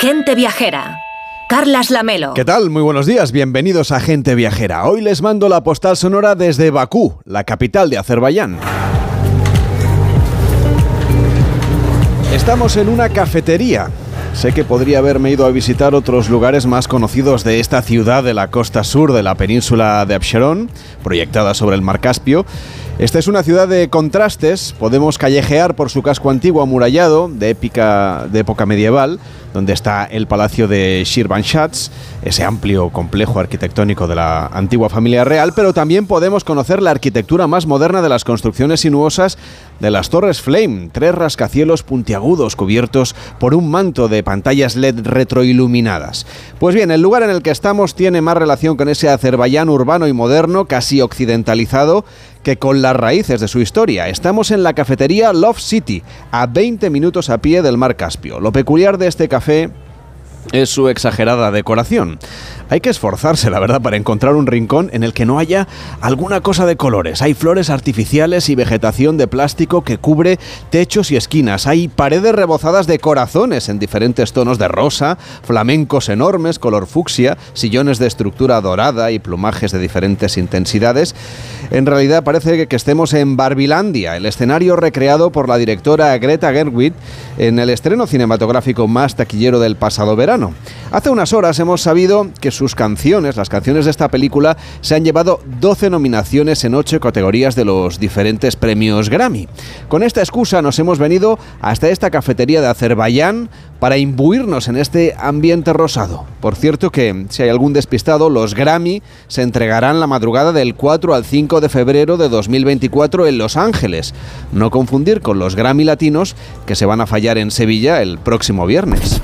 Gente 0.00 0.36
Viajera. 0.36 0.96
Carlas 1.48 1.90
Lamelo. 1.90 2.32
¿Qué 2.34 2.44
tal? 2.44 2.70
Muy 2.70 2.82
buenos 2.82 3.04
días, 3.04 3.32
bienvenidos 3.32 3.90
a 3.90 3.98
Gente 3.98 4.36
Viajera. 4.36 4.84
Hoy 4.88 5.00
les 5.00 5.22
mando 5.22 5.48
la 5.48 5.64
postal 5.64 5.96
sonora 5.96 6.36
desde 6.36 6.70
Bakú, 6.70 7.18
la 7.24 7.42
capital 7.42 7.90
de 7.90 7.98
Azerbaiyán. 7.98 8.60
Estamos 12.32 12.76
en 12.76 12.88
una 12.88 13.08
cafetería. 13.08 13.90
Sé 14.34 14.52
que 14.52 14.62
podría 14.62 14.98
haberme 14.98 15.32
ido 15.32 15.46
a 15.46 15.50
visitar 15.50 15.96
otros 15.96 16.28
lugares 16.28 16.64
más 16.64 16.86
conocidos 16.86 17.42
de 17.42 17.58
esta 17.58 17.82
ciudad 17.82 18.22
de 18.22 18.34
la 18.34 18.52
costa 18.52 18.84
sur 18.84 19.12
de 19.12 19.24
la 19.24 19.34
península 19.34 20.06
de 20.06 20.14
Absheron, 20.14 20.70
proyectada 21.02 21.54
sobre 21.54 21.74
el 21.74 21.82
mar 21.82 21.98
Caspio. 21.98 22.46
Esta 23.00 23.18
es 23.18 23.26
una 23.26 23.44
ciudad 23.44 23.68
de 23.68 23.88
contrastes, 23.90 24.74
podemos 24.78 25.18
callejear 25.18 25.74
por 25.74 25.88
su 25.88 26.02
casco 26.02 26.30
antiguo 26.30 26.62
amurallado, 26.62 27.28
de, 27.28 27.50
épica, 27.50 28.26
de 28.30 28.40
época 28.40 28.66
medieval, 28.66 29.20
donde 29.52 29.72
está 29.72 30.04
el 30.04 30.26
palacio 30.26 30.68
de 30.68 31.02
Shirvanshahs, 31.04 31.90
ese 32.22 32.44
amplio 32.44 32.90
complejo 32.90 33.40
arquitectónico 33.40 34.06
de 34.06 34.14
la 34.14 34.46
antigua 34.46 34.88
familia 34.88 35.24
real, 35.24 35.52
pero 35.54 35.72
también 35.72 36.06
podemos 36.06 36.44
conocer 36.44 36.82
la 36.82 36.90
arquitectura 36.90 37.46
más 37.46 37.66
moderna 37.66 38.02
de 38.02 38.08
las 38.08 38.24
construcciones 38.24 38.80
sinuosas 38.80 39.38
de 39.80 39.90
las 39.90 40.10
Torres 40.10 40.40
Flame, 40.40 40.90
tres 40.92 41.14
rascacielos 41.14 41.82
puntiagudos 41.82 42.56
cubiertos 42.56 43.14
por 43.38 43.54
un 43.54 43.70
manto 43.70 44.08
de 44.08 44.22
pantallas 44.22 44.76
LED 44.76 45.00
retroiluminadas. 45.04 46.26
Pues 46.58 46.74
bien, 46.74 46.90
el 46.90 47.00
lugar 47.00 47.22
en 47.22 47.30
el 47.30 47.42
que 47.42 47.50
estamos 47.50 47.94
tiene 47.94 48.20
más 48.20 48.36
relación 48.36 48.76
con 48.76 48.88
ese 48.88 49.08
Azerbaiyán 49.08 49.68
urbano 49.68 50.08
y 50.08 50.12
moderno, 50.12 50.66
casi 50.66 51.00
occidentalizado, 51.00 52.04
que 52.42 52.56
con 52.56 52.82
las 52.82 52.96
raíces 52.96 53.40
de 53.40 53.48
su 53.48 53.60
historia. 53.60 54.08
Estamos 54.08 54.50
en 54.50 54.62
la 54.62 54.72
cafetería 54.72 55.32
Love 55.32 55.60
City, 55.60 56.02
a 56.30 56.46
20 56.46 56.88
minutos 56.90 57.30
a 57.30 57.38
pie 57.38 57.62
del 57.62 57.76
mar 57.76 57.96
Caspio. 57.96 58.40
Lo 58.40 58.52
peculiar 58.52 58.98
de 58.98 59.06
este 59.06 59.28
café 59.28 59.37
es 60.52 60.70
su 60.70 60.88
exagerada 60.88 61.50
decoración. 61.50 62.18
Hay 62.70 62.80
que 62.80 62.90
esforzarse, 62.90 63.50
la 63.50 63.60
verdad, 63.60 63.80
para 63.80 63.96
encontrar 63.96 64.34
un 64.34 64.46
rincón 64.46 64.90
en 64.92 65.02
el 65.02 65.14
que 65.14 65.24
no 65.24 65.38
haya 65.38 65.66
alguna 66.00 66.42
cosa 66.42 66.66
de 66.66 66.76
colores. 66.76 67.22
Hay 67.22 67.32
flores 67.32 67.70
artificiales 67.70 68.48
y 68.50 68.54
vegetación 68.54 69.16
de 69.16 69.26
plástico 69.26 69.82
que 69.84 69.96
cubre 69.96 70.38
techos 70.70 71.10
y 71.10 71.16
esquinas. 71.16 71.66
Hay 71.66 71.88
paredes 71.88 72.34
rebozadas 72.34 72.86
de 72.86 72.98
corazones 72.98 73.70
en 73.70 73.78
diferentes 73.78 74.32
tonos 74.32 74.58
de 74.58 74.68
rosa, 74.68 75.16
flamencos 75.42 76.10
enormes, 76.10 76.58
color 76.58 76.86
fucsia, 76.86 77.38
sillones 77.54 77.98
de 77.98 78.06
estructura 78.06 78.60
dorada 78.60 79.10
y 79.12 79.18
plumajes 79.18 79.72
de 79.72 79.78
diferentes 79.78 80.36
intensidades. 80.36 81.14
En 81.70 81.86
realidad 81.86 82.22
parece 82.22 82.66
que 82.68 82.76
estemos 82.76 83.14
en 83.14 83.36
Barbilandia, 83.36 84.16
el 84.16 84.26
escenario 84.26 84.76
recreado 84.76 85.30
por 85.30 85.48
la 85.48 85.56
directora 85.56 86.16
Greta 86.18 86.52
Gerwig 86.52 86.92
en 87.38 87.58
el 87.58 87.70
estreno 87.70 88.06
cinematográfico 88.06 88.88
más 88.88 89.16
taquillero 89.16 89.58
del 89.58 89.76
pasado 89.76 90.16
verano. 90.16 90.52
Hace 90.90 91.10
unas 91.10 91.32
horas 91.32 91.58
hemos 91.58 91.80
sabido 91.80 92.28
que 92.40 92.50
sus 92.58 92.74
canciones, 92.74 93.36
las 93.36 93.48
canciones 93.48 93.86
de 93.86 93.92
esta 93.92 94.08
película, 94.08 94.56
se 94.80 94.94
han 94.94 95.04
llevado 95.04 95.40
12 95.60 95.90
nominaciones 95.90 96.64
en 96.64 96.74
8 96.74 97.00
categorías 97.00 97.54
de 97.54 97.64
los 97.64 97.98
diferentes 97.98 98.56
premios 98.56 99.08
Grammy. 99.08 99.48
Con 99.88 100.02
esta 100.02 100.20
excusa 100.20 100.60
nos 100.60 100.78
hemos 100.78 100.98
venido 100.98 101.38
hasta 101.60 101.88
esta 101.88 102.10
cafetería 102.10 102.60
de 102.60 102.66
Azerbaiyán 102.66 103.48
para 103.78 103.96
imbuirnos 103.96 104.68
en 104.68 104.76
este 104.76 105.14
ambiente 105.18 105.72
rosado. 105.72 106.26
Por 106.40 106.56
cierto 106.56 106.90
que, 106.90 107.26
si 107.28 107.42
hay 107.42 107.48
algún 107.48 107.72
despistado, 107.72 108.28
los 108.28 108.54
Grammy 108.54 109.02
se 109.28 109.42
entregarán 109.42 110.00
la 110.00 110.08
madrugada 110.08 110.52
del 110.52 110.74
4 110.74 111.14
al 111.14 111.24
5 111.24 111.60
de 111.60 111.68
febrero 111.68 112.16
de 112.16 112.28
2024 112.28 113.26
en 113.28 113.38
Los 113.38 113.56
Ángeles. 113.56 114.14
No 114.52 114.70
confundir 114.70 115.20
con 115.20 115.38
los 115.38 115.54
Grammy 115.54 115.84
latinos 115.84 116.34
que 116.66 116.74
se 116.74 116.86
van 116.86 117.00
a 117.00 117.06
fallar 117.06 117.38
en 117.38 117.52
Sevilla 117.52 118.02
el 118.02 118.18
próximo 118.18 118.66
viernes. 118.66 119.20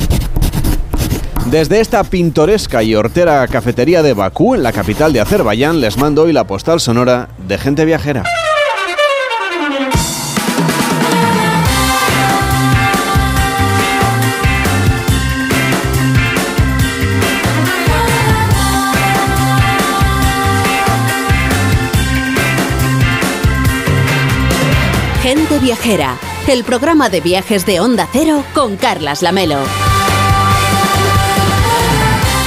Desde 1.51 1.81
esta 1.81 2.03
pintoresca 2.05 2.83
y 2.83 2.95
hortera 2.95 3.47
cafetería 3.47 4.03
de 4.03 4.15
Bakú, 4.15 4.55
en 4.55 4.63
la 4.63 4.73
capital 4.73 5.13
de 5.13 5.21
Azerbaiyán, 5.21 5.81
les 5.81 5.99
mando 5.99 6.23
hoy 6.23 6.33
la 6.33 6.45
postal 6.45 6.81
sonora 6.81 7.29
de 7.47 7.59
gente 7.59 7.85
viajera. 7.85 8.25
Gente 25.23 25.59
Viajera, 25.59 26.19
el 26.49 26.65
programa 26.65 27.09
de 27.09 27.21
viajes 27.21 27.65
de 27.65 27.81
Onda 27.81 28.09
Cero 28.13 28.45
con 28.55 28.77
Carlas 28.77 29.23
Lamelo. 29.23 29.59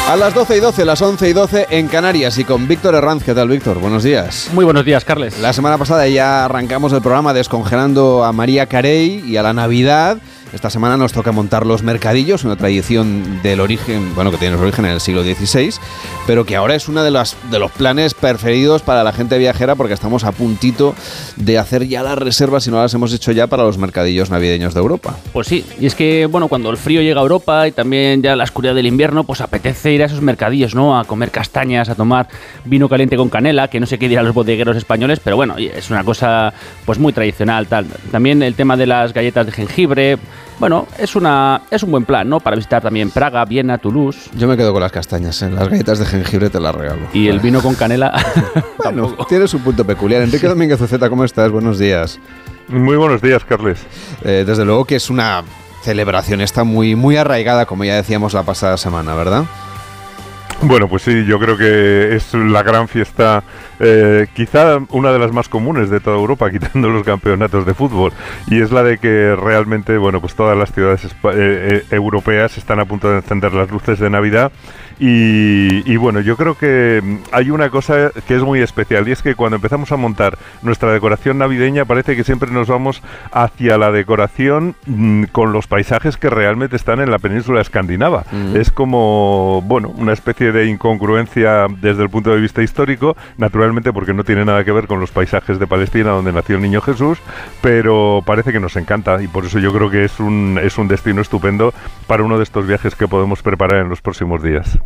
A 0.07 0.15
las 0.15 0.33
12 0.33 0.55
y 0.55 0.59
12, 0.61 0.85
las 0.85 1.01
11 1.01 1.27
y 1.27 1.33
12 1.33 1.67
en 1.69 1.89
Canarias 1.89 2.37
y 2.37 2.45
con 2.45 2.65
Víctor 2.65 2.95
Herranz. 2.95 3.25
¿Qué 3.25 3.33
tal, 3.33 3.49
Víctor? 3.49 3.77
Buenos 3.79 4.03
días. 4.03 4.49
Muy 4.53 4.63
buenos 4.63 4.85
días, 4.85 5.03
Carles. 5.03 5.37
La 5.39 5.51
semana 5.51 5.77
pasada 5.77 6.07
ya 6.07 6.45
arrancamos 6.45 6.93
el 6.93 7.01
programa 7.01 7.33
descongelando 7.33 8.23
a 8.23 8.31
María 8.31 8.67
Carey 8.67 9.21
y 9.27 9.35
a 9.35 9.43
la 9.43 9.51
Navidad. 9.51 10.19
Esta 10.53 10.69
semana 10.69 10.95
nos 10.95 11.11
toca 11.11 11.31
montar 11.31 11.65
los 11.65 11.83
mercadillos, 11.83 12.45
una 12.45 12.55
tradición 12.55 13.41
del 13.43 13.59
origen, 13.59 14.15
bueno, 14.15 14.31
que 14.31 14.37
tiene 14.37 14.55
su 14.55 14.63
origen 14.63 14.85
en 14.85 14.91
el 14.91 15.01
siglo 15.01 15.21
XVI, 15.23 15.73
pero 16.25 16.45
que 16.45 16.55
ahora 16.55 16.75
es 16.75 16.87
uno 16.87 17.03
de 17.03 17.11
los, 17.11 17.35
de 17.51 17.59
los 17.59 17.71
planes 17.71 18.13
preferidos 18.13 18.81
para 18.81 19.03
la 19.03 19.11
gente 19.11 19.37
viajera 19.37 19.75
porque 19.75 19.93
estamos 19.93 20.23
a 20.23 20.31
puntito 20.31 20.95
de 21.35 21.57
hacer 21.57 21.87
ya 21.87 22.01
las 22.01 22.17
reservas, 22.17 22.63
si 22.63 22.71
no 22.71 22.77
las 22.77 22.93
hemos 22.93 23.13
hecho 23.13 23.31
ya, 23.33 23.47
para 23.47 23.63
los 23.63 23.77
mercadillos 23.77 24.29
navideños 24.29 24.73
de 24.73 24.79
Europa. 24.79 25.17
Pues 25.33 25.47
sí, 25.47 25.65
y 25.79 25.85
es 25.85 25.95
que, 25.95 26.25
bueno, 26.27 26.47
cuando 26.47 26.69
el 26.69 26.77
frío 26.77 27.01
llega 27.01 27.19
a 27.19 27.23
Europa 27.23 27.67
y 27.67 27.73
también 27.73 28.21
ya 28.21 28.35
la 28.35 28.45
oscuridad 28.45 28.73
del 28.73 28.87
invierno, 28.87 29.25
pues 29.25 29.41
apetece 29.41 29.91
ir 29.91 30.01
a 30.01 30.05
esos 30.05 30.21
mercadillos, 30.21 30.73
¿no? 30.75 30.97
A 30.97 31.03
comer 31.03 31.29
castañas, 31.29 31.89
a 31.89 31.95
tomar 31.95 32.27
vino 32.63 32.87
caliente 32.87 33.17
con 33.17 33.29
canela, 33.29 33.67
que 33.67 33.79
no 33.79 33.85
sé 33.85 33.99
qué 33.99 34.07
dirán 34.07 34.25
los 34.25 34.33
bodegueros 34.33 34.77
españoles, 34.77 35.19
pero 35.21 35.35
bueno, 35.35 35.55
es 35.57 35.89
una 35.89 36.03
cosa 36.03 36.53
pues 36.85 36.99
muy 36.99 37.11
tradicional, 37.11 37.67
tal. 37.67 37.85
También 38.11 38.41
el 38.41 38.55
tema 38.55 38.77
de 38.77 38.87
las 38.87 39.13
galletas 39.13 39.45
de 39.45 39.51
jengibre, 39.51 40.17
bueno, 40.59 40.87
es, 40.97 41.15
una, 41.15 41.61
es 41.69 41.83
un 41.83 41.91
buen 41.91 42.05
plan, 42.05 42.27
¿no? 42.27 42.39
Para 42.39 42.55
visitar 42.55 42.81
también 42.81 43.11
Praga, 43.11 43.45
Viena, 43.45 43.77
Toulouse. 43.77 44.29
Yo 44.35 44.47
me 44.47 44.57
quedo 44.57 44.73
con 44.73 44.81
las 44.81 44.91
castañas, 44.91 45.41
¿eh? 45.41 45.49
las 45.49 45.69
galletas 45.69 45.99
de 45.99 46.05
jengibre 46.05 46.49
te 46.49 46.59
las 46.59 46.73
regalo. 46.73 47.07
Y 47.13 47.27
el 47.27 47.39
vino 47.39 47.61
con 47.61 47.75
canela. 47.75 48.13
bueno, 48.77 49.15
tiene 49.29 49.47
su 49.47 49.59
punto 49.59 49.85
peculiar. 49.85 50.21
Enrique 50.21 50.47
Domínguez 50.47 50.81
Uceta, 50.81 51.09
¿cómo 51.09 51.23
estás? 51.23 51.51
Buenos 51.51 51.77
días. 51.77 52.19
Muy 52.67 52.97
buenos 52.97 53.21
días, 53.21 53.45
Carles. 53.45 53.79
Eh, 54.23 54.43
desde 54.45 54.65
luego 54.65 54.85
que 54.85 54.95
es 54.95 55.09
una 55.09 55.43
celebración, 55.83 56.41
está 56.41 56.63
muy, 56.63 56.95
muy 56.95 57.17
arraigada, 57.17 57.65
como 57.65 57.85
ya 57.85 57.95
decíamos 57.95 58.33
la 58.33 58.43
pasada 58.43 58.77
semana, 58.77 59.13
¿verdad? 59.13 59.45
Bueno, 60.61 60.87
pues 60.87 61.03
sí, 61.03 61.23
yo 61.25 61.39
creo 61.39 61.55
que 61.55 62.15
es 62.15 62.33
la 62.33 62.63
gran 62.63 62.87
fiesta, 62.87 63.43
eh, 63.79 64.27
quizá 64.33 64.79
una 64.89 65.11
de 65.11 65.19
las 65.19 65.31
más 65.31 65.49
comunes 65.49 65.89
de 65.89 65.99
toda 65.99 66.17
Europa, 66.17 66.49
quitando 66.51 66.89
los 66.89 67.03
campeonatos 67.03 67.65
de 67.65 67.73
fútbol, 67.73 68.11
y 68.47 68.61
es 68.61 68.71
la 68.71 68.83
de 68.83 68.97
que 68.97 69.35
realmente, 69.35 69.97
bueno, 69.97 70.21
pues 70.21 70.35
todas 70.35 70.57
las 70.57 70.71
ciudades 70.71 71.05
eh, 71.05 71.09
eh, 71.23 71.83
europeas 71.91 72.57
están 72.57 72.79
a 72.79 72.85
punto 72.85 73.09
de 73.09 73.17
encender 73.17 73.53
las 73.53 73.69
luces 73.71 73.99
de 73.99 74.09
Navidad 74.09 74.51
y, 74.99 75.95
bueno, 75.97 76.21
yo 76.21 76.35
creo 76.37 76.57
que 76.57 77.01
mm, 77.03 77.17
hay 77.31 77.51
una 77.51 77.69
cosa 77.69 78.11
que 78.27 78.35
es 78.35 78.41
muy 78.41 78.61
especial 78.61 79.07
y 79.07 79.11
es 79.11 79.21
que 79.21 79.35
cuando 79.35 79.57
empezamos 79.57 79.91
a 79.91 79.97
montar 79.97 80.37
nuestra 80.63 80.91
decoración 80.91 81.37
navideña 81.37 81.85
parece 81.85 82.15
que 82.15 82.23
siempre 82.23 82.51
nos 82.51 82.67
vamos 82.67 83.03
hacia 83.31 83.77
la 83.77 83.91
decoración 83.91 84.75
mm, 84.87 85.25
con 85.25 85.53
los 85.53 85.67
paisajes 85.67 86.17
que 86.17 86.29
realmente 86.29 86.75
están 86.75 86.99
en 86.99 87.11
la 87.11 87.19
península 87.19 87.61
escandinava. 87.61 88.25
Es 88.55 88.71
como, 88.71 89.61
bueno, 89.65 89.89
una 89.89 90.13
especie 90.13 90.51
de 90.51 90.67
incongruencia 90.67 91.67
desde 91.81 92.03
el 92.03 92.09
punto 92.09 92.31
de 92.31 92.41
vista 92.41 92.63
histórico, 92.63 93.15
naturalmente 93.37 93.66
porque 93.93 94.13
no 94.13 94.23
tiene 94.23 94.45
nada 94.45 94.63
que 94.63 94.71
ver 94.71 94.87
con 94.87 94.99
los 94.99 95.11
paisajes 95.11 95.59
de 95.59 95.67
Palestina 95.67 96.11
donde 96.11 96.31
nació 96.31 96.55
el 96.55 96.61
niño 96.61 96.81
Jesús, 96.81 97.19
pero 97.61 98.21
parece 98.25 98.51
que 98.51 98.59
nos 98.59 98.75
encanta 98.75 99.21
y 99.21 99.27
por 99.27 99.45
eso 99.45 99.59
yo 99.59 99.73
creo 99.73 99.89
que 99.89 100.05
es 100.05 100.19
un, 100.19 100.59
es 100.61 100.77
un 100.77 100.87
destino 100.87 101.21
estupendo 101.21 101.73
para 102.07 102.23
uno 102.23 102.37
de 102.37 102.43
estos 102.43 102.65
viajes 102.67 102.95
que 102.95 103.07
podemos 103.07 103.41
preparar 103.41 103.81
en 103.81 103.89
los 103.89 104.01
próximos 104.01 104.41
días. 104.41 104.79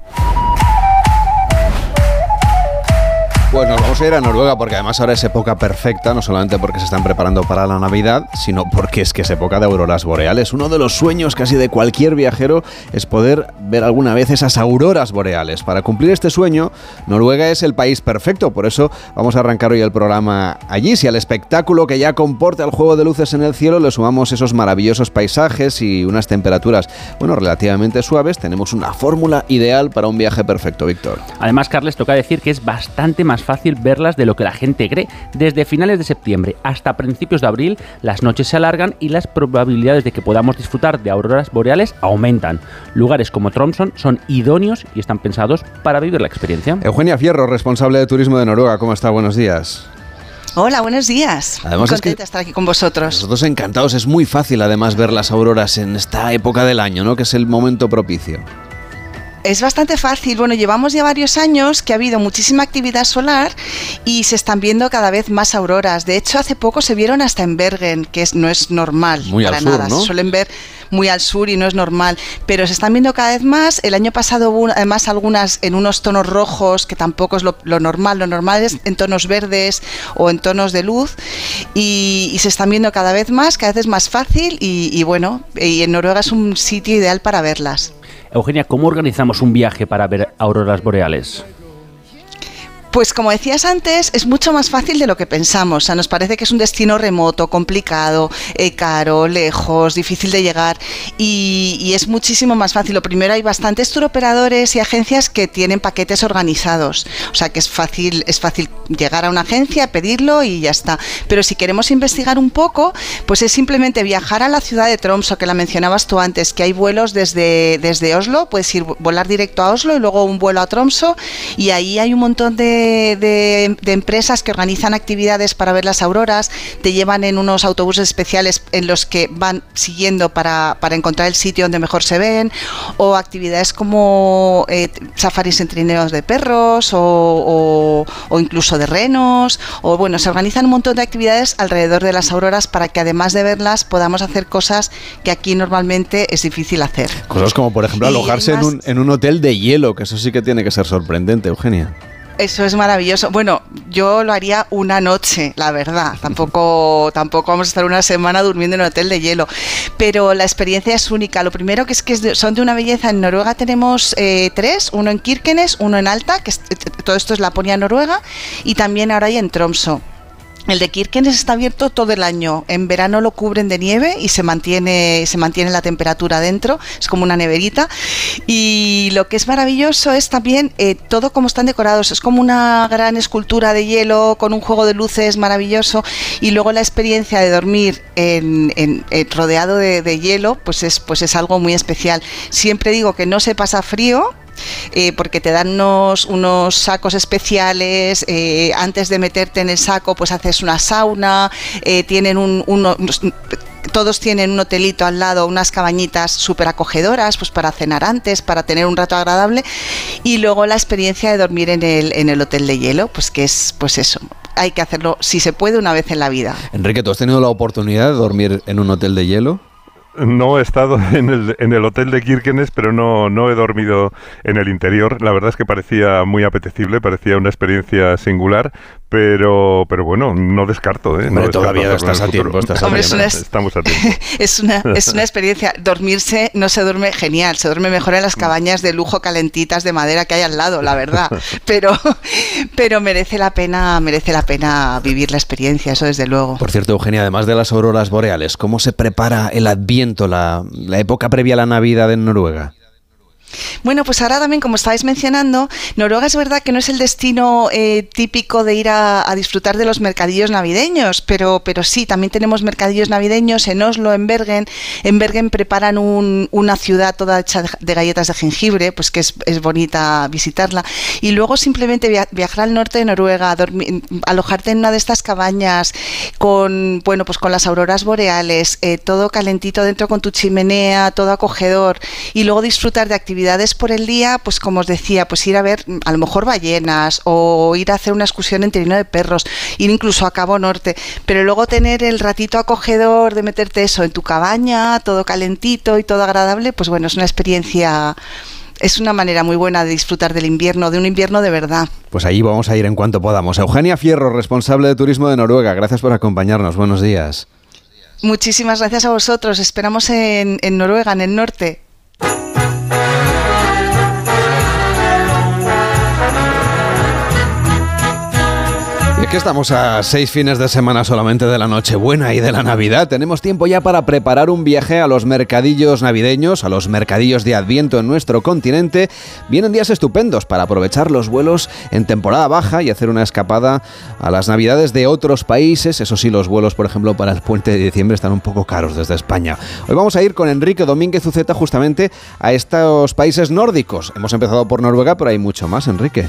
Pues 3.51 3.68
nos 3.68 3.81
vamos 3.81 4.00
a 4.00 4.07
ir 4.07 4.13
a 4.13 4.21
Noruega 4.21 4.57
porque 4.57 4.75
además 4.75 5.01
ahora 5.01 5.12
es 5.12 5.21
época 5.25 5.57
perfecta, 5.57 6.13
no 6.13 6.21
solamente 6.21 6.57
porque 6.57 6.80
se 6.80 6.86
están 6.86 7.03
preparando 7.03 7.42
para 7.42 7.68
la 7.68 7.80
Navidad, 7.80 8.30
sino 8.33 8.63
porque 8.71 9.01
es 9.01 9.12
que 9.12 9.24
es 9.24 9.30
época 9.30 9.59
de 9.59 9.65
auroras 9.65 10.06
boreales. 10.06 10.53
Uno 10.53 10.69
de 10.69 10.77
los 10.77 10.95
sueños 10.95 11.36
casi 11.36 11.57
de 11.57 11.68
cualquier 11.68 12.15
viajero 12.15 12.63
es 12.94 13.06
poder 13.06 13.53
ver 13.59 13.83
alguna 13.83 14.13
vez 14.13 14.30
esas 14.30 14.57
auroras 14.57 15.12
boreales. 15.12 15.63
Para 15.63 15.81
cumplir 15.81 16.12
este 16.12 16.30
sueño, 16.30 16.71
Noruega 17.07 17.50
es 17.50 17.62
el 17.62 17.75
país 17.75 18.00
perfecto, 18.00 18.51
por 18.51 18.65
eso 18.65 18.89
vamos 19.15 19.36
a 19.36 19.42
arrancar 19.42 19.74
hoy 19.74 19.81
el 19.81 19.92
programa 19.92 20.57
allí. 20.69 20.95
Si 20.95 21.09
al 21.09 21.18
espectáculo 21.18 21.88
que 21.88 22.00
ya 22.00 22.13
comporta 22.13 22.63
el 22.63 22.71
juego 22.71 22.95
de 22.95 23.03
luces 23.03 23.33
en 23.33 23.44
el 23.44 23.53
cielo 23.53 23.81
le 23.81 23.92
sumamos 23.92 24.31
esos 24.31 24.53
maravillosos 24.53 25.12
paisajes 25.12 25.81
y 25.81 26.06
unas 26.06 26.25
temperaturas, 26.25 26.88
bueno, 27.19 27.36
relativamente 27.36 28.01
suaves, 28.01 28.38
tenemos 28.38 28.71
una 28.71 28.94
fórmula 28.94 29.44
ideal 29.50 29.89
para 29.89 30.07
un 30.07 30.18
viaje 30.18 30.45
perfecto, 30.45 30.86
Víctor. 30.86 31.19
Además, 31.42 31.68
Carles, 31.68 31.98
toca 31.98 32.13
decir 32.13 32.39
que 32.39 32.50
es 32.50 32.63
bastante 32.63 33.25
más 33.25 33.40
más 33.41 33.57
fácil 33.57 33.75
verlas 33.75 34.15
de 34.15 34.25
lo 34.25 34.35
que 34.35 34.43
la 34.43 34.51
gente 34.51 34.88
cree. 34.89 35.07
Desde 35.33 35.65
finales 35.65 35.97
de 35.97 36.03
septiembre 36.03 36.55
hasta 36.63 36.95
principios 36.97 37.41
de 37.41 37.47
abril, 37.47 37.77
las 38.01 38.23
noches 38.23 38.47
se 38.47 38.57
alargan 38.57 38.95
y 38.99 39.09
las 39.09 39.27
probabilidades 39.27 40.03
de 40.03 40.11
que 40.11 40.21
podamos 40.21 40.57
disfrutar 40.57 41.01
de 41.01 41.09
auroras 41.09 41.51
boreales 41.51 41.95
aumentan. 42.01 42.59
Lugares 42.93 43.31
como 43.31 43.51
Tromsø 43.51 43.91
son 43.95 44.19
idóneos 44.27 44.85
y 44.95 44.99
están 44.99 45.19
pensados 45.19 45.63
para 45.83 45.99
vivir 45.99 46.21
la 46.21 46.27
experiencia. 46.27 46.77
Eugenia 46.83 47.17
Fierro, 47.17 47.47
responsable 47.47 47.99
de 47.99 48.07
turismo 48.07 48.38
de 48.38 48.45
Noruega, 48.45 48.77
¿cómo 48.77 48.93
está? 48.93 49.09
Buenos 49.09 49.35
días. 49.35 49.85
Hola, 50.55 50.81
buenos 50.81 51.07
días. 51.07 51.59
Además, 51.63 51.89
Muy 51.91 51.99
contenta 51.99 52.17
de 52.17 52.23
estar 52.25 52.41
aquí 52.41 52.51
con 52.51 52.65
vosotros. 52.65 53.15
Nosotros 53.15 53.43
encantados. 53.43 53.93
Es 53.93 54.05
muy 54.05 54.25
fácil, 54.25 54.61
además, 54.61 54.97
ver 54.97 55.13
las 55.13 55.31
auroras 55.31 55.77
en 55.77 55.95
esta 55.95 56.33
época 56.33 56.65
del 56.65 56.81
año, 56.81 57.05
¿no? 57.05 57.15
Que 57.15 57.23
es 57.23 57.33
el 57.33 57.47
momento 57.47 57.88
propicio. 57.88 58.39
Es 59.43 59.61
bastante 59.61 59.97
fácil. 59.97 60.38
Bueno, 60.38 60.53
llevamos 60.53 60.93
ya 60.93 61.03
varios 61.03 61.38
años 61.38 61.81
que 61.81 61.93
ha 61.93 61.95
habido 61.95 62.19
muchísima 62.19 62.63
actividad 62.63 63.05
solar 63.05 63.51
y 64.05 64.23
se 64.23 64.35
están 64.35 64.59
viendo 64.59 64.89
cada 64.89 65.09
vez 65.09 65.29
más 65.29 65.55
auroras. 65.55 66.05
De 66.05 66.15
hecho, 66.15 66.38
hace 66.38 66.55
poco 66.55 66.81
se 66.81 66.93
vieron 66.93 67.21
hasta 67.21 67.43
en 67.43 67.57
Bergen, 67.57 68.05
que 68.05 68.23
no 68.33 68.49
es 68.49 68.69
normal 68.69 69.23
Muy 69.25 69.43
para 69.43 69.57
al 69.57 69.65
nada. 69.65 69.89
Sur, 69.89 69.89
¿no? 69.89 69.99
Se 70.01 70.05
suelen 70.07 70.31
ver 70.31 70.47
muy 70.91 71.07
al 71.07 71.21
sur 71.21 71.49
y 71.49 71.57
no 71.57 71.65
es 71.65 71.73
normal. 71.73 72.17
Pero 72.45 72.67
se 72.67 72.73
están 72.73 72.93
viendo 72.93 73.13
cada 73.13 73.31
vez 73.31 73.43
más. 73.43 73.79
El 73.83 73.95
año 73.95 74.11
pasado 74.11 74.51
hubo 74.51 74.67
además 74.67 75.07
algunas 75.07 75.57
en 75.63 75.73
unos 75.73 76.03
tonos 76.03 76.27
rojos, 76.27 76.85
que 76.85 76.95
tampoco 76.95 77.38
es 77.38 77.43
lo, 77.43 77.55
normal. 77.63 78.19
Lo 78.19 78.27
normal 78.27 78.61
es 78.61 78.77
en 78.83 78.95
tonos 78.95 79.27
verdes 79.27 79.81
o 80.15 80.29
en 80.29 80.38
tonos 80.39 80.71
de 80.71 80.83
luz. 80.83 81.15
Y, 81.73 82.38
se 82.41 82.47
están 82.47 82.71
viendo 82.71 82.91
cada 82.91 83.13
vez 83.13 83.29
más, 83.29 83.57
cada 83.57 83.73
vez 83.73 83.81
es 83.81 83.88
más 83.88 84.09
fácil. 84.09 84.57
Y, 84.59 84.89
y 84.93 85.03
bueno, 85.03 85.41
y 85.55 85.81
en 85.81 85.91
Noruega 85.91 86.19
es 86.19 86.31
un 86.31 86.57
sitio 86.57 86.95
ideal 86.95 87.21
para 87.21 87.41
verlas. 87.41 87.93
Eugenia, 88.33 88.63
¿cómo 88.63 88.88
organizamos 88.88 89.42
un 89.42 89.51
viaje 89.51 89.86
para 89.86 90.07
ver 90.07 90.30
auroras 90.38 90.81
boreales? 90.81 91.45
Pues 92.91 93.13
como 93.13 93.31
decías 93.31 93.63
antes, 93.63 94.09
es 94.11 94.25
mucho 94.25 94.51
más 94.51 94.69
fácil 94.69 94.99
de 94.99 95.07
lo 95.07 95.15
que 95.15 95.25
pensamos. 95.25 95.85
O 95.85 95.85
sea, 95.85 95.95
nos 95.95 96.09
parece 96.09 96.35
que 96.35 96.43
es 96.43 96.51
un 96.51 96.57
destino 96.57 96.97
remoto, 96.97 97.47
complicado, 97.47 98.29
eh, 98.55 98.75
caro, 98.75 99.29
lejos, 99.29 99.95
difícil 99.95 100.29
de 100.29 100.43
llegar 100.43 100.77
y, 101.17 101.93
es 101.95 102.09
muchísimo 102.09 102.53
más 102.55 102.73
fácil. 102.73 102.93
Lo 102.93 103.01
primero, 103.01 103.33
hay 103.33 103.41
bastantes 103.41 103.91
turoperadores 103.91 104.75
y 104.75 104.79
agencias 104.79 105.29
que 105.29 105.47
tienen 105.47 105.79
paquetes 105.79 106.23
organizados. 106.23 107.05
O 107.31 107.35
sea, 107.35 107.49
que 107.49 107.59
es 107.59 107.69
fácil, 107.69 108.25
es 108.27 108.41
fácil 108.41 108.69
llegar 108.89 109.23
a 109.23 109.29
una 109.29 109.41
agencia, 109.41 109.91
pedirlo 109.91 110.43
y 110.43 110.59
ya 110.59 110.71
está. 110.71 110.99
Pero 111.29 111.43
si 111.43 111.55
queremos 111.55 111.91
investigar 111.91 112.38
un 112.38 112.49
poco, 112.49 112.93
pues 113.25 113.41
es 113.41 113.53
simplemente 113.53 114.03
viajar 114.03 114.43
a 114.43 114.49
la 114.49 114.59
ciudad 114.59 114.88
de 114.88 114.97
Tromso, 114.97 115.38
que 115.38 115.45
la 115.45 115.53
mencionabas 115.53 116.07
tú 116.07 116.19
antes, 116.19 116.53
que 116.53 116.63
hay 116.63 116.73
vuelos 116.73 117.13
desde, 117.13 117.77
desde 117.81 118.15
Oslo, 118.15 118.49
puedes 118.49 118.73
ir 118.75 118.83
volar 118.99 119.27
directo 119.29 119.63
a 119.63 119.71
Oslo 119.71 119.95
y 119.95 119.99
luego 119.99 120.25
un 120.25 120.39
vuelo 120.39 120.59
a 120.59 120.67
Tromso 120.67 121.15
y 121.55 121.69
ahí 121.69 121.99
hay 121.99 122.13
un 122.13 122.19
montón 122.19 122.55
de 122.55 122.81
de, 122.81 123.78
de, 123.81 123.92
empresas 123.92 124.44
que 124.44 124.51
organizan 124.51 124.94
actividades 124.94 125.54
para 125.54 125.74
ver 125.74 125.86
las 125.86 126.01
auroras, 126.01 126.51
te 126.81 126.94
llevan 126.94 127.24
en 127.24 127.38
unos 127.38 127.66
autobuses 127.66 128.10
especiales 128.10 128.63
en 128.72 128.88
los 128.88 129.06
que 129.06 129.28
van 129.31 129.63
siguiendo 129.74 130.30
para, 130.30 130.78
para 130.80 130.95
encontrar 130.95 131.28
el 131.28 131.36
sitio 131.36 131.66
donde 131.66 131.80
mejor 131.80 132.04
se 132.04 132.18
ven, 132.18 132.51
o 132.98 133.16
actividades 133.16 133.74
como 133.74 134.66
eh, 134.69 134.89
safaris 135.16 135.62
en 135.62 135.68
trineos 135.68 136.12
de 136.12 136.24
perros, 136.24 136.94
o, 136.94 137.00
o, 137.00 138.06
o, 138.30 138.39
incluso 138.39 138.78
de 138.78 138.86
renos, 138.86 139.60
o 139.81 139.98
bueno, 139.98 140.19
se 140.19 140.30
organizan 140.30 140.66
un 140.66 140.72
montón 140.72 140.95
de 140.95 141.01
actividades 141.01 141.56
alrededor 141.57 142.04
de 142.04 142.13
las 142.13 142.31
auroras 142.31 142.68
para 142.68 142.88
que 142.88 143.00
además 143.00 143.34
de 143.34 143.44
verlas 143.44 143.84
podamos 143.84 144.22
hacer 144.22 144.48
cosas 144.48 144.92
que 145.24 145.31
aquí 145.31 145.56
normalmente 145.56 146.34
es 146.34 146.42
difícil 146.42 146.81
hacer. 146.81 147.10
Cosas 147.27 147.54
como 147.54 147.72
por 147.72 147.86
ejemplo 147.86 148.07
alojarse 148.07 148.54
en 148.54 148.63
un, 148.63 148.81
en 148.86 149.00
un 149.00 149.10
hotel 149.10 149.42
de 149.42 149.57
hielo, 149.57 149.95
que 149.95 150.04
eso 150.04 150.18
sí 150.18 150.31
que 150.31 150.42
tiene 150.42 150.63
que 150.63 150.72
ser 150.72 150.86
sorprendente, 150.86 151.50
Eugenia. 151.50 151.94
Eso 152.41 152.65
es 152.65 152.73
maravilloso. 152.73 153.29
Bueno, 153.29 153.61
yo 153.91 154.23
lo 154.23 154.33
haría 154.33 154.65
una 154.71 154.99
noche, 154.99 155.53
la 155.57 155.69
verdad. 155.69 156.15
Tampoco, 156.19 157.11
tampoco 157.13 157.51
vamos 157.51 157.67
a 157.67 157.69
estar 157.69 157.85
una 157.85 158.01
semana 158.01 158.41
durmiendo 158.41 158.73
en 158.73 158.81
un 158.81 158.88
hotel 158.88 159.09
de 159.09 159.19
hielo. 159.19 159.47
Pero 159.97 160.33
la 160.33 160.43
experiencia 160.43 160.95
es 160.95 161.11
única. 161.11 161.43
Lo 161.43 161.51
primero 161.51 161.85
que 161.85 161.93
es 161.93 162.01
que 162.01 162.33
son 162.33 162.55
de 162.55 162.63
una 162.63 162.73
belleza. 162.73 163.11
En 163.11 163.21
Noruega 163.21 163.53
tenemos 163.53 164.15
eh, 164.17 164.49
tres, 164.55 164.89
uno 164.91 165.11
en 165.11 165.19
Kirkenes, 165.19 165.77
uno 165.77 165.99
en 165.99 166.07
Alta, 166.07 166.41
que 166.41 166.49
es, 166.49 166.61
todo 167.05 167.15
esto 167.15 167.35
es 167.35 167.39
Laponia 167.39 167.77
Noruega, 167.77 168.23
y 168.63 168.73
también 168.73 169.11
ahora 169.11 169.27
hay 169.27 169.38
en 169.38 169.51
Tromso. 169.51 170.01
El 170.68 170.80
de 170.80 170.90
Kirkenes 170.90 171.36
está 171.36 171.54
abierto 171.54 171.90
todo 171.90 172.12
el 172.13 172.24
año. 172.24 172.66
En 172.68 172.88
verano 172.88 173.19
lo 173.22 173.31
cubren 173.31 173.68
de 173.68 173.80
nieve 173.80 174.16
y 174.19 174.30
se 174.30 174.44
mantiene, 174.44 175.24
se 175.25 175.38
mantiene 175.38 175.72
la 175.72 175.81
temperatura 175.81 176.40
dentro. 176.40 176.80
Es 177.00 177.08
como 177.08 177.24
una 177.24 177.36
neverita. 177.36 177.90
Y 178.48 179.10
lo 179.13 179.28
que 179.28 179.38
es 179.38 179.48
maravilloso 179.48 180.12
es 180.12 180.30
también 180.30 180.72
eh, 180.78 180.96
todo 180.96 181.34
como 181.34 181.48
están 181.48 181.66
decorados. 181.66 182.12
Es 182.12 182.22
como 182.22 182.42
una 182.42 182.88
gran 182.90 183.18
escultura 183.18 183.74
de 183.74 183.86
hielo 183.86 184.36
con 184.40 184.54
un 184.54 184.62
juego 184.62 184.86
de 184.86 184.94
luces 184.94 185.38
maravilloso. 185.38 186.04
Y 186.42 186.52
luego 186.52 186.72
la 186.72 186.81
experiencia 186.81 187.40
de 187.40 187.50
dormir 187.50 188.02
rodeado 189.36 189.78
de, 189.78 190.02
de, 190.02 190.19
hielo, 190.19 190.56
pues 190.56 190.84
es, 190.84 191.00
pues 191.00 191.22
es 191.22 191.36
algo 191.36 191.60
muy 191.60 191.74
especial. 191.74 192.22
Siempre 192.50 192.92
digo 192.92 193.13
que 193.13 193.25
no 193.25 193.40
se 193.40 193.56
pasa 193.56 193.81
frío, 193.81 194.34
eh, 194.92 195.13
porque 195.13 195.42
te 195.42 195.52
dan 195.52 195.69
unos, 195.69 196.75
sacos 196.75 197.13
especiales, 197.13 198.25
eh, 198.28 198.72
antes 198.75 199.10
de 199.10 199.19
meterte 199.19 199.62
en 199.62 199.69
el 199.69 199.78
saco 199.78 200.16
pues 200.16 200.31
haces 200.31 200.62
una 200.62 200.80
sauna, 200.80 201.52
eh, 201.81 202.04
tienen 202.04 202.38
un, 202.38 202.63
todos 203.92 204.19
tienen 204.19 204.52
un 204.52 204.60
hotelito 204.60 205.06
al 205.06 205.19
lado, 205.19 205.48
unas 205.48 205.72
cabañitas 205.72 206.31
súper 206.31 206.68
acogedoras, 206.68 207.38
pues 207.38 207.52
para 207.52 207.72
cenar 207.72 208.04
antes, 208.04 208.42
para 208.42 208.63
tener 208.63 208.86
un 208.86 208.96
rato 208.96 209.16
agradable, 209.16 209.63
y 210.24 210.38
luego 210.38 210.66
la 210.66 210.75
experiencia 210.75 211.31
de 211.31 211.38
dormir 211.38 211.69
en 211.69 211.84
el, 211.84 212.13
en 212.13 212.30
el 212.30 212.42
hotel 212.42 212.68
de 212.68 212.80
hielo, 212.80 213.08
pues 213.08 213.31
que 213.31 213.44
es 213.44 213.74
pues 213.78 213.98
eso, 213.98 214.19
hay 214.56 214.72
que 214.72 214.81
hacerlo 214.81 215.18
si 215.19 215.40
se 215.40 215.54
puede 215.54 215.78
una 215.78 215.94
vez 215.94 216.12
en 216.12 216.19
la 216.19 216.30
vida. 216.30 216.56
Enrique, 216.74 217.04
¿tú 217.04 217.12
has 217.12 217.18
tenido 217.18 217.42
la 217.42 217.50
oportunidad 217.50 218.08
de 218.08 218.13
dormir 218.13 218.63
en 218.66 218.80
un 218.80 218.90
hotel 218.90 219.16
de 219.16 219.25
hielo? 219.25 219.60
No 220.18 220.60
he 220.60 220.62
estado 220.62 221.00
en 221.13 221.30
el, 221.30 221.56
en 221.60 221.74
el 221.74 221.86
hotel 221.86 222.12
de 222.12 222.22
Kirkenes, 222.22 222.72
pero 222.72 222.92
no, 222.92 223.30
no 223.30 223.50
he 223.50 223.56
dormido 223.56 224.12
en 224.44 224.58
el 224.58 224.68
interior. 224.68 225.22
La 225.22 225.31
verdad 225.31 225.50
es 225.50 225.58
que 225.58 225.66
parecía 225.66 226.25
muy 226.25 226.44
apetecible, 226.44 227.02
parecía 227.02 227.38
una 227.38 227.50
experiencia 227.50 228.18
singular, 228.18 228.72
pero, 229.12 229.86
pero 229.90 230.06
bueno, 230.06 230.34
no 230.34 230.66
descarto. 230.66 231.19
¿eh? 231.19 231.28
Hombre, 231.28 231.44
no 231.44 231.50
todavía 231.50 231.94
estás 231.94 232.22
a 232.22 232.30
tiempo. 232.30 232.58
Estás 232.58 232.81
Hombre, 232.81 233.02
a. 233.02 233.04
Es 233.04 233.12
una, 233.12 233.25
Estamos 233.25 233.75
a 233.75 233.81
tiempo. 233.84 234.18
es, 234.40 234.60
una, 234.62 234.81
es 234.96 235.10
una 235.10 235.22
experiencia. 235.22 235.74
Dormirse 235.84 236.50
no 236.54 236.69
se 236.69 236.81
duerme 236.81 237.12
genial, 237.12 237.58
se 237.58 237.68
duerme 237.68 237.90
mejor 237.90 238.13
en 238.13 238.22
las 238.22 238.38
cabañas 238.38 238.81
de 238.81 238.94
lujo 238.94 239.19
calentitas 239.22 239.84
de 239.84 239.92
madera 239.92 240.24
que 240.24 240.36
hay 240.36 240.44
al 240.44 240.56
lado, 240.56 240.81
la 240.81 240.96
verdad. 240.96 241.30
Pero, 241.66 241.92
pero 242.75 243.02
merece 243.02 243.38
la 243.38 243.54
pena, 243.54 244.00
merece 244.00 244.31
la 244.31 244.44
pena 244.44 245.00
vivir 245.04 245.31
la 245.31 245.38
experiencia, 245.38 245.94
eso 245.94 246.06
desde 246.06 246.28
luego. 246.28 246.58
Por 246.58 246.72
cierto, 246.72 246.94
Eugenia, 246.94 247.22
además 247.22 247.46
de 247.46 247.56
las 247.56 247.72
auroras 247.72 248.10
boreales, 248.10 248.56
¿cómo 248.56 248.80
se 248.80 248.94
prepara 248.94 249.50
el 249.50 249.68
Adviento, 249.68 250.28
la, 250.28 250.63
la 250.72 251.00
época 251.00 251.30
previa 251.30 251.56
a 251.56 251.58
la 251.58 251.66
Navidad 251.66 252.12
en 252.12 252.25
Noruega? 252.25 252.74
Bueno, 253.83 254.03
pues 254.03 254.21
ahora 254.21 254.39
también, 254.39 254.62
como 254.62 254.75
estáis 254.75 255.03
mencionando, 255.03 255.70
Noruega 255.96 256.27
es 256.27 256.36
verdad 256.36 256.62
que 256.62 256.72
no 256.72 256.79
es 256.79 256.89
el 256.89 256.98
destino 256.98 257.70
eh, 257.72 258.08
típico 258.13 258.63
de 258.63 258.75
ir 258.75 258.89
a, 258.89 259.25
disfrutar 259.36 259.77
de 259.77 259.86
los 259.86 260.01
mercadillos 260.01 260.51
navideños, 260.51 261.22
pero, 261.22 261.62
pero 261.63 261.84
sí, 261.84 262.05
también 262.05 262.29
tenemos 262.29 262.63
mercadillos 262.63 263.10
navideños 263.10 263.67
en 263.67 263.81
Oslo, 263.81 264.13
en 264.13 264.27
Bergen. 264.27 264.65
En 265.03 265.20
Bergen 265.20 265.50
preparan 265.50 265.98
un, 265.98 266.48
una 266.51 266.75
ciudad 266.75 267.15
toda 267.15 267.39
hecha 267.39 267.63
de 267.79 267.93
galletas 267.93 268.27
de 268.27 268.34
jengibre, 268.34 268.91
pues 268.91 269.12
que 269.12 269.22
es, 269.22 269.34
bonita 269.62 270.27
visitarla. 270.29 270.84
Y 271.22 271.31
luego 271.31 271.58
simplemente 271.58 272.10
via 272.10 272.27
viajar 272.31 272.65
al 272.65 272.74
norte 272.74 273.00
de 273.00 273.05
Noruega, 273.05 273.55
dormir, 273.55 274.03
alojarte 274.25 274.72
en 274.72 274.79
una 274.79 274.91
de 274.91 274.98
estas 274.98 275.24
cabañas 275.24 275.93
con, 276.38 277.01
bueno, 277.03 277.25
pues 277.25 277.38
con 277.38 277.51
las 277.51 277.67
auroras 277.67 278.03
boreales, 278.03 278.77
eh, 278.81 278.98
todo 278.98 279.29
calentito 279.29 279.84
dentro 279.84 280.08
con 280.08 280.22
tu 280.22 280.31
chimenea, 280.31 281.12
todo 281.12 281.31
acogedor, 281.31 282.00
y 282.34 282.43
luego 282.43 282.62
disfrutar 282.62 283.08
de 283.08 283.15
actividades 283.15 283.40
actividades 283.41 283.74
por 283.74 283.91
el 283.91 284.05
día, 284.05 284.39
pues 284.43 284.60
como 284.60 284.81
os 284.81 284.86
decía, 284.86 285.27
pues 285.27 285.48
ir 285.48 285.57
a 285.57 285.63
ver 285.63 285.83
a 286.05 286.12
lo 286.12 286.19
mejor 286.19 286.45
ballenas 286.45 287.21
o 287.24 287.75
ir 287.75 287.91
a 287.91 287.95
hacer 287.95 288.13
una 288.13 288.24
excursión 288.24 288.63
en 288.63 288.69
Trino 288.69 288.95
de 288.95 289.03
Perros, 289.03 289.45
ir 289.79 289.89
incluso 289.89 290.27
a 290.27 290.31
Cabo 290.31 290.60
Norte, 290.60 290.95
pero 291.25 291.43
luego 291.43 291.65
tener 291.65 292.03
el 292.03 292.19
ratito 292.19 292.60
acogedor 292.60 293.33
de 293.33 293.41
meterte 293.41 293.81
eso 293.81 294.03
en 294.03 294.12
tu 294.12 294.21
cabaña, 294.21 295.00
todo 295.00 295.25
calentito 295.25 295.98
y 295.98 296.03
todo 296.03 296.24
agradable, 296.24 296.71
pues 296.71 296.89
bueno, 296.89 297.07
es 297.07 297.15
una 297.15 297.25
experiencia 297.25 298.15
es 298.79 299.00
una 299.00 299.13
manera 299.13 299.43
muy 299.43 299.55
buena 299.55 299.83
de 299.86 299.89
disfrutar 299.89 300.36
del 300.36 300.45
invierno, 300.45 300.91
de 300.91 301.00
un 301.00 301.07
invierno 301.07 301.41
de 301.41 301.50
verdad. 301.50 301.89
Pues 302.12 302.25
allí 302.25 302.43
vamos 302.43 302.69
a 302.69 302.77
ir 302.77 302.86
en 302.86 302.93
cuanto 302.93 303.21
podamos. 303.21 303.57
Eugenia 303.57 303.98
Fierro, 303.98 304.29
responsable 304.29 304.88
de 304.88 304.95
turismo 304.95 305.29
de 305.29 305.38
Noruega, 305.38 305.74
gracias 305.74 306.01
por 306.01 306.13
acompañarnos. 306.13 306.75
Buenos 306.75 307.01
días. 307.01 307.48
Muchísimas 308.21 308.79
gracias 308.79 309.05
a 309.05 309.12
vosotros. 309.12 309.57
Esperamos 309.57 310.12
en, 310.12 310.60
en 310.62 310.77
Noruega, 310.77 311.12
en 311.12 311.21
el 311.21 311.36
norte. 311.36 311.80
Estamos 319.38 319.71
a 319.71 320.03
seis 320.03 320.29
fines 320.29 320.57
de 320.57 320.67
semana 320.67 321.05
solamente 321.05 321.45
de 321.45 321.57
la 321.57 321.67
Nochebuena 321.67 322.33
y 322.33 322.41
de 322.41 322.51
la 322.51 322.63
Navidad, 322.63 323.07
tenemos 323.07 323.41
tiempo 323.41 323.65
ya 323.65 323.79
para 323.79 324.05
preparar 324.05 324.50
un 324.50 324.65
viaje 324.65 325.00
a 325.00 325.07
los 325.07 325.25
mercadillos 325.25 326.01
navideños, 326.01 326.65
a 326.65 326.69
los 326.69 326.89
mercadillos 326.89 327.45
de 327.45 327.55
Adviento 327.55 327.97
en 327.97 328.07
nuestro 328.07 328.41
continente. 328.41 329.09
Vienen 329.47 329.71
días 329.71 329.89
estupendos 329.89 330.45
para 330.45 330.63
aprovechar 330.63 331.11
los 331.11 331.29
vuelos 331.29 331.69
en 331.91 332.05
temporada 332.05 332.50
baja 332.50 332.83
y 332.83 332.89
hacer 332.89 333.09
una 333.09 333.23
escapada 333.23 333.83
a 334.19 334.31
las 334.31 334.50
Navidades 334.50 334.91
de 334.91 335.07
otros 335.07 335.45
países. 335.45 336.01
Eso 336.01 336.17
sí, 336.17 336.29
los 336.29 336.50
vuelos, 336.50 336.75
por 336.75 336.85
ejemplo, 336.85 337.15
para 337.15 337.31
el 337.31 337.41
puente 337.41 337.71
de 337.71 337.77
diciembre 337.77 338.15
están 338.15 338.33
un 338.33 338.41
poco 338.41 338.65
caros 338.65 338.97
desde 338.97 339.15
España. 339.15 339.57
Hoy 339.88 339.95
vamos 339.95 340.17
a 340.17 340.23
ir 340.23 340.33
con 340.33 340.50
Enrique 340.50 340.85
Domínguez 340.85 341.25
Uceta 341.25 341.53
justamente 341.53 342.11
a 342.39 342.51
estos 342.51 343.13
países 343.13 343.50
nórdicos. 343.50 344.11
Hemos 344.13 344.33
empezado 344.33 344.67
por 344.67 344.81
Noruega, 344.81 345.15
pero 345.15 345.29
hay 345.29 345.38
mucho 345.38 345.69
más, 345.69 345.88
Enrique. 345.88 346.27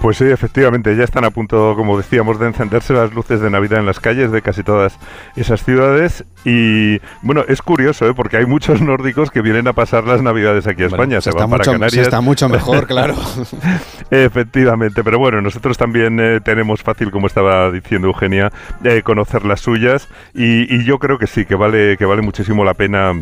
Pues 0.00 0.16
sí, 0.16 0.24
efectivamente, 0.24 0.96
ya 0.96 1.04
están 1.04 1.24
a 1.24 1.30
punto, 1.30 1.74
como 1.76 1.96
decíamos, 1.96 2.38
de 2.38 2.46
encenderse 2.46 2.92
las 2.92 3.12
luces 3.12 3.40
de 3.40 3.50
Navidad 3.50 3.80
en 3.80 3.86
las 3.86 4.00
calles 4.00 4.30
de 4.32 4.42
casi 4.42 4.62
todas 4.62 4.98
esas 5.36 5.64
ciudades. 5.64 6.24
Y 6.44 6.98
bueno, 7.22 7.44
es 7.48 7.62
curioso, 7.62 8.08
¿eh? 8.08 8.14
porque 8.14 8.36
hay 8.36 8.46
muchos 8.46 8.80
nórdicos 8.80 9.30
que 9.30 9.42
vienen 9.42 9.68
a 9.68 9.72
pasar 9.72 10.04
las 10.04 10.22
Navidades 10.22 10.66
aquí 10.66 10.84
a 10.84 10.86
España. 10.86 11.20
se, 11.20 11.30
van 11.30 11.50
para 11.50 11.64
Canarias. 11.64 12.06
está 12.06 12.20
mucho 12.20 12.48
mejor, 12.48 12.86
claro. 12.86 13.14
efectivamente, 14.10 15.04
pero 15.04 15.18
bueno, 15.18 15.40
nosotros 15.40 15.76
también 15.76 16.18
eh, 16.20 16.40
tenemos 16.40 16.82
fácil, 16.82 17.10
como 17.10 17.26
estaba 17.26 17.70
diciendo 17.70 18.08
Eugenia, 18.08 18.52
eh, 18.84 19.02
conocer 19.02 19.44
las 19.44 19.60
suyas. 19.60 20.08
Y, 20.34 20.74
y 20.74 20.84
yo 20.84 20.98
creo 20.98 21.18
que 21.18 21.26
sí, 21.26 21.44
que 21.44 21.54
vale, 21.54 21.96
que 21.96 22.04
vale 22.04 22.22
muchísimo 22.22 22.64
la 22.64 22.74
pena 22.74 23.12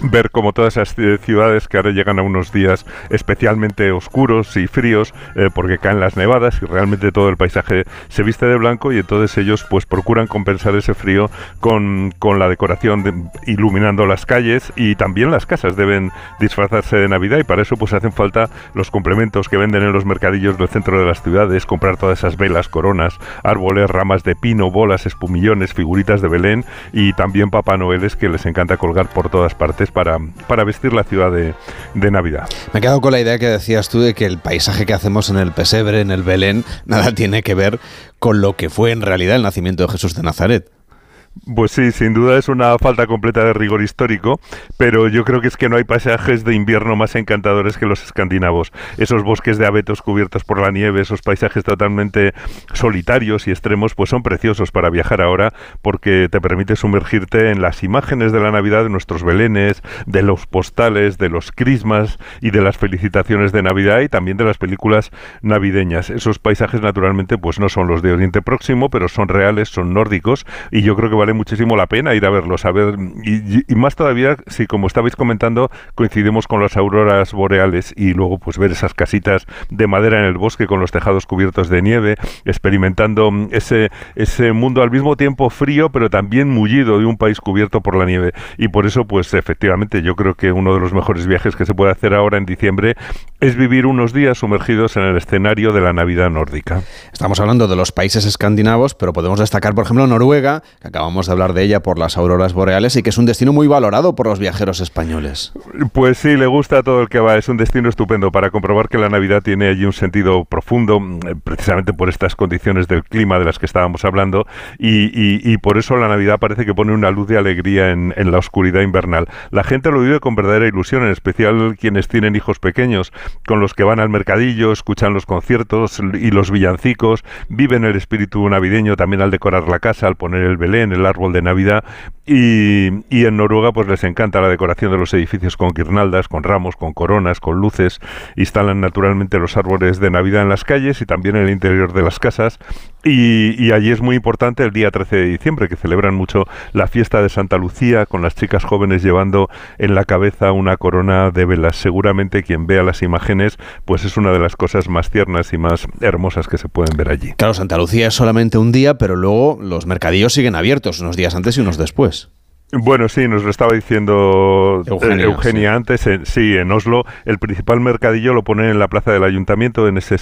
ver 0.00 0.30
como 0.30 0.52
todas 0.52 0.76
esas 0.76 0.94
ciudades 1.20 1.68
que 1.68 1.76
ahora 1.76 1.90
llegan 1.90 2.18
a 2.18 2.22
unos 2.22 2.52
días 2.52 2.84
especialmente 3.10 3.90
oscuros 3.92 4.56
y 4.56 4.66
fríos 4.66 5.14
eh, 5.34 5.48
porque 5.54 5.78
caen 5.78 6.00
las 6.00 6.16
nevadas 6.16 6.60
y 6.62 6.66
realmente 6.66 7.12
todo 7.12 7.28
el 7.28 7.36
paisaje 7.36 7.84
se 8.08 8.22
viste 8.22 8.46
de 8.46 8.56
blanco 8.56 8.92
y 8.92 8.98
entonces 8.98 9.36
ellos 9.38 9.64
pues 9.68 9.86
procuran 9.86 10.26
compensar 10.26 10.74
ese 10.74 10.94
frío 10.94 11.30
con, 11.60 12.12
con 12.18 12.38
la 12.38 12.48
decoración 12.48 13.30
iluminando 13.46 14.06
las 14.06 14.26
calles 14.26 14.72
y 14.76 14.94
también 14.96 15.30
las 15.30 15.46
casas. 15.46 15.76
Deben 15.76 16.10
disfrazarse 16.40 16.96
de 16.96 17.08
Navidad 17.08 17.38
y 17.38 17.44
para 17.44 17.62
eso 17.62 17.76
pues 17.76 17.92
hacen 17.92 18.12
falta 18.12 18.50
los 18.74 18.90
complementos 18.90 19.48
que 19.48 19.56
venden 19.56 19.82
en 19.82 19.92
los 19.92 20.04
mercadillos 20.04 20.58
del 20.58 20.68
centro 20.68 20.98
de 20.98 21.06
las 21.06 21.22
ciudades, 21.22 21.66
comprar 21.66 21.96
todas 21.96 22.18
esas 22.18 22.36
velas, 22.36 22.68
coronas, 22.68 23.18
árboles, 23.42 23.90
ramas 23.90 24.24
de 24.24 24.36
pino, 24.36 24.70
bolas, 24.70 25.06
espumillones, 25.06 25.74
figuritas 25.74 26.20
de 26.20 26.28
Belén 26.28 26.64
y 26.92 27.12
también 27.14 27.50
Papá 27.50 27.76
Noeles 27.76 28.16
que 28.16 28.28
les 28.28 28.46
encanta 28.46 28.76
colgar 28.76 29.08
por 29.08 29.30
todas 29.30 29.54
partes 29.54 29.85
para, 29.90 30.18
para 30.48 30.64
vestir 30.64 30.92
la 30.92 31.04
ciudad 31.04 31.30
de, 31.30 31.54
de 31.94 32.10
Navidad. 32.10 32.48
Me 32.72 32.78
he 32.78 32.80
quedado 32.80 33.00
con 33.00 33.12
la 33.12 33.20
idea 33.20 33.38
que 33.38 33.48
decías 33.48 33.88
tú 33.88 34.00
de 34.00 34.14
que 34.14 34.26
el 34.26 34.38
paisaje 34.38 34.86
que 34.86 34.94
hacemos 34.94 35.30
en 35.30 35.38
el 35.38 35.52
pesebre, 35.52 36.00
en 36.00 36.10
el 36.10 36.22
Belén, 36.22 36.64
nada 36.84 37.12
tiene 37.12 37.42
que 37.42 37.54
ver 37.54 37.78
con 38.18 38.40
lo 38.40 38.56
que 38.56 38.70
fue 38.70 38.92
en 38.92 39.02
realidad 39.02 39.36
el 39.36 39.42
nacimiento 39.42 39.86
de 39.86 39.92
Jesús 39.92 40.14
de 40.14 40.22
Nazaret. 40.22 40.75
Pues 41.44 41.70
sí, 41.70 41.92
sin 41.92 42.14
duda 42.14 42.38
es 42.38 42.48
una 42.48 42.78
falta 42.78 43.06
completa 43.06 43.44
de 43.44 43.52
rigor 43.52 43.82
histórico, 43.82 44.40
pero 44.78 45.06
yo 45.08 45.24
creo 45.24 45.40
que 45.40 45.48
es 45.48 45.56
que 45.56 45.68
no 45.68 45.76
hay 45.76 45.84
paisajes 45.84 46.44
de 46.44 46.54
invierno 46.54 46.96
más 46.96 47.14
encantadores 47.14 47.76
que 47.76 47.84
los 47.84 48.02
escandinavos. 48.02 48.72
Esos 48.96 49.22
bosques 49.22 49.58
de 49.58 49.66
abetos 49.66 50.00
cubiertos 50.00 50.44
por 50.44 50.60
la 50.60 50.70
nieve, 50.70 51.02
esos 51.02 51.20
paisajes 51.20 51.62
totalmente 51.62 52.32
solitarios 52.72 53.46
y 53.46 53.50
extremos, 53.50 53.94
pues 53.94 54.10
son 54.10 54.22
preciosos 54.22 54.72
para 54.72 54.88
viajar 54.88 55.20
ahora 55.20 55.52
porque 55.82 56.28
te 56.30 56.40
permite 56.40 56.74
sumergirte 56.74 57.50
en 57.50 57.60
las 57.60 57.82
imágenes 57.82 58.32
de 58.32 58.40
la 58.40 58.50
Navidad 58.50 58.82
de 58.84 58.90
nuestros 58.90 59.22
belenes, 59.22 59.82
de 60.06 60.22
los 60.22 60.46
postales, 60.46 61.18
de 61.18 61.28
los 61.28 61.52
crismas 61.52 62.18
y 62.40 62.50
de 62.50 62.62
las 62.62 62.78
felicitaciones 62.78 63.52
de 63.52 63.62
Navidad 63.62 64.00
y 64.00 64.08
también 64.08 64.38
de 64.38 64.44
las 64.44 64.56
películas 64.56 65.10
navideñas. 65.42 66.08
Esos 66.08 66.38
paisajes 66.38 66.80
naturalmente 66.80 67.36
pues 67.36 67.60
no 67.60 67.68
son 67.68 67.88
los 67.88 68.00
de 68.00 68.12
Oriente 68.12 68.40
Próximo, 68.40 68.88
pero 68.88 69.08
son 69.08 69.28
reales, 69.28 69.68
son 69.68 69.92
nórdicos 69.92 70.46
y 70.70 70.80
yo 70.80 70.96
creo 70.96 71.10
que 71.10 71.25
vale 71.26 71.34
muchísimo 71.34 71.76
la 71.76 71.88
pena 71.88 72.14
ir 72.14 72.24
a 72.24 72.30
verlos, 72.30 72.64
a 72.64 72.70
ver, 72.70 72.94
y, 73.24 73.74
más 73.74 73.96
todavía 73.96 74.36
si 74.46 74.68
como 74.68 74.86
estabais 74.86 75.16
comentando 75.16 75.72
coincidimos 75.96 76.46
con 76.46 76.62
las 76.62 76.76
auroras 76.76 77.32
boreales 77.32 77.92
y 77.96 78.14
luego 78.14 78.38
pues 78.38 78.58
ver 78.58 78.70
esas 78.70 78.94
casitas 78.94 79.44
de 79.68 79.88
madera 79.88 80.20
en 80.20 80.26
el 80.26 80.38
bosque 80.38 80.68
con 80.68 80.78
los 80.78 80.92
tejados 80.92 81.26
cubiertos 81.26 81.68
de 81.68 81.82
nieve, 81.82 82.14
experimentando 82.44 83.32
ese, 83.50 83.90
ese 84.14 84.52
mundo 84.52 84.82
al 84.82 84.92
mismo 84.92 85.16
tiempo 85.16 85.50
frío 85.50 85.90
pero 85.90 86.10
también 86.10 86.48
mullido 86.48 87.00
de 87.00 87.06
un 87.06 87.16
país 87.16 87.40
cubierto 87.40 87.80
por 87.80 87.96
la 87.96 88.04
nieve. 88.04 88.32
Y 88.56 88.68
por 88.68 88.86
eso 88.86 89.04
pues 89.06 89.34
efectivamente 89.34 90.02
yo 90.02 90.14
creo 90.14 90.36
que 90.36 90.52
uno 90.52 90.74
de 90.74 90.80
los 90.80 90.92
mejores 90.92 91.26
viajes 91.26 91.56
que 91.56 91.66
se 91.66 91.74
puede 91.74 91.90
hacer 91.90 92.14
ahora 92.14 92.38
en 92.38 92.46
diciembre 92.46 92.94
es 93.40 93.56
vivir 93.56 93.86
unos 93.86 94.12
días 94.12 94.38
sumergidos 94.38 94.96
en 94.96 95.02
el 95.02 95.16
escenario 95.16 95.72
de 95.72 95.80
la 95.80 95.92
Navidad 95.92 96.30
nórdica. 96.30 96.82
Estamos 97.12 97.40
hablando 97.40 97.66
de 97.66 97.74
los 97.74 97.90
países 97.90 98.24
escandinavos, 98.26 98.94
pero 98.94 99.12
podemos 99.12 99.40
destacar 99.40 99.74
por 99.74 99.84
ejemplo 99.84 100.06
Noruega, 100.06 100.62
que 100.80 100.86
acabamos 100.86 101.15
de 101.24 101.32
hablar 101.32 101.54
de 101.54 101.62
ella 101.62 101.80
por 101.80 101.98
las 101.98 102.18
auroras 102.18 102.52
boreales 102.52 102.94
y 102.96 103.02
que 103.02 103.08
es 103.08 103.16
un 103.16 103.24
destino 103.24 103.54
muy 103.54 103.66
valorado 103.66 104.14
por 104.14 104.26
los 104.26 104.38
viajeros 104.38 104.80
españoles. 104.80 105.54
Pues 105.94 106.18
sí, 106.18 106.36
le 106.36 106.46
gusta 106.46 106.80
a 106.80 106.82
todo 106.82 107.00
el 107.00 107.08
que 107.08 107.18
va. 107.18 107.38
Es 107.38 107.48
un 107.48 107.56
destino 107.56 107.88
estupendo 107.88 108.30
para 108.30 108.50
comprobar 108.50 108.90
que 108.90 108.98
la 108.98 109.08
Navidad 109.08 109.42
tiene 109.42 109.68
allí 109.68 109.86
un 109.86 109.94
sentido 109.94 110.44
profundo, 110.44 111.00
eh, 111.26 111.34
precisamente 111.42 111.94
por 111.94 112.10
estas 112.10 112.36
condiciones 112.36 112.88
del 112.88 113.04
clima 113.04 113.38
de 113.38 113.46
las 113.46 113.58
que 113.58 113.64
estábamos 113.64 114.04
hablando, 114.04 114.46
y, 114.78 115.56
por 115.58 115.78
eso 115.78 115.96
la 115.96 116.08
Navidad 116.08 116.38
parece 116.38 116.66
que 116.66 116.74
pone 116.74 116.92
una 116.92 117.10
luz 117.10 117.28
de 117.28 117.38
alegría 117.38 117.90
en, 117.90 118.12
en 118.16 118.30
la 118.30 118.38
oscuridad 118.38 118.82
invernal. 118.82 119.26
La 119.50 119.64
gente 119.64 119.90
lo 119.90 120.00
vive 120.00 120.20
con 120.20 120.34
verdadera 120.34 120.66
ilusión, 120.66 121.02
en 121.02 121.10
especial 121.10 121.76
quienes 121.80 122.08
tienen 122.08 122.36
hijos 122.36 122.58
pequeños, 122.58 123.12
con 123.46 123.60
los 123.60 123.72
que 123.72 123.84
van 123.84 124.00
al 124.00 124.10
mercadillo, 124.10 124.72
escuchan 124.72 125.14
los 125.14 125.24
conciertos 125.24 126.00
y 126.00 126.30
los 126.30 126.50
villancicos, 126.50 127.24
viven 127.48 127.84
el 127.84 127.96
espíritu 127.96 128.48
navideño 128.48 128.96
también 128.96 129.22
al 129.22 129.30
decorar 129.30 129.68
la 129.68 129.78
casa, 129.78 130.06
al 130.06 130.16
poner 130.16 130.42
el 130.42 130.56
Belén, 130.56 130.92
el 130.92 131.05
árbol 131.06 131.32
de 131.32 131.42
Navidad 131.42 131.84
y, 132.26 132.88
en 133.10 133.36
Noruega 133.36 133.72
pues 133.72 133.86
les 133.86 134.02
encanta 134.02 134.40
la 134.40 134.48
decoración 134.48 134.90
de 134.90 134.98
los 134.98 135.14
edificios 135.14 135.56
con 135.56 135.70
guirnaldas, 135.70 136.26
con 136.26 136.42
ramos, 136.42 136.74
con 136.74 136.92
coronas, 136.92 137.38
con 137.38 137.60
luces. 137.60 138.00
Instalan 138.34 138.80
naturalmente 138.80 139.38
los 139.38 139.56
árboles 139.56 140.00
de 140.00 140.10
Navidad 140.10 140.42
en 140.42 140.48
las 140.48 140.64
calles 140.64 141.00
y 141.00 141.06
también 141.06 141.36
en 141.36 141.44
el 141.44 141.50
interior 141.50 141.92
de 141.92 142.02
las 142.02 142.18
casas. 142.18 142.58
Y, 143.04 143.70
allí 143.70 143.92
es 143.92 144.00
muy 144.00 144.16
importante 144.16 144.64
el 144.64 144.72
día 144.72 144.90
13 144.90 145.16
de 145.16 145.24
diciembre, 145.26 145.68
que 145.68 145.76
celebran 145.76 146.14
mucho 146.16 146.46
la 146.72 146.88
fiesta 146.88 147.22
de 147.22 147.28
Santa 147.28 147.56
Lucía, 147.56 148.04
con 148.04 148.20
las 148.20 148.34
chicas 148.34 148.64
jóvenes 148.64 149.04
llevando 149.04 149.48
en 149.78 149.94
la 149.94 150.04
cabeza 150.04 150.50
una 150.50 150.76
corona 150.76 151.30
de 151.30 151.44
velas. 151.44 151.76
Seguramente 151.76 152.42
quien 152.42 152.66
vea 152.66 152.82
las 152.82 153.02
imágenes, 153.02 153.58
pues 153.84 154.04
es 154.04 154.16
una 154.16 154.32
de 154.32 154.40
las 154.40 154.56
cosas 154.56 154.88
más 154.88 155.10
tiernas 155.10 155.52
y 155.52 155.58
más 155.58 155.86
hermosas 156.00 156.48
que 156.48 156.58
se 156.58 156.68
pueden 156.68 156.96
ver 156.96 157.10
allí. 157.10 157.34
Claro, 157.34 157.54
Santa 157.54 157.78
Lucía 157.78 158.08
es 158.08 158.14
solamente 158.14 158.58
un 158.58 158.72
día, 158.72 158.94
pero 158.94 159.14
luego 159.14 159.58
los 159.60 159.86
mercadillos 159.86 160.32
siguen 160.32 160.56
abiertos 160.56 160.95
unos 161.00 161.16
días 161.16 161.34
antes 161.34 161.56
y 161.56 161.60
unos 161.60 161.78
después. 161.78 162.30
Bueno, 162.72 163.08
sí, 163.08 163.28
nos 163.28 163.44
lo 163.44 163.50
estaba 163.50 163.74
diciendo 163.74 164.82
eh, 164.84 165.22
Eugenia, 165.22 165.74
antes. 165.76 166.08
sí, 166.24 166.56
en 166.56 166.72
Oslo 166.72 167.04
el 167.24 167.38
principal 167.38 167.78
mercadillo 167.78 168.34
lo 168.34 168.42
ponen 168.42 168.66
en 168.66 168.80
la 168.80 168.88
plaza 168.88 169.12
del 169.12 169.22
ayuntamiento, 169.22 169.86
en 169.86 169.98
ese 169.98 170.16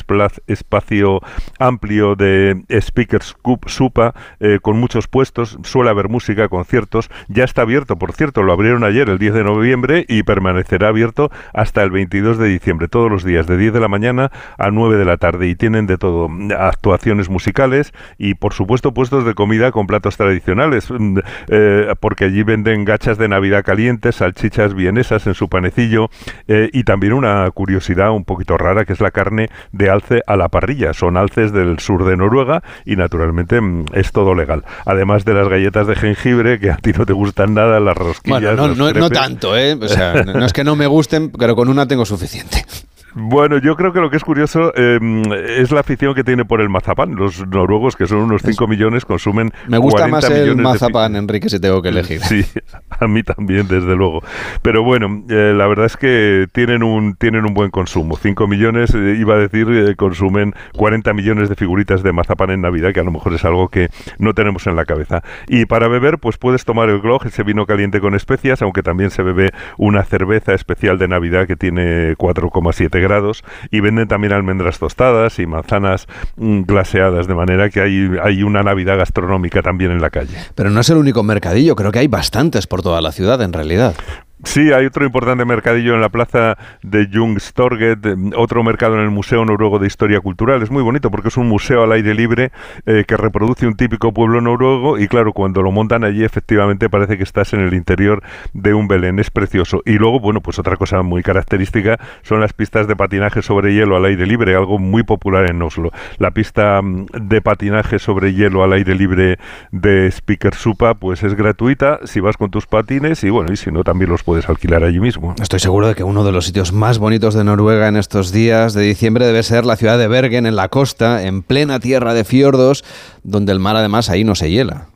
espacio 0.46 1.20
amplio 1.58 2.16
de 2.16 2.62
Speakers 2.82 3.32
Cup 3.40 3.70
Supa, 3.70 4.14
eh, 4.40 4.58
con 4.60 4.78
muchos 4.78 5.08
puestos. 5.08 5.58
Suele 5.62 5.88
haber 5.88 6.10
música, 6.10 6.48
conciertos. 6.48 7.08
Ya 7.28 7.44
está 7.44 7.62
abierto, 7.62 7.96
por 7.96 8.12
cierto, 8.12 8.42
lo 8.42 8.52
abrieron 8.52 8.84
ayer, 8.84 9.08
el 9.08 9.18
10 9.18 9.32
de 9.32 9.44
noviembre, 9.44 10.04
y 10.06 10.22
permanecerá 10.22 10.88
abierto 10.88 11.30
hasta 11.54 11.82
el 11.82 11.92
22 11.92 12.36
de 12.36 12.48
diciembre, 12.48 12.88
todos 12.88 13.10
los 13.10 13.24
días, 13.24 13.46
de 13.46 13.56
10 13.56 13.72
de 13.72 13.80
la 13.80 13.88
mañana 13.88 14.30
a 14.58 14.70
9 14.70 14.98
de 14.98 15.04
la 15.06 15.16
tarde. 15.16 15.48
Y 15.48 15.54
tienen 15.54 15.86
de 15.86 15.96
todo, 15.96 16.28
actuaciones 16.58 17.30
musicales 17.30 17.94
y, 18.18 18.34
por 18.34 18.52
supuesto, 18.52 18.92
puestos 18.92 19.24
de 19.24 19.32
comida 19.32 19.72
con 19.72 19.86
platos 19.86 20.18
tradicionales, 20.18 20.90
mm, 20.90 21.18
eh, 21.48 21.94
porque 22.00 22.33
Allí 22.34 22.42
venden 22.42 22.84
gachas 22.84 23.16
de 23.16 23.28
Navidad 23.28 23.62
calientes, 23.64 24.16
salchichas 24.16 24.74
vienesas 24.74 25.24
en 25.28 25.34
su 25.34 25.48
panecillo 25.48 26.10
eh, 26.48 26.68
y 26.72 26.82
también 26.82 27.12
una 27.12 27.48
curiosidad 27.52 28.10
un 28.10 28.24
poquito 28.24 28.58
rara 28.58 28.84
que 28.84 28.92
es 28.92 29.00
la 29.00 29.12
carne 29.12 29.50
de 29.70 29.88
alce 29.88 30.20
a 30.26 30.34
la 30.34 30.48
parrilla. 30.48 30.94
Son 30.94 31.16
alces 31.16 31.52
del 31.52 31.78
sur 31.78 32.04
de 32.04 32.16
Noruega 32.16 32.64
y 32.84 32.96
naturalmente 32.96 33.60
mm, 33.60 33.84
es 33.92 34.10
todo 34.10 34.34
legal. 34.34 34.64
Además 34.84 35.24
de 35.24 35.34
las 35.34 35.48
galletas 35.48 35.86
de 35.86 35.94
jengibre 35.94 36.58
que 36.58 36.72
a 36.72 36.76
ti 36.76 36.90
no 36.90 37.06
te 37.06 37.12
gustan 37.12 37.54
nada, 37.54 37.78
las 37.78 37.96
rosquillas. 37.96 38.58
Bueno, 38.58 38.74
no, 38.74 38.90
no 38.92 39.10
tanto, 39.10 39.56
¿eh? 39.56 39.78
O 39.80 39.86
sea, 39.86 40.24
no 40.24 40.44
es 40.44 40.52
que 40.52 40.64
no 40.64 40.74
me 40.74 40.88
gusten, 40.88 41.30
pero 41.30 41.54
con 41.54 41.68
una 41.68 41.86
tengo 41.86 42.04
suficiente. 42.04 42.64
Bueno, 43.14 43.58
yo 43.58 43.76
creo 43.76 43.92
que 43.92 44.00
lo 44.00 44.10
que 44.10 44.16
es 44.16 44.24
curioso 44.24 44.74
em, 44.74 45.22
es 45.32 45.70
la 45.70 45.80
afición 45.80 46.14
que 46.14 46.24
tiene 46.24 46.44
por 46.44 46.60
el 46.60 46.68
mazapán. 46.68 47.14
Los 47.14 47.46
noruegos, 47.46 47.94
que 47.94 48.06
son 48.06 48.18
unos 48.18 48.42
5 48.42 48.66
millones, 48.66 49.04
consumen. 49.04 49.52
Me 49.68 49.78
gusta 49.78 50.08
más 50.08 50.28
el 50.30 50.56
mazapán, 50.56 51.14
Enrique, 51.14 51.48
si 51.48 51.60
tengo 51.60 51.80
que 51.80 51.88
elegir. 51.90 52.20
Sí, 52.20 52.44
a 52.90 53.06
mí 53.06 53.22
también, 53.22 53.68
desde 53.68 53.94
luego. 53.94 54.22
Pero 54.62 54.82
bueno, 54.82 55.24
eh, 55.28 55.54
la 55.56 55.66
verdad 55.68 55.86
es 55.86 55.96
que 55.96 56.46
tienen 56.52 56.82
un, 56.82 57.14
tienen 57.14 57.44
un 57.44 57.54
buen 57.54 57.70
consumo. 57.70 58.16
5 58.16 58.48
millones, 58.48 58.92
eh, 58.94 59.16
iba 59.18 59.34
a 59.34 59.38
decir, 59.38 59.68
eh, 59.70 59.94
consumen 59.94 60.54
40 60.76 61.12
millones 61.12 61.48
de 61.48 61.54
figuritas 61.54 62.02
de 62.02 62.12
mazapán 62.12 62.50
en 62.50 62.62
Navidad, 62.62 62.92
que 62.92 63.00
a 63.00 63.04
lo 63.04 63.12
mejor 63.12 63.34
es 63.34 63.44
algo 63.44 63.68
que 63.68 63.90
no 64.18 64.34
tenemos 64.34 64.66
en 64.66 64.74
la 64.74 64.84
cabeza. 64.86 65.22
Y 65.46 65.66
para 65.66 65.86
beber, 65.86 66.18
pues 66.18 66.36
puedes 66.36 66.64
tomar 66.64 66.88
el 66.88 67.00
Glog, 67.00 67.26
ese 67.26 67.44
vino 67.44 67.64
caliente 67.64 68.00
con 68.00 68.14
especias, 68.14 68.60
aunque 68.62 68.82
también 68.82 69.10
se 69.10 69.22
bebe 69.22 69.52
una 69.78 70.02
cerveza 70.02 70.52
especial 70.52 70.98
de 70.98 71.06
Navidad 71.06 71.46
que 71.46 71.54
tiene 71.54 72.16
4,7 72.16 73.03
grados 73.04 73.44
y 73.70 73.80
venden 73.80 74.08
también 74.08 74.32
almendras 74.32 74.78
tostadas 74.78 75.38
y 75.38 75.46
manzanas 75.46 76.06
mm, 76.36 76.62
glaseadas, 76.62 77.26
de 77.26 77.34
manera 77.34 77.70
que 77.70 77.80
hay, 77.80 78.10
hay 78.22 78.42
una 78.42 78.62
Navidad 78.62 78.98
gastronómica 78.98 79.62
también 79.62 79.92
en 79.92 80.00
la 80.00 80.10
calle. 80.10 80.36
Pero 80.54 80.70
no 80.70 80.80
es 80.80 80.90
el 80.90 80.96
único 80.96 81.22
mercadillo, 81.22 81.76
creo 81.76 81.92
que 81.92 82.00
hay 82.00 82.08
bastantes 82.08 82.66
por 82.66 82.82
toda 82.82 83.00
la 83.00 83.12
ciudad 83.12 83.40
en 83.42 83.52
realidad. 83.52 83.94
Sí, 84.44 84.72
hay 84.72 84.84
otro 84.84 85.06
importante 85.06 85.44
mercadillo 85.46 85.94
en 85.94 86.02
la 86.02 86.10
plaza 86.10 86.58
de 86.82 87.08
Jungstorget, 87.10 87.98
otro 88.36 88.62
mercado 88.62 88.94
en 88.94 89.00
el 89.00 89.10
Museo 89.10 89.42
Noruego 89.44 89.78
de 89.78 89.86
Historia 89.86 90.20
Cultural. 90.20 90.62
Es 90.62 90.70
muy 90.70 90.82
bonito 90.82 91.10
porque 91.10 91.28
es 91.28 91.36
un 91.38 91.48
museo 91.48 91.82
al 91.82 91.92
aire 91.92 92.14
libre 92.14 92.52
eh, 92.84 93.04
que 93.08 93.16
reproduce 93.16 93.66
un 93.66 93.74
típico 93.74 94.12
pueblo 94.12 94.42
noruego 94.42 94.98
y 94.98 95.08
claro, 95.08 95.32
cuando 95.32 95.62
lo 95.62 95.72
montan 95.72 96.04
allí 96.04 96.24
efectivamente 96.24 96.90
parece 96.90 97.16
que 97.16 97.22
estás 97.22 97.54
en 97.54 97.60
el 97.60 97.72
interior 97.72 98.22
de 98.52 98.74
un 98.74 98.86
Belén. 98.86 99.18
Es 99.18 99.30
precioso. 99.30 99.80
Y 99.86 99.94
luego, 99.94 100.20
bueno, 100.20 100.42
pues 100.42 100.58
otra 100.58 100.76
cosa 100.76 101.02
muy 101.02 101.22
característica 101.22 101.98
son 102.22 102.40
las 102.40 102.52
pistas 102.52 102.86
de 102.86 102.96
patinaje 102.96 103.40
sobre 103.40 103.72
hielo 103.74 103.96
al 103.96 104.04
aire 104.04 104.26
libre, 104.26 104.54
algo 104.54 104.78
muy 104.78 105.04
popular 105.04 105.50
en 105.50 105.62
Oslo. 105.62 105.90
La 106.18 106.32
pista 106.32 106.82
mm, 106.82 107.06
de 107.18 107.40
patinaje 107.40 107.98
sobre 107.98 108.34
hielo 108.34 108.62
al 108.62 108.74
aire 108.74 108.94
libre 108.94 109.38
de 109.72 110.06
Speaker 110.08 110.54
Supa 110.54 110.94
pues 110.94 111.22
es 111.22 111.34
gratuita 111.34 112.00
si 112.04 112.20
vas 112.20 112.36
con 112.36 112.50
tus 112.50 112.66
patines 112.66 113.24
y 113.24 113.30
bueno, 113.30 113.50
y 113.50 113.56
si 113.56 113.72
no 113.72 113.82
también 113.82 114.10
los 114.10 114.22
puedes 114.22 114.33
puedes 114.42 114.82
allí 114.82 114.98
mismo. 114.98 115.34
Estoy 115.40 115.60
seguro 115.60 115.86
de 115.86 115.94
que 115.94 116.02
uno 116.02 116.24
de 116.24 116.32
los 116.32 116.46
sitios 116.46 116.72
más 116.72 116.98
bonitos 116.98 117.34
de 117.34 117.44
Noruega 117.44 117.86
en 117.86 117.96
estos 117.96 118.32
días 118.32 118.74
de 118.74 118.82
diciembre 118.82 119.26
debe 119.26 119.42
ser 119.42 119.64
la 119.64 119.76
ciudad 119.76 119.98
de 119.98 120.08
Bergen, 120.08 120.46
en 120.46 120.56
la 120.56 120.68
costa, 120.68 121.22
en 121.22 121.42
plena 121.42 121.78
tierra 121.78 122.14
de 122.14 122.24
fiordos, 122.24 122.84
donde 123.22 123.52
el 123.52 123.60
mar 123.60 123.76
además 123.76 124.10
ahí 124.10 124.24
no 124.24 124.34
se 124.34 124.50
hiela. 124.50 124.88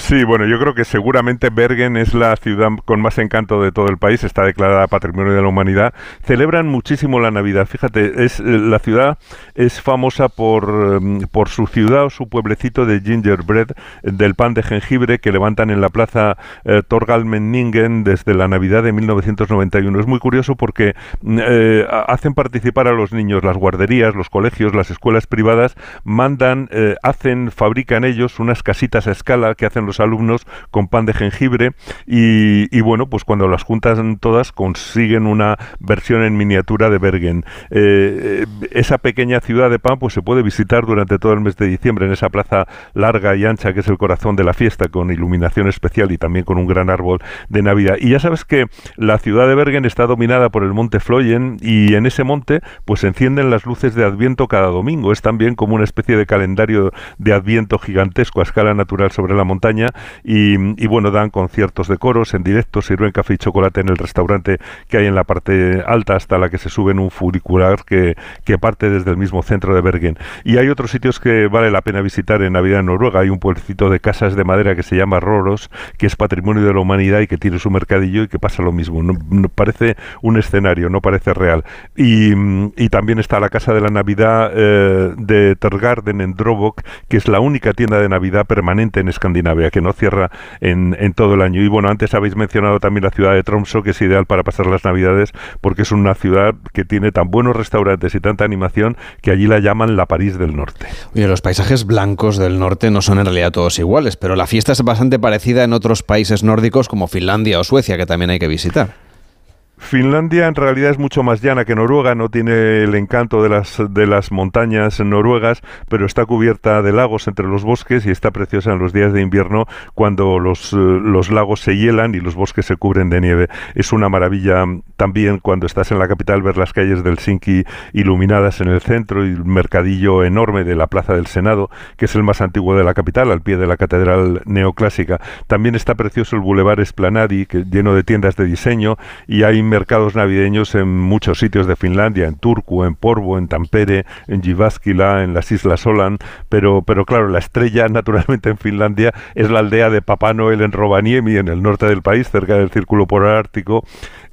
Sí, 0.00 0.24
bueno, 0.24 0.46
yo 0.46 0.58
creo 0.58 0.74
que 0.74 0.86
seguramente 0.86 1.50
Bergen 1.50 1.98
es 1.98 2.14
la 2.14 2.34
ciudad 2.36 2.70
con 2.86 3.02
más 3.02 3.18
encanto 3.18 3.60
de 3.60 3.70
todo 3.70 3.88
el 3.88 3.98
país, 3.98 4.24
está 4.24 4.42
declarada 4.42 4.86
Patrimonio 4.86 5.34
de 5.34 5.42
la 5.42 5.48
Humanidad. 5.48 5.92
Celebran 6.22 6.66
muchísimo 6.68 7.20
la 7.20 7.30
Navidad. 7.30 7.66
Fíjate, 7.66 8.24
es 8.24 8.40
eh, 8.40 8.44
la 8.44 8.78
ciudad 8.78 9.18
es 9.54 9.82
famosa 9.82 10.30
por, 10.30 11.00
em, 11.02 11.20
por 11.30 11.50
su 11.50 11.66
ciudad 11.66 12.06
o 12.06 12.10
su 12.10 12.30
pueblecito 12.30 12.86
de 12.86 13.00
gingerbread, 13.00 13.68
del 14.02 14.34
pan 14.34 14.54
de 14.54 14.62
jengibre 14.62 15.18
que 15.18 15.32
levantan 15.32 15.68
en 15.68 15.82
la 15.82 15.90
plaza 15.90 16.38
eh, 16.64 16.82
Torgalmenningen 16.86 18.04
desde 18.04 18.32
la 18.32 18.48
Navidad 18.48 18.84
de 18.84 18.92
1991. 18.92 20.00
Es 20.00 20.06
muy 20.06 20.18
curioso 20.18 20.56
porque 20.56 20.94
mm, 21.20 21.38
eh, 21.42 21.86
hacen 22.08 22.32
participar 22.32 22.88
a 22.88 22.92
los 22.92 23.12
niños, 23.12 23.44
las 23.44 23.58
guarderías, 23.58 24.14
los 24.14 24.30
colegios, 24.30 24.74
las 24.74 24.90
escuelas 24.90 25.26
privadas, 25.26 25.76
mandan, 26.04 26.70
hacen, 27.02 27.50
fabrican 27.50 28.04
ellos 28.04 28.40
unas 28.40 28.62
casitas 28.62 29.06
a 29.06 29.12
escala 29.12 29.54
que 29.54 29.66
hacen 29.66 29.73
los 29.80 30.00
alumnos 30.00 30.46
con 30.70 30.88
pan 30.88 31.06
de 31.06 31.12
jengibre 31.12 31.72
y, 32.06 32.80
bueno, 32.80 33.08
pues 33.08 33.24
cuando 33.24 33.48
las 33.48 33.62
juntan 33.62 34.18
todas 34.18 34.52
consiguen 34.52 35.26
una 35.26 35.56
versión 35.78 36.22
en 36.22 36.36
miniatura 36.36 36.90
de 36.90 36.98
Bergen. 36.98 37.44
Eh, 37.70 38.46
esa 38.70 38.98
pequeña 38.98 39.40
ciudad 39.40 39.70
de 39.70 39.78
pan 39.78 39.98
pues 39.98 40.14
se 40.14 40.22
puede 40.22 40.42
visitar 40.42 40.86
durante 40.86 41.18
todo 41.18 41.32
el 41.32 41.40
mes 41.40 41.56
de 41.56 41.66
diciembre 41.66 42.06
en 42.06 42.12
esa 42.12 42.28
plaza 42.28 42.66
larga 42.94 43.36
y 43.36 43.44
ancha 43.44 43.72
que 43.72 43.80
es 43.80 43.88
el 43.88 43.98
corazón 43.98 44.36
de 44.36 44.44
la 44.44 44.54
fiesta 44.54 44.88
con 44.88 45.10
iluminación 45.10 45.68
especial 45.68 46.12
y 46.12 46.18
también 46.18 46.44
con 46.44 46.58
un 46.58 46.66
gran 46.66 46.90
árbol 46.90 47.20
de 47.48 47.62
Navidad. 47.62 47.96
Y 48.00 48.10
ya 48.10 48.20
sabes 48.20 48.44
que 48.44 48.66
la 48.96 49.18
ciudad 49.18 49.48
de 49.48 49.54
Bergen 49.54 49.84
está 49.84 50.06
dominada 50.06 50.48
por 50.48 50.64
el 50.64 50.72
monte 50.72 51.00
Floyen 51.00 51.58
y 51.60 51.94
en 51.94 52.06
ese 52.06 52.24
monte 52.24 52.60
pues 52.84 53.00
se 53.00 53.08
encienden 53.08 53.50
las 53.50 53.66
luces 53.66 53.94
de 53.94 54.04
Adviento 54.04 54.48
cada 54.48 54.68
domingo. 54.68 55.12
Es 55.12 55.22
también 55.22 55.54
como 55.54 55.74
una 55.74 55.84
especie 55.84 56.16
de 56.16 56.26
calendario 56.26 56.92
de 57.18 57.32
Adviento 57.32 57.78
gigantesco 57.78 58.40
a 58.40 58.44
escala 58.44 58.74
natural 58.74 59.10
sobre 59.10 59.34
la 59.34 59.44
montaña 59.44 59.53
montaña 59.54 59.88
y, 60.24 60.86
bueno, 60.86 61.10
dan 61.10 61.30
conciertos 61.30 61.88
de 61.88 61.96
coros 61.96 62.34
en 62.34 62.42
directo, 62.42 62.82
sirven 62.82 63.12
café 63.12 63.34
y 63.34 63.38
chocolate 63.38 63.80
en 63.80 63.88
el 63.88 63.96
restaurante 63.96 64.58
que 64.88 64.98
hay 64.98 65.06
en 65.06 65.14
la 65.14 65.24
parte 65.24 65.82
alta 65.86 66.16
hasta 66.16 66.38
la 66.38 66.50
que 66.50 66.58
se 66.58 66.68
sube 66.68 66.92
en 66.92 66.98
un 66.98 67.10
funicular 67.10 67.84
que, 67.84 68.16
que 68.44 68.58
parte 68.58 68.90
desde 68.90 69.10
el 69.10 69.16
mismo 69.16 69.42
centro 69.42 69.74
de 69.74 69.80
Bergen. 69.80 70.18
Y 70.44 70.58
hay 70.58 70.68
otros 70.68 70.90
sitios 70.90 71.20
que 71.20 71.46
vale 71.46 71.70
la 71.70 71.82
pena 71.82 72.00
visitar 72.00 72.42
en 72.42 72.54
Navidad 72.54 72.80
en 72.80 72.86
Noruega. 72.86 73.20
Hay 73.20 73.30
un 73.30 73.38
pueblecito 73.38 73.90
de 73.90 74.00
casas 74.00 74.34
de 74.34 74.44
madera 74.44 74.74
que 74.74 74.82
se 74.82 74.96
llama 74.96 75.20
Roros, 75.20 75.70
que 75.98 76.06
es 76.06 76.16
patrimonio 76.16 76.64
de 76.64 76.74
la 76.74 76.80
humanidad 76.80 77.20
y 77.20 77.26
que 77.26 77.38
tiene 77.38 77.58
su 77.58 77.70
mercadillo 77.70 78.24
y 78.24 78.28
que 78.28 78.38
pasa 78.38 78.62
lo 78.62 78.72
mismo. 78.72 79.02
No, 79.02 79.48
parece 79.48 79.96
un 80.22 80.36
escenario, 80.36 80.90
no 80.90 81.00
parece 81.00 81.32
real. 81.32 81.64
Y, 81.96 82.32
y, 82.76 82.88
también 82.88 83.18
está 83.18 83.40
la 83.40 83.48
casa 83.48 83.72
de 83.72 83.80
la 83.80 83.88
Navidad 83.88 84.52
eh, 84.54 85.14
de 85.16 85.56
Tergarden 85.56 86.20
en 86.20 86.34
Drobok, 86.34 86.82
que 87.08 87.16
es 87.16 87.28
la 87.28 87.40
única 87.40 87.72
tienda 87.72 87.98
de 87.98 88.08
Navidad 88.08 88.46
permanente 88.46 89.00
en 89.00 89.08
Escandinavia 89.08 89.43
que 89.70 89.80
no 89.80 89.92
cierra 89.92 90.30
en, 90.60 90.94
todo 91.14 91.34
el 91.34 91.42
año. 91.42 91.62
Y 91.62 91.68
bueno, 91.68 91.88
antes 91.88 92.14
habéis 92.14 92.36
mencionado 92.36 92.80
también 92.80 93.04
la 93.04 93.10
ciudad 93.10 93.34
de 93.34 93.42
Tromso, 93.42 93.82
que 93.82 93.90
es 93.90 94.02
ideal 94.02 94.26
para 94.26 94.42
pasar 94.42 94.66
las 94.66 94.84
Navidades, 94.84 95.32
porque 95.60 95.82
es 95.82 95.92
una 95.92 96.14
ciudad 96.14 96.54
que 96.72 96.84
tiene 96.84 97.12
tan 97.12 97.30
buenos 97.30 97.54
restaurantes 97.54 98.14
y 98.14 98.20
tanta 98.20 98.44
animación 98.44 98.96
que 99.20 99.30
allí 99.30 99.46
la 99.46 99.60
llaman 99.60 99.96
la 99.96 100.06
París 100.06 100.38
del 100.38 100.56
Norte. 100.56 100.86
Oye, 101.14 101.28
los 101.28 101.40
paisajes 101.40 101.86
blancos 101.86 102.36
del 102.36 102.58
norte 102.58 102.90
no 102.90 103.02
son 103.02 103.18
en 103.18 103.26
realidad 103.26 103.52
todos 103.52 103.78
iguales, 103.78 104.16
pero 104.16 104.36
la 104.36 104.46
fiesta 104.46 104.72
es 104.72 104.82
bastante 104.82 105.18
parecida 105.18 105.64
en 105.64 105.72
otros 105.72 106.02
países 106.02 106.42
nórdicos 106.42 106.88
como 106.88 107.06
Finlandia 107.06 107.60
o 107.60 107.64
Suecia, 107.64 107.96
que 107.96 108.06
también 108.06 108.30
hay 108.30 108.38
que 108.38 108.48
visitar. 108.48 108.94
Finlandia 109.76 110.46
en 110.46 110.54
realidad 110.54 110.90
es 110.90 110.98
mucho 110.98 111.22
más 111.22 111.42
llana 111.42 111.64
que 111.64 111.74
Noruega, 111.74 112.14
no 112.14 112.28
tiene 112.28 112.84
el 112.84 112.94
encanto 112.94 113.42
de 113.42 113.48
las, 113.48 113.82
de 113.90 114.06
las 114.06 114.30
montañas 114.30 115.00
noruegas, 115.00 115.62
pero 115.88 116.06
está 116.06 116.24
cubierta 116.26 116.80
de 116.82 116.92
lagos 116.92 117.28
entre 117.28 117.46
los 117.46 117.64
bosques 117.64 118.06
y 118.06 118.10
está 118.10 118.30
preciosa 118.30 118.72
en 118.72 118.78
los 118.78 118.92
días 118.92 119.12
de 119.12 119.20
invierno 119.20 119.66
cuando 119.94 120.38
los, 120.38 120.72
eh, 120.72 120.76
los 120.76 121.30
lagos 121.30 121.60
se 121.60 121.76
hielan 121.76 122.14
y 122.14 122.20
los 122.20 122.34
bosques 122.34 122.66
se 122.66 122.76
cubren 122.76 123.10
de 123.10 123.20
nieve. 123.20 123.48
Es 123.74 123.92
una 123.92 124.08
maravilla 124.08 124.64
también 124.96 125.38
cuando 125.38 125.66
estás 125.66 125.90
en 125.90 125.98
la 125.98 126.08
capital 126.08 126.42
ver 126.42 126.56
las 126.56 126.72
calles 126.72 127.02
del 127.02 127.16
Helsinki 127.16 127.64
iluminadas 127.92 128.60
en 128.60 128.68
el 128.68 128.80
centro 128.80 129.26
y 129.26 129.30
el 129.30 129.44
mercadillo 129.44 130.24
enorme 130.24 130.64
de 130.64 130.76
la 130.76 130.86
Plaza 130.86 131.14
del 131.14 131.26
Senado, 131.26 131.70
que 131.96 132.04
es 132.04 132.14
el 132.14 132.22
más 132.22 132.40
antiguo 132.40 132.76
de 132.76 132.84
la 132.84 132.94
capital, 132.94 133.32
al 133.32 133.42
pie 133.42 133.56
de 133.56 133.66
la 133.66 133.76
catedral 133.76 134.42
neoclásica. 134.44 135.20
También 135.46 135.74
está 135.74 135.94
precioso 135.94 136.36
el 136.36 136.42
Boulevard 136.42 136.80
Esplanadi, 136.80 137.46
que, 137.46 137.64
lleno 137.64 137.94
de 137.94 138.04
tiendas 138.04 138.36
de 138.36 138.44
diseño, 138.44 138.96
y 139.26 139.42
hay 139.42 139.62
mercados 139.68 140.14
navideños 140.14 140.74
en 140.74 140.88
muchos 140.88 141.38
sitios 141.38 141.66
de 141.66 141.76
Finlandia, 141.76 142.26
en 142.26 142.36
Turku, 142.36 142.84
en 142.84 142.94
Porvo, 142.94 143.38
en 143.38 143.48
Tampere, 143.48 144.06
en 144.26 144.42
Jyväskylä, 144.42 145.24
en 145.24 145.34
las 145.34 145.50
Islas 145.52 145.80
Solan, 145.80 146.18
pero, 146.48 146.82
pero 146.82 147.04
claro, 147.04 147.28
la 147.28 147.38
estrella 147.38 147.88
naturalmente 147.90 148.50
en 148.50 148.58
Finlandia 148.58 149.12
es 149.34 149.50
la 149.50 149.60
aldea 149.60 149.90
de 149.90 150.02
Papá 150.02 150.34
Noel 150.34 150.60
en 150.60 150.72
Rovaniemi, 150.72 151.36
en 151.36 151.48
el 151.48 151.62
norte 151.62 151.86
del 151.86 152.02
país, 152.02 152.30
cerca 152.30 152.56
del 152.56 152.70
Círculo 152.70 153.06
Polar 153.06 153.36
Ártico, 153.36 153.84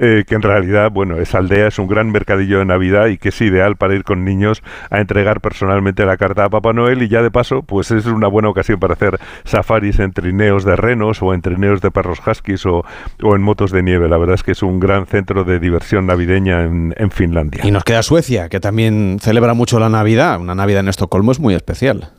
eh, 0.03 0.25
que 0.27 0.33
en 0.33 0.41
realidad, 0.41 0.89
bueno, 0.89 1.17
esa 1.17 1.37
aldea 1.37 1.67
es 1.67 1.77
un 1.77 1.87
gran 1.87 2.11
mercadillo 2.11 2.57
de 2.57 2.65
Navidad 2.65 3.05
y 3.05 3.19
que 3.19 3.29
es 3.29 3.39
ideal 3.39 3.75
para 3.75 3.93
ir 3.93 4.03
con 4.03 4.25
niños 4.25 4.63
a 4.89 4.99
entregar 4.99 5.41
personalmente 5.41 6.05
la 6.05 6.17
carta 6.17 6.45
a 6.45 6.49
Papá 6.49 6.73
Noel 6.73 7.03
y 7.03 7.07
ya 7.07 7.21
de 7.21 7.29
paso, 7.29 7.61
pues 7.61 7.91
es 7.91 8.07
una 8.07 8.27
buena 8.27 8.49
ocasión 8.49 8.79
para 8.79 8.95
hacer 8.95 9.19
safaris 9.43 9.99
en 9.99 10.11
trineos 10.11 10.65
de 10.65 10.75
renos 10.75 11.21
o 11.21 11.35
en 11.35 11.43
trineos 11.43 11.81
de 11.81 11.91
perros 11.91 12.19
huskies 12.25 12.65
o, 12.65 12.83
o 13.21 13.35
en 13.35 13.43
motos 13.43 13.69
de 13.69 13.83
nieve. 13.83 14.09
La 14.09 14.17
verdad 14.17 14.33
es 14.33 14.41
que 14.43 14.53
es 14.53 14.63
un 14.63 14.79
gran 14.79 15.05
centro 15.05 15.43
de 15.43 15.59
diversión 15.59 16.07
navideña 16.07 16.63
en, 16.63 16.95
en 16.97 17.11
Finlandia. 17.11 17.61
Y 17.63 17.69
nos 17.69 17.83
queda 17.83 18.01
Suecia, 18.01 18.49
que 18.49 18.59
también 18.59 19.19
celebra 19.21 19.53
mucho 19.53 19.79
la 19.79 19.89
Navidad. 19.89 20.41
Una 20.41 20.55
Navidad 20.55 20.79
en 20.79 20.87
Estocolmo 20.87 21.31
es 21.31 21.39
muy 21.39 21.53
especial. 21.53 22.09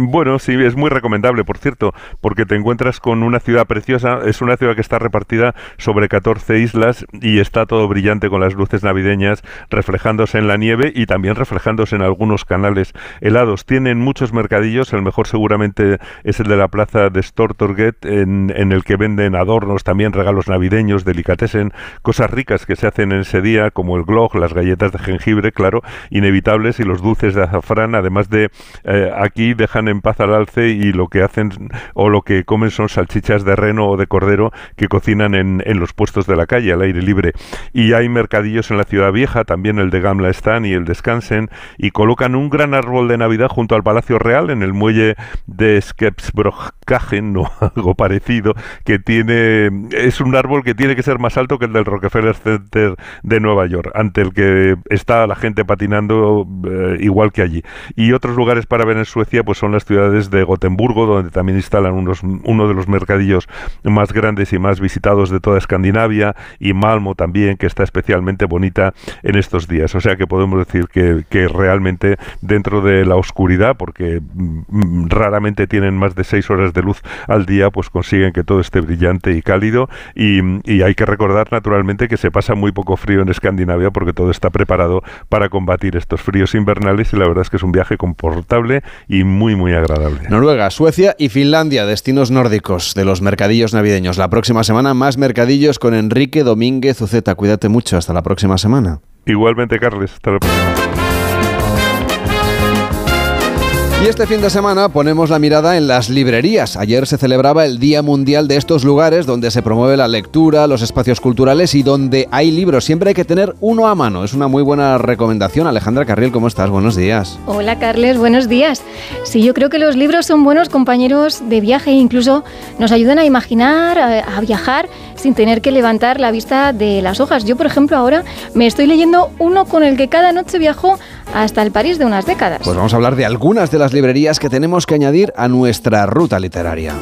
Bueno, 0.00 0.38
sí, 0.38 0.52
es 0.52 0.76
muy 0.76 0.90
recomendable, 0.90 1.42
por 1.44 1.58
cierto, 1.58 1.92
porque 2.20 2.46
te 2.46 2.54
encuentras 2.54 3.00
con 3.00 3.24
una 3.24 3.40
ciudad 3.40 3.66
preciosa. 3.66 4.20
Es 4.24 4.40
una 4.40 4.56
ciudad 4.56 4.76
que 4.76 4.80
está 4.80 5.00
repartida 5.00 5.56
sobre 5.76 6.08
14 6.08 6.60
islas 6.60 7.04
y 7.20 7.40
está 7.40 7.66
todo 7.66 7.88
brillante 7.88 8.30
con 8.30 8.40
las 8.40 8.54
luces 8.54 8.84
navideñas 8.84 9.42
reflejándose 9.70 10.38
en 10.38 10.46
la 10.46 10.56
nieve 10.56 10.92
y 10.94 11.06
también 11.06 11.34
reflejándose 11.34 11.96
en 11.96 12.02
algunos 12.02 12.44
canales 12.44 12.92
helados. 13.20 13.66
Tienen 13.66 13.98
muchos 13.98 14.32
mercadillos, 14.32 14.92
el 14.92 15.02
mejor 15.02 15.26
seguramente 15.26 15.98
es 16.22 16.38
el 16.38 16.46
de 16.46 16.56
la 16.56 16.68
plaza 16.68 17.10
de 17.10 17.20
Stortorget, 17.20 18.04
en, 18.04 18.52
el 18.54 18.84
que 18.84 18.94
venden 18.94 19.34
adornos, 19.34 19.82
también 19.82 20.12
regalos 20.12 20.46
navideños, 20.46 21.04
delicatessen, 21.04 21.72
cosas 22.02 22.30
ricas 22.30 22.66
que 22.66 22.76
se 22.76 22.86
hacen 22.86 23.10
en 23.10 23.22
ese 23.22 23.40
día, 23.40 23.72
como 23.72 23.96
el 23.96 24.04
glog, 24.04 24.36
las 24.36 24.54
galletas 24.54 24.92
de 24.92 25.00
jengibre, 25.00 25.50
claro, 25.50 25.82
inevitables, 26.10 26.78
y 26.78 26.84
los 26.84 27.02
dulces 27.02 27.34
de 27.34 27.42
azafrán, 27.42 27.96
además 27.96 28.30
de 28.30 28.50
eh, 28.84 29.10
aquí 29.16 29.54
dejan 29.54 29.87
en 29.88 30.00
paz 30.00 30.20
al 30.20 30.34
alce 30.34 30.68
y 30.68 30.92
lo 30.92 31.08
que 31.08 31.22
hacen 31.22 31.50
o 31.94 32.08
lo 32.08 32.22
que 32.22 32.44
comen 32.44 32.70
son 32.70 32.88
salchichas 32.88 33.44
de 33.44 33.56
reno 33.56 33.88
o 33.88 33.96
de 33.96 34.06
cordero 34.06 34.52
que 34.76 34.88
cocinan 34.88 35.34
en, 35.34 35.62
en 35.66 35.80
los 35.80 35.92
puestos 35.92 36.26
de 36.26 36.36
la 36.36 36.46
calle 36.46 36.72
al 36.72 36.82
aire 36.82 37.02
libre. 37.02 37.32
Y 37.72 37.92
hay 37.92 38.08
mercadillos 38.08 38.70
en 38.70 38.78
la 38.78 38.84
ciudad 38.84 39.12
vieja, 39.12 39.44
también 39.44 39.78
el 39.78 39.90
de 39.90 40.00
Gamla 40.00 40.30
Stan 40.30 40.64
y 40.64 40.72
el 40.72 40.84
de 40.84 40.94
Skansen, 40.94 41.50
y 41.76 41.90
colocan 41.90 42.34
un 42.34 42.50
gran 42.50 42.74
árbol 42.74 43.08
de 43.08 43.18
Navidad 43.18 43.48
junto 43.48 43.74
al 43.74 43.82
Palacio 43.82 44.18
Real 44.18 44.50
en 44.50 44.62
el 44.62 44.72
muelle 44.72 45.16
de 45.46 45.80
Skepsbrokagen 45.80 47.36
o 47.36 47.50
algo 47.60 47.94
parecido, 47.94 48.54
que 48.84 48.98
tiene 48.98 49.70
es 49.92 50.20
un 50.20 50.34
árbol 50.34 50.64
que 50.64 50.74
tiene 50.74 50.96
que 50.96 51.02
ser 51.02 51.18
más 51.18 51.36
alto 51.36 51.58
que 51.58 51.66
el 51.66 51.72
del 51.72 51.84
Rockefeller 51.84 52.34
Center 52.34 52.96
de 53.22 53.40
Nueva 53.40 53.66
York, 53.66 53.90
ante 53.94 54.20
el 54.20 54.32
que 54.32 54.76
está 54.90 55.26
la 55.26 55.36
gente 55.36 55.64
patinando 55.64 56.46
eh, 56.64 56.98
igual 57.00 57.32
que 57.32 57.42
allí. 57.42 57.62
Y 57.96 58.12
otros 58.12 58.36
lugares 58.36 58.66
para 58.66 58.84
ver 58.84 58.96
en 58.96 59.04
Suecia 59.04 59.42
pues 59.44 59.58
son 59.58 59.72
las 59.72 59.77
ciudades 59.84 60.30
de 60.30 60.42
Gotemburgo, 60.44 61.06
donde 61.06 61.30
también 61.30 61.56
instalan 61.58 61.94
unos, 61.94 62.22
uno 62.22 62.68
de 62.68 62.74
los 62.74 62.88
mercadillos 62.88 63.48
más 63.82 64.12
grandes 64.12 64.52
y 64.52 64.58
más 64.58 64.80
visitados 64.80 65.30
de 65.30 65.40
toda 65.40 65.58
Escandinavia, 65.58 66.34
y 66.58 66.72
Malmo 66.72 67.14
también, 67.14 67.56
que 67.56 67.66
está 67.66 67.82
especialmente 67.82 68.44
bonita 68.44 68.94
en 69.22 69.36
estos 69.36 69.68
días. 69.68 69.94
O 69.94 70.00
sea 70.00 70.16
que 70.16 70.26
podemos 70.26 70.58
decir 70.58 70.88
que, 70.88 71.24
que 71.28 71.48
realmente 71.48 72.16
dentro 72.40 72.80
de 72.80 73.04
la 73.04 73.16
oscuridad, 73.16 73.76
porque 73.76 74.20
mm, 74.20 75.08
raramente 75.08 75.66
tienen 75.66 75.96
más 75.96 76.14
de 76.14 76.24
seis 76.24 76.50
horas 76.50 76.72
de 76.72 76.82
luz 76.82 77.02
al 77.26 77.46
día, 77.46 77.70
pues 77.70 77.90
consiguen 77.90 78.32
que 78.32 78.44
todo 78.44 78.60
esté 78.60 78.80
brillante 78.80 79.32
y 79.32 79.42
cálido. 79.42 79.88
Y, 80.14 80.40
y 80.64 80.82
hay 80.82 80.94
que 80.94 81.06
recordar 81.06 81.48
naturalmente 81.50 82.08
que 82.08 82.16
se 82.16 82.30
pasa 82.30 82.54
muy 82.54 82.72
poco 82.72 82.96
frío 82.96 83.22
en 83.22 83.28
Escandinavia 83.28 83.90
porque 83.90 84.12
todo 84.12 84.30
está 84.30 84.50
preparado 84.50 85.02
para 85.28 85.48
combatir 85.48 85.96
estos 85.96 86.20
fríos 86.20 86.54
invernales 86.54 87.12
y 87.12 87.16
la 87.16 87.26
verdad 87.26 87.42
es 87.42 87.50
que 87.50 87.56
es 87.56 87.62
un 87.62 87.72
viaje 87.72 87.96
confortable 87.96 88.82
y 89.08 89.24
muy 89.24 89.56
muy 89.56 89.67
agradable. 89.72 90.28
Noruega, 90.28 90.70
Suecia 90.70 91.14
y 91.18 91.28
Finlandia, 91.28 91.86
destinos 91.86 92.30
nórdicos 92.30 92.94
de 92.94 93.04
los 93.04 93.22
mercadillos 93.22 93.74
navideños. 93.74 94.18
La 94.18 94.30
próxima 94.30 94.64
semana 94.64 94.94
más 94.94 95.18
mercadillos 95.18 95.78
con 95.78 95.94
Enrique 95.94 96.44
Domínguez 96.44 97.00
Uceta. 97.00 97.34
Cuídate 97.34 97.68
mucho, 97.68 97.96
hasta 97.96 98.12
la 98.12 98.22
próxima 98.22 98.58
semana. 98.58 99.00
Igualmente, 99.26 99.78
Carles, 99.78 100.12
hasta 100.12 100.32
la 100.32 100.38
próxima. 100.38 101.07
Y 104.00 104.06
este 104.06 104.28
fin 104.28 104.40
de 104.40 104.48
semana 104.48 104.88
ponemos 104.90 105.28
la 105.28 105.40
mirada 105.40 105.76
en 105.76 105.88
las 105.88 106.08
librerías. 106.08 106.76
Ayer 106.76 107.04
se 107.08 107.18
celebraba 107.18 107.64
el 107.64 107.80
Día 107.80 108.00
Mundial 108.00 108.46
de 108.46 108.56
estos 108.56 108.84
lugares 108.84 109.26
donde 109.26 109.50
se 109.50 109.60
promueve 109.60 109.96
la 109.96 110.06
lectura, 110.06 110.68
los 110.68 110.82
espacios 110.82 111.20
culturales 111.20 111.74
y 111.74 111.82
donde 111.82 112.28
hay 112.30 112.52
libros. 112.52 112.84
Siempre 112.84 113.08
hay 113.08 113.14
que 113.14 113.24
tener 113.24 113.56
uno 113.60 113.88
a 113.88 113.96
mano. 113.96 114.22
Es 114.22 114.34
una 114.34 114.46
muy 114.46 114.62
buena 114.62 114.98
recomendación. 114.98 115.66
Alejandra 115.66 116.04
Carriel, 116.04 116.30
¿cómo 116.30 116.46
estás? 116.46 116.70
Buenos 116.70 116.94
días. 116.94 117.40
Hola, 117.46 117.80
Carles. 117.80 118.18
Buenos 118.18 118.48
días. 118.48 118.82
Sí, 119.24 119.42
yo 119.42 119.52
creo 119.52 119.68
que 119.68 119.80
los 119.80 119.96
libros 119.96 120.26
son 120.26 120.44
buenos 120.44 120.68
compañeros 120.68 121.42
de 121.48 121.60
viaje 121.60 121.90
e 121.90 121.94
incluso 121.94 122.44
nos 122.78 122.92
ayudan 122.92 123.18
a 123.18 123.24
imaginar, 123.24 123.98
a 123.98 124.40
viajar 124.40 124.88
sin 125.16 125.34
tener 125.34 125.60
que 125.60 125.72
levantar 125.72 126.20
la 126.20 126.30
vista 126.30 126.72
de 126.72 127.02
las 127.02 127.18
hojas. 127.18 127.44
Yo, 127.44 127.56
por 127.56 127.66
ejemplo, 127.66 127.96
ahora 127.96 128.22
me 128.54 128.66
estoy 128.66 128.86
leyendo 128.86 129.30
uno 129.38 129.64
con 129.64 129.82
el 129.82 129.96
que 129.96 130.08
cada 130.08 130.32
noche 130.32 130.58
viajo 130.58 130.98
hasta 131.34 131.62
el 131.62 131.70
París 131.70 131.98
de 131.98 132.04
unas 132.04 132.26
décadas. 132.26 132.60
Pues 132.64 132.76
vamos 132.76 132.92
a 132.92 132.96
hablar 132.96 133.16
de 133.16 133.24
algunas 133.24 133.70
de 133.70 133.78
las 133.78 133.92
librerías 133.92 134.38
que 134.38 134.48
tenemos 134.48 134.86
que 134.86 134.94
añadir 134.94 135.32
a 135.36 135.48
nuestra 135.48 136.06
ruta 136.06 136.38
literaria. 136.38 136.94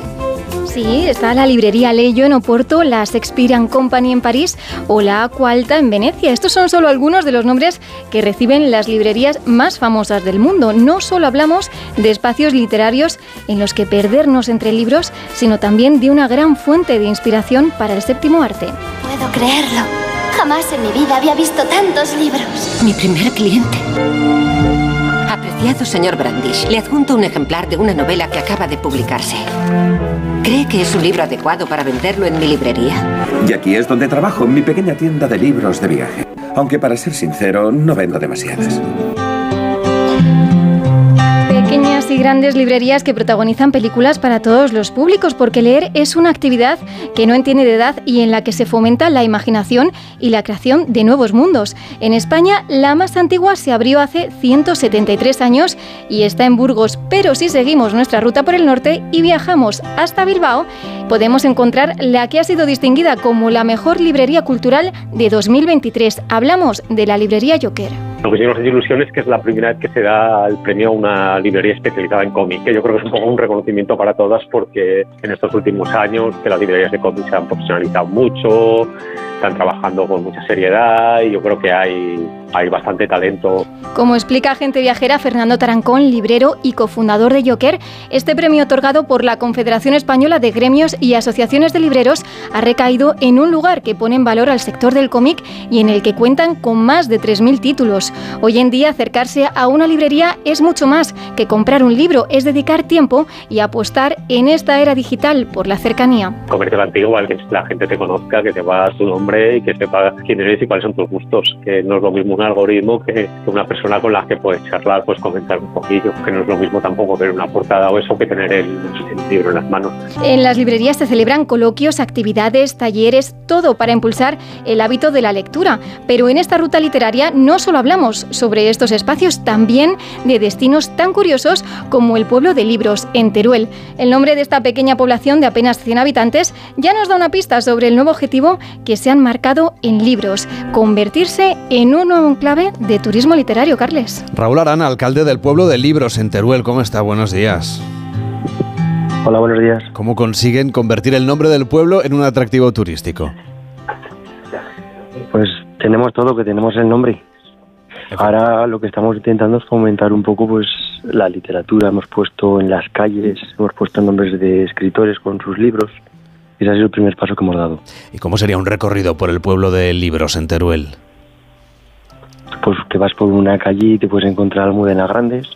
Sí, 0.77 1.07
está 1.09 1.33
la 1.33 1.47
librería 1.47 1.95
Leyo 1.95 2.27
en 2.27 2.35
Oporto, 2.35 2.85
la 2.85 3.03
Shakespeare 3.03 3.67
Company 3.71 4.13
en 4.13 4.21
París 4.21 4.59
o 4.89 5.01
la 5.01 5.25
Aqualta 5.25 5.79
en 5.79 5.89
Venecia. 5.89 6.33
Estos 6.33 6.53
son 6.53 6.69
solo 6.69 6.89
algunos 6.89 7.25
de 7.25 7.33
los 7.33 7.47
nombres 7.47 7.81
que 8.11 8.21
reciben 8.21 8.71
las 8.71 8.87
librerías 8.87 9.39
más 9.47 9.79
famosas 9.79 10.23
del 10.23 10.39
mundo. 10.39 10.75
No 10.75 11.01
solo 11.01 11.29
hablamos 11.29 11.71
de 11.97 12.11
espacios 12.11 12.53
literarios 12.53 13.19
en 13.49 13.59
los 13.59 13.73
que 13.73 13.87
perdernos 13.87 14.51
entre 14.51 14.71
libros, 14.71 15.15
sino 15.35 15.59
también 15.59 15.99
de 15.99 16.11
una 16.11 16.29
gran 16.29 16.57
fuente 16.57 16.99
de 16.99 17.07
inspiración 17.07 17.73
para 17.79 17.95
el 17.95 18.03
séptimo 18.03 18.43
arte. 18.43 18.67
Puedo 19.01 19.33
creerlo. 19.33 20.06
Jamás 20.37 20.71
en 20.71 20.83
mi 20.83 20.93
vida 20.93 21.17
había 21.17 21.35
visto 21.35 21.63
tantos 21.65 22.15
libros. 22.15 22.83
Mi 22.85 22.93
primer 22.93 23.33
cliente. 23.33 23.79
Apreciado 25.31 25.87
señor 25.87 26.17
Brandish, 26.17 26.69
le 26.69 26.79
adjunto 26.79 27.15
un 27.15 27.25
ejemplar 27.25 27.69
de 27.69 27.79
una 27.79 27.95
novela 27.95 28.31
que 28.31 28.39
acaba 28.39 28.69
de 28.69 28.77
publicarse. 28.77 29.37
¿Cree 30.43 30.69
que 30.69 30.83
es 30.83 30.95
un 30.95 31.03
libro 31.03 31.23
adecuado 31.23 31.67
para 31.67 31.83
venderlo 31.83 32.27
en 32.27 32.39
mi 32.39 32.49
librería? 32.49 33.27
Y 33.49 33.55
aquí 33.55 33.75
es 33.77 33.89
donde 33.89 34.09
trabajo, 34.09 34.45
en 34.45 34.53
mi 34.55 34.61
pequeña 34.61 34.95
tienda 34.95 35.27
de 35.27 35.39
libros 35.39 35.81
de 35.81 35.89
viaje. 35.89 36.27
Aunque 36.55 36.79
para 36.79 36.97
ser 36.99 37.15
sincero, 37.15 37.73
no 37.73 37.95
vendo 37.95 38.19
demasiadas. 38.19 38.81
Pequeñas 41.67 42.09
y 42.13 42.17
grandes 42.17 42.55
librerías 42.55 43.03
que 43.03 43.13
protagonizan 43.13 43.73
películas 43.73 44.21
para 44.21 44.41
todos 44.41 44.73
los 44.73 44.93
públicos, 44.93 45.35
porque 45.35 45.63
leer 45.63 45.91
es 45.95 46.15
una 46.15 46.31
actividad 46.31 46.79
que 47.17 47.27
no 47.27 47.35
entiende 47.35 47.65
de 47.65 47.75
edad 47.75 48.01
y 48.07 48.21
en 48.21 48.31
la 48.31 48.45
que 48.45 48.53
se 48.53 48.67
fomenta 48.67 49.11
la 49.11 49.25
imaginación 49.25 49.91
y 50.21 50.29
la 50.29 50.45
creación 50.45 50.93
de 50.93 51.03
nuevos 51.03 51.33
mundos. 51.33 51.75
En 51.99 52.13
España, 52.13 52.65
la 52.69 52.95
más 52.95 53.17
antigua 53.17 53.57
se 53.57 53.73
abrió 53.73 53.99
hace 53.99 54.31
173 54.41 55.41
años 55.41 55.77
y 56.09 56.23
está 56.23 56.45
en 56.45 56.55
Burgos, 56.55 57.01
pero 57.11 57.35
si 57.35 57.49
seguimos 57.49 57.93
nuestra 57.95 58.21
ruta 58.21 58.45
por 58.45 58.55
el 58.55 58.65
norte 58.65 59.03
y 59.11 59.21
viajamos 59.23 59.83
hasta 59.97 60.25
Bilbao, 60.25 60.67
podemos 61.09 61.45
encontrar 61.45 61.97
la 61.99 62.29
que 62.29 62.39
ha 62.39 62.45
sido 62.45 62.65
distinguida 62.65 63.17
como 63.17 63.51
la 63.51 63.65
mejor 63.65 64.01
librería 64.01 64.43
cultural 64.43 64.93
de 65.13 65.31
2023. 65.31 66.23
Hablamos 66.29 66.85
de 66.89 67.07
la 67.09 67.19
librería 67.19 67.59
Joker. 67.61 67.91
Lo 68.27 68.33
que 68.33 68.39
sí 68.39 68.45
nos 68.45 68.59
hace 68.59 68.67
ilusión 68.67 69.01
es 69.03 69.13
que 69.13 69.21
es 69.21 69.27
la 69.29 69.41
primera 69.41 69.69
vez 69.69 69.79
que 69.79 69.87
se 69.87 70.03
da 70.03 70.49
el 70.49 70.57
premio 70.57 70.89
a 70.89 70.91
una 70.91 71.39
librería 71.39 71.75
especializada 71.75 72.25
en 72.25 72.33
cómic, 72.33 72.65
que 72.65 72.75
yo 72.75 72.83
creo 72.83 72.97
que 72.97 73.03
es 73.03 73.05
un 73.05 73.13
poco 73.13 73.25
un 73.25 73.39
reconocimiento 73.39 73.97
para 73.97 74.15
todas 74.15 74.45
porque 74.47 75.05
en 75.23 75.31
estos 75.31 75.55
últimos 75.55 75.89
años 75.95 76.35
que 76.43 76.49
las 76.49 76.59
librerías 76.59 76.91
de 76.91 76.99
cómic 76.99 77.25
se 77.31 77.37
han 77.37 77.47
profesionalizado 77.47 78.07
mucho, 78.07 78.89
están 79.47 79.57
trabajando 79.57 80.07
con 80.07 80.25
mucha 80.25 80.43
seriedad 80.47 81.21
y 81.23 81.31
yo 81.31 81.41
creo 81.41 81.59
que 81.59 81.73
hay, 81.73 82.29
hay 82.53 82.69
bastante 82.69 83.07
talento. 83.07 83.65
Como 83.95 84.15
explica 84.15 84.51
agente 84.51 84.81
viajera 84.81 85.19
Fernando 85.19 85.57
Tarancón, 85.57 86.11
librero 86.11 86.57
y 86.63 86.73
cofundador 86.73 87.33
de 87.33 87.49
Joker, 87.49 87.79
este 88.11 88.35
premio 88.35 88.65
otorgado 88.65 89.07
por 89.07 89.25
la 89.25 89.39
Confederación 89.39 89.95
Española 89.95 90.39
de 90.39 90.51
Gremios 90.51 90.97
y 91.01 91.15
Asociaciones 91.15 91.73
de 91.73 91.81
Libreros 91.81 92.25
ha 92.53 92.61
recaído 92.61 93.15
en 93.21 93.39
un 93.39 93.51
lugar 93.51 93.83
que 93.83 93.95
pone 93.95 94.17
en 94.17 94.25
valor 94.25 94.51
al 94.51 94.61
sector 94.61 94.93
del 94.93 95.11
cómic 95.11 95.43
y 95.71 95.81
en 95.81 95.89
el 95.89 96.03
que 96.03 96.15
cuentan 96.15 96.57
con 96.57 96.79
más 96.79 97.09
de 97.09 97.21
3.000 97.21 97.61
títulos. 97.61 98.13
Hoy 98.41 98.59
en 98.59 98.71
día 98.71 98.91
acercarse 98.91 99.49
a 99.55 99.69
una 99.69 99.87
librería 99.87 100.39
es 100.45 100.61
mucho 100.61 100.87
más 100.87 101.15
que 101.37 101.47
comprar 101.47 101.83
un 101.83 101.95
libro, 101.95 102.27
es 102.31 102.45
dedicar 102.45 102.83
tiempo 102.83 103.27
y 103.49 103.61
apostar 103.61 104.17
en 104.29 104.49
esta 104.49 104.81
era 104.81 104.95
digital 104.95 105.47
por 105.47 105.67
la 105.67 105.77
cercanía. 105.77 106.33
Comercio 106.49 106.81
antiguo, 106.81 107.17
al 107.17 107.29
que 107.29 107.39
la 107.51 107.65
gente 107.67 107.87
te 107.87 107.97
conozca, 107.97 108.43
que 108.43 108.53
te 108.53 108.61
va 108.61 108.91
tu 108.99 109.05
nombre 109.05 109.36
y 109.57 109.61
que 109.63 109.75
sepa 109.75 110.15
quién 110.25 110.41
eres 110.41 110.63
y 110.63 110.67
cuáles 110.67 110.85
son 110.85 110.95
tus 110.95 111.09
gustos, 111.11 111.57
que 111.65 111.83
no 111.83 111.97
es 111.97 112.03
lo 112.03 112.11
mismo 112.11 112.35
un 112.35 112.43
algoritmo 112.43 113.03
que 113.05 113.29
una 113.47 113.67
persona 113.67 114.01
con 114.01 114.13
la 114.13 114.27
que 114.27 114.37
puedes 114.37 114.65
charlar, 114.65 115.05
pues 115.05 115.21
comentar 115.21 115.59
un 115.59 115.73
poquillo, 115.73 116.13
que 116.25 116.33
no 116.33 116.41
es 116.41 116.47
lo 116.47 116.57
mismo 116.57 116.81
tampoco 116.81 117.17
ver 117.17 117.31
una 117.31 117.47
portada 117.47 117.91
o 117.91 117.99
eso 117.99 118.17
que 118.17 118.27
tener 118.27 118.53
el, 118.53 118.67
el 118.67 119.31
libro 119.31 119.51
en 119.51 119.57
las 119.57 119.71
manos. 119.71 119.93
En 120.23 120.43
las 120.43 120.57
librerías 120.57 120.97
se 120.97 121.07
celebran 121.07 121.45
coloquios, 121.45 122.01
actividades, 122.01 122.77
talleres, 122.77 123.35
todo 123.47 123.77
para 123.77 123.93
impulsar 123.93 124.39
el 124.65 124.81
hábito 124.81 125.11
de 125.11 125.23
la 125.23 125.33
lectura. 125.33 125.79
Pero 126.07 126.29
en 126.29 126.39
esta 126.39 126.59
ruta 126.59 126.81
literaria 126.81 127.31
no 127.31 127.59
solo 127.59 127.79
hablamos 127.79 128.27
sobre 128.31 128.71
estos 128.71 128.93
espacios, 128.93 129.45
también 129.45 129.97
de 130.25 130.39
destinos 130.39 130.95
tan 130.97 131.13
curiosos 131.13 131.65
como 131.89 132.17
el 132.17 132.27
pueblo 132.27 132.55
de 132.55 132.65
libros, 132.65 133.09
en 133.15 133.33
Teruel. 133.33 133.69
El 133.99 134.11
nombre 134.11 134.35
de 134.35 134.41
esta 134.41 134.63
pequeña 134.63 134.97
población 134.97 135.41
de 135.41 135.47
apenas 135.47 135.79
100 135.79 135.99
habitantes 135.99 136.55
ya 136.77 136.93
nos 136.93 137.09
da 137.09 137.17
una 137.17 137.31
pista 137.31 137.61
sobre 137.61 137.89
el 137.89 137.95
nuevo 137.95 138.11
objetivo 138.11 138.59
que 138.85 138.97
se 138.97 139.11
han 139.11 139.16
marcado 139.23 139.75
en 139.83 140.05
libros, 140.05 140.49
convertirse 140.73 141.57
en 141.71 141.95
un 141.95 142.09
nuevo 142.09 142.29
enclave 142.29 142.73
de 142.81 142.99
turismo 142.99 143.35
literario, 143.35 143.77
Carles. 143.77 144.25
Raúl 144.35 144.59
Arana, 144.59 144.87
alcalde 144.87 145.25
del 145.25 145.41
pueblo 145.41 145.67
de 145.67 145.79
Libros 145.79 146.19
en 146.19 146.31
Teruel, 146.31 146.63
¿cómo 146.63 146.81
está? 146.81 147.01
Buenos 147.03 147.33
días. 147.33 147.83
Hola, 149.25 149.41
buenos 149.41 149.59
días. 149.59 149.83
¿Cómo 149.93 150.15
consiguen 150.15 150.71
convertir 150.71 151.13
el 151.15 151.27
nombre 151.27 151.49
del 151.49 151.67
pueblo 151.67 152.05
en 152.05 152.15
un 152.15 152.23
atractivo 152.23 152.73
turístico? 152.73 153.33
Pues 155.33 155.49
tenemos 155.81 156.13
todo, 156.13 156.37
que 156.37 156.45
tenemos 156.45 156.77
el 156.77 156.89
nombre. 156.89 157.23
Ahora 158.17 158.67
lo 158.67 158.79
que 158.81 158.87
estamos 158.87 159.17
intentando 159.17 159.59
es 159.59 159.65
fomentar 159.65 160.13
un 160.13 160.23
poco 160.23 160.47
pues 160.47 160.67
la 161.03 161.29
literatura. 161.29 161.89
Hemos 161.89 162.07
puesto 162.07 162.61
en 162.61 162.71
las 162.71 162.89
calles, 162.91 163.39
hemos 163.59 163.73
puesto 163.75 164.01
nombres 164.01 164.39
de 164.39 164.65
escritores 164.65 165.19
con 165.19 165.41
sus 165.41 165.59
libros. 165.59 165.91
Ese 166.59 166.71
ha 166.71 166.75
sido 166.75 166.85
el 166.87 166.91
primer 166.91 167.17
paso 167.17 167.35
que 167.35 167.45
hemos 167.45 167.57
dado. 167.57 167.81
¿Y 168.13 168.19
cómo 168.19 168.37
sería 168.39 168.57
un 168.57 168.67
recorrido 168.67 169.17
por 169.17 169.31
el 169.31 169.41
pueblo 169.41 169.71
de 169.71 169.93
Libros 169.93 170.37
en 170.37 170.49
Teruel? 170.49 170.89
Pues 172.63 172.79
que 172.89 172.99
vas 172.99 173.13
por 173.15 173.29
una 173.29 173.59
calle 173.59 173.87
y 173.95 173.99
te 173.99 174.09
puedes 174.09 174.31
encontrar 174.31 174.65
a 174.65 174.69
Almudena 174.69 175.07
Grandes 175.07 175.47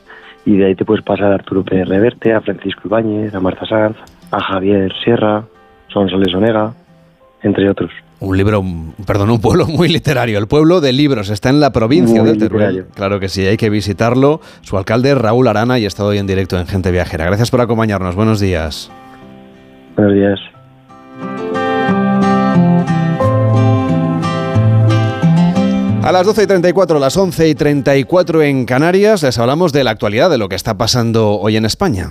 y 0.44 0.56
de 0.56 0.66
ahí 0.66 0.74
te 0.74 0.84
puedes 0.84 1.04
pasar 1.04 1.32
a 1.32 1.34
Arturo 1.34 1.64
Pérez 1.64 1.88
Reverte, 1.88 2.32
a 2.32 2.40
Francisco 2.40 2.82
Ibáñez, 2.84 3.34
a 3.34 3.40
Marta 3.40 3.66
Sanz, 3.66 3.96
a 4.30 4.40
Javier 4.40 4.92
Sierra, 5.04 5.44
Sonsoles 5.88 6.34
Onega, 6.34 6.72
entre 7.42 7.70
otros. 7.70 7.90
Un 8.20 8.36
libro, 8.36 8.62
perdón, 9.06 9.30
un 9.30 9.40
pueblo 9.40 9.66
muy 9.66 9.88
literario. 9.88 10.38
El 10.38 10.46
pueblo 10.46 10.80
de 10.82 10.92
Libros 10.92 11.30
está 11.30 11.48
en 11.48 11.58
la 11.60 11.72
provincia 11.72 12.20
Muy 12.22 12.32
de 12.32 12.38
Teruel. 12.38 12.74
literario. 12.74 12.94
Claro 12.94 13.18
que 13.18 13.28
sí, 13.28 13.46
hay 13.46 13.56
que 13.56 13.70
visitarlo. 13.70 14.40
Su 14.60 14.76
alcalde 14.76 15.14
Raúl 15.14 15.48
Arana 15.48 15.78
y 15.78 15.84
ha 15.84 15.88
estado 15.88 16.10
hoy 16.10 16.18
en 16.18 16.26
directo 16.26 16.58
en 16.58 16.66
Gente 16.66 16.90
Viajera. 16.90 17.24
Gracias 17.24 17.50
por 17.50 17.62
acompañarnos. 17.62 18.14
Buenos 18.14 18.38
días. 18.40 18.90
Buenos 19.96 20.14
días. 20.14 20.59
A 26.10 26.12
las 26.12 26.26
12 26.26 26.42
y 26.42 26.46
34, 26.48 26.96
a 26.96 27.00
las 27.00 27.16
11 27.16 27.48
y 27.50 27.54
34 27.54 28.42
en 28.42 28.66
Canarias, 28.66 29.22
les 29.22 29.38
hablamos 29.38 29.72
de 29.72 29.84
la 29.84 29.92
actualidad, 29.92 30.28
de 30.28 30.38
lo 30.38 30.48
que 30.48 30.56
está 30.56 30.76
pasando 30.76 31.38
hoy 31.38 31.56
en 31.56 31.64
España. 31.64 32.10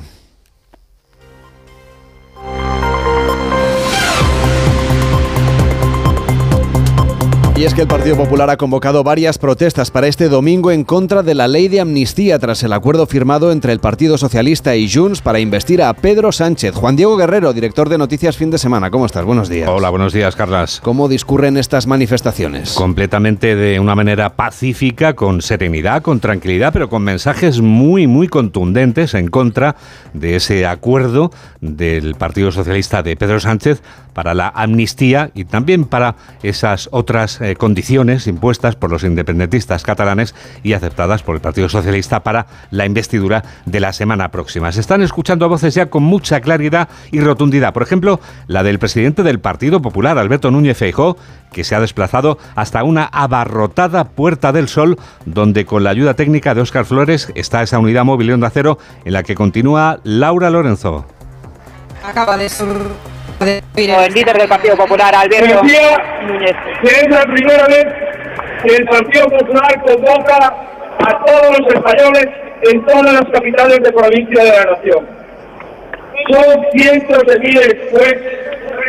Y 7.60 7.66
es 7.66 7.74
que 7.74 7.82
el 7.82 7.90
Partido 7.90 8.16
Popular 8.16 8.50
ha 8.50 8.56
convocado 8.56 9.04
varias 9.04 9.38
protestas 9.38 9.92
para 9.92 10.08
este 10.08 10.30
domingo 10.30 10.72
en 10.72 10.86
contra 10.86 11.24
de 11.24 11.36
la 11.36 11.50
ley 11.50 11.68
de 11.68 11.82
amnistía 11.82 12.40
tras 12.40 12.64
el 12.64 12.72
acuerdo 12.72 13.06
firmado 13.06 13.52
entre 13.52 13.74
el 13.74 13.82
Partido 13.82 14.18
Socialista 14.18 14.78
y 14.78 14.90
Junts 14.90 15.20
para 15.20 15.42
investir 15.42 15.84
a 15.84 15.94
Pedro 15.94 16.32
Sánchez. 16.32 16.74
Juan 16.74 16.96
Diego 16.96 17.18
Guerrero, 17.18 17.52
director 17.52 17.90
de 17.90 17.98
Noticias 17.98 18.38
Fin 18.38 18.50
de 18.50 18.58
Semana. 18.58 18.90
¿Cómo 18.90 19.06
estás? 19.06 19.26
Buenos 19.26 19.50
días. 19.50 19.68
Hola, 19.68 19.90
buenos 19.90 20.14
días, 20.14 20.38
Carlas. 20.38 20.80
¿Cómo 20.82 21.10
discurren 21.10 21.58
estas 21.58 21.86
manifestaciones? 21.86 22.76
Completamente 22.76 23.58
de 23.58 23.78
una 23.82 23.94
manera 23.94 24.38
pacífica, 24.38 25.14
con 25.14 25.42
serenidad, 25.42 26.02
con 26.02 26.22
tranquilidad, 26.22 26.72
pero 26.72 26.88
con 26.88 27.04
mensajes 27.04 27.60
muy, 27.60 28.08
muy 28.08 28.30
contundentes 28.30 29.16
en 29.16 29.28
contra 29.28 29.76
de 30.14 30.38
ese 30.38 30.66
acuerdo 30.66 31.34
del 31.60 32.16
Partido 32.16 32.54
Socialista 32.54 33.04
de 33.04 33.18
Pedro 33.18 33.42
Sánchez 33.42 33.82
para 34.14 34.34
la 34.34 34.50
amnistía 34.50 35.32
y 35.34 35.46
también 35.46 35.86
para 35.86 36.16
esas 36.44 36.90
otras 36.92 37.40
eh, 37.42 37.49
condiciones 37.56 38.28
impuestas 38.28 38.76
por 38.76 38.92
los 38.92 39.04
independentistas 39.04 39.84
catalanes 39.84 40.36
y 40.64 40.74
aceptadas 40.74 41.24
por 41.24 41.36
el 41.36 41.42
Partido 41.42 41.70
Socialista 41.70 42.22
para 42.22 42.48
la 42.72 42.86
investidura 42.86 43.44
de 43.66 43.80
la 43.80 43.94
semana 43.94 44.32
próxima. 44.32 44.72
Se 44.72 44.82
están 44.82 45.02
escuchando 45.02 45.50
voces 45.50 45.74
ya 45.74 45.88
con 45.88 46.04
mucha 46.04 46.42
claridad 46.42 46.90
y 47.12 47.20
rotundidad. 47.20 47.74
Por 47.74 47.84
ejemplo, 47.84 48.20
la 48.48 48.64
del 48.64 48.80
presidente 48.80 49.24
del 49.24 49.40
Partido 49.40 49.82
Popular, 49.82 50.18
Alberto 50.18 50.52
Núñez 50.52 50.78
Feijó, 50.78 51.18
que 51.52 51.64
se 51.64 51.76
ha 51.76 51.80
desplazado 51.80 52.38
hasta 52.56 52.84
una 52.84 53.06
abarrotada 53.06 54.06
Puerta 54.06 54.52
del 54.52 54.68
Sol, 54.68 54.98
donde 55.26 55.66
con 55.66 55.84
la 55.84 55.90
ayuda 55.90 56.14
técnica 56.14 56.54
de 56.54 56.62
Óscar 56.62 56.86
Flores 56.86 57.32
está 57.36 57.62
esa 57.62 57.80
unidad 57.80 58.06
móvil 58.06 58.28
de 58.28 58.34
Onda 58.34 58.50
Cero 58.50 58.78
en 59.06 59.14
la 59.14 59.24
que 59.24 59.36
continúa 59.36 60.00
Laura 60.04 60.50
Lorenzo. 60.50 61.06
Acaba 62.04 62.38
de 62.38 62.50
el 63.40 64.14
líder 64.14 64.38
del 64.38 64.50
Partido 64.50 64.76
Popular, 64.76 65.14
Alberto 65.16 65.64
Núñez. 65.64 66.56
Que 66.82 66.88
es 66.88 67.10
la 67.10 67.22
primera 67.24 67.66
vez 67.68 67.86
que 68.64 68.76
el 68.76 68.86
Partido 68.86 69.30
Popular 69.30 69.82
convoca 69.86 70.38
a 70.38 71.26
todos 71.26 71.60
los 71.60 71.74
españoles 71.74 72.28
en 72.64 72.86
todas 72.86 73.14
las 73.14 73.26
capitales 73.32 73.80
de 73.82 73.92
provincia 73.92 74.44
de 74.44 74.52
la 74.52 74.66
nación. 74.66 75.08
Son 76.30 76.66
cientos 76.74 77.24
de 77.26 77.40
miles, 77.40 77.76
pues, 77.92 78.16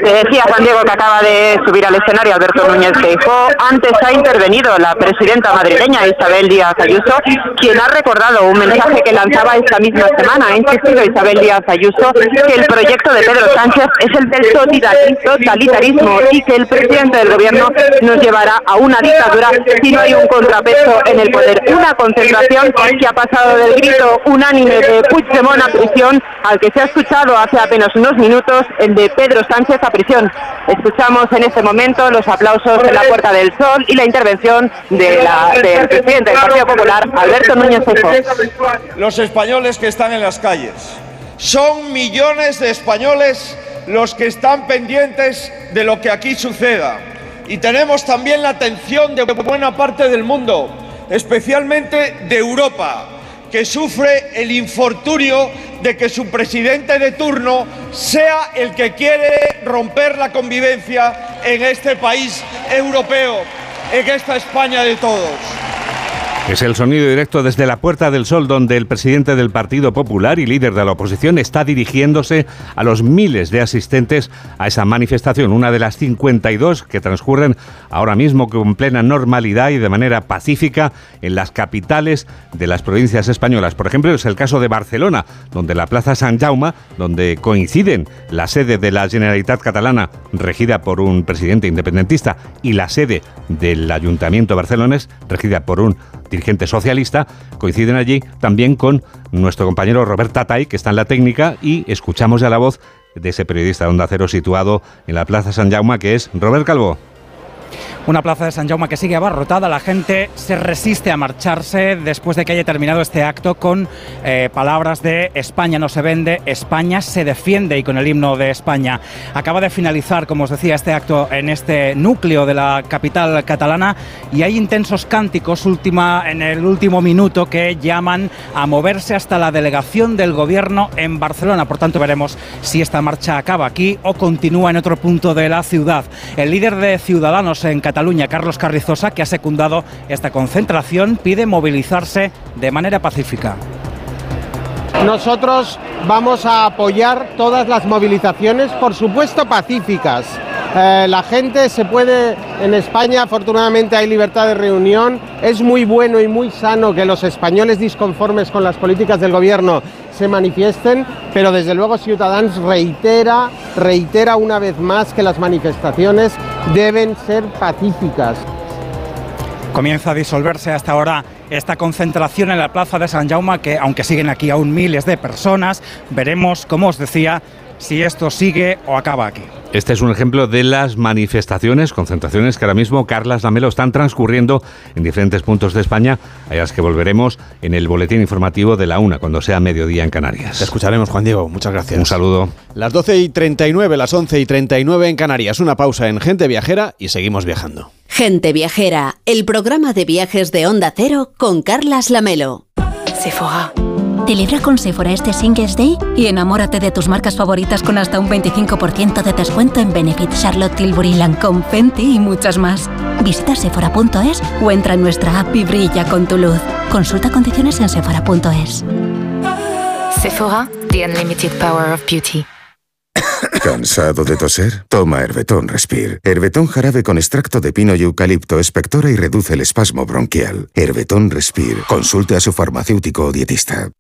le 0.03 0.25
decía 0.25 0.45
Juan 0.49 0.65
Diego 0.65 0.81
que 0.83 0.93
acaba 0.93 1.21
de 1.21 1.59
subir 1.67 1.85
al 1.85 1.95
escenario 1.95 2.35
Alberto 2.35 2.67
Núñez 2.67 2.93
Feijóo. 3.01 3.49
Antes 3.71 3.93
ha 4.05 4.13
intervenido 4.13 4.77
la 4.79 4.95
presidenta 4.95 5.53
madrileña 5.53 6.07
Isabel 6.07 6.49
Díaz 6.49 6.75
Ayuso, 6.79 7.15
quien 7.57 7.79
ha 7.79 7.89
recordado 7.89 8.45
un 8.45 8.59
mensaje 8.59 9.01
que 9.05 9.13
lanzaba 9.13 9.57
esta 9.57 9.79
misma 9.79 10.07
semana. 10.17 10.47
Ha 10.49 10.57
insistido 10.57 11.05
Isabel 11.05 11.39
Díaz 11.41 11.63
Ayuso 11.67 12.13
que 12.13 12.55
el 12.55 12.65
proyecto 12.67 13.13
de 13.13 13.21
Pedro 13.23 13.47
Sánchez 13.55 13.87
es 14.01 14.19
el 14.19 14.31
del 14.31 15.19
totalitarismo 15.25 16.21
y 16.31 16.43
que 16.43 16.57
el 16.57 16.67
presidente 16.67 17.19
del 17.19 17.33
gobierno 17.33 17.69
nos 18.03 18.17
llevará 18.21 18.61
a 18.65 18.77
una 18.77 18.99
dictadura 19.03 19.51
si 19.83 19.93
no 19.93 20.01
hay 20.01 20.15
un 20.15 20.27
contrapeso 20.29 21.01
en 21.07 21.21
el 21.21 21.31
poder. 21.31 21.63
Una 21.69 21.95
concentración 21.95 22.73
que 22.99 23.07
ha 23.07 23.13
pasado 23.13 23.57
del 23.59 23.75
grito 23.75 24.21
unánime 24.27 24.77
de 24.81 25.03
Puigdemont 25.11 25.63
a 25.63 25.69
prisión 25.69 26.23
al 26.45 26.59
que 26.59 26.71
se 26.73 26.81
ha 26.81 26.85
escuchado 26.85 27.37
hace 27.37 27.59
apenas 27.59 27.89
unos 27.95 28.15
minutos 28.15 28.65
el 28.79 28.95
de 28.95 29.11
Pedro 29.11 29.43
Sánchez 29.51 29.79
a 29.83 29.90
prisión. 29.91 30.31
Escuchamos 30.69 31.27
en 31.33 31.45
este 31.45 31.63
momento 31.63 32.11
los 32.11 32.27
aplausos 32.29 32.83
en 32.85 32.95
la 32.95 33.03
Puerta 33.03 33.33
del 33.33 33.53
Sol 33.59 33.85
y 33.89 33.95
la 33.95 34.05
intervención 34.05 34.71
del 34.89 35.19
presidente 35.89 36.31
del 36.31 36.41
Partido 36.41 36.67
Popular, 36.67 37.09
Alberto 37.17 37.55
Núñez 37.57 37.85
Feijóo. 37.85 38.13
Los 38.97 39.19
españoles 39.19 39.79
que 39.79 39.89
están 39.89 40.13
en 40.13 40.21
las 40.21 40.39
calles. 40.39 40.73
Son 41.37 41.93
millones 41.93 42.61
de 42.61 42.71
españoles 42.71 43.57
los 43.87 44.15
que 44.15 44.27
están 44.27 44.67
pendientes 44.67 45.53
de 45.73 45.85
lo 45.85 46.01
que 46.01 46.11
aquí 46.11 46.35
suceda. 46.35 46.99
Y 47.49 47.59
tenemos 47.59 48.05
también 48.05 48.43
la 48.43 48.51
atención 48.51 49.15
de 49.15 49.25
buena 49.25 49.77
parte 49.77 50.09
del 50.09 50.23
mundo, 50.23 50.71
especialmente 51.09 52.27
de 52.29 52.39
Europa 52.39 53.20
que 53.51 53.65
sufre 53.65 54.31
el 54.35 54.51
infortunio 54.51 55.51
de 55.83 55.97
que 55.97 56.09
su 56.09 56.27
presidente 56.27 56.99
de 56.99 57.13
turno 57.13 57.67
sea 57.93 58.51
el 58.55 58.75
que 58.75 58.95
quiere 58.95 59.61
romper 59.65 60.19
la 60.19 60.31
convivencia 60.31 61.41
en 61.45 61.63
este 61.63 61.97
país 61.97 62.43
europeo, 62.71 63.43
en 63.93 64.09
esta 64.09 64.37
España 64.37 64.83
de 64.85 64.97
todos. 64.97 65.31
Es 66.51 66.63
el 66.63 66.75
sonido 66.75 67.09
directo 67.09 67.45
desde 67.45 67.65
la 67.65 67.77
Puerta 67.77 68.11
del 68.11 68.27
Sol, 68.27 68.49
donde 68.49 68.77
el 68.77 68.89
presidente 68.89 69.37
del 69.37 69.51
Partido 69.51 69.93
Popular 69.93 70.41
y 70.41 70.47
líder 70.47 70.75
de 70.75 70.85
la 70.85 70.91
oposición 70.91 71.39
está 71.39 71.63
dirigiéndose 71.63 72.45
a 72.75 72.83
los 72.83 73.05
miles 73.05 73.51
de 73.51 73.61
asistentes 73.61 74.33
a 74.59 74.67
esa 74.67 74.85
manifestación, 74.85 75.53
una 75.53 75.71
de 75.71 75.79
las 75.79 75.97
52 75.97 76.83
que 76.83 77.01
transcurren 77.01 77.57
ahora 77.89 78.17
mismo 78.17 78.49
con 78.49 78.75
plena 78.75 79.05
normalidad 79.05 79.71
y 79.71 79.79
de 79.79 79.89
manera 79.89 80.23
pacífica 80.23 80.93
en 81.23 81.37
las 81.37 81.53
capitales 81.53 82.27
de 82.53 82.67
las 82.67 82.83
provincias 82.83 83.29
españolas. 83.29 83.77
Por 83.77 83.87
ejemplo, 83.87 84.13
es 84.13 84.27
el 84.27 84.35
caso 84.35 84.59
de 84.59 84.67
Barcelona, 84.67 85.27
donde 85.53 85.77
la 85.77 85.87
Plaza 85.87 86.17
San 86.17 86.41
Jaume, 86.41 86.73
donde 86.99 87.39
coinciden 87.41 88.09
la 88.29 88.49
sede 88.49 88.77
de 88.77 88.91
la 88.91 89.09
Generalitat 89.09 89.61
Catalana, 89.61 90.11
regida 90.33 90.83
por 90.83 91.01
un 91.01 91.23
presidente 91.23 91.69
independentista, 91.69 92.37
y 92.61 92.73
la 92.73 92.89
sede 92.89 93.23
del 93.49 93.89
Ayuntamiento 93.93 94.57
barcelonés, 94.57 95.09
regida 95.29 95.61
por 95.61 95.79
un 95.79 95.97
dirigente 96.31 96.67
socialista, 96.67 97.27
coinciden 97.59 97.97
allí 97.97 98.21
también 98.41 98.77
con 98.77 99.03
nuestro 99.33 99.67
compañero 99.67 100.05
Robert 100.05 100.33
Tatay, 100.33 100.67
que 100.67 100.77
está 100.77 100.91
en 100.91 100.97
la 100.97 101.05
técnica, 101.05 101.57
y 101.61 101.85
escuchamos 101.91 102.41
ya 102.41 102.51
la 102.51 102.59
voz 102.59 102.81
de 103.15 103.29
ese 103.29 103.45
periodista 103.45 103.85
de 103.85 103.91
Onda 103.91 104.07
Cero 104.07 104.29
situado 104.29 104.83
en 105.07 105.15
la 105.17 105.25
Plaza 105.25 105.53
San 105.53 105.71
Jaume, 105.71 105.99
que 105.99 106.15
es 106.15 106.31
Robert 106.35 106.65
Calvo. 106.65 106.99
Una 108.07 108.23
plaza 108.23 108.45
de 108.47 108.53
San 108.53 108.69
Jaume 108.69 108.89
que 108.89 108.97
sigue 108.97 109.17
abarrotada, 109.17 109.69
la 109.69 109.81
gente 109.81 110.31
se 110.35 110.57
resiste 110.57 111.11
a 111.11 111.17
marcharse 111.17 111.97
después 111.97 112.37
de 112.37 112.45
que 112.45 112.53
haya 112.53 112.65
terminado 112.65 113.01
este 113.01 113.23
acto 113.23 113.55
con 113.55 113.89
eh, 114.25 114.49
palabras 114.53 115.03
de 115.03 115.31
España 115.35 115.79
no 115.79 115.89
se 115.89 116.03
vende, 116.03 116.41
España 116.47 117.03
se 117.03 117.25
defiende 117.25 117.79
y 117.79 117.83
con 117.83 117.99
el 117.99 118.07
himno 118.07 118.37
de 118.37 118.51
España. 118.51 119.01
Acaba 119.35 119.61
de 119.61 119.71
finalizar, 119.71 120.27
como 120.27 120.45
os 120.45 120.51
decía, 120.51 120.75
este 120.75 120.93
acto 120.93 121.29
en 121.31 121.49
este 121.49 121.95
núcleo 121.95 122.47
de 122.47 122.55
la 122.55 122.83
capital 122.87 123.45
catalana 123.45 123.97
y 124.33 124.43
hay 124.43 124.57
intensos 124.57 125.07
cánticos 125.07 125.67
última, 125.67 126.25
en 126.31 126.43
el 126.43 126.65
último 126.65 127.01
minuto 127.01 127.47
que 127.47 127.77
llaman 127.77 128.31
a 128.55 128.67
moverse 128.67 129.15
hasta 129.15 129.39
la 129.39 129.53
delegación 129.53 130.17
del 130.17 130.33
gobierno 130.33 130.91
en 130.97 131.19
Barcelona. 131.19 131.67
Por 131.67 131.79
tanto, 131.79 131.99
veremos 131.99 132.37
si 132.63 132.81
esta 132.83 133.03
marcha 133.03 133.39
acaba 133.39 133.67
aquí 133.67 133.99
o 134.03 134.15
continúa 134.15 134.71
en 134.71 134.77
otro 134.77 134.97
punto 134.97 135.35
de 135.35 135.49
la 135.49 135.63
ciudad. 135.63 136.05
El 136.37 136.51
líder 136.51 136.77
de 136.77 136.99
Ciudadanos 136.99 137.60
en 137.65 137.81
Cataluña, 137.81 138.29
Carlos 138.29 138.59
Carrizosa, 138.59 139.11
que 139.11 139.23
ha 139.23 139.27
secundado 139.27 139.85
esta 140.09 140.31
concentración, 140.31 141.17
pide 141.17 141.47
movilizarse 141.47 142.33
de 142.57 142.71
manera 142.71 143.01
pacífica. 143.01 143.57
Nosotros 145.05 145.79
vamos 146.07 146.45
a 146.45 146.67
apoyar 146.67 147.31
todas 147.37 147.67
las 147.69 147.87
movilizaciones, 147.87 148.71
por 148.73 148.95
supuesto 148.95 149.47
pacíficas. 149.47 150.27
Eh, 150.77 151.07
la 151.09 151.23
gente 151.23 151.69
se 151.69 151.85
puede, 151.85 152.37
en 152.63 152.75
España 152.75 153.23
afortunadamente 153.23 153.97
hay 153.97 154.07
libertad 154.07 154.47
de 154.47 154.55
reunión, 154.55 155.19
es 155.43 155.63
muy 155.63 155.85
bueno 155.85 156.21
y 156.21 156.29
muy 156.29 156.51
sano 156.51 156.95
que 156.95 157.05
los 157.05 157.25
españoles 157.25 157.81
disconformes 157.81 158.51
con 158.51 158.63
las 158.63 158.77
políticas 158.77 159.19
del 159.19 159.33
gobierno 159.33 159.83
se 160.13 160.29
manifiesten, 160.29 161.05
pero 161.33 161.51
desde 161.51 161.75
luego 161.75 161.99
Ciudadanos 161.99 162.57
reitera, 162.59 163.51
reitera 163.77 164.37
una 164.37 164.59
vez 164.59 164.79
más 164.79 165.13
que 165.13 165.23
las 165.23 165.39
manifestaciones 165.39 166.35
deben 166.75 167.17
ser 167.27 167.45
pacíficas. 167.59 168.39
Comienza 169.73 170.11
a 170.11 170.15
disolverse 170.15 170.73
hasta 170.73 170.93
ahora 170.93 171.25
esta 171.49 171.77
concentración 171.77 172.51
en 172.51 172.59
la 172.59 172.73
plaza 172.73 172.99
de 172.99 173.09
San 173.09 173.29
Jaume, 173.29 173.61
que 173.61 173.79
aunque 173.79 174.05
siguen 174.05 174.29
aquí 174.29 174.51
aún 174.51 174.75
miles 174.75 175.05
de 175.05 175.17
personas, 175.17 175.83
veremos, 176.11 176.67
como 176.67 176.89
os 176.89 176.99
decía, 176.99 177.43
si 177.79 178.03
esto 178.03 178.31
sigue 178.31 178.79
o 178.87 178.97
acaba 178.97 179.27
aquí. 179.27 179.45
Este 179.73 179.93
es 179.93 180.01
un 180.01 180.11
ejemplo 180.11 180.49
de 180.49 180.65
las 180.65 180.97
manifestaciones, 180.97 181.93
concentraciones 181.93 182.59
que 182.59 182.65
ahora 182.65 182.75
mismo 182.75 183.07
Carlas 183.07 183.45
Lamelo 183.45 183.69
están 183.69 183.93
transcurriendo 183.93 184.65
en 184.97 185.05
diferentes 185.05 185.43
puntos 185.43 185.75
de 185.75 185.81
España, 185.81 186.19
a 186.51 186.57
las 186.57 186.73
que 186.73 186.81
volveremos 186.81 187.39
en 187.63 187.75
el 187.75 187.87
boletín 187.87 188.21
informativo 188.21 188.77
de 188.77 188.89
la 188.89 188.99
una, 188.99 189.21
cuando 189.21 189.41
sea 189.41 189.61
mediodía 189.61 190.03
en 190.03 190.11
Canarias. 190.11 190.59
Te 190.59 190.65
escucharemos, 190.65 191.09
Juan 191.09 191.23
Diego. 191.23 191.49
Muchas 191.49 191.73
gracias. 191.73 192.01
Un 192.01 192.07
saludo. 192.07 192.49
Las 192.75 192.93
12 192.93 193.19
y 193.19 193.29
39, 193.29 193.97
las 193.97 194.13
11 194.13 194.41
y 194.41 194.47
39 194.47 195.09
en 195.09 195.15
Canarias. 195.15 195.61
Una 195.61 195.77
pausa 195.77 196.09
en 196.09 196.19
Gente 196.19 196.49
Viajera 196.49 196.97
y 196.99 197.11
seguimos 197.11 197.45
viajando. 197.45 197.93
Gente 198.09 198.53
Viajera, 198.53 199.19
el 199.25 199.45
programa 199.45 199.93
de 199.93 200.05
viajes 200.05 200.51
de 200.51 200.67
Onda 200.67 200.93
Cero 200.97 201.31
con 201.37 201.63
Carlas 201.63 202.11
Lamelo. 202.11 202.67
Sephora. 203.23 203.73
Celebra 204.31 204.63
con 204.63 204.79
Sephora 204.79 205.11
este 205.11 205.33
Singles 205.33 205.75
Day 205.75 205.99
y 206.15 206.29
enamórate 206.29 206.79
de 206.79 206.93
tus 206.93 207.09
marcas 207.09 207.35
favoritas 207.35 207.83
con 207.83 207.99
hasta 207.99 208.21
un 208.21 208.29
25% 208.29 209.25
de 209.25 209.33
descuento 209.33 209.81
en 209.81 209.93
Benefit, 209.93 210.31
Charlotte 210.41 210.73
Tilbury, 210.77 211.15
Lancome, 211.15 211.65
Fenty 211.69 212.15
y 212.15 212.21
muchas 212.21 212.57
más. 212.57 212.89
Visita 213.25 213.57
sephora.es 213.57 214.41
o 214.63 214.71
entra 214.71 214.95
en 214.95 215.01
nuestra 215.01 215.41
app 215.41 215.53
y 215.57 215.65
brilla 215.65 216.05
con 216.09 216.29
tu 216.29 216.37
luz. 216.37 216.61
Consulta 216.93 217.29
condiciones 217.33 217.81
en 217.81 217.89
sephora.es. 217.89 218.85
Sephora, 220.23 220.71
the 220.93 221.05
unlimited 221.05 221.51
power 221.59 221.93
of 221.93 222.01
beauty. 222.09 222.47
¿Cansado 223.65 224.23
de 224.23 224.37
toser? 224.37 224.85
Toma 224.89 225.23
Herbetón 225.23 225.67
Respire. 225.67 226.21
Herbetón 226.23 226.69
jarabe 226.69 227.03
con 227.03 227.19
extracto 227.19 227.61
de 227.61 227.73
pino 227.73 227.97
y 227.97 228.03
eucalipto 228.05 228.61
espectora 228.61 229.11
y 229.11 229.17
reduce 229.17 229.55
el 229.55 229.61
espasmo 229.61 230.07
bronquial. 230.07 230.71
Herbetón 230.75 231.31
Respire. 231.31 231.83
Consulte 231.89 232.37
a 232.37 232.41
su 232.41 232.53
farmacéutico 232.53 233.25
o 233.25 233.33
dietista. 233.33 233.91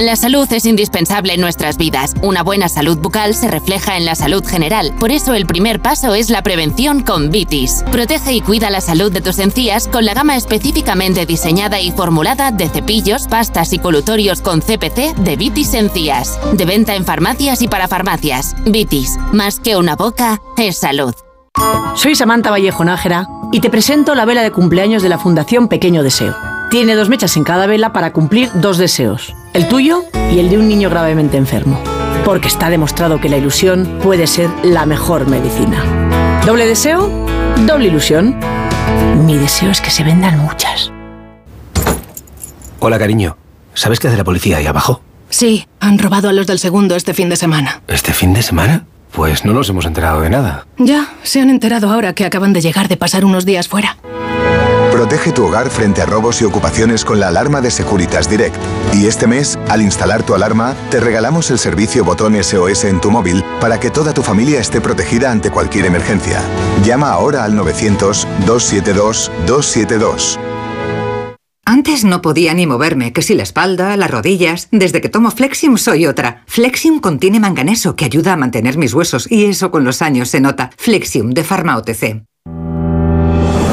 La 0.00 0.14
salud 0.14 0.46
es 0.52 0.64
indispensable 0.64 1.34
en 1.34 1.40
nuestras 1.40 1.76
vidas. 1.76 2.14
Una 2.22 2.44
buena 2.44 2.68
salud 2.68 2.98
bucal 2.98 3.34
se 3.34 3.48
refleja 3.48 3.96
en 3.96 4.04
la 4.04 4.14
salud 4.14 4.46
general. 4.46 4.94
Por 5.00 5.10
eso 5.10 5.34
el 5.34 5.44
primer 5.44 5.80
paso 5.80 6.14
es 6.14 6.30
la 6.30 6.42
prevención 6.42 7.02
con 7.02 7.30
Vitis. 7.30 7.82
Protege 7.90 8.34
y 8.34 8.40
cuida 8.40 8.70
la 8.70 8.80
salud 8.80 9.10
de 9.10 9.20
tus 9.20 9.40
encías 9.40 9.88
con 9.88 10.04
la 10.04 10.14
gama 10.14 10.36
específicamente 10.36 11.26
diseñada 11.26 11.80
y 11.80 11.90
formulada 11.90 12.52
de 12.52 12.68
cepillos, 12.68 13.26
pastas 13.26 13.72
y 13.72 13.80
colutorios 13.80 14.40
con 14.40 14.60
CPC 14.60 15.16
de 15.16 15.36
Vitis 15.36 15.74
Encías. 15.74 16.38
De 16.52 16.64
venta 16.64 16.94
en 16.94 17.04
farmacias 17.04 17.60
y 17.62 17.66
para 17.66 17.88
farmacias. 17.88 18.54
Vitis, 18.66 19.18
más 19.32 19.58
que 19.58 19.76
una 19.76 19.96
boca, 19.96 20.40
es 20.56 20.78
salud. 20.78 21.14
Soy 21.96 22.14
Samantha 22.14 22.50
Vallejo 22.50 22.84
Nájera 22.84 23.26
y 23.50 23.58
te 23.58 23.70
presento 23.70 24.14
la 24.14 24.26
vela 24.26 24.42
de 24.42 24.52
cumpleaños 24.52 25.02
de 25.02 25.08
la 25.08 25.18
Fundación 25.18 25.66
Pequeño 25.66 26.04
Deseo. 26.04 26.57
Tiene 26.70 26.96
dos 26.96 27.08
mechas 27.08 27.34
en 27.38 27.44
cada 27.44 27.66
vela 27.66 27.94
para 27.94 28.12
cumplir 28.12 28.50
dos 28.52 28.76
deseos, 28.76 29.34
el 29.54 29.68
tuyo 29.68 30.04
y 30.30 30.38
el 30.38 30.50
de 30.50 30.58
un 30.58 30.68
niño 30.68 30.90
gravemente 30.90 31.38
enfermo. 31.38 31.80
Porque 32.26 32.48
está 32.48 32.68
demostrado 32.68 33.22
que 33.22 33.30
la 33.30 33.38
ilusión 33.38 33.98
puede 34.02 34.26
ser 34.26 34.50
la 34.62 34.84
mejor 34.84 35.26
medicina. 35.26 35.82
Doble 36.44 36.66
deseo, 36.66 37.08
doble 37.66 37.86
ilusión. 37.86 38.38
Mi 39.24 39.38
deseo 39.38 39.70
es 39.70 39.80
que 39.80 39.88
se 39.88 40.04
vendan 40.04 40.38
muchas. 40.40 40.92
Hola, 42.80 42.98
cariño. 42.98 43.38
¿Sabes 43.72 43.98
qué 43.98 44.08
hace 44.08 44.18
la 44.18 44.24
policía 44.24 44.58
ahí 44.58 44.66
abajo? 44.66 45.00
Sí, 45.30 45.66
han 45.80 45.98
robado 45.98 46.28
a 46.28 46.32
los 46.32 46.46
del 46.46 46.58
segundo 46.58 46.96
este 46.96 47.14
fin 47.14 47.30
de 47.30 47.36
semana. 47.36 47.80
¿Este 47.88 48.12
fin 48.12 48.34
de 48.34 48.42
semana? 48.42 48.84
Pues 49.12 49.46
no 49.46 49.54
nos 49.54 49.70
hemos 49.70 49.86
enterado 49.86 50.20
de 50.20 50.28
nada. 50.28 50.66
Ya, 50.76 51.14
se 51.22 51.40
han 51.40 51.48
enterado 51.48 51.90
ahora 51.90 52.12
que 52.12 52.26
acaban 52.26 52.52
de 52.52 52.60
llegar 52.60 52.88
de 52.88 52.98
pasar 52.98 53.24
unos 53.24 53.46
días 53.46 53.68
fuera. 53.68 53.96
Protege 54.90 55.32
tu 55.32 55.44
hogar 55.44 55.70
frente 55.70 56.00
a 56.00 56.06
robos 56.06 56.40
y 56.40 56.44
ocupaciones 56.44 57.04
con 57.04 57.20
la 57.20 57.28
alarma 57.28 57.60
de 57.60 57.70
Securitas 57.70 58.30
Direct. 58.30 58.56
Y 58.94 59.06
este 59.06 59.26
mes, 59.26 59.58
al 59.68 59.82
instalar 59.82 60.22
tu 60.22 60.34
alarma, 60.34 60.74
te 60.90 60.98
regalamos 60.98 61.50
el 61.50 61.58
servicio 61.58 62.04
botón 62.04 62.42
SOS 62.42 62.84
en 62.84 62.98
tu 63.00 63.10
móvil 63.10 63.44
para 63.60 63.78
que 63.78 63.90
toda 63.90 64.14
tu 64.14 64.22
familia 64.22 64.60
esté 64.60 64.80
protegida 64.80 65.30
ante 65.30 65.50
cualquier 65.50 65.84
emergencia. 65.84 66.40
Llama 66.84 67.10
ahora 67.10 67.44
al 67.44 67.52
900-272-272. 67.54 70.38
Antes 71.66 72.02
no 72.02 72.22
podía 72.22 72.54
ni 72.54 72.66
moverme, 72.66 73.12
que 73.12 73.20
si 73.20 73.34
la 73.34 73.42
espalda, 73.42 73.94
las 73.98 74.10
rodillas. 74.10 74.68
Desde 74.72 75.02
que 75.02 75.10
tomo 75.10 75.30
Flexium 75.30 75.76
soy 75.76 76.06
otra. 76.06 76.44
Flexium 76.46 77.00
contiene 77.00 77.40
manganeso 77.40 77.94
que 77.94 78.06
ayuda 78.06 78.32
a 78.32 78.38
mantener 78.38 78.78
mis 78.78 78.94
huesos 78.94 79.30
y 79.30 79.44
eso 79.44 79.70
con 79.70 79.84
los 79.84 80.00
años 80.00 80.30
se 80.30 80.40
nota. 80.40 80.70
Flexium 80.78 81.32
de 81.32 81.44
Pharma 81.44 81.76
OTC. 81.76 82.22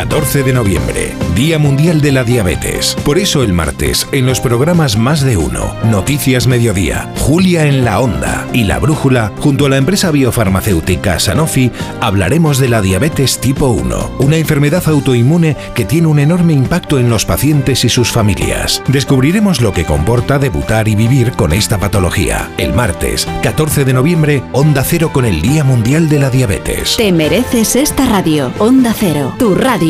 14 0.00 0.44
de 0.44 0.54
noviembre, 0.54 1.12
Día 1.34 1.58
Mundial 1.58 2.00
de 2.00 2.10
la 2.10 2.24
Diabetes. 2.24 2.96
Por 3.04 3.18
eso 3.18 3.42
el 3.42 3.52
martes, 3.52 4.08
en 4.12 4.24
los 4.24 4.40
programas 4.40 4.96
Más 4.96 5.20
de 5.20 5.36
Uno, 5.36 5.76
Noticias 5.84 6.46
Mediodía, 6.46 7.12
Julia 7.18 7.66
en 7.66 7.84
la 7.84 8.00
Onda 8.00 8.48
y 8.54 8.64
La 8.64 8.78
Brújula, 8.78 9.30
junto 9.40 9.66
a 9.66 9.68
la 9.68 9.76
empresa 9.76 10.10
biofarmacéutica 10.10 11.18
Sanofi, 11.18 11.70
hablaremos 12.00 12.56
de 12.56 12.70
la 12.70 12.80
diabetes 12.80 13.40
tipo 13.40 13.66
1, 13.66 14.12
una 14.20 14.38
enfermedad 14.38 14.82
autoinmune 14.86 15.54
que 15.74 15.84
tiene 15.84 16.06
un 16.06 16.18
enorme 16.18 16.54
impacto 16.54 16.98
en 16.98 17.10
los 17.10 17.26
pacientes 17.26 17.84
y 17.84 17.90
sus 17.90 18.10
familias. 18.10 18.82
Descubriremos 18.88 19.60
lo 19.60 19.74
que 19.74 19.84
comporta 19.84 20.38
debutar 20.38 20.88
y 20.88 20.94
vivir 20.94 21.32
con 21.32 21.52
esta 21.52 21.76
patología. 21.76 22.50
El 22.56 22.72
martes, 22.72 23.28
14 23.42 23.84
de 23.84 23.92
noviembre, 23.92 24.42
Onda 24.52 24.82
Cero 24.82 25.10
con 25.12 25.26
el 25.26 25.42
Día 25.42 25.62
Mundial 25.62 26.08
de 26.08 26.20
la 26.20 26.30
Diabetes. 26.30 26.96
Te 26.96 27.12
mereces 27.12 27.76
esta 27.76 28.06
radio. 28.06 28.50
Onda 28.58 28.94
Cero, 28.98 29.34
tu 29.38 29.54
radio. 29.54 29.89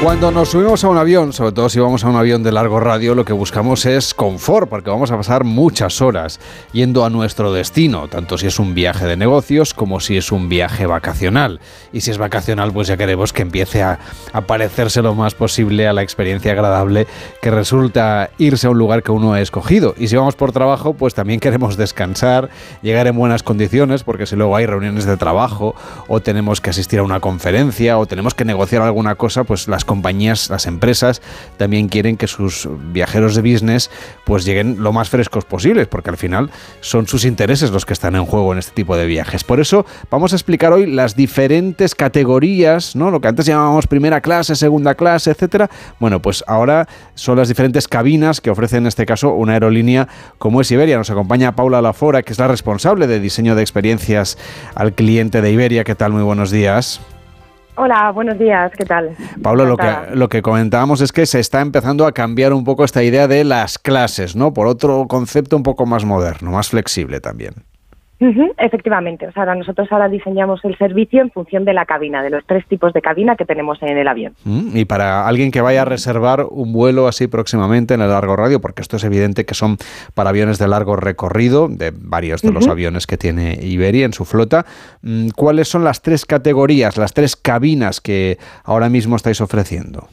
Cuando 0.00 0.30
nos 0.30 0.50
subimos 0.50 0.84
a 0.84 0.88
un 0.88 0.96
avión, 0.96 1.32
sobre 1.32 1.50
todo 1.50 1.68
si 1.68 1.80
vamos 1.80 2.04
a 2.04 2.08
un 2.08 2.14
avión 2.14 2.44
de 2.44 2.52
largo 2.52 2.78
radio, 2.78 3.16
lo 3.16 3.24
que 3.24 3.32
buscamos 3.32 3.84
es 3.84 4.14
confort, 4.14 4.68
porque 4.68 4.90
vamos 4.90 5.10
a 5.10 5.16
pasar 5.16 5.42
muchas 5.42 6.00
horas 6.00 6.38
yendo 6.72 7.04
a 7.04 7.10
nuestro 7.10 7.52
destino, 7.52 8.06
tanto 8.06 8.38
si 8.38 8.46
es 8.46 8.60
un 8.60 8.74
viaje 8.74 9.06
de 9.06 9.16
negocios 9.16 9.74
como 9.74 9.98
si 9.98 10.16
es 10.16 10.30
un 10.30 10.48
viaje 10.48 10.86
vacacional. 10.86 11.58
Y 11.92 12.02
si 12.02 12.12
es 12.12 12.18
vacacional, 12.18 12.72
pues 12.72 12.86
ya 12.86 12.96
queremos 12.96 13.32
que 13.32 13.42
empiece 13.42 13.82
a, 13.82 13.98
a 14.32 14.42
parecerse 14.42 15.02
lo 15.02 15.16
más 15.16 15.34
posible 15.34 15.88
a 15.88 15.92
la 15.92 16.02
experiencia 16.02 16.52
agradable 16.52 17.08
que 17.42 17.50
resulta 17.50 18.30
irse 18.38 18.68
a 18.68 18.70
un 18.70 18.78
lugar 18.78 19.02
que 19.02 19.10
uno 19.10 19.32
ha 19.32 19.40
escogido. 19.40 19.96
Y 19.98 20.06
si 20.06 20.14
vamos 20.14 20.36
por 20.36 20.52
trabajo, 20.52 20.94
pues 20.94 21.14
también 21.14 21.40
queremos 21.40 21.76
descansar, 21.76 22.50
llegar 22.82 23.08
en 23.08 23.16
buenas 23.16 23.42
condiciones, 23.42 24.04
porque 24.04 24.26
si 24.26 24.36
luego 24.36 24.54
hay 24.54 24.64
reuniones 24.64 25.06
de 25.06 25.16
trabajo 25.16 25.74
o 26.06 26.20
tenemos 26.20 26.60
que 26.60 26.70
asistir 26.70 27.00
a 27.00 27.02
una 27.02 27.18
conferencia 27.18 27.98
o 27.98 28.06
tenemos 28.06 28.34
que 28.34 28.44
negociar 28.44 28.82
alguna 28.82 29.16
cosa, 29.16 29.42
pues 29.42 29.66
las 29.66 29.87
compañías, 29.88 30.50
las 30.50 30.66
empresas 30.66 31.20
también 31.56 31.88
quieren 31.88 32.16
que 32.16 32.28
sus 32.28 32.68
viajeros 32.92 33.34
de 33.34 33.42
business 33.42 33.90
pues 34.24 34.44
lleguen 34.44 34.84
lo 34.84 34.92
más 34.92 35.08
frescos 35.08 35.44
posibles, 35.44 35.88
porque 35.88 36.10
al 36.10 36.16
final 36.16 36.50
son 36.80 37.08
sus 37.08 37.24
intereses 37.24 37.72
los 37.72 37.84
que 37.84 37.94
están 37.94 38.14
en 38.14 38.24
juego 38.24 38.52
en 38.52 38.60
este 38.60 38.72
tipo 38.72 38.96
de 38.96 39.06
viajes. 39.06 39.42
Por 39.42 39.58
eso 39.58 39.84
vamos 40.10 40.32
a 40.32 40.36
explicar 40.36 40.72
hoy 40.72 40.86
las 40.86 41.16
diferentes 41.16 41.96
categorías, 41.96 42.94
¿no? 42.94 43.10
Lo 43.10 43.20
que 43.20 43.28
antes 43.28 43.46
llamábamos 43.46 43.88
primera 43.88 44.20
clase, 44.20 44.54
segunda 44.54 44.94
clase, 44.94 45.30
etcétera. 45.30 45.68
Bueno, 45.98 46.22
pues 46.22 46.44
ahora 46.46 46.86
son 47.14 47.38
las 47.38 47.48
diferentes 47.48 47.88
cabinas 47.88 48.40
que 48.40 48.50
ofrece 48.50 48.76
en 48.76 48.86
este 48.86 49.06
caso 49.06 49.32
una 49.32 49.54
aerolínea 49.54 50.06
como 50.38 50.60
es 50.60 50.70
Iberia. 50.70 50.98
Nos 50.98 51.10
acompaña 51.10 51.56
Paula 51.56 51.82
Lafora, 51.82 52.22
que 52.22 52.32
es 52.32 52.38
la 52.38 52.46
responsable 52.46 53.06
de 53.06 53.18
diseño 53.18 53.54
de 53.54 53.62
experiencias 53.62 54.36
al 54.74 54.92
cliente 54.92 55.40
de 55.40 55.50
Iberia. 55.50 55.84
¿Qué 55.84 55.94
tal? 55.94 56.12
Muy 56.12 56.22
buenos 56.22 56.50
días. 56.50 57.00
Hola, 57.80 58.10
buenos 58.10 58.36
días, 58.40 58.72
¿qué 58.76 58.84
tal? 58.84 59.16
Pablo, 59.40 59.64
lo 59.64 59.76
que, 59.76 59.86
lo 60.12 60.28
que 60.28 60.42
comentábamos 60.42 61.00
es 61.00 61.12
que 61.12 61.26
se 61.26 61.38
está 61.38 61.60
empezando 61.60 62.06
a 62.06 62.12
cambiar 62.12 62.52
un 62.52 62.64
poco 62.64 62.82
esta 62.82 63.04
idea 63.04 63.28
de 63.28 63.44
las 63.44 63.78
clases, 63.78 64.34
¿no? 64.34 64.52
Por 64.52 64.66
otro 64.66 65.06
concepto 65.06 65.56
un 65.56 65.62
poco 65.62 65.86
más 65.86 66.04
moderno, 66.04 66.50
más 66.50 66.70
flexible 66.70 67.20
también. 67.20 67.54
Efectivamente, 68.20 69.28
o 69.28 69.32
sea, 69.32 69.44
ahora 69.44 69.54
nosotros 69.54 69.86
ahora 69.92 70.08
diseñamos 70.08 70.64
el 70.64 70.76
servicio 70.76 71.22
en 71.22 71.30
función 71.30 71.64
de 71.64 71.72
la 71.72 71.86
cabina, 71.86 72.20
de 72.22 72.30
los 72.30 72.44
tres 72.44 72.66
tipos 72.66 72.92
de 72.92 73.00
cabina 73.00 73.36
que 73.36 73.44
tenemos 73.44 73.80
en 73.80 73.96
el 73.96 74.08
avión. 74.08 74.34
Mm, 74.44 74.76
Y 74.76 74.84
para 74.86 75.28
alguien 75.28 75.52
que 75.52 75.60
vaya 75.60 75.82
a 75.82 75.84
reservar 75.84 76.44
un 76.50 76.72
vuelo 76.72 77.06
así 77.06 77.28
próximamente 77.28 77.94
en 77.94 78.00
el 78.00 78.08
largo 78.08 78.34
radio, 78.34 78.60
porque 78.60 78.82
esto 78.82 78.96
es 78.96 79.04
evidente 79.04 79.46
que 79.46 79.54
son 79.54 79.76
para 80.14 80.30
aviones 80.30 80.58
de 80.58 80.66
largo 80.66 80.96
recorrido, 80.96 81.68
de 81.68 81.92
varios 81.94 82.42
de 82.42 82.50
los 82.50 82.66
aviones 82.66 83.06
que 83.06 83.16
tiene 83.16 83.56
Iberia 83.62 84.04
en 84.04 84.12
su 84.12 84.24
flota, 84.24 84.66
mm, 85.02 85.28
¿cuáles 85.36 85.68
son 85.68 85.84
las 85.84 86.02
tres 86.02 86.26
categorías, 86.26 86.96
las 86.96 87.14
tres 87.14 87.36
cabinas 87.36 88.00
que 88.00 88.38
ahora 88.64 88.88
mismo 88.88 89.14
estáis 89.14 89.40
ofreciendo? 89.40 90.08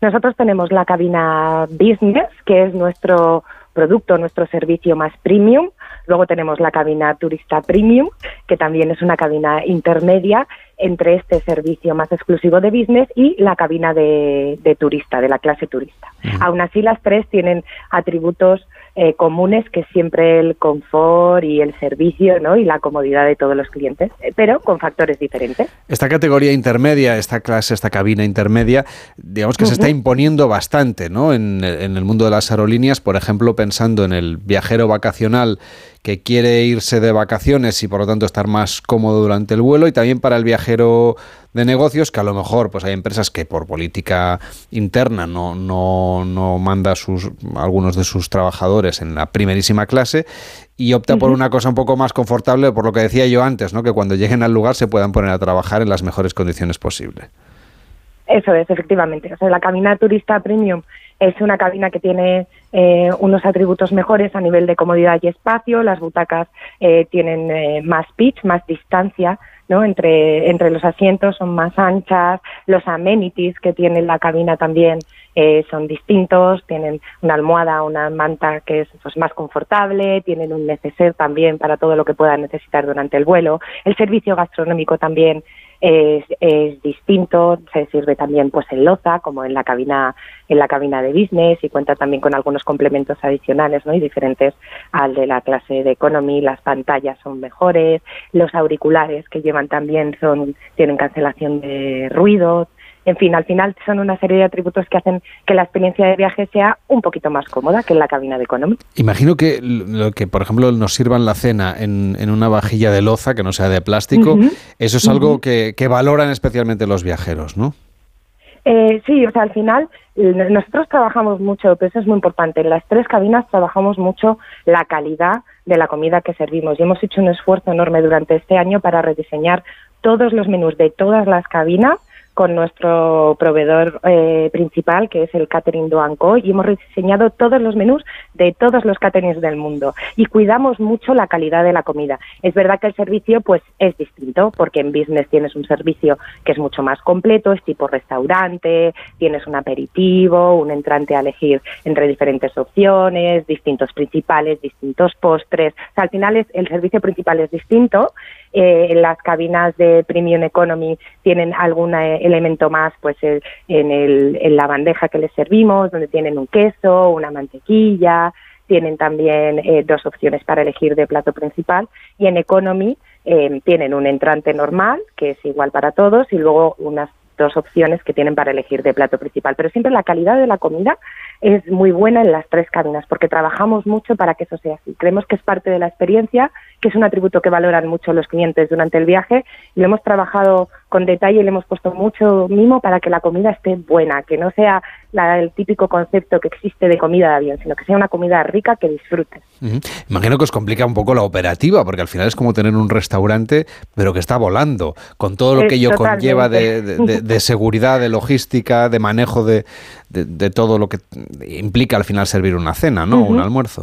Nosotros 0.00 0.34
tenemos 0.36 0.72
la 0.72 0.84
cabina 0.84 1.66
business, 1.70 2.28
que 2.44 2.64
es 2.64 2.74
nuestro 2.74 3.44
producto, 3.72 4.18
nuestro 4.18 4.46
servicio 4.48 4.96
más 4.96 5.12
premium. 5.22 5.70
Luego 6.06 6.26
tenemos 6.26 6.60
la 6.60 6.70
cabina 6.70 7.14
turista 7.16 7.60
premium, 7.62 8.08
que 8.46 8.56
también 8.56 8.90
es 8.90 9.02
una 9.02 9.16
cabina 9.16 9.64
intermedia 9.64 10.46
entre 10.78 11.14
este 11.14 11.40
servicio 11.40 11.94
más 11.94 12.10
exclusivo 12.10 12.60
de 12.60 12.70
business 12.70 13.08
y 13.14 13.40
la 13.40 13.54
cabina 13.54 13.94
de, 13.94 14.76
turista, 14.78 15.20
de 15.20 15.28
la 15.28 15.38
clase 15.38 15.66
turista. 15.66 16.08
Aún 16.40 16.60
así, 16.60 16.82
las 16.82 17.00
tres 17.02 17.26
tienen 17.28 17.64
atributos 17.90 18.66
eh, 18.94 19.14
comunes 19.14 19.64
que 19.70 19.84
siempre 19.92 20.38
el 20.40 20.56
confort 20.56 21.44
y 21.44 21.62
el 21.62 21.72
servicio 21.80 22.38
¿no? 22.40 22.56
y 22.56 22.64
la 22.64 22.78
comodidad 22.78 23.26
de 23.26 23.36
todos 23.36 23.56
los 23.56 23.68
clientes, 23.68 24.10
eh, 24.20 24.32
pero 24.36 24.60
con 24.60 24.78
factores 24.78 25.18
diferentes. 25.18 25.68
Esta 25.88 26.08
categoría 26.08 26.52
intermedia, 26.52 27.16
esta 27.16 27.40
clase, 27.40 27.72
esta 27.74 27.88
cabina 27.88 28.22
intermedia, 28.22 28.84
digamos 29.16 29.56
que 29.56 29.64
se 29.64 29.72
está 29.72 29.88
imponiendo 29.88 30.46
bastante 30.46 31.08
¿no? 31.08 31.32
en, 31.32 31.64
en 31.64 31.96
el 31.96 32.04
mundo 32.04 32.26
de 32.26 32.32
las 32.32 32.50
aerolíneas, 32.50 33.00
por 33.00 33.16
ejemplo, 33.16 33.56
pensando 33.56 34.04
en 34.04 34.12
el 34.12 34.36
viajero 34.36 34.88
vacacional 34.88 35.58
que 36.02 36.20
quiere 36.20 36.62
irse 36.64 36.98
de 36.98 37.12
vacaciones 37.12 37.80
y 37.84 37.88
por 37.88 38.00
lo 38.00 38.06
tanto 38.06 38.26
estar 38.26 38.48
más 38.48 38.82
cómodo 38.82 39.22
durante 39.22 39.54
el 39.54 39.62
vuelo 39.62 39.86
y 39.86 39.92
también 39.92 40.18
para 40.18 40.36
el 40.36 40.42
viajero 40.42 41.14
de 41.52 41.64
negocios 41.64 42.10
que 42.10 42.18
a 42.18 42.24
lo 42.24 42.34
mejor 42.34 42.70
pues 42.70 42.82
hay 42.84 42.92
empresas 42.92 43.30
que 43.30 43.44
por 43.44 43.68
política 43.68 44.40
interna 44.72 45.28
no, 45.28 45.54
no, 45.54 46.24
no 46.24 46.58
manda 46.58 46.96
sus, 46.96 47.30
algunos 47.54 47.94
de 47.94 48.02
sus 48.02 48.30
trabajadores 48.30 49.00
en 49.00 49.14
la 49.14 49.26
primerísima 49.26 49.86
clase 49.86 50.26
y 50.76 50.92
opta 50.94 51.16
por 51.16 51.30
una 51.30 51.50
cosa 51.50 51.68
un 51.68 51.76
poco 51.76 51.96
más 51.96 52.12
confortable 52.12 52.72
por 52.72 52.84
lo 52.84 52.92
que 52.92 53.00
decía 53.00 53.26
yo 53.28 53.44
antes, 53.44 53.72
¿no? 53.72 53.84
que 53.84 53.92
cuando 53.92 54.16
lleguen 54.16 54.42
al 54.42 54.52
lugar 54.52 54.74
se 54.74 54.88
puedan 54.88 55.12
poner 55.12 55.30
a 55.30 55.38
trabajar 55.38 55.82
en 55.82 55.88
las 55.88 56.02
mejores 56.02 56.34
condiciones 56.34 56.78
posibles. 56.78 57.30
Eso 58.26 58.54
es, 58.54 58.68
efectivamente. 58.70 59.32
O 59.34 59.36
sea, 59.36 59.50
la 59.50 59.60
cabina 59.60 59.96
turista 59.96 60.40
premium 60.40 60.82
es 61.22 61.40
una 61.40 61.56
cabina 61.56 61.90
que 61.90 62.00
tiene 62.00 62.48
eh, 62.72 63.10
unos 63.20 63.44
atributos 63.44 63.92
mejores 63.92 64.34
a 64.34 64.40
nivel 64.40 64.66
de 64.66 64.74
comodidad 64.74 65.20
y 65.22 65.28
espacio. 65.28 65.84
Las 65.84 66.00
butacas 66.00 66.48
eh, 66.80 67.06
tienen 67.10 67.48
eh, 67.48 67.80
más 67.84 68.06
pitch, 68.16 68.42
más 68.42 68.66
distancia 68.66 69.38
¿no? 69.68 69.84
entre, 69.84 70.50
entre 70.50 70.70
los 70.70 70.84
asientos, 70.84 71.36
son 71.36 71.54
más 71.54 71.78
anchas. 71.78 72.40
Los 72.66 72.88
amenities 72.88 73.60
que 73.60 73.72
tiene 73.72 74.02
la 74.02 74.18
cabina 74.18 74.56
también 74.56 74.98
son 75.70 75.86
distintos. 75.86 76.62
Tienen 76.66 77.00
una 77.22 77.34
almohada, 77.34 77.84
una 77.84 78.10
manta 78.10 78.60
que 78.60 78.80
es 78.80 78.88
pues, 79.02 79.16
más 79.16 79.32
confortable. 79.32 80.22
Tienen 80.22 80.52
un 80.52 80.66
neceser 80.66 81.14
también 81.14 81.56
para 81.56 81.76
todo 81.76 81.94
lo 81.94 82.04
que 82.04 82.14
puedan 82.14 82.42
necesitar 82.42 82.84
durante 82.84 83.16
el 83.16 83.24
vuelo. 83.24 83.60
El 83.84 83.96
servicio 83.96 84.34
gastronómico 84.34 84.98
también 84.98 85.44
es, 85.82 86.24
es, 86.38 86.80
distinto, 86.80 87.58
se 87.72 87.86
sirve 87.86 88.14
también 88.14 88.50
pues 88.50 88.66
en 88.70 88.84
loza, 88.84 89.18
como 89.18 89.44
en 89.44 89.52
la 89.52 89.64
cabina, 89.64 90.14
en 90.48 90.58
la 90.58 90.68
cabina 90.68 91.02
de 91.02 91.12
business, 91.12 91.58
y 91.60 91.68
cuenta 91.68 91.96
también 91.96 92.20
con 92.20 92.36
algunos 92.36 92.62
complementos 92.62 93.18
adicionales, 93.20 93.84
¿no? 93.84 93.92
y 93.92 93.98
diferentes 93.98 94.54
al 94.92 95.14
de 95.14 95.26
la 95.26 95.40
clase 95.40 95.82
de 95.82 95.90
economy, 95.90 96.40
las 96.40 96.60
pantallas 96.60 97.18
son 97.24 97.40
mejores, 97.40 98.00
los 98.32 98.54
auriculares 98.54 99.28
que 99.28 99.42
llevan 99.42 99.66
también 99.66 100.16
son, 100.20 100.54
tienen 100.76 100.96
cancelación 100.96 101.60
de 101.60 102.08
ruido, 102.10 102.68
en 103.04 103.16
fin, 103.16 103.34
al 103.34 103.44
final 103.44 103.74
son 103.84 103.98
una 103.98 104.16
serie 104.18 104.38
de 104.38 104.44
atributos 104.44 104.86
que 104.88 104.98
hacen 104.98 105.22
que 105.46 105.54
la 105.54 105.62
experiencia 105.62 106.06
de 106.06 106.16
viaje 106.16 106.46
sea 106.52 106.78
un 106.88 107.02
poquito 107.02 107.30
más 107.30 107.46
cómoda 107.46 107.82
que 107.82 107.92
en 107.92 107.98
la 107.98 108.08
cabina 108.08 108.38
de 108.38 108.44
economía. 108.44 108.78
Imagino 108.96 109.36
que 109.36 109.60
lo 109.60 110.12
que, 110.12 110.26
por 110.26 110.42
ejemplo, 110.42 110.70
nos 110.72 110.94
sirvan 110.94 111.24
la 111.24 111.34
cena 111.34 111.74
en, 111.78 112.16
en 112.18 112.30
una 112.30 112.48
vajilla 112.48 112.90
de 112.90 113.02
loza 113.02 113.34
que 113.34 113.42
no 113.42 113.52
sea 113.52 113.68
de 113.68 113.80
plástico, 113.80 114.38
eso 114.78 114.96
es 114.96 115.08
algo 115.08 115.40
que, 115.40 115.74
que, 115.76 115.88
valoran 115.88 116.30
especialmente 116.30 116.86
los 116.86 117.02
viajeros, 117.02 117.56
¿no? 117.56 117.74
Eh, 118.64 119.02
sí, 119.06 119.26
o 119.26 119.32
sea, 119.32 119.42
al 119.42 119.52
final 119.52 119.88
nosotros 120.14 120.88
trabajamos 120.88 121.40
mucho, 121.40 121.74
pero 121.76 121.88
eso 121.88 121.98
es 121.98 122.06
muy 122.06 122.14
importante. 122.14 122.60
En 122.60 122.70
las 122.70 122.86
tres 122.86 123.08
cabinas 123.08 123.48
trabajamos 123.50 123.98
mucho 123.98 124.38
la 124.66 124.84
calidad 124.84 125.42
de 125.64 125.76
la 125.76 125.88
comida 125.88 126.20
que 126.20 126.34
servimos 126.34 126.78
y 126.78 126.82
hemos 126.82 127.02
hecho 127.02 127.20
un 127.20 127.28
esfuerzo 127.28 127.72
enorme 127.72 128.02
durante 128.02 128.36
este 128.36 128.56
año 128.56 128.80
para 128.80 129.02
rediseñar 129.02 129.64
todos 130.00 130.32
los 130.32 130.48
menús 130.48 130.76
de 130.76 130.90
todas 130.90 131.26
las 131.26 131.46
cabinas 131.48 131.96
con 132.34 132.54
nuestro 132.54 133.36
proveedor 133.38 134.00
eh, 134.04 134.48
principal, 134.52 135.08
que 135.08 135.24
es 135.24 135.34
el 135.34 135.48
Catering 135.48 135.88
Doanco, 135.88 136.36
y 136.36 136.50
hemos 136.50 136.66
diseñado 136.66 137.30
todos 137.30 137.60
los 137.60 137.76
menús 137.76 138.04
de 138.34 138.52
todos 138.58 138.84
los 138.84 138.98
caterings 138.98 139.40
del 139.40 139.56
mundo 139.56 139.94
y 140.16 140.26
cuidamos 140.26 140.80
mucho 140.80 141.14
la 141.14 141.26
calidad 141.26 141.64
de 141.64 141.72
la 141.72 141.82
comida. 141.82 142.18
Es 142.42 142.54
verdad 142.54 142.80
que 142.80 142.88
el 142.88 142.94
servicio 142.94 143.40
pues 143.40 143.62
es 143.78 143.96
distinto, 143.98 144.52
porque 144.56 144.80
en 144.80 144.92
business 144.92 145.28
tienes 145.28 145.54
un 145.54 145.64
servicio 145.64 146.18
que 146.44 146.52
es 146.52 146.58
mucho 146.58 146.82
más 146.82 147.00
completo, 147.02 147.52
es 147.52 147.62
tipo 147.62 147.86
restaurante, 147.86 148.94
tienes 149.18 149.46
un 149.46 149.56
aperitivo, 149.56 150.54
un 150.54 150.70
entrante 150.70 151.14
a 151.14 151.20
elegir 151.20 151.60
entre 151.84 152.08
diferentes 152.08 152.56
opciones, 152.56 153.46
distintos 153.46 153.92
principales, 153.92 154.60
distintos 154.60 155.12
postres. 155.20 155.74
al 155.96 156.08
final 156.08 156.36
es, 156.36 156.46
el 156.54 156.68
servicio 156.68 157.00
principal 157.00 157.40
es 157.40 157.50
distinto 157.50 158.12
eh, 158.52 158.92
las 158.94 159.18
cabinas 159.18 159.76
de 159.76 160.04
Premium 160.04 160.42
Economy 160.42 160.98
tienen 161.22 161.54
algún 161.54 161.94
eh, 161.94 162.16
elemento 162.22 162.70
más 162.70 162.92
pues 163.00 163.16
en, 163.22 163.40
el, 163.90 164.38
en 164.40 164.56
la 164.56 164.66
bandeja 164.66 165.08
que 165.08 165.18
les 165.18 165.32
servimos, 165.32 165.90
donde 165.90 166.08
tienen 166.08 166.38
un 166.38 166.46
queso, 166.46 167.10
una 167.10 167.30
mantequilla, 167.30 168.32
tienen 168.66 168.96
también 168.96 169.58
eh, 169.58 169.84
dos 169.86 170.06
opciones 170.06 170.44
para 170.44 170.62
elegir 170.62 170.94
de 170.94 171.06
plato 171.06 171.32
principal. 171.32 171.88
Y 172.18 172.26
en 172.26 172.36
Economy 172.36 172.96
eh, 173.24 173.60
tienen 173.64 173.94
un 173.94 174.06
entrante 174.06 174.54
normal, 174.54 175.00
que 175.16 175.30
es 175.30 175.44
igual 175.44 175.70
para 175.70 175.92
todos, 175.92 176.32
y 176.32 176.38
luego 176.38 176.74
unas 176.78 177.10
dos 177.38 177.56
opciones 177.56 178.02
que 178.02 178.12
tienen 178.12 178.34
para 178.34 178.50
elegir 178.50 178.82
de 178.82 178.94
plato 178.94 179.18
principal. 179.18 179.54
Pero 179.56 179.70
siempre 179.70 179.92
la 179.92 180.02
calidad 180.02 180.38
de 180.38 180.46
la 180.46 180.58
comida 180.58 180.98
es 181.40 181.66
muy 181.70 181.90
buena 181.90 182.22
en 182.22 182.32
las 182.32 182.48
tres 182.48 182.70
cabinas 182.70 183.04
porque 183.08 183.28
trabajamos 183.28 183.86
mucho 183.86 184.16
para 184.16 184.34
que 184.34 184.44
eso 184.44 184.56
sea 184.58 184.76
así. 184.76 184.94
Creemos 184.94 185.26
que 185.26 185.36
es 185.36 185.42
parte 185.42 185.70
de 185.70 185.78
la 185.78 185.88
experiencia 185.88 186.50
que 186.80 186.88
es 186.88 186.94
un 186.94 187.04
atributo 187.04 187.40
que 187.40 187.50
valoran 187.50 187.86
mucho 187.86 188.12
los 188.12 188.26
clientes 188.26 188.68
durante 188.68 188.98
el 188.98 189.06
viaje 189.06 189.44
y 189.74 189.80
lo 189.80 189.86
hemos 189.86 190.02
trabajado 190.02 190.68
con 190.92 191.06
detalle 191.06 191.42
le 191.42 191.48
hemos 191.48 191.64
puesto 191.64 191.94
mucho 191.94 192.48
mimo 192.50 192.80
para 192.80 193.00
que 193.00 193.08
la 193.08 193.20
comida 193.20 193.48
esté 193.48 193.76
buena, 193.76 194.22
que 194.24 194.36
no 194.36 194.50
sea 194.50 194.82
el 195.14 195.50
típico 195.52 195.88
concepto 195.88 196.38
que 196.38 196.48
existe 196.48 196.86
de 196.86 196.98
comida 196.98 197.30
de 197.30 197.34
avión, 197.36 197.58
sino 197.62 197.74
que 197.74 197.86
sea 197.86 197.96
una 197.96 198.08
comida 198.08 198.42
rica 198.42 198.76
que 198.76 198.90
disfrutes. 198.90 199.42
Imagino 200.10 200.36
que 200.36 200.44
os 200.44 200.52
complica 200.52 200.84
un 200.84 200.92
poco 200.92 201.14
la 201.14 201.22
operativa, 201.22 201.82
porque 201.82 202.02
al 202.02 202.08
final 202.08 202.28
es 202.28 202.36
como 202.36 202.52
tener 202.52 202.76
un 202.76 202.90
restaurante, 202.90 203.66
pero 203.94 204.12
que 204.12 204.18
está 204.18 204.36
volando, 204.36 204.94
con 205.16 205.38
todo 205.38 205.54
lo 205.54 205.66
que 205.66 205.76
ello 205.76 205.92
conlleva 205.92 206.50
de, 206.50 207.40
seguridad, 207.40 207.98
de 207.98 208.10
logística, 208.10 208.90
de 208.90 208.98
manejo 208.98 209.46
de, 209.46 209.64
todo 210.54 210.78
lo 210.78 210.90
que 210.90 210.98
implica 211.48 211.96
al 211.96 212.04
final 212.04 212.26
servir 212.26 212.54
una 212.54 212.74
cena, 212.74 213.06
¿no? 213.06 213.24
Un 213.24 213.40
almuerzo. 213.40 213.82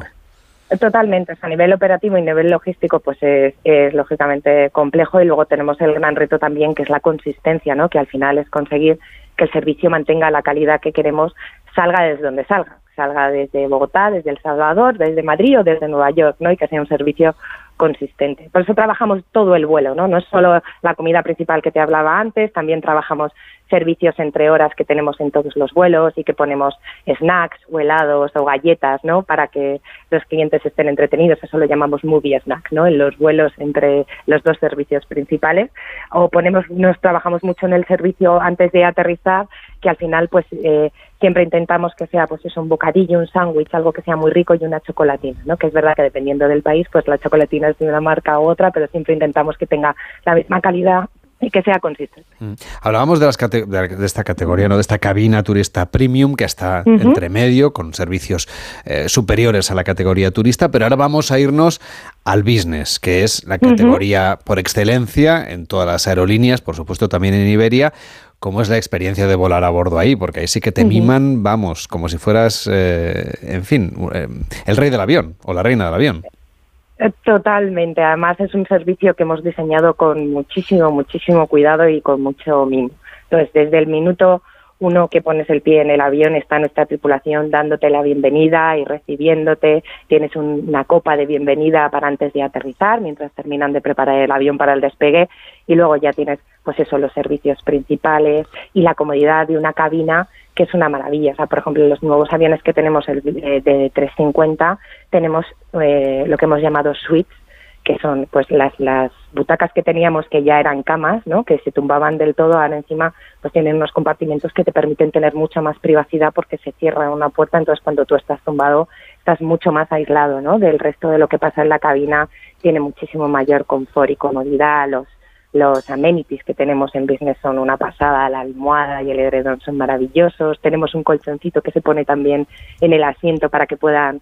Totalmente, 0.78 1.34
a 1.41 1.47
nivel 1.47 1.74
operativo 1.74 2.17
y 2.17 2.22
nivel 2.22 2.51
logístico 2.51 2.99
pues 2.99 3.17
es, 3.22 3.93
lógicamente 3.93 4.70
complejo 4.70 5.20
y 5.20 5.26
luego 5.26 5.45
tenemos 5.45 5.82
el 5.82 5.93
gran 5.95 6.15
reto 6.15 6.38
también 6.38 6.76
que 6.76 6.84
es 6.84 6.89
la 6.89 6.99
consistencia, 6.99 7.74
¿no? 7.74 7.89
que 7.89 7.97
al 7.97 8.05
final 8.05 8.38
es 8.38 8.47
conseguir 8.51 8.99
que 9.36 9.45
el 9.45 9.51
servicio 9.51 9.89
mantenga 9.89 10.30
la 10.30 10.43
calidad 10.43 10.80
que 10.80 10.91
queremos, 10.91 11.34
salga 11.74 12.03
desde 12.03 12.22
donde 12.22 12.45
salga, 12.45 12.78
salga 12.95 13.32
desde 13.32 13.67
Bogotá, 13.67 14.11
desde 14.11 14.30
El 14.30 14.38
Salvador, 14.41 14.99
desde 14.99 15.24
Madrid 15.24 15.59
o 15.59 15.63
desde 15.63 15.88
Nueva 15.88 16.11
York, 16.11 16.36
¿no? 16.39 16.51
y 16.51 16.57
que 16.57 16.67
sea 16.67 16.82
un 16.82 16.88
servicio 16.88 17.34
consistente. 17.76 18.49
Por 18.51 18.61
eso 18.61 18.76
trabajamos 18.76 19.24
todo 19.32 19.55
el 19.55 19.65
vuelo, 19.65 19.95
¿no? 19.95 20.07
No 20.09 20.17
es 20.17 20.26
solo 20.26 20.61
la 20.82 20.95
comida 20.95 21.24
principal 21.24 21.61
que 21.61 21.72
te 21.72 21.80
hablaba 21.80 22.20
antes, 22.20 22.51
también 22.51 22.82
trabajamos 22.82 23.32
servicios 23.70 24.17
entre 24.20 24.49
horas 24.49 24.74
que 24.76 24.86
tenemos 24.86 25.20
en 25.20 25.32
todos 25.32 25.55
los 25.55 25.74
vuelos 25.74 26.13
y 26.17 26.24
que 26.24 26.34
ponemos 26.34 26.76
snacks 27.05 27.59
o 27.72 27.80
helados 27.80 28.32
o 28.36 28.45
galletas, 28.45 29.03
¿no? 29.03 29.24
Para 29.24 29.47
que 29.47 29.82
los 30.11 30.24
clientes 30.26 30.65
estén 30.65 30.89
entretenidos. 30.89 31.39
Eso 31.41 31.57
lo 31.57 31.65
llamamos 31.65 32.03
movie 32.03 32.39
snack, 32.39 32.72
¿no? 32.72 32.88
En 32.88 32.97
los 32.97 33.17
vuelos 33.17 33.53
entre 33.57 34.05
los 34.26 34.43
dos 34.43 34.57
servicios 34.59 35.05
principales. 35.05 35.72
O 36.11 36.30
ponemos, 36.30 36.70
nos 36.70 36.99
trabajamos 36.99 37.43
mucho 37.43 37.65
en 37.65 37.74
el 37.74 37.86
servicio 37.86 38.39
antes 38.41 38.72
de 38.72 38.84
aterrizar, 38.84 39.47
que 39.82 39.89
al 39.89 39.95
final, 39.95 40.28
pues, 40.28 40.45
eh, 40.51 40.91
siempre 41.20 41.43
intentamos 41.43 41.93
que 41.95 42.07
sea, 42.07 42.28
pues, 42.28 42.43
eso, 42.45 42.61
un 42.61 42.70
bocadillo, 42.70 43.20
un 43.20 43.28
sándwich, 43.28 43.74
algo 43.74 43.93
que 43.93 44.01
sea 44.01 44.15
muy 44.15 44.32
rico 44.32 44.55
y 44.55 44.63
una 44.63 44.80
chocolatina, 44.82 45.39
¿no? 45.45 45.57
Que 45.57 45.67
es 45.67 45.74
verdad 45.74 45.95
que 45.95 46.03
dependiendo 46.03 46.47
del 46.47 46.63
país, 46.63 46.88
pues 46.91 47.07
la 47.07 47.17
chocolatina 47.17 47.70
es 47.70 47.78
de 47.78 47.88
una 47.88 48.01
marca 48.01 48.39
u 48.39 48.49
otra, 48.49 48.72
pero 48.72 48.88
siempre 48.88 49.13
intentamos 49.13 49.57
que 49.57 49.67
tenga 49.67 49.95
la 50.26 50.36
misma 50.36 50.61
calidad 50.61 51.09
y 51.41 51.49
que 51.49 51.61
sea 51.61 51.79
consistente. 51.79 52.29
Mm. 52.39 52.53
Hablábamos 52.81 53.19
de, 53.19 53.25
las 53.25 53.37
de, 53.37 54.05
esta 54.05 54.23
categoría, 54.23 54.67
¿no? 54.67 54.75
de 54.75 54.81
esta 54.81 54.97
cabina 54.97 55.43
turista 55.43 55.85
premium 55.85 56.35
que 56.35 56.43
está 56.43 56.83
entre 56.85 57.29
medio, 57.29 57.73
con 57.73 57.93
servicios 57.93 58.47
eh, 58.85 59.07
superiores 59.07 59.71
a 59.71 59.75
la 59.75 59.83
categoría 59.83 60.31
turista, 60.31 60.69
pero 60.69 60.85
ahora 60.85 60.95
vamos 60.95 61.31
a 61.31 61.39
irnos 61.39 61.79
al 62.25 62.43
business, 62.43 62.99
que 62.99 63.23
es 63.23 63.45
la 63.45 63.57
categoría 63.57 64.39
por 64.43 64.59
excelencia 64.59 65.49
en 65.49 65.65
todas 65.65 65.87
las 65.87 66.07
aerolíneas, 66.07 66.61
por 66.61 66.75
supuesto 66.75 67.09
también 67.09 67.33
en 67.33 67.47
Iberia. 67.47 67.93
¿Cómo 68.39 68.61
es 68.61 68.69
la 68.69 68.77
experiencia 68.77 69.27
de 69.27 69.35
volar 69.35 69.65
a 69.65 69.69
bordo 69.69 69.99
ahí? 69.99 70.15
Porque 70.15 70.39
ahí 70.39 70.47
sí 70.47 70.61
que 70.61 70.71
te 70.71 70.85
miman, 70.85 71.43
vamos, 71.43 71.89
como 71.89 72.07
si 72.07 72.17
fueras, 72.17 72.69
eh, 72.71 73.33
en 73.41 73.65
fin, 73.65 73.93
eh, 74.13 74.29
el 74.65 74.77
rey 74.77 74.89
del 74.89 75.01
avión 75.01 75.35
o 75.43 75.53
la 75.53 75.61
reina 75.61 75.85
del 75.85 75.93
avión. 75.93 76.23
Totalmente. 77.24 78.02
Además 78.02 78.39
es 78.39 78.54
un 78.54 78.66
servicio 78.66 79.14
que 79.14 79.24
hemos 79.24 79.41
diseñado 79.43 79.93
con 79.93 80.32
muchísimo, 80.32 80.91
muchísimo 80.91 81.47
cuidado 81.47 81.88
y 81.88 82.02
con 82.02 82.22
mucho 82.22 82.66
mimo. 82.66 82.89
Entonces, 83.24 83.54
desde 83.54 83.78
el 83.78 83.88
minuto 83.88 84.41
uno 84.80 85.09
que 85.09 85.21
pones 85.21 85.49
el 85.49 85.61
pie 85.61 85.82
en 85.82 85.89
el 85.89 86.01
avión 86.01 86.36
está 86.36 86.57
nuestra 86.57 86.86
tripulación 86.86 87.51
dándote 87.51 87.89
la 87.89 88.01
bienvenida 88.01 88.77
y 88.77 88.86
recibiéndote, 88.86 89.84
tienes 90.07 90.36
una 90.36 90.86
copa 90.86 91.17
de 91.17 91.25
bienvenida 91.25 91.89
para 91.89 92.07
antes 92.07 92.32
de 92.34 92.41
aterrizar, 92.41 93.01
mientras 93.01 93.32
terminan 93.34 93.73
de 93.73 93.82
preparar 93.82 94.19
el 94.21 94.32
avión 94.32 94.57
para 94.57 94.73
el 94.73 94.82
despegue 94.82 95.30
y 95.67 95.75
luego 95.75 95.97
ya 95.97 96.13
tienes 96.13 96.39
pues 96.63 96.80
eso, 96.80 96.97
los 96.97 97.11
servicios 97.13 97.61
principales 97.63 98.47
y 98.73 98.82
la 98.82 98.95
comodidad 98.95 99.47
de 99.47 99.57
una 99.57 99.73
cabina 99.73 100.27
que 100.55 100.63
es 100.63 100.73
una 100.73 100.89
maravilla. 100.89 101.34
O 101.34 101.36
sea, 101.36 101.45
por 101.45 101.59
ejemplo, 101.59 101.84
en 101.84 101.89
los 101.89 102.03
nuevos 102.03 102.32
aviones 102.32 102.61
que 102.63 102.73
tenemos 102.73 103.07
el 103.09 103.21
de, 103.21 103.61
de 103.61 103.91
350 103.93 104.77
tenemos 105.09 105.45
eh, 105.82 106.25
lo 106.27 106.38
que 106.38 106.45
hemos 106.45 106.61
llamado 106.61 106.93
suites, 106.93 107.36
que 107.84 107.97
son 107.99 108.27
pues 108.32 108.49
las, 108.51 108.77
las 108.80 109.11
butacas 109.34 109.71
que 109.73 109.84
teníamos 109.84 110.27
que 110.30 110.43
ya 110.43 110.59
eran 110.59 110.84
camas, 110.84 111.25
¿no? 111.27 111.43
que 111.43 111.59
se 111.59 111.71
tumbaban 111.71 112.17
del 112.17 112.36
todo, 112.36 112.53
ahora 112.53 112.77
encima 112.77 113.13
pues 113.41 113.53
tienen 113.53 113.75
unos 113.75 113.91
compartimentos 113.91 114.51
que 114.53 114.63
te 114.63 114.71
permiten 114.71 115.11
tener 115.11 115.36
mucha 115.36 115.61
más 115.61 115.77
privacidad 115.80 116.34
porque 116.34 116.57
se 116.57 116.71
cierra 116.73 117.11
una 117.11 117.30
puerta, 117.30 117.57
entonces 117.57 117.84
cuando 117.84 118.05
tú 118.05 118.15
estás 118.15 118.41
tumbado 118.41 118.88
estás 119.17 119.41
mucho 119.41 119.71
más 119.71 119.91
aislado 119.91 120.41
¿no? 120.41 120.59
del 120.59 120.80
resto 120.80 121.09
de 121.09 121.17
lo 121.17 121.27
que 121.27 121.39
pasa 121.39 121.61
en 121.61 121.69
la 121.69 121.80
cabina, 121.80 122.30
tiene 122.61 122.80
muchísimo 122.80 123.27
mayor 123.27 123.65
confort 123.65 124.09
y 124.09 124.15
comodidad, 124.15 124.89
los 124.89 125.07
los 125.51 125.89
amenities 125.89 126.43
que 126.43 126.53
tenemos 126.53 126.93
en 126.93 127.07
business 127.07 127.38
son 127.41 127.57
una 127.57 127.75
pasada, 127.75 128.30
la 128.30 128.41
almohada 128.41 129.01
y 129.01 129.09
el 129.09 129.19
edredón 129.19 129.59
son 129.61 129.77
maravillosos. 129.77 130.59
Tenemos 130.61 130.93
un 130.93 131.03
colchoncito 131.03 131.61
que 131.61 131.71
se 131.71 131.82
pone 131.82 132.05
también 132.05 132.45
en 132.82 132.93
el 132.93 133.03
asiento 133.03 133.49
para 133.49 133.65
que 133.65 133.75
puedan 133.75 134.21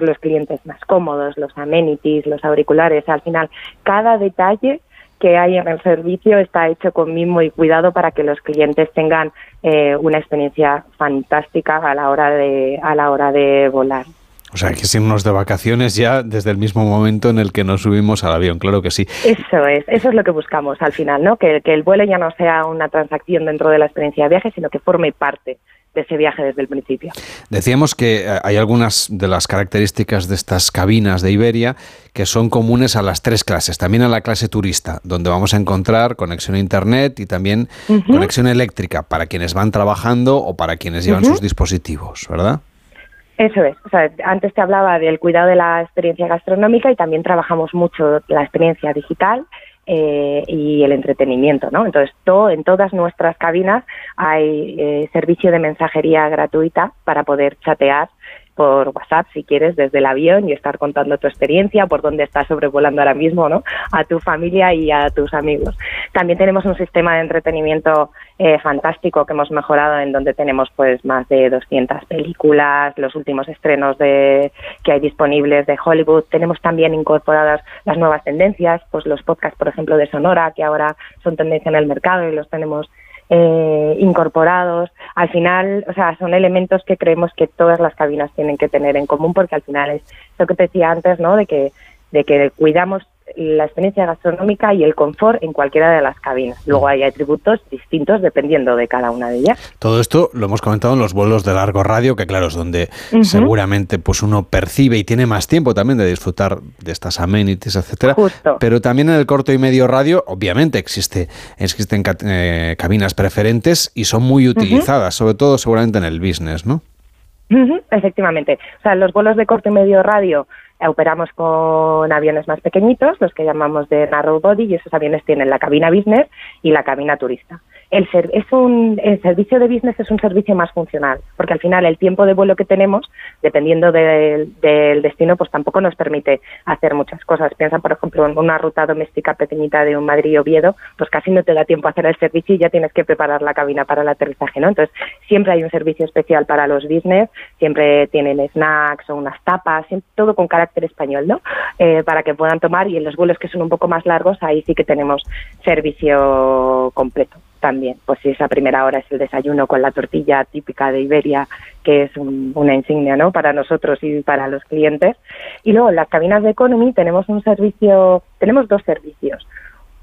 los 0.00 0.18
clientes 0.18 0.60
más 0.64 0.80
cómodos, 0.86 1.36
los 1.36 1.56
amenities, 1.56 2.26
los 2.26 2.44
auriculares. 2.44 3.08
Al 3.08 3.20
final, 3.20 3.50
cada 3.82 4.18
detalle 4.18 4.80
que 5.20 5.36
hay 5.38 5.56
en 5.56 5.68
el 5.68 5.80
servicio 5.82 6.38
está 6.38 6.68
hecho 6.68 6.92
con 6.92 7.14
mimo 7.14 7.40
y 7.40 7.50
cuidado 7.50 7.92
para 7.92 8.10
que 8.10 8.24
los 8.24 8.40
clientes 8.40 8.92
tengan 8.92 9.32
eh, 9.62 9.96
una 9.96 10.18
experiencia 10.18 10.84
fantástica 10.98 11.78
a 11.78 11.94
la 11.94 12.10
hora 12.10 12.30
de 12.30 12.78
a 12.82 12.94
la 12.94 13.10
hora 13.10 13.32
de 13.32 13.68
volar. 13.68 14.06
O 14.52 14.56
sea, 14.56 14.70
que 14.70 14.82
irnos 14.94 15.24
de 15.24 15.32
vacaciones 15.32 15.96
ya 15.96 16.22
desde 16.22 16.52
el 16.52 16.58
mismo 16.58 16.84
momento 16.84 17.28
en 17.28 17.40
el 17.40 17.50
que 17.50 17.64
nos 17.64 17.82
subimos 17.82 18.22
al 18.22 18.34
avión, 18.34 18.60
claro 18.60 18.82
que 18.82 18.92
sí. 18.92 19.04
Eso 19.24 19.66
es, 19.66 19.84
eso 19.88 20.10
es 20.10 20.14
lo 20.14 20.22
que 20.22 20.30
buscamos 20.30 20.80
al 20.80 20.92
final, 20.92 21.24
¿no? 21.24 21.36
Que, 21.38 21.60
que 21.60 21.74
el 21.74 21.82
vuelo 21.82 22.04
ya 22.04 22.18
no 22.18 22.30
sea 22.32 22.64
una 22.64 22.88
transacción 22.88 23.46
dentro 23.46 23.68
de 23.70 23.78
la 23.78 23.86
experiencia 23.86 24.24
de 24.24 24.30
viaje, 24.30 24.52
sino 24.54 24.70
que 24.70 24.78
forme 24.78 25.10
parte 25.10 25.58
de 25.94 26.00
ese 26.00 26.16
viaje 26.16 26.42
desde 26.42 26.62
el 26.62 26.68
principio. 26.68 27.12
Decíamos 27.50 27.94
que 27.94 28.24
eh, 28.26 28.38
hay 28.42 28.56
algunas 28.56 29.08
de 29.10 29.28
las 29.28 29.46
características 29.46 30.28
de 30.28 30.34
estas 30.34 30.70
cabinas 30.70 31.22
de 31.22 31.32
Iberia 31.32 31.76
que 32.12 32.26
son 32.26 32.50
comunes 32.50 32.96
a 32.96 33.02
las 33.02 33.22
tres 33.22 33.44
clases, 33.44 33.78
también 33.78 34.02
a 34.02 34.08
la 34.08 34.20
clase 34.20 34.48
turista, 34.48 35.00
donde 35.04 35.30
vamos 35.30 35.54
a 35.54 35.56
encontrar 35.56 36.16
conexión 36.16 36.56
a 36.56 36.58
Internet 36.58 37.18
y 37.20 37.26
también 37.26 37.68
conexión 38.06 38.46
eléctrica 38.46 39.02
para 39.02 39.26
quienes 39.26 39.54
van 39.54 39.70
trabajando 39.70 40.36
o 40.38 40.56
para 40.56 40.76
quienes 40.76 41.04
llevan 41.04 41.24
sus 41.24 41.40
dispositivos, 41.40 42.26
¿verdad? 42.28 42.60
Eso 43.36 43.64
es. 43.64 43.76
O 43.84 43.88
sea, 43.88 44.10
antes 44.24 44.54
te 44.54 44.60
hablaba 44.60 44.98
del 45.00 45.18
cuidado 45.18 45.48
de 45.48 45.56
la 45.56 45.82
experiencia 45.82 46.28
gastronómica 46.28 46.92
y 46.92 46.96
también 46.96 47.24
trabajamos 47.24 47.74
mucho 47.74 48.20
la 48.28 48.42
experiencia 48.42 48.92
digital 48.92 49.44
eh, 49.86 50.44
y 50.46 50.82
el 50.82 50.92
entretenimiento, 50.92 51.68
¿no? 51.70 51.84
Entonces, 51.84 52.14
en 52.50 52.64
todas 52.64 52.92
nuestras 52.92 53.36
cabinas 53.36 53.84
hay 54.16 54.76
eh, 54.78 55.10
servicio 55.12 55.50
de 55.50 55.58
mensajería 55.58 56.28
gratuita 56.28 56.92
para 57.04 57.22
poder 57.24 57.56
chatear 57.64 58.08
por 58.54 58.88
WhatsApp 58.88 59.26
si 59.32 59.44
quieres 59.44 59.76
desde 59.76 59.98
el 59.98 60.06
avión 60.06 60.48
y 60.48 60.52
estar 60.52 60.78
contando 60.78 61.18
tu 61.18 61.26
experiencia, 61.26 61.86
por 61.86 62.02
dónde 62.02 62.24
estás 62.24 62.46
sobrevolando 62.46 63.00
ahora 63.00 63.14
mismo, 63.14 63.48
¿no? 63.48 63.62
A 63.92 64.04
tu 64.04 64.20
familia 64.20 64.72
y 64.74 64.90
a 64.90 65.10
tus 65.10 65.32
amigos. 65.34 65.76
También 66.12 66.38
tenemos 66.38 66.64
un 66.64 66.76
sistema 66.76 67.14
de 67.14 67.22
entretenimiento 67.22 68.10
eh, 68.38 68.58
fantástico 68.60 69.26
que 69.26 69.32
hemos 69.32 69.50
mejorado 69.50 69.98
en 69.98 70.12
donde 70.12 70.34
tenemos 70.34 70.70
pues 70.74 71.04
más 71.04 71.28
de 71.28 71.50
200 71.50 72.04
películas, 72.06 72.94
los 72.96 73.14
últimos 73.14 73.48
estrenos 73.48 73.98
de 73.98 74.52
que 74.82 74.92
hay 74.92 75.00
disponibles 75.00 75.66
de 75.66 75.76
Hollywood. 75.82 76.24
Tenemos 76.30 76.60
también 76.60 76.94
incorporadas 76.94 77.60
las 77.84 77.98
nuevas 77.98 78.24
tendencias, 78.24 78.82
pues 78.90 79.06
los 79.06 79.22
podcasts, 79.22 79.58
por 79.58 79.68
ejemplo, 79.68 79.96
de 79.96 80.10
Sonora, 80.10 80.52
que 80.54 80.64
ahora 80.64 80.96
son 81.22 81.36
tendencia 81.36 81.68
en 81.68 81.76
el 81.76 81.86
mercado 81.86 82.28
y 82.28 82.34
los 82.34 82.48
tenemos 82.48 82.90
eh, 83.30 83.96
incorporados. 83.98 84.90
Al 85.14 85.28
final, 85.30 85.84
o 85.88 85.92
sea, 85.92 86.16
son 86.18 86.34
elementos 86.34 86.84
que 86.84 86.96
creemos 86.96 87.32
que 87.34 87.46
todas 87.46 87.80
las 87.80 87.94
cabinas 87.94 88.32
tienen 88.34 88.56
que 88.56 88.68
tener 88.68 88.96
en 88.96 89.06
común 89.06 89.32
porque 89.34 89.54
al 89.54 89.62
final 89.62 89.90
es 89.90 90.02
lo 90.38 90.46
que 90.46 90.54
te 90.54 90.64
decía 90.64 90.90
antes, 90.90 91.18
¿no? 91.18 91.36
De 91.36 91.46
que, 91.46 91.72
de 92.12 92.24
que 92.24 92.50
cuidamos 92.50 93.02
la 93.36 93.64
experiencia 93.64 94.06
gastronómica 94.06 94.72
y 94.74 94.84
el 94.84 94.94
confort 94.94 95.42
en 95.42 95.52
cualquiera 95.52 95.90
de 95.90 96.02
las 96.02 96.18
cabinas. 96.20 96.58
Luego 96.66 96.88
hay 96.88 97.02
atributos 97.02 97.60
distintos 97.70 98.22
dependiendo 98.22 98.76
de 98.76 98.88
cada 98.88 99.10
una 99.10 99.28
de 99.28 99.38
ellas. 99.38 99.74
Todo 99.78 100.00
esto 100.00 100.30
lo 100.32 100.46
hemos 100.46 100.60
comentado 100.60 100.94
en 100.94 101.00
los 101.00 101.14
vuelos 101.14 101.44
de 101.44 101.54
largo 101.54 101.82
radio, 101.82 102.16
que 102.16 102.26
claro, 102.26 102.46
es 102.46 102.54
donde 102.54 102.88
seguramente 103.22 103.98
pues 103.98 104.22
uno 104.22 104.44
percibe 104.44 104.98
y 104.98 105.04
tiene 105.04 105.26
más 105.26 105.46
tiempo 105.46 105.74
también 105.74 105.98
de 105.98 106.06
disfrutar 106.06 106.58
de 106.80 106.92
estas 106.92 107.20
amenities, 107.20 107.76
etcétera. 107.76 108.16
Pero 108.60 108.80
también 108.80 109.08
en 109.08 109.16
el 109.16 109.26
corto 109.26 109.52
y 109.52 109.58
medio 109.58 109.86
radio, 109.86 110.24
obviamente 110.26 110.78
existe, 110.78 111.28
existen 111.58 112.02
eh, 112.24 112.76
cabinas 112.78 113.14
preferentes 113.14 113.90
y 113.94 114.04
son 114.04 114.22
muy 114.22 114.48
utilizadas, 114.48 115.14
sobre 115.14 115.34
todo 115.34 115.58
seguramente 115.58 115.98
en 115.98 116.04
el 116.04 116.20
business, 116.20 116.66
¿no? 116.66 116.82
Efectivamente. 117.90 118.58
O 118.78 118.82
sea, 118.82 118.94
los 118.94 119.12
vuelos 119.12 119.36
de 119.36 119.46
corto 119.46 119.68
y 119.68 119.72
medio 119.72 120.02
radio 120.02 120.46
operamos 120.80 121.30
con 121.34 122.12
aviones 122.12 122.46
más 122.48 122.60
pequeñitos, 122.60 123.20
los 123.20 123.32
que 123.34 123.44
llamamos 123.44 123.88
de 123.88 124.06
narrow 124.08 124.40
body, 124.40 124.64
y 124.64 124.74
esos 124.74 124.92
aviones 124.92 125.24
tienen 125.24 125.50
la 125.50 125.58
cabina 125.58 125.90
business 125.90 126.28
y 126.62 126.70
la 126.70 126.82
cabina 126.82 127.16
turista. 127.16 127.60
El, 127.90 128.08
es 128.32 128.52
un, 128.52 129.00
el 129.02 129.20
servicio 129.22 129.58
de 129.58 129.68
business 129.68 129.98
es 130.00 130.10
un 130.10 130.18
servicio 130.18 130.54
más 130.54 130.72
funcional, 130.72 131.20
porque 131.36 131.52
al 131.52 131.60
final 131.60 131.84
el 131.84 131.98
tiempo 131.98 132.26
de 132.26 132.34
vuelo 132.34 132.56
que 132.56 132.64
tenemos, 132.64 133.10
dependiendo 133.42 133.92
del 133.92 134.52
destino, 135.02 135.36
pues 135.36 135.50
tampoco 135.50 135.80
nos 135.80 135.94
permite 135.94 136.40
hacer 136.64 136.94
muchas 136.94 137.24
cosas. 137.24 137.52
Piensa, 137.54 137.78
por 137.78 137.92
ejemplo, 137.92 138.26
en 138.26 138.36
una 138.36 138.58
ruta 138.58 138.86
doméstica 138.86 139.34
pequeñita 139.34 139.84
de 139.84 139.96
un 139.96 140.04
Madrid-Oviedo, 140.04 140.76
pues 140.96 141.10
casi 141.10 141.30
no 141.30 141.42
te 141.42 141.54
da 141.54 141.64
tiempo 141.64 141.88
a 141.88 141.90
hacer 141.90 142.06
el 142.06 142.16
servicio 142.16 142.54
y 142.54 142.58
ya 142.58 142.70
tienes 142.70 142.92
que 142.92 143.04
preparar 143.04 143.42
la 143.42 143.54
cabina 143.54 143.84
para 143.84 144.02
el 144.02 144.08
aterrizaje, 144.08 144.60
¿no? 144.60 144.68
Entonces, 144.68 144.94
siempre 145.28 145.52
hay 145.52 145.62
un 145.62 145.70
servicio 145.70 146.04
especial 146.04 146.46
para 146.46 146.66
los 146.66 146.84
business, 146.84 147.30
siempre 147.58 148.06
tienen 148.08 148.46
snacks 148.48 149.08
o 149.10 149.14
unas 149.14 149.42
tapas, 149.44 149.86
todo 150.14 150.34
con 150.34 150.48
carácter 150.48 150.84
español, 150.84 151.26
¿no? 151.26 151.40
Eh, 151.78 152.02
para 152.04 152.22
que 152.22 152.34
puedan 152.34 152.60
tomar 152.60 152.88
y 152.88 152.96
en 152.96 153.04
los 153.04 153.16
vuelos 153.16 153.38
que 153.38 153.48
son 153.48 153.62
un 153.62 153.68
poco 153.68 153.88
más 153.88 154.04
largos, 154.06 154.38
ahí 154.40 154.62
sí 154.62 154.74
que 154.74 154.84
tenemos 154.84 155.22
servicio 155.64 156.90
completo 156.94 157.38
también. 157.64 157.96
Pues 158.04 158.18
si 158.20 158.28
esa 158.28 158.46
primera 158.46 158.84
hora 158.84 158.98
es 158.98 159.10
el 159.10 159.16
desayuno 159.16 159.66
con 159.66 159.80
la 159.80 159.90
tortilla 159.90 160.44
típica 160.44 160.92
de 160.92 161.00
Iberia, 161.00 161.48
que 161.82 162.02
es 162.02 162.10
una 162.18 162.74
insignia 162.74 163.16
¿no? 163.16 163.32
para 163.32 163.54
nosotros 163.54 163.98
y 164.02 164.20
para 164.20 164.48
los 164.48 164.62
clientes. 164.64 165.16
Y 165.62 165.72
luego 165.72 165.88
en 165.88 165.96
las 165.96 166.08
cabinas 166.08 166.42
de 166.42 166.50
Economy 166.50 166.92
tenemos 166.92 167.26
un 167.30 167.42
servicio, 167.42 168.22
tenemos 168.38 168.68
dos 168.68 168.82
servicios. 168.84 169.46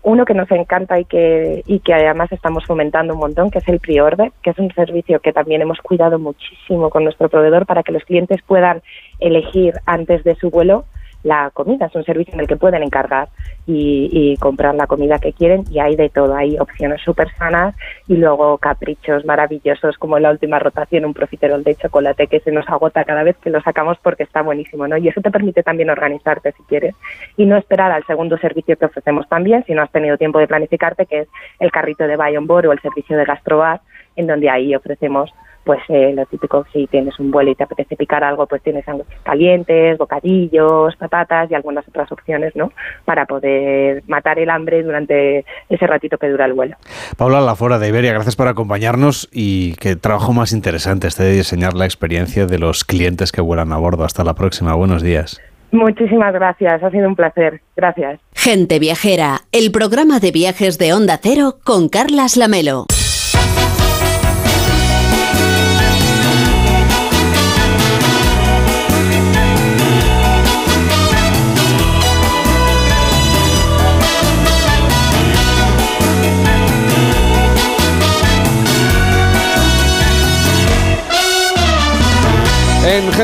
Uno 0.02 0.26
que 0.26 0.34
nos 0.34 0.50
encanta 0.50 1.00
y 1.00 1.06
que, 1.06 1.62
y 1.68 1.82
que 1.82 1.94
además 1.94 2.32
estamos 2.32 2.66
fomentando 2.66 3.14
un 3.14 3.20
montón, 3.20 3.52
que 3.52 3.60
es 3.60 3.68
el 3.68 3.80
pre-order, 3.80 4.32
que 4.42 4.50
es 4.50 4.58
un 4.58 4.74
servicio 4.74 5.20
que 5.20 5.32
también 5.32 5.62
hemos 5.62 5.78
cuidado 5.82 6.18
muchísimo 6.18 6.90
con 6.90 7.04
nuestro 7.04 7.30
proveedor 7.30 7.68
para 7.68 7.84
que 7.84 7.92
los 7.92 8.04
clientes 8.06 8.42
puedan 8.42 8.82
elegir 9.20 9.76
antes 9.86 10.24
de 10.24 10.34
su 10.34 10.50
vuelo 10.50 10.86
la 11.24 11.52
comida. 11.54 11.88
Es 11.88 11.96
un 11.96 12.04
servicio 12.04 12.34
en 12.34 12.40
el 12.40 12.48
que 12.48 12.56
pueden 12.56 12.84
encargar 12.84 13.30
y, 13.68 14.36
comprar 14.40 14.76
la 14.76 14.88
comida 14.88 15.20
que 15.20 15.34
quieren 15.34 15.64
y 15.72 15.80
hay 15.80 15.96
de 15.96 16.10
todo. 16.10 16.36
Hay 16.36 16.58
opciones 16.58 17.02
súper 17.02 17.30
sanas 17.38 17.76
y 18.08 18.16
luego 18.16 18.58
caprichos 18.58 19.26
maravillosos 19.26 19.98
como 19.98 20.18
la 20.20 20.32
última 20.32 20.60
rotación, 20.60 21.06
un 21.06 21.14
profiterol 21.14 21.64
de 21.64 21.76
chocolate 21.76 22.28
que 22.28 22.40
se 22.40 22.52
nos 22.52 22.68
agota 22.70 23.04
cada 23.04 23.24
vez 23.24 23.38
que 23.38 23.50
lo 23.50 23.62
sacamos 23.62 23.98
porque 24.02 24.24
está 24.24 24.42
buenísimo, 24.42 24.88
¿no? 24.88 24.98
Y 24.98 25.08
eso 25.08 25.22
te 25.22 25.32
permite 25.32 25.64
también 25.64 25.90
organizarte 25.90 26.54
si 26.54 26.64
quieres 26.64 26.96
y 27.38 27.46
no 27.46 27.58
esperar 27.58 27.92
al 27.92 28.06
segundo 28.06 28.38
servicio 28.38 28.78
que 28.78 28.86
ofrecemos 28.86 29.28
también 29.30 29.64
si 29.66 29.74
no 29.74 29.82
has 29.82 29.92
tenido 29.92 30.18
tiempo 30.18 30.40
de 30.40 30.48
planificarte, 30.48 31.06
que 31.06 31.20
es 31.20 31.28
el 31.60 31.72
carrito 31.72 32.08
de 32.08 32.18
Buy 32.18 32.38
on 32.38 32.48
Board 32.48 32.68
o 32.68 32.72
el 32.72 32.82
servicio 32.82 33.18
de 33.18 33.26
Gastrobar, 33.26 33.82
en 34.16 34.28
donde 34.28 34.50
ahí 34.50 34.76
ofrecemos 34.76 35.32
pues 35.64 35.80
eh, 35.90 36.14
lo 36.16 36.26
típico, 36.26 36.66
si 36.74 36.88
tienes 36.88 37.20
un 37.20 37.32
vuelo 37.32 37.52
y 37.52 37.56
te 37.56 37.64
apetece 37.64 37.96
picar 37.96 38.24
algo, 38.24 38.48
pues 38.48 38.62
tienes 38.62 38.86
sándwiches 38.86 39.20
calientes, 39.24 39.98
bocadillos, 39.98 40.96
patatas 40.96 41.50
y 41.52 41.56
algunas 41.56 41.88
otras 41.88 42.12
opciones, 42.12 42.56
¿no? 42.56 42.72
Para 43.06 43.26
poder 43.26 44.04
matar 44.08 44.40
el 44.40 44.50
hambre 44.50 44.84
durante 44.84 45.46
ese 45.70 45.88
ratito 45.88 46.18
que 46.18 46.30
dura 46.30 46.46
el 46.46 46.54
vuelo. 46.54 46.76
Paula 47.18 47.42
Lafora 47.42 47.80
de 47.80 47.90
Iberia, 47.90 48.14
gracias 48.14 48.36
por 48.36 48.48
acompañarnos 48.48 49.30
y 49.32 49.76
qué 49.76 49.96
trabajo 49.96 50.34
más 50.34 50.52
interesante 50.52 51.08
este 51.08 51.24
de 51.24 51.34
diseñar 51.34 51.74
la 51.74 51.86
experiencia 51.86 52.46
de 52.46 52.60
los 52.60 52.84
clientes 52.84 53.32
que 53.32 53.42
vuelan 53.42 53.72
a 53.72 53.78
bordo. 53.78 54.04
Hasta 54.04 54.24
la 54.24 54.34
próxima, 54.34 54.74
buenos 54.74 55.04
días. 55.04 55.42
Muchísimas 55.72 56.34
gracias, 56.34 56.84
ha 56.84 56.90
sido 56.92 57.08
un 57.08 57.16
placer. 57.16 57.62
Gracias. 57.78 58.20
Gente 58.34 58.80
Viajera, 58.80 59.42
el 59.52 59.72
programa 59.72 60.20
de 60.20 60.32
viajes 60.32 60.78
de 60.78 60.94
Onda 60.94 61.20
Cero 61.22 61.60
con 61.64 61.88
Carlas 61.88 62.36
Lamelo. 62.36 62.88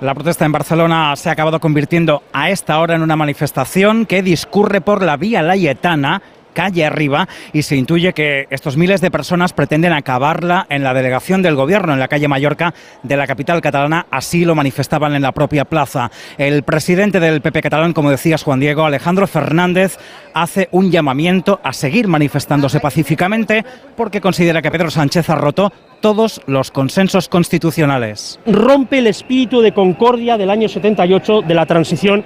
La 0.00 0.12
protesta 0.12 0.44
en 0.44 0.52
Barcelona 0.52 1.16
se 1.16 1.30
ha 1.30 1.32
acabado 1.32 1.58
convirtiendo 1.58 2.22
a 2.34 2.50
esta 2.50 2.78
hora 2.80 2.94
en 2.94 3.02
una 3.02 3.16
manifestación 3.16 4.04
que 4.04 4.22
discurre 4.22 4.82
por 4.82 5.02
la 5.02 5.16
Vía 5.16 5.40
Layetana 5.40 6.20
calle 6.56 6.86
arriba 6.86 7.28
y 7.52 7.62
se 7.62 7.76
intuye 7.76 8.14
que 8.14 8.46
estos 8.48 8.78
miles 8.78 9.02
de 9.02 9.10
personas 9.10 9.52
pretenden 9.52 9.92
acabarla 9.92 10.66
en 10.70 10.82
la 10.82 10.94
delegación 10.94 11.42
del 11.42 11.54
gobierno 11.54 11.92
en 11.92 12.00
la 12.00 12.08
calle 12.08 12.28
Mallorca 12.28 12.72
de 13.02 13.16
la 13.18 13.26
capital 13.26 13.60
catalana, 13.60 14.06
así 14.10 14.46
lo 14.46 14.54
manifestaban 14.54 15.14
en 15.14 15.20
la 15.20 15.32
propia 15.32 15.66
plaza. 15.66 16.10
El 16.38 16.62
presidente 16.62 17.20
del 17.20 17.42
PP 17.42 17.60
catalán, 17.60 17.92
como 17.92 18.10
decías 18.10 18.42
Juan 18.42 18.58
Diego, 18.58 18.86
Alejandro 18.86 19.26
Fernández, 19.26 19.98
hace 20.32 20.68
un 20.72 20.90
llamamiento 20.90 21.60
a 21.62 21.74
seguir 21.74 22.08
manifestándose 22.08 22.80
pacíficamente 22.80 23.62
porque 23.94 24.22
considera 24.22 24.62
que 24.62 24.70
Pedro 24.70 24.90
Sánchez 24.90 25.28
ha 25.28 25.34
roto 25.34 25.70
todos 26.00 26.40
los 26.46 26.70
consensos 26.70 27.28
constitucionales. 27.28 28.40
Rompe 28.46 28.98
el 28.98 29.08
espíritu 29.08 29.60
de 29.60 29.72
concordia 29.72 30.38
del 30.38 30.48
año 30.48 30.70
78 30.70 31.42
de 31.42 31.54
la 31.54 31.66
transición 31.66 32.24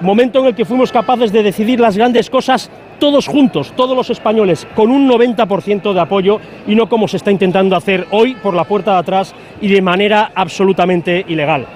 momento 0.00 0.40
en 0.40 0.46
el 0.46 0.54
que 0.54 0.64
fuimos 0.64 0.92
capaces 0.92 1.32
de 1.32 1.42
decidir 1.42 1.80
las 1.80 1.96
grandes 1.96 2.30
cosas 2.30 2.70
todos 3.00 3.26
juntos, 3.26 3.72
todos 3.74 3.96
los 3.96 4.10
españoles, 4.10 4.68
con 4.76 4.92
un 4.92 5.08
90% 5.08 5.92
de 5.92 6.00
apoyo 6.00 6.38
y 6.68 6.76
no 6.76 6.88
como 6.88 7.08
se 7.08 7.16
está 7.16 7.32
intentando 7.32 7.74
hacer 7.74 8.06
hoy 8.10 8.34
por 8.36 8.54
la 8.54 8.64
puerta 8.64 8.92
de 8.92 8.98
atrás 8.98 9.34
y 9.60 9.68
de 9.68 9.82
manera 9.82 10.30
absolutamente 10.34 11.24
ilegal. 11.26 11.66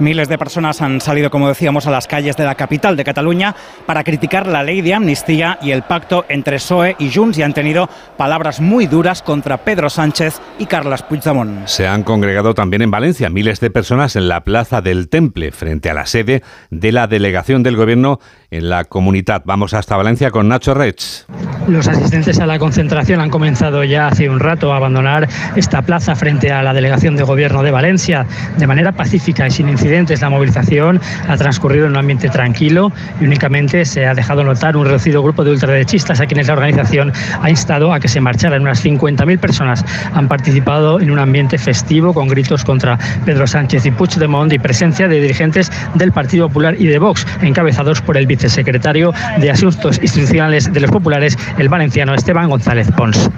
Miles 0.00 0.30
de 0.30 0.38
personas 0.38 0.80
han 0.80 1.02
salido, 1.02 1.30
como 1.30 1.46
decíamos, 1.46 1.86
a 1.86 1.90
las 1.90 2.06
calles 2.06 2.34
de 2.34 2.44
la 2.44 2.54
capital 2.54 2.96
de 2.96 3.04
Cataluña 3.04 3.54
para 3.84 4.02
criticar 4.02 4.46
la 4.46 4.62
ley 4.62 4.80
de 4.80 4.94
amnistía 4.94 5.58
y 5.60 5.72
el 5.72 5.82
pacto 5.82 6.24
entre 6.30 6.56
PSOE 6.56 6.96
y 6.98 7.12
Junts 7.12 7.36
y 7.36 7.42
han 7.42 7.52
tenido 7.52 7.86
palabras 8.16 8.62
muy 8.62 8.86
duras 8.86 9.20
contra 9.20 9.58
Pedro 9.58 9.90
Sánchez 9.90 10.40
y 10.58 10.64
Carles 10.64 11.02
Puigdemont. 11.02 11.66
Se 11.66 11.86
han 11.86 12.02
congregado 12.02 12.54
también 12.54 12.80
en 12.80 12.90
Valencia 12.90 13.28
miles 13.28 13.60
de 13.60 13.68
personas 13.68 14.16
en 14.16 14.26
la 14.26 14.42
Plaza 14.42 14.80
del 14.80 15.10
Temple, 15.10 15.52
frente 15.52 15.90
a 15.90 15.94
la 15.94 16.06
sede 16.06 16.42
de 16.70 16.92
la 16.92 17.06
delegación 17.06 17.62
del 17.62 17.76
Gobierno 17.76 18.20
en 18.50 18.70
la 18.70 18.84
comunidad. 18.84 19.42
Vamos 19.44 19.74
hasta 19.74 19.98
Valencia 19.98 20.30
con 20.30 20.48
Nacho 20.48 20.72
Reitz. 20.72 21.26
Los 21.68 21.88
asistentes 21.88 22.40
a 22.40 22.46
la 22.46 22.58
concentración 22.58 23.20
han 23.20 23.28
comenzado 23.28 23.84
ya 23.84 24.08
hace 24.08 24.30
un 24.30 24.40
rato 24.40 24.72
a 24.72 24.78
abandonar 24.78 25.28
esta 25.56 25.82
plaza 25.82 26.14
frente 26.14 26.50
a 26.50 26.62
la 26.62 26.72
delegación 26.72 27.16
de 27.16 27.22
Gobierno 27.22 27.62
de 27.62 27.70
Valencia 27.70 28.26
de 28.56 28.66
manera 28.66 28.92
pacífica 28.92 29.46
y 29.46 29.50
sin 29.50 29.68
incidencia 29.68 29.89
incidentes. 29.90 30.20
La 30.20 30.30
movilización 30.30 31.00
ha 31.28 31.36
transcurrido 31.36 31.86
en 31.86 31.92
un 31.92 31.98
ambiente 31.98 32.28
tranquilo 32.28 32.92
y 33.20 33.24
únicamente 33.24 33.84
se 33.84 34.06
ha 34.06 34.14
dejado 34.14 34.44
notar 34.44 34.76
un 34.76 34.86
reducido 34.86 35.22
grupo 35.22 35.42
de 35.42 35.50
ultraderechistas 35.50 36.20
a 36.20 36.26
quienes 36.26 36.46
la 36.46 36.54
organización 36.54 37.12
ha 37.42 37.50
instado 37.50 37.92
a 37.92 37.98
que 37.98 38.08
se 38.08 38.20
marcharan. 38.20 38.62
Unas 38.62 38.84
50.000 38.84 39.38
personas 39.38 39.84
han 40.14 40.28
participado 40.28 41.00
en 41.00 41.10
un 41.10 41.18
ambiente 41.18 41.58
festivo 41.58 42.14
con 42.14 42.28
gritos 42.28 42.64
contra 42.64 42.98
Pedro 43.24 43.46
Sánchez 43.46 43.84
y 43.86 43.90
Puigdemont 43.90 44.52
y 44.52 44.58
presencia 44.58 45.08
de 45.08 45.20
dirigentes 45.20 45.70
del 45.94 46.12
Partido 46.12 46.48
Popular 46.48 46.76
y 46.78 46.86
de 46.86 46.98
Vox, 46.98 47.26
encabezados 47.42 48.00
por 48.00 48.16
el 48.16 48.26
vicesecretario 48.26 49.12
de 49.38 49.50
Asuntos 49.50 49.98
Institucionales 50.00 50.72
de 50.72 50.80
los 50.80 50.90
Populares, 50.90 51.36
el 51.58 51.68
valenciano 51.68 52.14
Esteban 52.14 52.48
González 52.48 52.88
Pons. 52.96 53.30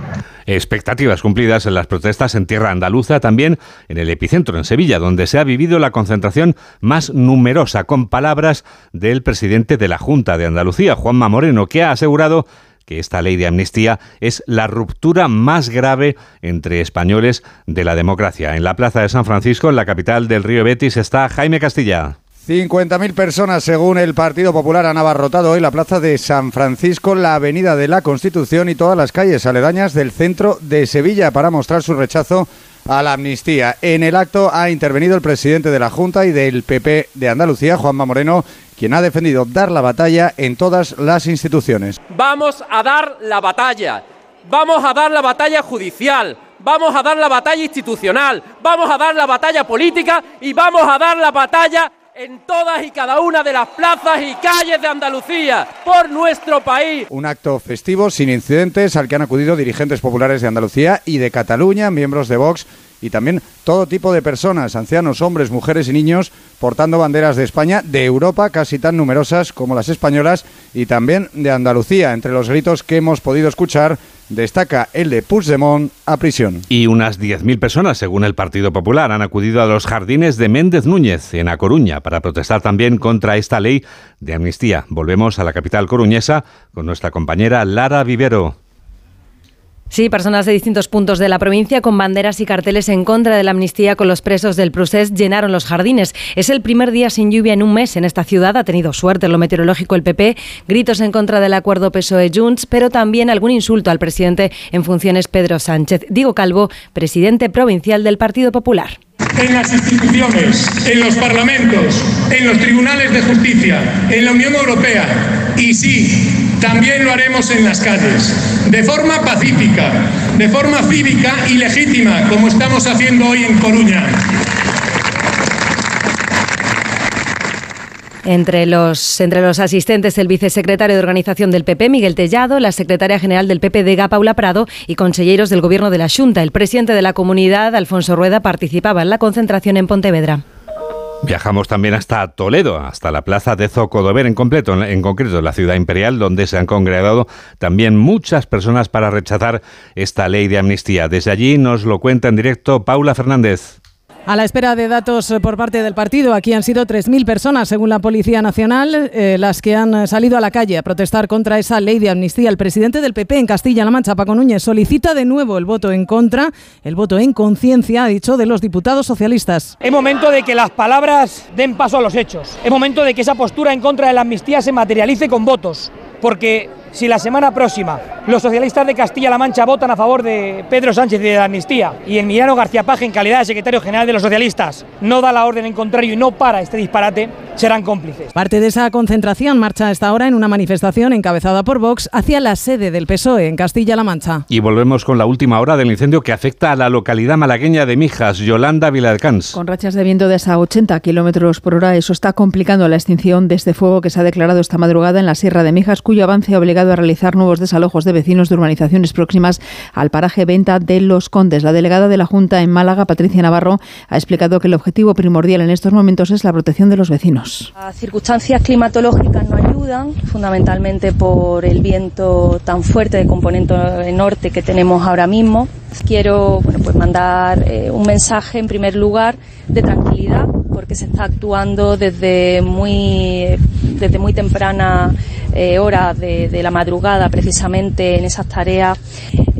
Expectativas 0.46 1.22
cumplidas 1.22 1.66
en 1.66 1.74
las 1.74 1.86
protestas 1.86 2.34
en 2.34 2.46
tierra 2.46 2.70
andaluza, 2.70 3.20
también 3.20 3.58
en 3.88 3.98
el 3.98 4.10
epicentro, 4.10 4.56
en 4.58 4.64
Sevilla, 4.64 4.98
donde 4.98 5.26
se 5.26 5.38
ha 5.38 5.44
vivido 5.44 5.78
la 5.78 5.90
concentración 5.90 6.56
más 6.80 7.12
numerosa, 7.12 7.84
con 7.84 8.08
palabras 8.08 8.64
del 8.92 9.22
presidente 9.22 9.76
de 9.76 9.88
la 9.88 9.98
Junta 9.98 10.38
de 10.38 10.46
Andalucía, 10.46 10.96
Juanma 10.96 11.28
Moreno, 11.28 11.66
que 11.66 11.82
ha 11.82 11.92
asegurado 11.92 12.46
que 12.84 12.98
esta 12.98 13.22
ley 13.22 13.36
de 13.36 13.46
amnistía 13.46 14.00
es 14.20 14.42
la 14.46 14.66
ruptura 14.66 15.28
más 15.28 15.68
grave 15.68 16.16
entre 16.40 16.80
españoles 16.80 17.42
de 17.66 17.84
la 17.84 17.94
democracia. 17.94 18.56
En 18.56 18.64
la 18.64 18.76
Plaza 18.76 19.02
de 19.02 19.08
San 19.08 19.24
Francisco, 19.24 19.70
en 19.70 19.76
la 19.76 19.86
capital 19.86 20.28
del 20.28 20.42
río 20.42 20.64
Betis, 20.64 20.96
está 20.96 21.28
Jaime 21.28 21.60
Castilla. 21.60 22.21
50.000 22.48 23.14
personas, 23.14 23.62
según 23.62 23.98
el 23.98 24.14
Partido 24.14 24.52
Popular, 24.52 24.84
han 24.84 24.98
abarrotado 24.98 25.52
hoy 25.52 25.60
la 25.60 25.70
plaza 25.70 26.00
de 26.00 26.18
San 26.18 26.50
Francisco, 26.50 27.14
la 27.14 27.36
avenida 27.36 27.76
de 27.76 27.86
la 27.86 28.02
Constitución 28.02 28.68
y 28.68 28.74
todas 28.74 28.96
las 28.96 29.12
calles 29.12 29.46
aledañas 29.46 29.94
del 29.94 30.10
centro 30.10 30.58
de 30.60 30.88
Sevilla 30.88 31.30
para 31.30 31.52
mostrar 31.52 31.84
su 31.84 31.94
rechazo 31.94 32.48
a 32.88 33.00
la 33.04 33.12
amnistía. 33.12 33.76
En 33.80 34.02
el 34.02 34.16
acto 34.16 34.50
ha 34.52 34.70
intervenido 34.70 35.14
el 35.14 35.22
presidente 35.22 35.70
de 35.70 35.78
la 35.78 35.88
Junta 35.88 36.26
y 36.26 36.32
del 36.32 36.64
PP 36.64 37.10
de 37.14 37.28
Andalucía, 37.28 37.76
Juanma 37.76 38.06
Moreno, 38.06 38.44
quien 38.76 38.92
ha 38.92 39.02
defendido 39.02 39.44
dar 39.44 39.70
la 39.70 39.80
batalla 39.80 40.34
en 40.36 40.56
todas 40.56 40.98
las 40.98 41.28
instituciones. 41.28 42.00
Vamos 42.08 42.64
a 42.68 42.82
dar 42.82 43.18
la 43.20 43.40
batalla, 43.40 44.02
vamos 44.50 44.84
a 44.84 44.92
dar 44.92 45.12
la 45.12 45.22
batalla 45.22 45.62
judicial, 45.62 46.36
vamos 46.58 46.92
a 46.92 47.04
dar 47.04 47.16
la 47.16 47.28
batalla 47.28 47.62
institucional, 47.62 48.42
vamos 48.60 48.90
a 48.90 48.98
dar 48.98 49.14
la 49.14 49.26
batalla 49.26 49.64
política 49.64 50.24
y 50.40 50.52
vamos 50.52 50.82
a 50.82 50.98
dar 50.98 51.16
la 51.18 51.30
batalla 51.30 51.92
en 52.14 52.40
todas 52.40 52.84
y 52.84 52.90
cada 52.90 53.20
una 53.20 53.42
de 53.42 53.54
las 53.54 53.68
plazas 53.68 54.20
y 54.20 54.34
calles 54.34 54.80
de 54.80 54.86
Andalucía, 54.86 55.66
por 55.82 56.10
nuestro 56.10 56.62
país. 56.62 57.06
Un 57.08 57.24
acto 57.24 57.58
festivo 57.58 58.10
sin 58.10 58.28
incidentes 58.28 58.96
al 58.96 59.08
que 59.08 59.14
han 59.14 59.22
acudido 59.22 59.56
dirigentes 59.56 60.00
populares 60.00 60.42
de 60.42 60.48
Andalucía 60.48 61.00
y 61.06 61.16
de 61.16 61.30
Cataluña, 61.30 61.90
miembros 61.90 62.28
de 62.28 62.36
Vox 62.36 62.66
y 63.00 63.10
también 63.10 63.42
todo 63.64 63.86
tipo 63.86 64.12
de 64.12 64.22
personas, 64.22 64.76
ancianos, 64.76 65.22
hombres, 65.22 65.50
mujeres 65.50 65.88
y 65.88 65.92
niños, 65.92 66.32
portando 66.60 66.98
banderas 66.98 67.34
de 67.34 67.44
España, 67.44 67.82
de 67.82 68.04
Europa, 68.04 68.50
casi 68.50 68.78
tan 68.78 68.96
numerosas 68.96 69.52
como 69.52 69.74
las 69.74 69.88
españolas, 69.88 70.44
y 70.72 70.86
también 70.86 71.28
de 71.32 71.50
Andalucía. 71.50 72.12
Entre 72.12 72.30
los 72.30 72.48
gritos 72.48 72.82
que 72.84 72.96
hemos 72.96 73.20
podido 73.20 73.48
escuchar, 73.48 73.98
destaca 74.34 74.88
el 74.92 75.10
de 75.10 75.22
Puigdemont 75.22 75.92
a 76.06 76.16
prisión. 76.16 76.62
Y 76.68 76.86
unas 76.86 77.20
10.000 77.20 77.58
personas, 77.58 77.98
según 77.98 78.24
el 78.24 78.34
Partido 78.34 78.72
Popular, 78.72 79.12
han 79.12 79.22
acudido 79.22 79.62
a 79.62 79.66
los 79.66 79.86
jardines 79.86 80.36
de 80.36 80.48
Méndez 80.48 80.86
Núñez, 80.86 81.34
en 81.34 81.48
A 81.48 81.56
Coruña, 81.56 82.00
para 82.00 82.20
protestar 82.20 82.60
también 82.60 82.98
contra 82.98 83.36
esta 83.36 83.60
ley 83.60 83.84
de 84.20 84.34
amnistía. 84.34 84.86
Volvemos 84.88 85.38
a 85.38 85.44
la 85.44 85.52
capital 85.52 85.86
coruñesa 85.86 86.44
con 86.72 86.86
nuestra 86.86 87.10
compañera 87.10 87.64
Lara 87.64 88.04
Vivero. 88.04 88.61
Sí, 89.92 90.08
personas 90.08 90.46
de 90.46 90.52
distintos 90.52 90.88
puntos 90.88 91.18
de 91.18 91.28
la 91.28 91.38
provincia 91.38 91.82
con 91.82 91.98
banderas 91.98 92.40
y 92.40 92.46
carteles 92.46 92.88
en 92.88 93.04
contra 93.04 93.36
de 93.36 93.44
la 93.44 93.50
amnistía 93.50 93.94
con 93.94 94.08
los 94.08 94.22
presos 94.22 94.56
del 94.56 94.72
procés 94.72 95.12
llenaron 95.12 95.52
los 95.52 95.66
jardines. 95.66 96.14
Es 96.34 96.48
el 96.48 96.62
primer 96.62 96.92
día 96.92 97.10
sin 97.10 97.30
lluvia 97.30 97.52
en 97.52 97.62
un 97.62 97.74
mes 97.74 97.94
en 97.96 98.06
esta 98.06 98.24
ciudad. 98.24 98.56
Ha 98.56 98.64
tenido 98.64 98.94
suerte 98.94 99.26
en 99.26 99.32
lo 99.32 99.36
meteorológico 99.36 99.94
el 99.94 100.02
PP, 100.02 100.38
gritos 100.66 101.00
en 101.00 101.12
contra 101.12 101.40
del 101.40 101.52
acuerdo 101.52 101.92
PSOE-Junts, 101.92 102.64
pero 102.66 102.88
también 102.88 103.28
algún 103.28 103.50
insulto 103.50 103.90
al 103.90 103.98
presidente 103.98 104.50
en 104.70 104.82
funciones 104.82 105.28
Pedro 105.28 105.58
Sánchez. 105.58 106.06
Diego 106.08 106.34
Calvo, 106.34 106.70
presidente 106.94 107.50
provincial 107.50 108.02
del 108.02 108.16
Partido 108.16 108.50
Popular 108.50 108.98
en 109.38 109.54
las 109.54 109.72
instituciones, 109.72 110.68
en 110.86 111.00
los 111.00 111.16
parlamentos, 111.16 112.02
en 112.30 112.46
los 112.46 112.58
tribunales 112.58 113.12
de 113.12 113.22
justicia, 113.22 114.08
en 114.10 114.24
la 114.24 114.32
Unión 114.32 114.54
Europea 114.54 115.54
y 115.56 115.74
sí, 115.74 116.41
también 116.62 117.04
lo 117.04 117.12
haremos 117.12 117.50
en 117.50 117.64
las 117.64 117.80
calles, 117.80 118.32
de 118.70 118.84
forma 118.84 119.20
pacífica, 119.22 119.90
de 120.38 120.48
forma 120.48 120.78
cívica 120.84 121.34
y 121.50 121.54
legítima, 121.54 122.28
como 122.28 122.46
estamos 122.46 122.86
haciendo 122.86 123.26
hoy 123.26 123.44
en 123.44 123.58
Coruña. 123.58 124.06
Entre 128.24 128.66
los, 128.66 129.20
entre 129.20 129.42
los 129.42 129.58
asistentes, 129.58 130.16
el 130.16 130.28
vicesecretario 130.28 130.94
de 130.94 131.00
Organización 131.00 131.50
del 131.50 131.64
PP, 131.64 131.88
Miguel 131.88 132.14
Tellado, 132.14 132.60
la 132.60 132.70
secretaria 132.70 133.18
general 133.18 133.48
del 133.48 133.58
PPDG, 133.58 134.08
Paula 134.08 134.34
Prado, 134.34 134.68
y 134.86 134.94
consejeros 134.94 135.50
del 135.50 135.60
Gobierno 135.60 135.90
de 135.90 135.98
la 135.98 136.08
Junta. 136.08 136.44
El 136.44 136.52
presidente 136.52 136.92
de 136.92 137.02
la 137.02 137.12
comunidad, 137.12 137.74
Alfonso 137.74 138.14
Rueda, 138.14 138.38
participaba 138.38 139.02
en 139.02 139.10
la 139.10 139.18
concentración 139.18 139.76
en 139.76 139.88
Pontevedra. 139.88 140.44
Viajamos 141.24 141.68
también 141.68 141.94
hasta 141.94 142.26
Toledo, 142.28 142.78
hasta 142.78 143.12
la 143.12 143.22
plaza 143.22 143.54
de 143.54 143.68
Zocodover 143.68 144.26
en, 144.26 144.34
completo, 144.34 144.82
en 144.82 145.02
concreto 145.02 145.40
la 145.40 145.52
ciudad 145.52 145.76
imperial, 145.76 146.18
donde 146.18 146.46
se 146.46 146.58
han 146.58 146.66
congregado 146.66 147.28
también 147.58 147.96
muchas 147.96 148.46
personas 148.46 148.88
para 148.88 149.10
rechazar 149.10 149.62
esta 149.94 150.28
ley 150.28 150.48
de 150.48 150.58
amnistía. 150.58 151.08
Desde 151.08 151.30
allí 151.30 151.58
nos 151.58 151.84
lo 151.84 152.00
cuenta 152.00 152.28
en 152.28 152.36
directo 152.36 152.84
Paula 152.84 153.14
Fernández. 153.14 153.81
A 154.24 154.36
la 154.36 154.44
espera 154.44 154.76
de 154.76 154.86
datos 154.86 155.28
eh, 155.32 155.40
por 155.40 155.56
parte 155.56 155.82
del 155.82 155.94
partido, 155.94 156.32
aquí 156.32 156.52
han 156.52 156.62
sido 156.62 156.86
3.000 156.86 157.24
personas, 157.24 157.68
según 157.68 157.88
la 157.88 157.98
Policía 157.98 158.40
Nacional, 158.40 159.10
eh, 159.12 159.36
las 159.36 159.60
que 159.60 159.74
han 159.74 160.06
salido 160.06 160.38
a 160.38 160.40
la 160.40 160.52
calle 160.52 160.78
a 160.78 160.82
protestar 160.84 161.26
contra 161.26 161.58
esa 161.58 161.80
ley 161.80 161.98
de 161.98 162.08
amnistía. 162.08 162.48
El 162.48 162.56
presidente 162.56 163.00
del 163.00 163.14
PP 163.14 163.36
en 163.36 163.46
Castilla-La 163.46 163.90
Mancha, 163.90 164.14
Paco 164.14 164.36
Núñez, 164.36 164.62
solicita 164.62 165.14
de 165.14 165.24
nuevo 165.24 165.58
el 165.58 165.64
voto 165.64 165.90
en 165.90 166.06
contra, 166.06 166.52
el 166.84 166.94
voto 166.94 167.18
en 167.18 167.32
conciencia, 167.32 168.04
ha 168.04 168.06
dicho, 168.06 168.36
de 168.36 168.46
los 168.46 168.60
diputados 168.60 169.06
socialistas. 169.06 169.76
Es 169.80 169.90
momento 169.90 170.30
de 170.30 170.44
que 170.44 170.54
las 170.54 170.70
palabras 170.70 171.46
den 171.56 171.74
paso 171.74 171.98
a 171.98 172.00
los 172.00 172.14
hechos. 172.14 172.56
Es 172.62 172.70
momento 172.70 173.02
de 173.02 173.14
que 173.14 173.22
esa 173.22 173.34
postura 173.34 173.72
en 173.72 173.80
contra 173.80 174.06
de 174.06 174.12
la 174.12 174.20
amnistía 174.20 174.62
se 174.62 174.70
materialice 174.70 175.28
con 175.28 175.44
votos, 175.44 175.90
porque 176.22 176.70
si 176.92 177.08
la 177.08 177.18
semana 177.18 177.52
próxima 177.52 178.00
los 178.26 178.42
socialistas 178.42 178.86
de 178.86 178.94
Castilla-La 178.94 179.38
Mancha 179.38 179.64
votan 179.64 179.90
a 179.90 179.96
favor 179.96 180.22
de 180.22 180.64
Pedro 180.70 180.92
Sánchez 180.92 181.20
y 181.20 181.24
de 181.24 181.34
la 181.34 181.46
amnistía 181.46 181.94
y 182.06 182.14
el 182.14 182.24
Emiliano 182.24 182.54
García 182.54 182.84
Paje, 182.84 183.04
en 183.04 183.10
calidad 183.10 183.40
de 183.40 183.46
secretario 183.46 183.80
general 183.80 184.06
de 184.06 184.12
los 184.12 184.22
socialistas, 184.22 184.86
no 185.00 185.20
da 185.20 185.32
la 185.32 185.44
orden 185.44 185.66
en 185.66 185.72
contrario 185.72 186.12
y 186.12 186.16
no 186.16 186.30
para 186.30 186.60
este 186.60 186.76
disparate, 186.76 187.28
serán 187.56 187.82
cómplices. 187.82 188.32
Parte 188.32 188.60
de 188.60 188.68
esa 188.68 188.90
concentración 188.90 189.58
marcha 189.58 189.88
hasta 189.88 190.06
ahora 190.06 190.28
en 190.28 190.34
una 190.34 190.48
manifestación 190.48 191.12
encabezada 191.12 191.64
por 191.64 191.80
Vox 191.80 192.08
hacia 192.12 192.40
la 192.40 192.54
sede 192.54 192.90
del 192.90 193.06
PSOE 193.06 193.48
en 193.48 193.56
Castilla-La 193.56 194.04
Mancha. 194.04 194.44
Y 194.48 194.60
volvemos 194.60 195.04
con 195.04 195.18
la 195.18 195.26
última 195.26 195.60
hora 195.60 195.76
del 195.76 195.90
incendio 195.90 196.20
que 196.20 196.32
afecta 196.32 196.72
a 196.72 196.76
la 196.76 196.88
localidad 196.88 197.36
malagueña 197.36 197.86
de 197.86 197.96
Mijas, 197.96 198.38
Yolanda 198.38 198.90
Viladcans. 198.90 199.52
Con 199.52 199.66
rachas 199.66 199.94
de 199.94 200.04
viento 200.04 200.28
de 200.28 200.36
hasta 200.36 200.58
80 200.58 201.00
kilómetros 201.00 201.60
por 201.60 201.74
hora, 201.74 201.96
eso 201.96 202.12
está 202.12 202.32
complicando 202.32 202.88
la 202.88 202.96
extinción 202.96 203.48
de 203.48 203.56
este 203.56 203.74
fuego 203.74 204.00
que 204.00 204.10
se 204.10 204.20
ha 204.20 204.22
declarado 204.22 204.60
esta 204.60 204.78
madrugada 204.78 205.18
en 205.18 205.26
la 205.26 205.34
Sierra 205.34 205.62
de 205.62 205.72
Mijas, 205.72 206.02
cuyo 206.12 206.24
avance 206.24 206.54
ha 206.54 206.58
obligado 206.58 206.92
a 206.92 206.96
realizar 206.96 207.36
nuevos 207.36 207.58
desalojos 207.58 208.04
de 208.04 208.12
vecinos 208.12 208.50
de 208.50 208.56
urbanizaciones 208.56 209.14
próximas 209.14 209.62
al 209.94 210.10
paraje 210.10 210.44
Venta 210.44 210.78
de 210.78 211.00
los 211.00 211.30
Condes. 211.30 211.62
La 211.62 211.72
delegada 211.72 212.06
de 212.06 212.18
la 212.18 212.26
Junta 212.26 212.60
en 212.60 212.68
Málaga, 212.68 213.06
Patricia 213.06 213.40
Navarro, 213.40 213.78
ha 214.10 214.16
explicado 214.18 214.60
que 214.60 214.68
el 214.68 214.74
objetivo 214.74 215.14
primordial 215.14 215.62
en 215.62 215.70
estos 215.70 215.94
momentos 215.94 216.30
es 216.30 216.44
la 216.44 216.52
protección 216.52 216.90
de 216.90 216.98
los 216.98 217.08
vecinos. 217.08 217.72
Las 217.74 217.96
circunstancias 217.96 218.60
climatológicas 218.62 219.48
no 219.48 219.56
fundamentalmente 220.26 221.12
por 221.12 221.64
el 221.64 221.82
viento 221.82 222.60
tan 222.64 222.82
fuerte 222.82 223.16
de 223.16 223.26
componente 223.26 223.74
norte 224.12 224.50
que 224.50 224.62
tenemos 224.62 225.06
ahora 225.06 225.26
mismo. 225.26 225.66
Quiero 226.06 226.60
pues 226.62 226.94
mandar 226.94 227.64
eh, 227.66 227.90
un 227.90 228.06
mensaje 228.06 228.58
en 228.58 228.68
primer 228.68 228.94
lugar 228.94 229.34
de 229.68 229.82
tranquilidad 229.82 230.46
porque 230.72 230.94
se 230.94 231.06
está 231.06 231.24
actuando 231.24 231.96
desde 231.96 232.62
muy, 232.62 233.58
desde 233.98 234.18
muy 234.18 234.32
temprana 234.32 235.12
eh, 235.52 235.78
hora 235.78 236.14
de, 236.14 236.48
de, 236.48 236.62
la 236.62 236.70
madrugada 236.70 237.28
precisamente 237.28 238.18
en 238.18 238.24
esas 238.24 238.46
tareas, 238.46 238.98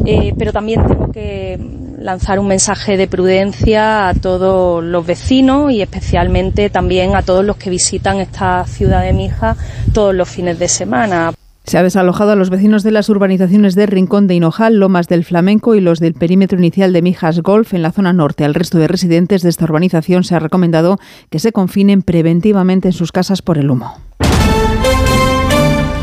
eh, 0.07 0.33
pero 0.39 0.53
también 0.53 0.87
tengo 0.87 1.13
que 1.13 1.59
lanzar 2.03 2.39
un 2.39 2.49
mensaje 2.49 2.97
de 2.97 3.07
prudencia 3.07 4.09
a 4.09 4.15
todos 4.15 4.83
los 4.83 5.07
vecinos 5.07 5.73
y 5.73 5.83
especialmente 5.83 6.69
también 6.69 7.15
a 7.15 7.23
todos 7.23 7.45
los 7.45 7.57
que 7.57 7.71
visitan 7.71 8.19
esta 8.19 8.65
ciudad 8.67 9.03
de 9.03 9.13
Mija 9.13 9.57
todos 9.93 10.12
los 10.13 10.29
fines 10.29 10.59
de 10.59 10.69
semana. 10.69 11.33
Se 11.65 11.79
ha 11.79 11.83
desalojado 11.83 12.33
a 12.33 12.37
los 12.37 12.51
vecinos 12.51 12.83
de 12.83 12.91
las 12.91 13.09
urbanizaciones 13.09 13.77
de 13.77 13.87
Rincón 13.87 14.27
de 14.27 14.35
Hinojal, 14.35 14.81
Lomas 14.81 15.07
del 15.07 15.25
Flamenco 15.25 15.77
y 15.77 15.81
los 15.81 16.01
del 16.01 16.15
perímetro 16.15 16.59
inicial 16.59 16.93
de 16.93 17.03
Mijas 17.03 17.41
Golf 17.41 17.73
en 17.73 17.83
la 17.83 17.93
zona 17.93 18.13
norte. 18.13 18.45
Al 18.45 18.55
resto 18.55 18.79
de 18.79 18.89
residentes 18.89 19.43
de 19.43 19.49
esta 19.49 19.65
urbanización 19.65 20.25
se 20.25 20.35
ha 20.35 20.41
recomendado 20.41 20.99
que 21.31 21.39
se 21.39 21.53
confinen 21.53 22.03
preventivamente 22.03 22.89
en 22.89 22.93
sus 22.93 23.13
casas 23.13 23.43
por 23.43 23.59
el 23.59 23.71
humo. 23.71 23.95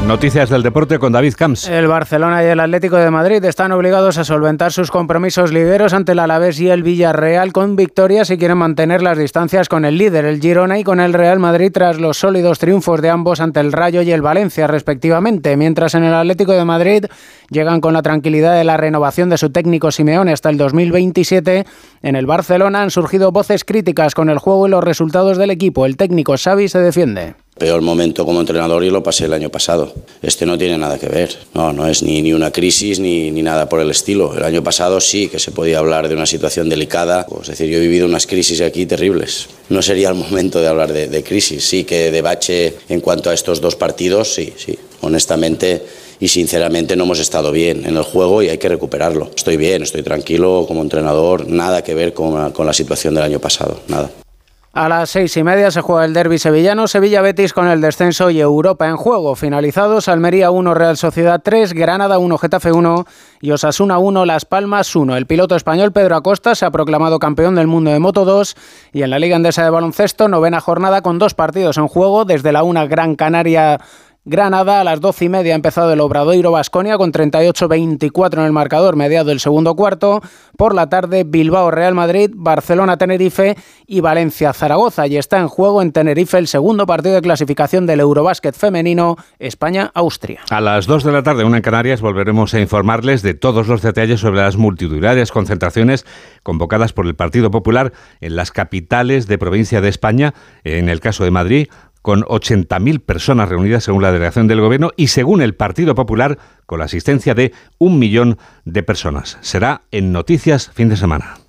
Noticias 0.09 0.49
del 0.49 0.63
deporte 0.63 0.97
con 0.97 1.11
David 1.11 1.35
Camps. 1.37 1.67
El 1.67 1.85
Barcelona 1.85 2.43
y 2.43 2.47
el 2.47 2.59
Atlético 2.59 2.97
de 2.97 3.11
Madrid 3.11 3.45
están 3.45 3.71
obligados 3.71 4.17
a 4.17 4.23
solventar 4.23 4.71
sus 4.71 4.89
compromisos 4.89 5.53
ligueros 5.53 5.93
ante 5.93 6.13
el 6.13 6.19
Alavés 6.19 6.59
y 6.59 6.67
el 6.67 6.81
Villarreal 6.81 7.53
con 7.53 7.75
victorias 7.75 8.29
si 8.29 8.39
quieren 8.39 8.57
mantener 8.57 9.03
las 9.03 9.19
distancias 9.19 9.69
con 9.69 9.85
el 9.85 9.99
líder, 9.99 10.25
el 10.25 10.41
Girona, 10.41 10.79
y 10.79 10.83
con 10.83 10.99
el 10.99 11.13
Real 11.13 11.37
Madrid 11.37 11.71
tras 11.71 11.99
los 11.99 12.17
sólidos 12.17 12.57
triunfos 12.57 13.03
de 13.03 13.11
ambos 13.11 13.39
ante 13.39 13.59
el 13.59 13.71
Rayo 13.71 14.01
y 14.01 14.11
el 14.11 14.23
Valencia, 14.23 14.65
respectivamente. 14.65 15.55
Mientras 15.55 15.93
en 15.93 16.03
el 16.03 16.15
Atlético 16.15 16.53
de 16.53 16.65
Madrid 16.65 17.05
llegan 17.51 17.79
con 17.79 17.93
la 17.93 18.01
tranquilidad 18.01 18.57
de 18.57 18.63
la 18.63 18.77
renovación 18.77 19.29
de 19.29 19.37
su 19.37 19.51
técnico 19.51 19.91
Simeone 19.91 20.33
hasta 20.33 20.49
el 20.49 20.57
2027, 20.57 21.67
en 22.01 22.15
el 22.15 22.25
Barcelona 22.25 22.81
han 22.81 22.89
surgido 22.89 23.31
voces 23.31 23.63
críticas 23.63 24.15
con 24.15 24.31
el 24.31 24.39
juego 24.39 24.65
y 24.65 24.71
los 24.71 24.83
resultados 24.83 25.37
del 25.37 25.51
equipo. 25.51 25.85
El 25.85 25.97
técnico 25.97 26.33
Xavi 26.35 26.67
se 26.67 26.79
defiende 26.79 27.35
peor 27.59 27.81
momento 27.81 28.25
como 28.25 28.39
entrenador 28.39 28.83
y 28.83 28.89
lo 28.89 29.03
pasé 29.03 29.25
el 29.25 29.33
año 29.33 29.49
pasado. 29.49 29.93
Este 30.23 30.45
no 30.45 30.57
tiene 30.57 30.77
nada 30.77 30.97
que 30.97 31.07
ver, 31.07 31.37
no, 31.53 31.71
no 31.71 31.87
es 31.87 32.01
ni, 32.01 32.23
ni 32.23 32.33
una 32.33 32.51
crisis 32.51 32.99
ni, 32.99 33.29
ni, 33.29 33.43
nada 33.43 33.69
por 33.69 33.79
el 33.81 33.91
estilo. 33.91 34.35
El 34.35 34.43
año 34.43 34.63
pasado 34.63 34.99
sí 34.99 35.27
que 35.27 35.37
se 35.37 35.51
podía 35.51 35.79
hablar 35.79 36.07
de 36.07 36.15
una 36.15 36.25
situación 36.25 36.69
delicada, 36.69 37.27
es 37.41 37.47
decir, 37.47 37.69
yo 37.69 37.77
he 37.77 37.81
vivido 37.81 38.07
unas 38.07 38.25
crisis 38.25 38.61
aquí 38.61 38.87
terribles. 38.87 39.47
No 39.69 39.83
sería 39.83 40.09
el 40.09 40.15
momento 40.15 40.59
de 40.59 40.67
hablar 40.67 40.91
de, 40.91 41.07
de 41.07 41.23
crisis, 41.23 41.63
sí 41.63 41.83
que 41.83 42.09
de 42.09 42.21
bache 42.21 42.73
en 42.89 43.01
cuanto 43.01 43.29
a 43.29 43.33
estos 43.35 43.61
dos 43.61 43.75
partidos, 43.75 44.33
sí, 44.33 44.53
sí, 44.57 44.79
honestamente 45.01 45.83
y 46.19 46.27
sinceramente 46.27 46.95
no 46.95 47.05
hemos 47.05 47.19
estado 47.19 47.51
bien 47.51 47.85
en 47.85 47.95
el 47.95 48.03
juego 48.03 48.43
y 48.43 48.49
hay 48.49 48.57
que 48.57 48.67
recuperarlo. 48.67 49.31
Estoy 49.35 49.57
bien, 49.57 49.83
estoy 49.83 50.03
tranquilo 50.03 50.65
como 50.67 50.81
entrenador, 50.81 51.47
nada 51.47 51.83
que 51.83 51.93
ver 51.93 52.13
con, 52.13 52.51
con 52.51 52.65
la 52.65 52.73
situación 52.73 53.15
del 53.15 53.23
año 53.23 53.39
pasado, 53.39 53.79
nada. 53.87 54.11
A 54.79 54.87
las 54.87 55.09
seis 55.09 55.35
y 55.35 55.43
media 55.43 55.71
se 55.71 55.81
juega 55.81 56.05
el 56.05 56.13
derby 56.13 56.39
sevillano, 56.39 56.87
Sevilla-Betis 56.87 57.51
con 57.51 57.67
el 57.67 57.81
descenso 57.81 58.29
y 58.29 58.39
Europa 58.39 58.87
en 58.87 58.95
juego. 58.95 59.35
Finalizados, 59.35 60.07
Almería 60.07 60.51
1, 60.51 60.73
Real 60.73 60.95
Sociedad 60.95 61.41
3, 61.43 61.73
Granada 61.73 62.17
1, 62.17 62.37
Getafe 62.37 62.71
1 62.71 63.05
y 63.41 63.51
Osasuna 63.51 63.97
1, 63.97 64.23
Las 64.23 64.45
Palmas 64.45 64.95
1. 64.95 65.17
El 65.17 65.25
piloto 65.25 65.57
español 65.57 65.91
Pedro 65.91 66.15
Acosta 66.15 66.55
se 66.55 66.65
ha 66.65 66.71
proclamado 66.71 67.19
campeón 67.19 67.55
del 67.55 67.67
mundo 67.67 67.91
de 67.91 67.99
Moto 67.99 68.23
2 68.23 68.55
y 68.93 69.01
en 69.01 69.09
la 69.09 69.19
Liga 69.19 69.35
Andesa 69.35 69.65
de 69.65 69.69
Baloncesto, 69.69 70.29
novena 70.29 70.61
jornada 70.61 71.01
con 71.01 71.19
dos 71.19 71.33
partidos 71.33 71.77
en 71.77 71.89
juego, 71.89 72.23
desde 72.23 72.53
la 72.53 72.63
1 72.63 72.87
Gran 72.87 73.17
Canaria 73.17 73.81
Granada 74.29 74.79
a 74.79 74.83
las 74.83 75.01
doce 75.01 75.25
y 75.25 75.29
media 75.29 75.53
ha 75.53 75.55
empezado 75.55 75.91
el 75.91 75.99
Obradoiro 75.99 76.51
Basconia 76.51 76.99
con 76.99 77.11
38-24 77.11 78.37
en 78.37 78.45
el 78.45 78.51
marcador, 78.51 78.95
mediado 78.95 79.31
el 79.31 79.39
segundo 79.39 79.75
cuarto. 79.75 80.21
Por 80.55 80.75
la 80.75 80.87
tarde, 80.87 81.23
Bilbao 81.23 81.71
Real 81.71 81.95
Madrid, 81.95 82.29
Barcelona 82.35 82.97
Tenerife 82.97 83.57
y 83.87 84.01
Valencia 84.01 84.53
Zaragoza. 84.53 85.07
Y 85.07 85.17
está 85.17 85.39
en 85.39 85.47
juego 85.47 85.81
en 85.81 85.91
Tenerife 85.91 86.37
el 86.37 86.47
segundo 86.47 86.85
partido 86.85 87.15
de 87.15 87.21
clasificación 87.23 87.87
del 87.87 88.01
Eurobásquet 88.01 88.53
femenino 88.53 89.17
España-Austria. 89.39 90.41
A 90.51 90.61
las 90.61 90.85
2 90.85 91.05
de 91.05 91.11
la 91.11 91.23
tarde, 91.23 91.43
una 91.43 91.57
en 91.57 91.63
Canarias, 91.63 91.99
volveremos 91.99 92.53
a 92.53 92.59
informarles 92.59 93.23
de 93.23 93.33
todos 93.33 93.67
los 93.67 93.81
detalles 93.81 94.19
sobre 94.19 94.41
las 94.41 94.57
multitudinarias 94.57 95.31
concentraciones 95.31 96.05
convocadas 96.43 96.93
por 96.93 97.07
el 97.07 97.15
Partido 97.15 97.49
Popular 97.49 97.93
en 98.21 98.35
las 98.35 98.51
capitales 98.51 99.25
de 99.25 99.39
provincia 99.39 99.81
de 99.81 99.89
España, 99.89 100.35
en 100.63 100.87
el 100.87 100.99
caso 100.99 101.23
de 101.23 101.31
Madrid, 101.31 101.67
con 102.01 102.23
80.000 102.23 102.99
personas 103.01 103.49
reunidas 103.49 103.83
según 103.83 104.01
la 104.01 104.11
delegación 104.11 104.47
del 104.47 104.61
Gobierno 104.61 104.91
y 104.95 105.07
según 105.07 105.41
el 105.41 105.55
Partido 105.55 105.95
Popular 105.95 106.37
con 106.65 106.79
la 106.79 106.85
asistencia 106.85 107.35
de 107.35 107.53
un 107.77 107.99
millón 107.99 108.37
de 108.65 108.83
personas. 108.83 109.37
Será 109.41 109.81
en 109.91 110.11
Noticias 110.11 110.69
fin 110.73 110.89
de 110.89 110.97
semana. 110.97 111.48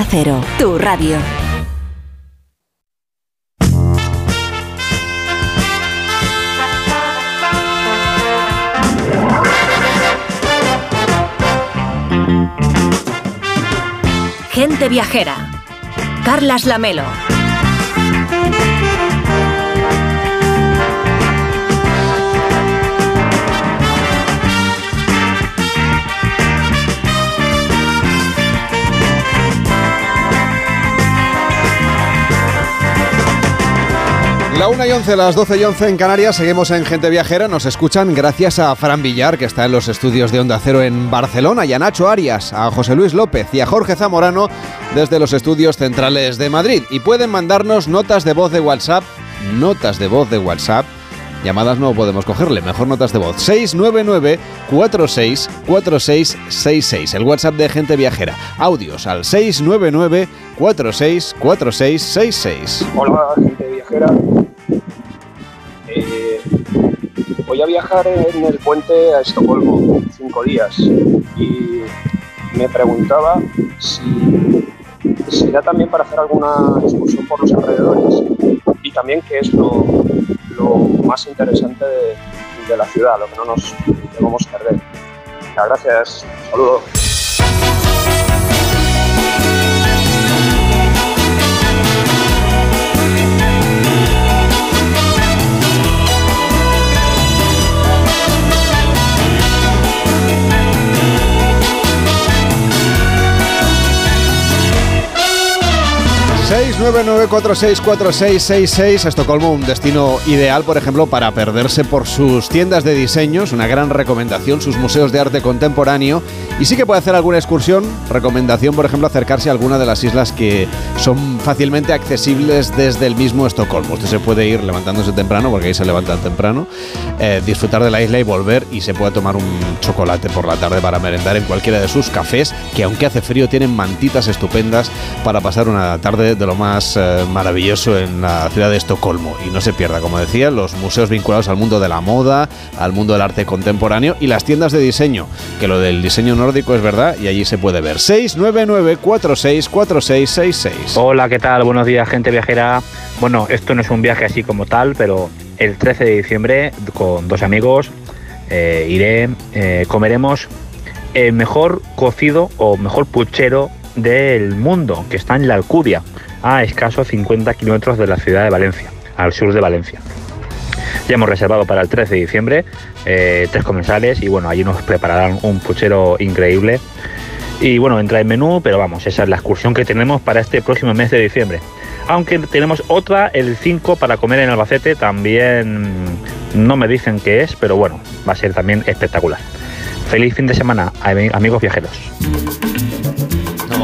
Cero, 0.09 0.41
tu 0.57 0.77
radio. 0.77 1.17
Gente 14.53 14.89
viajera. 14.89 15.35
Carlas 16.25 16.65
Lamelo. 16.65 17.03
La 34.61 34.67
1 34.67 34.85
y 34.85 34.91
11, 34.91 35.15
las 35.15 35.33
12 35.33 35.57
y 35.57 35.63
11 35.63 35.89
en 35.89 35.97
Canarias, 35.97 36.35
seguimos 36.35 36.69
en 36.69 36.85
Gente 36.85 37.09
Viajera, 37.09 37.47
nos 37.47 37.65
escuchan 37.65 38.13
gracias 38.13 38.59
a 38.59 38.75
Fran 38.75 39.01
Villar, 39.01 39.39
que 39.39 39.45
está 39.45 39.65
en 39.65 39.71
los 39.71 39.87
estudios 39.87 40.31
de 40.31 40.39
Onda 40.39 40.59
Cero 40.63 40.83
en 40.83 41.09
Barcelona, 41.09 41.65
y 41.65 41.73
a 41.73 41.79
Nacho 41.79 42.07
Arias, 42.07 42.53
a 42.53 42.69
José 42.69 42.95
Luis 42.95 43.15
López 43.15 43.47
y 43.53 43.61
a 43.61 43.65
Jorge 43.65 43.95
Zamorano 43.95 44.49
desde 44.93 45.17
los 45.17 45.33
estudios 45.33 45.77
centrales 45.77 46.37
de 46.37 46.51
Madrid. 46.51 46.83
Y 46.91 46.99
pueden 46.99 47.31
mandarnos 47.31 47.87
notas 47.87 48.23
de 48.23 48.33
voz 48.33 48.51
de 48.51 48.59
WhatsApp, 48.59 49.03
notas 49.55 49.97
de 49.97 50.07
voz 50.07 50.29
de 50.29 50.37
WhatsApp, 50.37 50.85
llamadas 51.43 51.79
no 51.79 51.95
podemos 51.95 52.23
cogerle, 52.23 52.61
mejor 52.61 52.87
notas 52.87 53.11
de 53.13 53.17
voz, 53.17 53.41
699 53.41 54.37
46 54.69 55.49
4666, 55.65 57.15
el 57.15 57.23
WhatsApp 57.23 57.55
de 57.55 57.67
Gente 57.67 57.95
Viajera, 57.95 58.35
audios 58.59 59.07
al 59.07 59.25
699 59.25 60.27
46 60.59 61.35
4666. 61.39 62.85
Hola, 62.95 63.29
Gente 63.35 63.67
Viajera. 63.67 64.50
Voy 67.51 67.61
a 67.61 67.65
viajar 67.65 68.07
en 68.07 68.45
el 68.45 68.57
puente 68.59 69.13
a 69.13 69.19
Estocolmo, 69.19 70.01
cinco 70.15 70.41
días, 70.41 70.79
y 70.79 71.81
me 72.55 72.69
preguntaba 72.69 73.41
si 73.77 74.65
será 75.27 75.61
también 75.61 75.89
para 75.89 76.05
hacer 76.05 76.17
alguna 76.17 76.81
excursión 76.81 77.27
por 77.27 77.41
los 77.41 77.51
alrededores 77.51 78.23
y 78.83 78.91
también 78.93 79.21
qué 79.27 79.39
es 79.39 79.53
lo, 79.53 79.83
más 81.03 81.27
interesante 81.27 81.83
de, 81.83 82.15
de, 82.69 82.77
la 82.77 82.85
ciudad, 82.85 83.19
lo 83.19 83.25
que 83.25 83.35
no 83.35 83.43
nos 83.43 83.75
debemos 84.17 84.47
perder. 84.47 84.79
Gracias, 85.53 86.25
saludos. 86.51 87.10
699464666 106.51 109.05
Estocolmo, 109.05 109.53
un 109.53 109.61
destino 109.61 110.17
ideal, 110.27 110.65
por 110.65 110.75
ejemplo, 110.75 111.07
para 111.07 111.31
perderse 111.31 111.85
por 111.85 112.05
sus 112.05 112.49
tiendas 112.49 112.83
de 112.83 112.93
diseños, 112.93 113.53
una 113.53 113.67
gran 113.67 113.89
recomendación, 113.89 114.59
sus 114.59 114.75
museos 114.75 115.13
de 115.13 115.21
arte 115.21 115.41
contemporáneo 115.41 116.21
y 116.59 116.65
sí 116.65 116.75
que 116.75 116.85
puede 116.85 116.99
hacer 116.99 117.15
alguna 117.15 117.37
excursión, 117.37 117.85
recomendación, 118.09 118.75
por 118.75 118.85
ejemplo, 118.85 119.07
acercarse 119.07 119.47
a 119.47 119.53
alguna 119.53 119.79
de 119.79 119.85
las 119.85 120.03
islas 120.03 120.33
que 120.33 120.67
son 120.97 121.39
fácilmente 121.39 121.93
accesibles 121.93 122.75
desde 122.75 123.07
el 123.07 123.15
mismo 123.15 123.47
Estocolmo. 123.47 123.93
Usted 123.93 124.07
se 124.07 124.19
puede 124.19 124.45
ir 124.45 124.61
levantándose 124.61 125.13
temprano, 125.13 125.51
porque 125.51 125.67
ahí 125.67 125.73
se 125.73 125.85
levantan 125.85 126.19
temprano, 126.19 126.67
eh, 127.17 127.41
disfrutar 127.45 127.81
de 127.81 127.91
la 127.91 128.01
isla 128.01 128.19
y 128.19 128.23
volver 128.23 128.67
y 128.73 128.81
se 128.81 128.93
puede 128.93 129.13
tomar 129.13 129.37
un 129.37 129.77
chocolate 129.79 130.29
por 130.29 130.45
la 130.45 130.57
tarde 130.57 130.81
para 130.81 130.99
merendar 130.99 131.37
en 131.37 131.45
cualquiera 131.45 131.79
de 131.79 131.87
sus 131.87 132.09
cafés, 132.09 132.53
que 132.75 132.83
aunque 132.83 133.05
hace 133.05 133.21
frío 133.21 133.47
tienen 133.47 133.73
mantitas 133.73 134.27
estupendas 134.27 134.91
para 135.23 135.39
pasar 135.39 135.69
una 135.69 135.97
tarde 135.99 136.40
de 136.41 136.47
lo 136.47 136.55
más 136.55 136.97
eh, 136.97 137.23
maravilloso 137.31 137.97
en 137.97 138.19
la 138.19 138.49
ciudad 138.49 138.69
de 138.71 138.77
Estocolmo. 138.77 139.37
Y 139.47 139.51
no 139.51 139.61
se 139.61 139.71
pierda, 139.73 140.01
como 140.01 140.17
decía, 140.17 140.49
los 140.49 140.73
museos 140.73 141.07
vinculados 141.09 141.47
al 141.47 141.55
mundo 141.55 141.79
de 141.79 141.87
la 141.87 142.01
moda, 142.01 142.49
al 142.79 142.93
mundo 142.93 143.13
del 143.13 143.21
arte 143.21 143.45
contemporáneo 143.45 144.17
y 144.19 144.25
las 144.27 144.43
tiendas 144.43 144.71
de 144.71 144.79
diseño, 144.79 145.27
que 145.59 145.67
lo 145.67 145.77
del 145.79 146.01
diseño 146.01 146.35
nórdico 146.35 146.73
es 146.73 146.81
verdad 146.81 147.15
y 147.21 147.27
allí 147.27 147.45
se 147.45 147.59
puede 147.59 147.79
ver. 147.79 147.97
699464666. 147.97 150.71
Hola, 150.95 151.29
¿qué 151.29 151.37
tal? 151.37 151.63
Buenos 151.63 151.85
días, 151.85 152.09
gente 152.09 152.31
viajera. 152.31 152.81
Bueno, 153.19 153.45
esto 153.49 153.75
no 153.75 153.81
es 153.81 153.91
un 153.91 154.01
viaje 154.01 154.25
así 154.25 154.43
como 154.43 154.65
tal, 154.65 154.95
pero 154.95 155.29
el 155.57 155.77
13 155.77 156.05
de 156.05 156.17
diciembre 156.17 156.71
con 156.95 157.27
dos 157.27 157.43
amigos 157.43 157.91
eh, 158.49 158.87
iré, 158.89 159.29
eh, 159.53 159.85
comeremos 159.87 160.47
el 161.13 161.33
mejor 161.33 161.83
cocido 161.95 162.49
o 162.57 162.77
mejor 162.77 163.05
puchero 163.05 163.69
del 163.95 164.55
mundo, 164.55 165.05
que 165.09 165.17
está 165.17 165.35
en 165.35 165.47
la 165.47 165.55
Alcudia, 165.55 166.01
a 166.43 166.63
escasos 166.63 167.07
50 167.07 167.53
kilómetros 167.55 167.97
de 167.97 168.07
la 168.07 168.17
ciudad 168.17 168.43
de 168.43 168.49
Valencia, 168.49 168.89
al 169.17 169.33
sur 169.33 169.53
de 169.53 169.59
Valencia. 169.61 169.99
Ya 171.07 171.15
hemos 171.15 171.29
reservado 171.29 171.65
para 171.65 171.81
el 171.81 171.89
13 171.89 172.15
de 172.15 172.21
diciembre 172.21 172.65
eh, 173.05 173.47
tres 173.51 173.63
comensales 173.63 174.21
y 174.21 174.27
bueno, 174.27 174.49
allí 174.49 174.63
nos 174.63 174.81
prepararán 174.83 175.39
un 175.41 175.59
puchero 175.59 176.15
increíble. 176.19 176.79
Y 177.59 177.77
bueno, 177.77 177.99
entra 177.99 178.19
en 178.19 178.27
menú, 178.27 178.61
pero 178.63 178.77
vamos, 178.79 179.05
esa 179.05 179.23
es 179.23 179.29
la 179.29 179.35
excursión 179.35 179.73
que 179.73 179.85
tenemos 179.85 180.21
para 180.21 180.39
este 180.39 180.61
próximo 180.61 180.93
mes 180.93 181.11
de 181.11 181.19
diciembre. 181.19 181.59
Aunque 182.07 182.39
tenemos 182.39 182.83
otra, 182.87 183.27
el 183.27 183.55
5, 183.55 183.95
para 183.97 184.17
comer 184.17 184.39
en 184.39 184.49
Albacete, 184.49 184.95
también 184.95 185.91
no 186.55 186.75
me 186.75 186.87
dicen 186.87 187.19
qué 187.19 187.41
es, 187.41 187.55
pero 187.55 187.75
bueno, 187.75 187.99
va 188.27 188.33
a 188.33 188.35
ser 188.35 188.53
también 188.53 188.83
espectacular. 188.87 189.39
Feliz 190.09 190.33
fin 190.33 190.47
de 190.47 190.55
semana, 190.55 190.91
ami- 191.03 191.29
amigos 191.33 191.61
viajeros. 191.61 191.91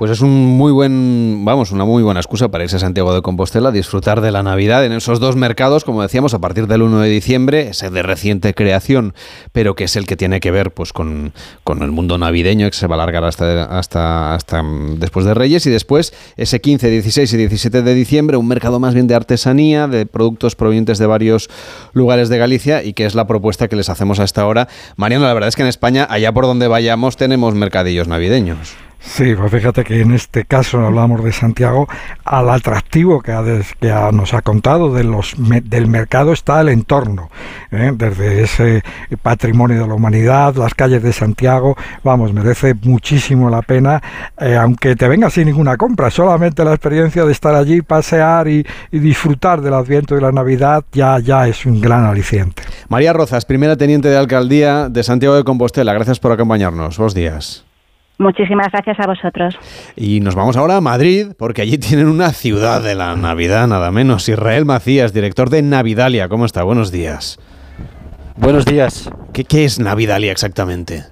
Pues 0.00 0.12
es 0.12 0.22
un 0.22 0.46
muy 0.56 0.72
buen, 0.72 1.44
vamos, 1.44 1.72
una 1.72 1.84
muy 1.84 2.02
buena 2.02 2.20
excusa 2.20 2.48
para 2.48 2.64
irse 2.64 2.76
a 2.76 2.78
Santiago 2.78 3.12
de 3.12 3.20
Compostela, 3.20 3.70
disfrutar 3.70 4.22
de 4.22 4.32
la 4.32 4.42
Navidad 4.42 4.82
en 4.86 4.92
esos 4.92 5.20
dos 5.20 5.36
mercados, 5.36 5.84
como 5.84 6.00
decíamos, 6.00 6.32
a 6.32 6.38
partir 6.38 6.66
del 6.68 6.80
1 6.80 7.00
de 7.00 7.10
diciembre, 7.10 7.68
ese 7.68 7.90
de 7.90 8.02
reciente 8.02 8.54
creación, 8.54 9.12
pero 9.52 9.74
que 9.74 9.84
es 9.84 9.96
el 9.96 10.06
que 10.06 10.16
tiene 10.16 10.40
que 10.40 10.50
ver 10.50 10.70
pues 10.70 10.94
con, 10.94 11.34
el 11.66 11.90
mundo 11.90 12.16
navideño, 12.16 12.70
que 12.70 12.76
se 12.78 12.86
va 12.86 12.94
a 12.94 13.02
alargar 13.02 13.24
hasta 13.24 14.62
mm, 14.62 15.00
después 15.00 15.26
de 15.26 15.34
Reyes, 15.34 15.66
y 15.66 15.70
después 15.70 16.14
ese 16.38 16.62
15, 16.62 16.88
16 16.88 17.34
y 17.34 17.36
17 17.36 17.82
de 17.82 17.92
diciembre, 17.92 18.38
un 18.38 18.48
mercado 18.48 18.80
más 18.80 18.94
bien 18.94 19.06
de 19.06 19.14
artesanía, 19.14 19.86
de 19.86 20.06
productos 20.06 20.56
provenientes 20.56 20.96
de 20.96 21.04
varios 21.04 21.50
lugares 21.92 22.30
de 22.30 22.38
Galicia, 22.38 22.82
y 22.82 22.94
que 22.94 23.04
es 23.04 23.14
la 23.14 23.26
propuesta 23.26 23.68
que 23.68 23.76
les 23.76 23.90
hacemos 23.90 24.18
a 24.18 24.24
esta 24.24 24.46
hora. 24.46 24.66
Mariano, 24.96 25.26
la 25.26 25.34
verdad 25.34 25.48
es 25.48 25.56
que 25.56 25.62
en 25.62 25.68
España, 25.68 26.06
allá 26.08 26.32
por 26.32 26.46
donde 26.46 26.68
vayamos, 26.68 27.18
tenemos 27.18 27.54
mercadillos 27.54 28.08
navideños. 28.08 28.78
Sí, 29.02 29.34
pues 29.34 29.50
fíjate 29.50 29.82
que 29.82 30.02
en 30.02 30.12
este 30.12 30.44
caso 30.44 30.84
hablamos 30.84 31.24
de 31.24 31.32
Santiago, 31.32 31.88
al 32.22 32.50
atractivo 32.50 33.22
que, 33.22 33.32
ha 33.32 33.42
que 33.80 33.88
nos 34.12 34.34
ha 34.34 34.42
contado 34.42 34.92
de 34.92 35.04
los, 35.04 35.34
del 35.38 35.86
mercado 35.86 36.32
está 36.32 36.60
el 36.60 36.68
entorno, 36.68 37.30
¿eh? 37.70 37.92
desde 37.94 38.42
ese 38.42 38.82
patrimonio 39.22 39.80
de 39.80 39.88
la 39.88 39.94
humanidad, 39.94 40.54
las 40.56 40.74
calles 40.74 41.02
de 41.02 41.14
Santiago, 41.14 41.76
vamos, 42.04 42.34
merece 42.34 42.74
muchísimo 42.74 43.48
la 43.48 43.62
pena, 43.62 44.02
eh, 44.38 44.56
aunque 44.56 44.94
te 44.96 45.08
venga 45.08 45.30
sin 45.30 45.46
ninguna 45.46 45.78
compra, 45.78 46.10
solamente 46.10 46.62
la 46.62 46.72
experiencia 46.72 47.24
de 47.24 47.32
estar 47.32 47.54
allí, 47.54 47.80
pasear 47.80 48.48
y, 48.48 48.66
y 48.92 48.98
disfrutar 48.98 49.62
del 49.62 49.74
Adviento 49.74 50.16
y 50.16 50.20
la 50.20 50.30
Navidad 50.30 50.84
ya, 50.92 51.18
ya 51.20 51.48
es 51.48 51.64
un 51.64 51.80
gran 51.80 52.04
aliciente. 52.04 52.62
María 52.90 53.14
Rozas, 53.14 53.46
primera 53.46 53.76
teniente 53.76 54.08
de 54.08 54.18
alcaldía 54.18 54.90
de 54.90 55.02
Santiago 55.02 55.36
de 55.36 55.44
Compostela. 55.44 55.94
Gracias 55.94 56.20
por 56.20 56.32
acompañarnos. 56.32 56.98
Buenos 56.98 57.14
días. 57.14 57.69
Muchísimas 58.20 58.70
gracias 58.70 59.00
a 59.00 59.06
vosotros. 59.06 59.58
Y 59.96 60.20
nos 60.20 60.34
vamos 60.34 60.54
ahora 60.58 60.76
a 60.76 60.80
Madrid, 60.82 61.28
porque 61.38 61.62
allí 61.62 61.78
tienen 61.78 62.06
una 62.06 62.32
ciudad 62.32 62.82
de 62.82 62.94
la 62.94 63.16
Navidad, 63.16 63.66
nada 63.66 63.90
menos. 63.90 64.28
Israel 64.28 64.66
Macías, 64.66 65.14
director 65.14 65.48
de 65.48 65.62
Navidalia. 65.62 66.28
¿Cómo 66.28 66.44
está? 66.44 66.62
Buenos 66.62 66.92
días. 66.92 67.38
Buenos 68.36 68.66
días. 68.66 69.10
¿Qué, 69.32 69.44
qué 69.44 69.64
es 69.64 69.80
Navidalia 69.80 70.32
exactamente? 70.32 71.04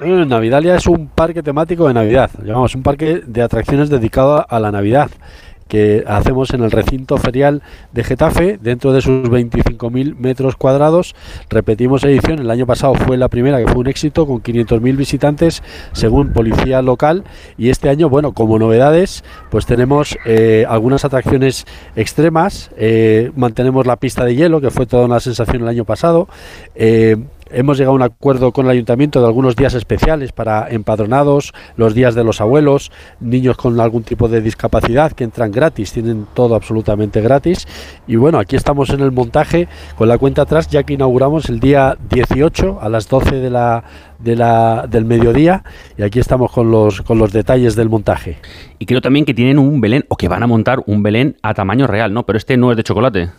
Eh, 0.00 0.24
Navidalia 0.26 0.74
es 0.74 0.88
un 0.88 1.06
parque 1.06 1.40
temático 1.40 1.86
de 1.86 1.94
Navidad, 1.94 2.30
llamamos 2.44 2.74
un 2.74 2.82
parque 2.82 3.22
de 3.24 3.42
atracciones 3.42 3.88
dedicado 3.88 4.44
a 4.48 4.60
la 4.60 4.72
Navidad. 4.72 5.10
Que 5.68 6.04
hacemos 6.06 6.52
en 6.54 6.62
el 6.62 6.70
recinto 6.70 7.16
ferial 7.18 7.62
de 7.92 8.04
Getafe, 8.04 8.58
dentro 8.60 8.92
de 8.92 9.02
sus 9.02 9.28
25.000 9.28 10.16
metros 10.16 10.56
cuadrados. 10.56 11.14
Repetimos 11.48 12.04
edición, 12.04 12.38
el 12.38 12.50
año 12.50 12.66
pasado 12.66 12.94
fue 12.94 13.16
la 13.16 13.28
primera 13.28 13.58
que 13.58 13.70
fue 13.70 13.80
un 13.80 13.86
éxito 13.86 14.26
con 14.26 14.42
500.000 14.42 14.96
visitantes 14.96 15.62
según 15.92 16.32
policía 16.32 16.82
local 16.82 17.24
y 17.56 17.70
este 17.70 17.88
año, 17.88 18.08
bueno, 18.08 18.32
como 18.32 18.58
novedades, 18.58 19.24
pues 19.50 19.66
tenemos 19.66 20.16
eh, 20.24 20.64
algunas 20.68 21.04
atracciones 21.04 21.66
extremas, 21.96 22.70
eh, 22.76 23.30
mantenemos 23.36 23.86
la 23.86 23.96
pista 23.96 24.24
de 24.24 24.34
hielo, 24.34 24.60
que 24.60 24.70
fue 24.70 24.86
toda 24.86 25.04
una 25.04 25.20
sensación 25.20 25.62
el 25.62 25.68
año 25.68 25.84
pasado. 25.84 26.28
Eh, 26.74 27.16
Hemos 27.50 27.78
llegado 27.78 27.92
a 27.92 27.96
un 27.96 28.02
acuerdo 28.02 28.52
con 28.52 28.66
el 28.66 28.72
ayuntamiento 28.72 29.20
de 29.20 29.26
algunos 29.26 29.56
días 29.56 29.74
especiales 29.74 30.32
para 30.32 30.68
empadronados, 30.68 31.54
los 31.76 31.94
días 31.94 32.14
de 32.14 32.24
los 32.24 32.40
abuelos, 32.40 32.92
niños 33.20 33.56
con 33.56 33.80
algún 33.80 34.02
tipo 34.02 34.28
de 34.28 34.40
discapacidad 34.40 35.12
que 35.12 35.24
entran 35.24 35.50
gratis, 35.50 35.92
tienen 35.92 36.26
todo 36.34 36.54
absolutamente 36.54 37.20
gratis. 37.20 37.66
Y 38.06 38.16
bueno, 38.16 38.38
aquí 38.38 38.56
estamos 38.56 38.90
en 38.90 39.00
el 39.00 39.12
montaje 39.12 39.68
con 39.96 40.08
la 40.08 40.18
cuenta 40.18 40.42
atrás, 40.42 40.68
ya 40.68 40.82
que 40.82 40.94
inauguramos 40.94 41.48
el 41.48 41.60
día 41.60 41.96
18 42.10 42.78
a 42.80 42.88
las 42.88 43.08
12 43.08 43.36
de 43.36 43.50
la, 43.50 43.84
de 44.18 44.36
la, 44.36 44.86
del 44.88 45.04
mediodía 45.04 45.64
y 45.96 46.02
aquí 46.02 46.18
estamos 46.18 46.52
con 46.52 46.70
los, 46.70 47.02
con 47.02 47.18
los 47.18 47.32
detalles 47.32 47.76
del 47.76 47.88
montaje. 47.88 48.38
Y 48.78 48.86
creo 48.86 49.00
también 49.00 49.24
que 49.24 49.34
tienen 49.34 49.58
un 49.58 49.80
Belén 49.80 50.04
o 50.08 50.16
que 50.16 50.28
van 50.28 50.42
a 50.42 50.46
montar 50.46 50.82
un 50.86 51.02
Belén 51.02 51.36
a 51.42 51.54
tamaño 51.54 51.86
real, 51.86 52.12
¿no? 52.12 52.24
Pero 52.26 52.36
este 52.36 52.56
no 52.56 52.70
es 52.70 52.76
de 52.76 52.82
chocolate. 52.82 53.30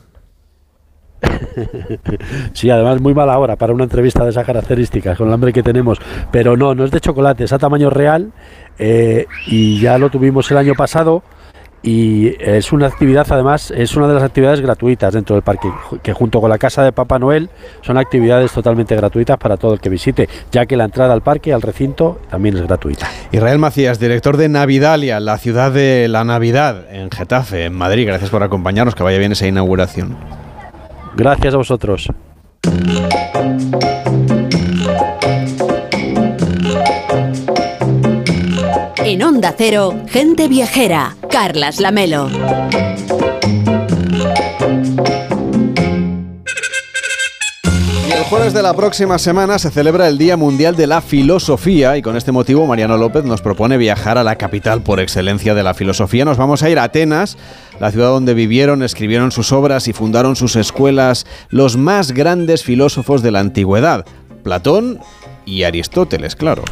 Sí, 2.54 2.70
además 2.70 3.02
muy 3.02 3.14
mala 3.14 3.38
hora 3.38 3.56
para 3.56 3.74
una 3.74 3.84
entrevista 3.84 4.24
de 4.24 4.32
esas 4.32 4.46
características, 4.46 5.18
con 5.18 5.28
el 5.28 5.34
hambre 5.34 5.54
que 5.54 5.64
tenemos. 5.64 6.00
Pero 6.32 6.58
no, 6.58 6.76
no 6.76 6.86
es 6.86 6.92
de 6.92 7.00
chocolate, 7.00 7.44
es 7.44 7.54
a 7.54 7.60
tamaño 7.60 7.90
real 7.90 8.32
eh, 8.78 9.26
y 9.48 9.80
ya 9.80 9.98
lo 9.98 10.10
tuvimos 10.10 10.50
el 10.52 10.58
año 10.58 10.74
pasado 10.76 11.24
y 11.82 12.36
es 12.40 12.72
una 12.74 12.88
actividad 12.88 13.26
además 13.30 13.72
es 13.72 13.96
una 13.96 14.08
de 14.08 14.16
las 14.16 14.24
actividades 14.24 14.60
gratuitas 14.60 15.14
dentro 15.14 15.36
del 15.36 15.44
parque 15.44 15.72
que 16.04 16.12
junto 16.12 16.42
con 16.42 16.50
la 16.50 16.58
casa 16.58 16.84
de 16.84 16.92
Papá 16.92 17.20
Noel 17.20 17.50
son 17.82 17.98
actividades 17.98 18.52
totalmente 18.52 18.96
gratuitas 18.96 19.38
para 19.38 19.56
todo 19.56 19.74
el 19.74 19.80
que 19.80 19.90
visite 19.90 20.28
ya 20.52 20.66
que 20.66 20.76
la 20.76 20.86
entrada 20.86 21.14
al 21.14 21.22
parque 21.22 21.54
al 21.54 21.62
recinto 21.62 22.20
también 22.30 22.58
es 22.58 22.64
gratuita. 22.64 23.10
Israel 23.32 23.60
Macías 23.60 24.00
director 24.00 24.36
de 24.36 24.50
Navidalia 24.50 25.20
la 25.20 25.38
ciudad 25.38 25.72
de 25.72 26.08
la 26.10 26.24
Navidad 26.24 26.94
en 26.94 27.10
Getafe 27.12 27.66
en 27.66 27.74
Madrid. 27.74 28.08
Gracias 28.08 28.30
por 28.30 28.44
acompañarnos 28.44 28.96
que 28.96 29.04
vaya 29.04 29.18
bien 29.18 29.32
esa 29.32 29.48
inauguración 29.48 30.18
Gracias 31.16 31.54
a 31.54 31.58
vosotros. 31.58 32.08
En 39.04 39.24
Onda 39.24 39.56
Cero, 39.58 39.96
gente 40.08 40.48
viajera, 40.48 41.16
Carlas 41.30 41.80
Lamelo. 41.80 42.30
Jueves 48.30 48.54
de 48.54 48.62
la 48.62 48.76
próxima 48.76 49.18
semana 49.18 49.58
se 49.58 49.72
celebra 49.72 50.08
el 50.08 50.20
Día 50.20 50.38
Mundial 50.38 50.76
de 50.76 50.86
la 50.86 51.02
Filosofía 51.02 51.98
y 51.98 52.04
con 52.04 52.16
este 52.16 52.32
motivo 52.32 52.68
Mariano 52.68 52.96
López 52.96 53.24
nos 53.24 53.42
propone 53.42 53.76
viajar 53.76 54.20
a 54.20 54.24
la 54.24 54.36
capital 54.36 54.84
por 54.84 55.00
excelencia 55.00 55.56
de 55.56 55.64
la 55.64 55.74
filosofía. 55.74 56.26
Nos 56.26 56.38
vamos 56.38 56.62
a 56.62 56.70
ir 56.70 56.78
a 56.78 56.84
Atenas, 56.84 57.40
la 57.80 57.90
ciudad 57.90 58.10
donde 58.10 58.36
vivieron, 58.36 58.84
escribieron 58.84 59.32
sus 59.32 59.52
obras 59.52 59.88
y 59.88 59.94
fundaron 59.94 60.36
sus 60.36 60.56
escuelas 60.58 61.26
los 61.50 61.76
más 61.76 62.12
grandes 62.12 62.64
filósofos 62.64 63.24
de 63.24 63.32
la 63.32 63.40
antigüedad, 63.40 64.06
Platón 64.44 65.00
y 65.46 65.64
Aristóteles, 65.64 66.36
claro. 66.36 66.64